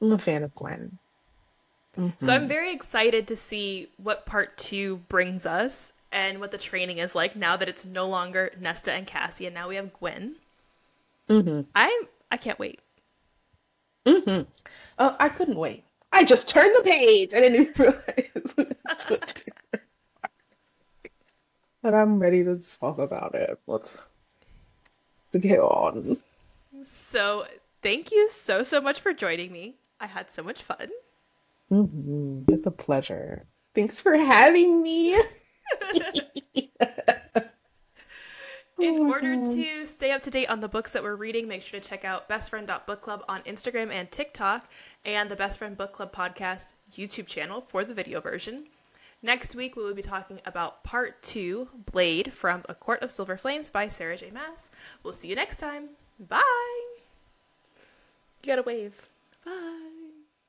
I'm 0.00 0.12
a 0.12 0.18
fan 0.18 0.44
of 0.44 0.54
Gwen. 0.54 0.96
Mm-hmm. 1.98 2.24
So 2.24 2.32
I'm 2.32 2.46
very 2.46 2.72
excited 2.72 3.26
to 3.26 3.36
see 3.36 3.88
what 3.96 4.24
part 4.24 4.56
two 4.56 4.98
brings 5.08 5.44
us 5.44 5.92
and 6.12 6.38
what 6.38 6.52
the 6.52 6.58
training 6.58 6.98
is 6.98 7.16
like 7.16 7.34
now 7.34 7.56
that 7.56 7.68
it's 7.68 7.84
no 7.84 8.08
longer 8.08 8.52
Nesta 8.60 8.92
and 8.92 9.08
Cassie 9.08 9.46
and 9.46 9.54
now 9.54 9.68
we 9.68 9.74
have 9.74 9.92
Gwen. 9.92 10.36
Hmm 11.28 11.60
I'm 11.74 12.02
I 12.30 12.36
can't 12.36 12.58
wait. 12.58 12.80
hmm 14.06 14.42
Oh, 14.98 15.16
I 15.20 15.28
couldn't 15.28 15.56
wait. 15.58 15.84
I 16.12 16.24
just 16.24 16.48
turned 16.48 16.74
the 16.76 16.82
page. 16.82 17.32
I 17.34 17.40
didn't 17.40 17.60
even 17.62 17.74
realize 17.78 18.54
But 21.82 21.94
I'm 21.94 22.18
ready 22.18 22.42
to 22.44 22.58
talk 22.80 22.98
about 22.98 23.34
it. 23.34 23.58
Let's, 23.66 23.98
let's 25.18 25.36
get 25.36 25.60
on. 25.60 26.16
So, 26.82 27.46
thank 27.82 28.10
you 28.12 28.28
so, 28.30 28.62
so 28.62 28.80
much 28.80 29.00
for 29.00 29.12
joining 29.12 29.52
me. 29.52 29.76
I 30.00 30.06
had 30.06 30.30
so 30.30 30.42
much 30.42 30.62
fun. 30.62 30.88
hmm 31.68 32.40
It's 32.48 32.66
a 32.66 32.70
pleasure. 32.70 33.46
Thanks 33.74 34.00
for 34.00 34.16
having 34.16 34.82
me. 34.82 35.18
In 38.80 38.98
Oh 39.00 39.08
order 39.08 39.34
God. 39.36 39.46
to 39.56 39.86
stay 39.86 40.12
up 40.12 40.22
to 40.22 40.30
date 40.30 40.46
on 40.46 40.60
the 40.60 40.68
books 40.68 40.92
that 40.92 41.02
we're 41.02 41.16
reading, 41.16 41.48
make 41.48 41.62
sure 41.62 41.80
to 41.80 41.88
check 41.88 42.04
out 42.04 42.28
bestfriend.bookclub 42.28 43.22
on 43.28 43.40
Instagram 43.42 43.90
and 43.90 44.08
TikTok 44.10 44.68
and 45.04 45.28
the 45.28 45.36
Best 45.36 45.58
Friend 45.58 45.76
Book 45.76 45.92
Club 45.92 46.12
podcast 46.12 46.72
YouTube 46.92 47.26
channel 47.26 47.60
for 47.60 47.84
the 47.84 47.92
video 47.94 48.20
version. 48.20 48.66
Next 49.20 49.56
week, 49.56 49.74
we 49.74 49.82
will 49.82 49.94
be 49.94 50.02
talking 50.02 50.40
about 50.46 50.84
part 50.84 51.20
two 51.24 51.68
Blade 51.90 52.32
from 52.32 52.62
A 52.68 52.74
Court 52.74 53.02
of 53.02 53.10
Silver 53.10 53.36
Flames 53.36 53.68
by 53.68 53.88
Sarah 53.88 54.16
J. 54.16 54.30
Maas. 54.30 54.70
We'll 55.02 55.12
see 55.12 55.26
you 55.28 55.34
next 55.34 55.56
time. 55.56 55.88
Bye. 56.20 56.84
You 58.42 58.46
gotta 58.46 58.62
wave. 58.62 59.08
Bye. 59.44 59.52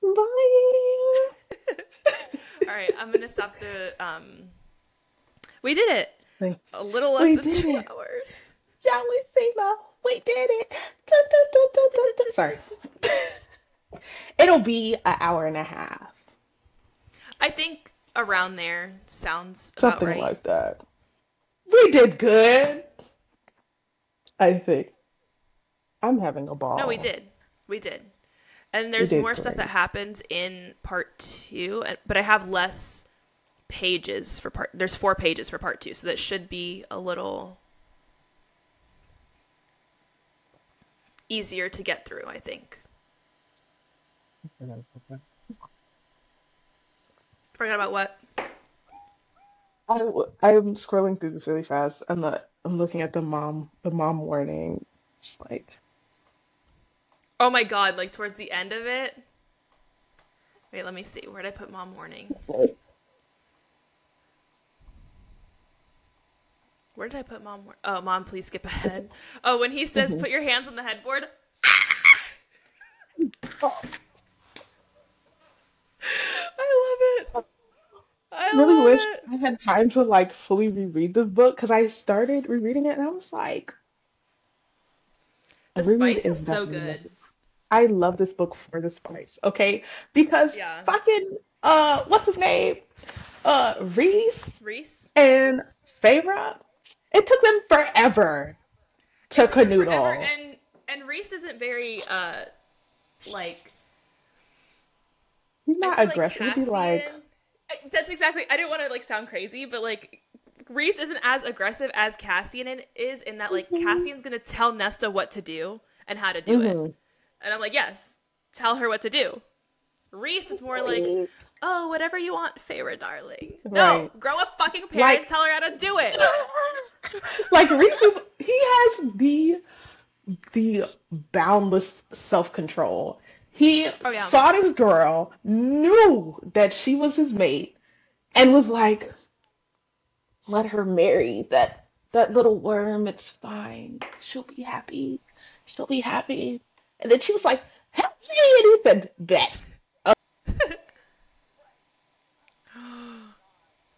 Bye. 0.04 1.30
All 2.70 2.76
right, 2.76 2.92
I'm 3.00 3.12
gonna 3.12 3.28
stop 3.28 3.56
the. 3.60 3.96
Um, 4.04 4.50
we 5.64 5.74
did 5.74 5.90
it. 5.90 6.10
A 6.42 6.84
little 6.84 7.14
less 7.14 7.42
than 7.42 7.52
two 7.52 7.78
it. 7.78 7.92
hours. 7.92 8.46
Jolly 8.84 9.18
Sema, 9.36 9.76
we 10.06 10.14
did 10.22 10.50
it. 10.52 10.74
Dun, 11.06 11.20
dun, 11.32 12.18
dun. 12.18 12.32
Sorry. 12.32 12.58
It'll 14.40 14.60
be 14.60 14.96
an 15.06 15.18
hour 15.20 15.46
and 15.46 15.58
a 15.58 15.64
half. 15.64 16.14
I 17.42 17.50
think 17.50 17.92
around 18.16 18.56
there 18.56 18.94
sounds 19.08 19.72
about 19.78 20.00
Something 20.00 20.08
right. 20.10 20.20
like 20.20 20.44
that. 20.44 20.82
We 21.72 21.92
did 21.92 22.18
good. 22.18 22.84
I 24.40 24.54
think. 24.54 24.92
I'm 26.02 26.20
having 26.20 26.48
a 26.48 26.56
ball. 26.56 26.78
No, 26.78 26.88
we 26.88 26.98
did. 26.98 27.24
We 27.68 27.80
did. 27.80 28.02
And 28.72 28.94
there's 28.94 29.12
more 29.12 29.36
stuff 29.36 29.56
that 29.56 29.68
happens 29.68 30.22
in 30.30 30.74
part 30.84 31.20
two, 31.20 31.84
but 32.06 32.18
I 32.18 32.22
have 32.22 32.50
less 32.50 33.04
pages 33.70 34.40
for 34.40 34.50
part. 34.50 34.72
There's 34.74 34.96
four 34.96 35.16
pages 35.16 35.50
for 35.50 35.58
part 35.58 35.80
two, 35.80 35.94
so 35.94 36.08
that 36.08 36.20
should 36.20 36.50
be 36.50 36.84
a 36.92 37.00
little 37.00 37.58
easier 41.30 41.70
to 41.70 41.84
get 41.84 42.06
through. 42.06 42.24
I 42.28 42.40
think. 42.40 42.80
Forgot 47.54 47.76
about 47.76 47.92
what? 47.92 48.20
I, 49.90 50.02
i'm 50.44 50.76
scrolling 50.76 51.20
through 51.20 51.32
this 51.32 51.48
really 51.48 51.64
fast. 51.64 52.04
I'm 52.10 52.22
not, 52.22 52.46
I'm 52.64 52.78
looking 52.78 53.02
at 53.02 53.12
the 53.12 53.22
mom, 53.22 53.70
the 53.82 53.92
mom 53.92 54.20
warning. 54.20 54.86
Just 55.22 55.42
like, 55.50 55.80
Oh 57.40 57.50
my 57.50 57.64
god! 57.64 57.98
Like 57.98 58.12
towards 58.12 58.34
the 58.34 58.52
end 58.52 58.74
of 58.74 58.86
it. 58.86 59.18
Wait, 60.74 60.84
let 60.84 60.94
me 60.94 61.04
see. 61.04 61.22
Where 61.28 61.42
did 61.42 61.54
I 61.54 61.58
put 61.58 61.72
mom 61.72 61.96
warning? 61.96 62.34
this. 62.48 62.94
Where 67.00 67.08
did 67.08 67.18
I 67.18 67.24
put 67.24 67.42
mom? 67.42 67.62
Oh, 67.86 68.02
mom, 68.02 68.26
please 68.26 68.48
skip 68.48 68.66
ahead. 68.66 69.10
Oh, 69.46 69.58
when 69.58 69.72
he 69.72 69.86
says, 69.86 70.12
Mm-hmm. 70.12 70.20
"Put 70.20 70.32
your 70.32 70.42
hands 70.42 70.68
on 70.68 70.76
the 70.76 70.84
headboard." 70.84 71.28
Oh, 73.64 73.80
I 76.60 76.66
love 76.84 77.00
it. 77.40 77.46
I 78.34 78.52
really 78.54 78.84
wish 78.84 79.02
it. 79.02 79.24
I 79.32 79.38
had 79.38 79.58
time 79.62 79.88
to 79.92 80.02
like 80.04 80.34
fully 80.34 80.68
reread 80.68 81.14
this 81.14 81.30
book 81.30 81.56
because 81.56 81.72
I 81.72 81.88
started 81.88 82.50
rereading 82.50 82.86
it 82.86 82.98
and 82.98 83.08
I 83.08 83.12
was 83.12 83.32
like, 83.32 83.74
The 85.76 85.86
spice 85.86 86.26
is 86.26 86.46
so 86.46 86.66
good. 86.66 87.10
I 87.72 87.86
love 87.86 88.18
this 88.18 88.34
book 88.34 88.56
for 88.56 88.82
the 88.82 88.90
spice, 88.92 89.40
okay? 89.46 89.84
Because 90.14 90.58
Yeah. 90.58 90.82
fucking 90.82 91.38
uh 91.64 92.04
what's 92.10 92.26
his 92.26 92.38
name? 92.38 92.76
Uh 93.46 93.76
Rhys 93.96 94.60
Rhys. 94.62 95.14
and 95.16 95.62
Feyre, 96.04 96.60
it 97.14 97.26
took 97.28 97.42
them 97.42 97.60
forever 97.70 98.56
to 99.32 99.48
Forever, 99.48 99.66
canoodle. 99.86 100.18
and 100.18 100.58
and 100.88 101.08
Rhys 101.08 101.32
isn't 101.32 101.58
very 101.60 102.02
uh 102.10 102.46
like 103.32 103.72
He's 105.66 105.78
not 105.78 105.98
like 106.00 106.12
aggressive, 106.12 106.58
like 106.68 107.04
Cassian- 107.06 107.22
I- 107.72 107.90
That's 107.92 108.10
exactly. 108.10 108.44
I 108.50 108.58
didn't 108.58 108.72
want 108.72 108.82
to 108.82 108.88
like 108.90 109.04
sound 109.04 109.28
crazy, 109.28 109.66
but 109.66 109.84
like 109.84 110.22
Rhys 110.68 110.98
isn't 110.98 111.20
as 111.24 111.44
aggressive 111.44 111.92
as 111.94 112.16
Cassian 112.16 112.82
is 112.96 113.22
in 113.22 113.38
that 113.38 113.52
like 113.52 113.70
Mm-hmm. 113.70 113.84
Cassian's 113.86 114.22
gonna 114.24 114.40
tell 114.40 114.72
Nesta 114.74 115.10
what 115.10 115.30
to 115.32 115.42
do 115.42 115.82
and 116.08 116.18
how 116.18 116.32
to 116.32 116.42
do 116.42 116.62
it, 116.62 116.76
Mhm. 116.76 116.94
and 117.42 117.54
I'm 117.54 117.60
like, 117.60 117.74
yes, 117.74 118.16
tell 118.54 118.78
her 118.78 118.88
what 118.90 119.02
to 119.04 119.10
do. 119.12 119.42
Rhys 120.12 120.50
is 120.50 120.64
more 120.64 120.82
like. 120.82 121.30
Oh, 121.62 121.88
whatever 121.90 122.18
you 122.18 122.34
want, 122.34 122.56
Feyre, 122.70 122.98
darling. 123.00 123.56
No, 123.66 124.10
grow 124.20 124.36
a 124.36 124.48
fucking 124.58 124.88
parent 124.88 124.96
Like- 125.02 125.20
and 125.20 125.28
tell 125.28 125.44
her 125.44 125.52
how 125.52 125.70
to 125.70 125.78
do 125.78 125.98
it. 126.00 126.18
like 127.52 127.70
Rhys 127.70 128.02
is 128.02 128.22
he 128.40 128.60
has 128.60 129.12
the 129.16 129.62
the 130.54 130.84
boundless 131.32 132.04
self-control. 132.14 133.20
He 133.52 133.88
Oh, 133.88 134.12
yeah. 134.12 134.24
saw 134.26 134.52
this 134.52 134.74
girl, 134.74 135.32
knew 135.44 136.40
that 136.54 136.72
she 136.72 136.96
was 136.96 137.16
his 137.16 137.34
mate, 137.34 137.76
and 138.36 138.54
was 138.54 138.70
like, 138.70 139.12
let 140.48 140.68
her 140.68 140.86
marry 140.86 141.48
that 141.50 141.88
that 142.12 142.32
little 142.34 142.58
worm, 142.58 143.08
it's 143.08 143.30
fine. 143.30 144.00
She'll 144.22 144.44
be 144.44 144.62
happy. 144.64 145.20
She'll 145.66 145.88
be 145.88 146.00
happy. 146.00 146.62
And 147.00 147.12
then 147.12 147.20
she 147.20 147.34
was 147.34 147.46
like, 147.46 147.62
help 147.92 148.14
me, 148.30 148.38
and 148.58 148.64
he 148.64 148.78
said, 148.82 149.12
bet. 149.20 149.56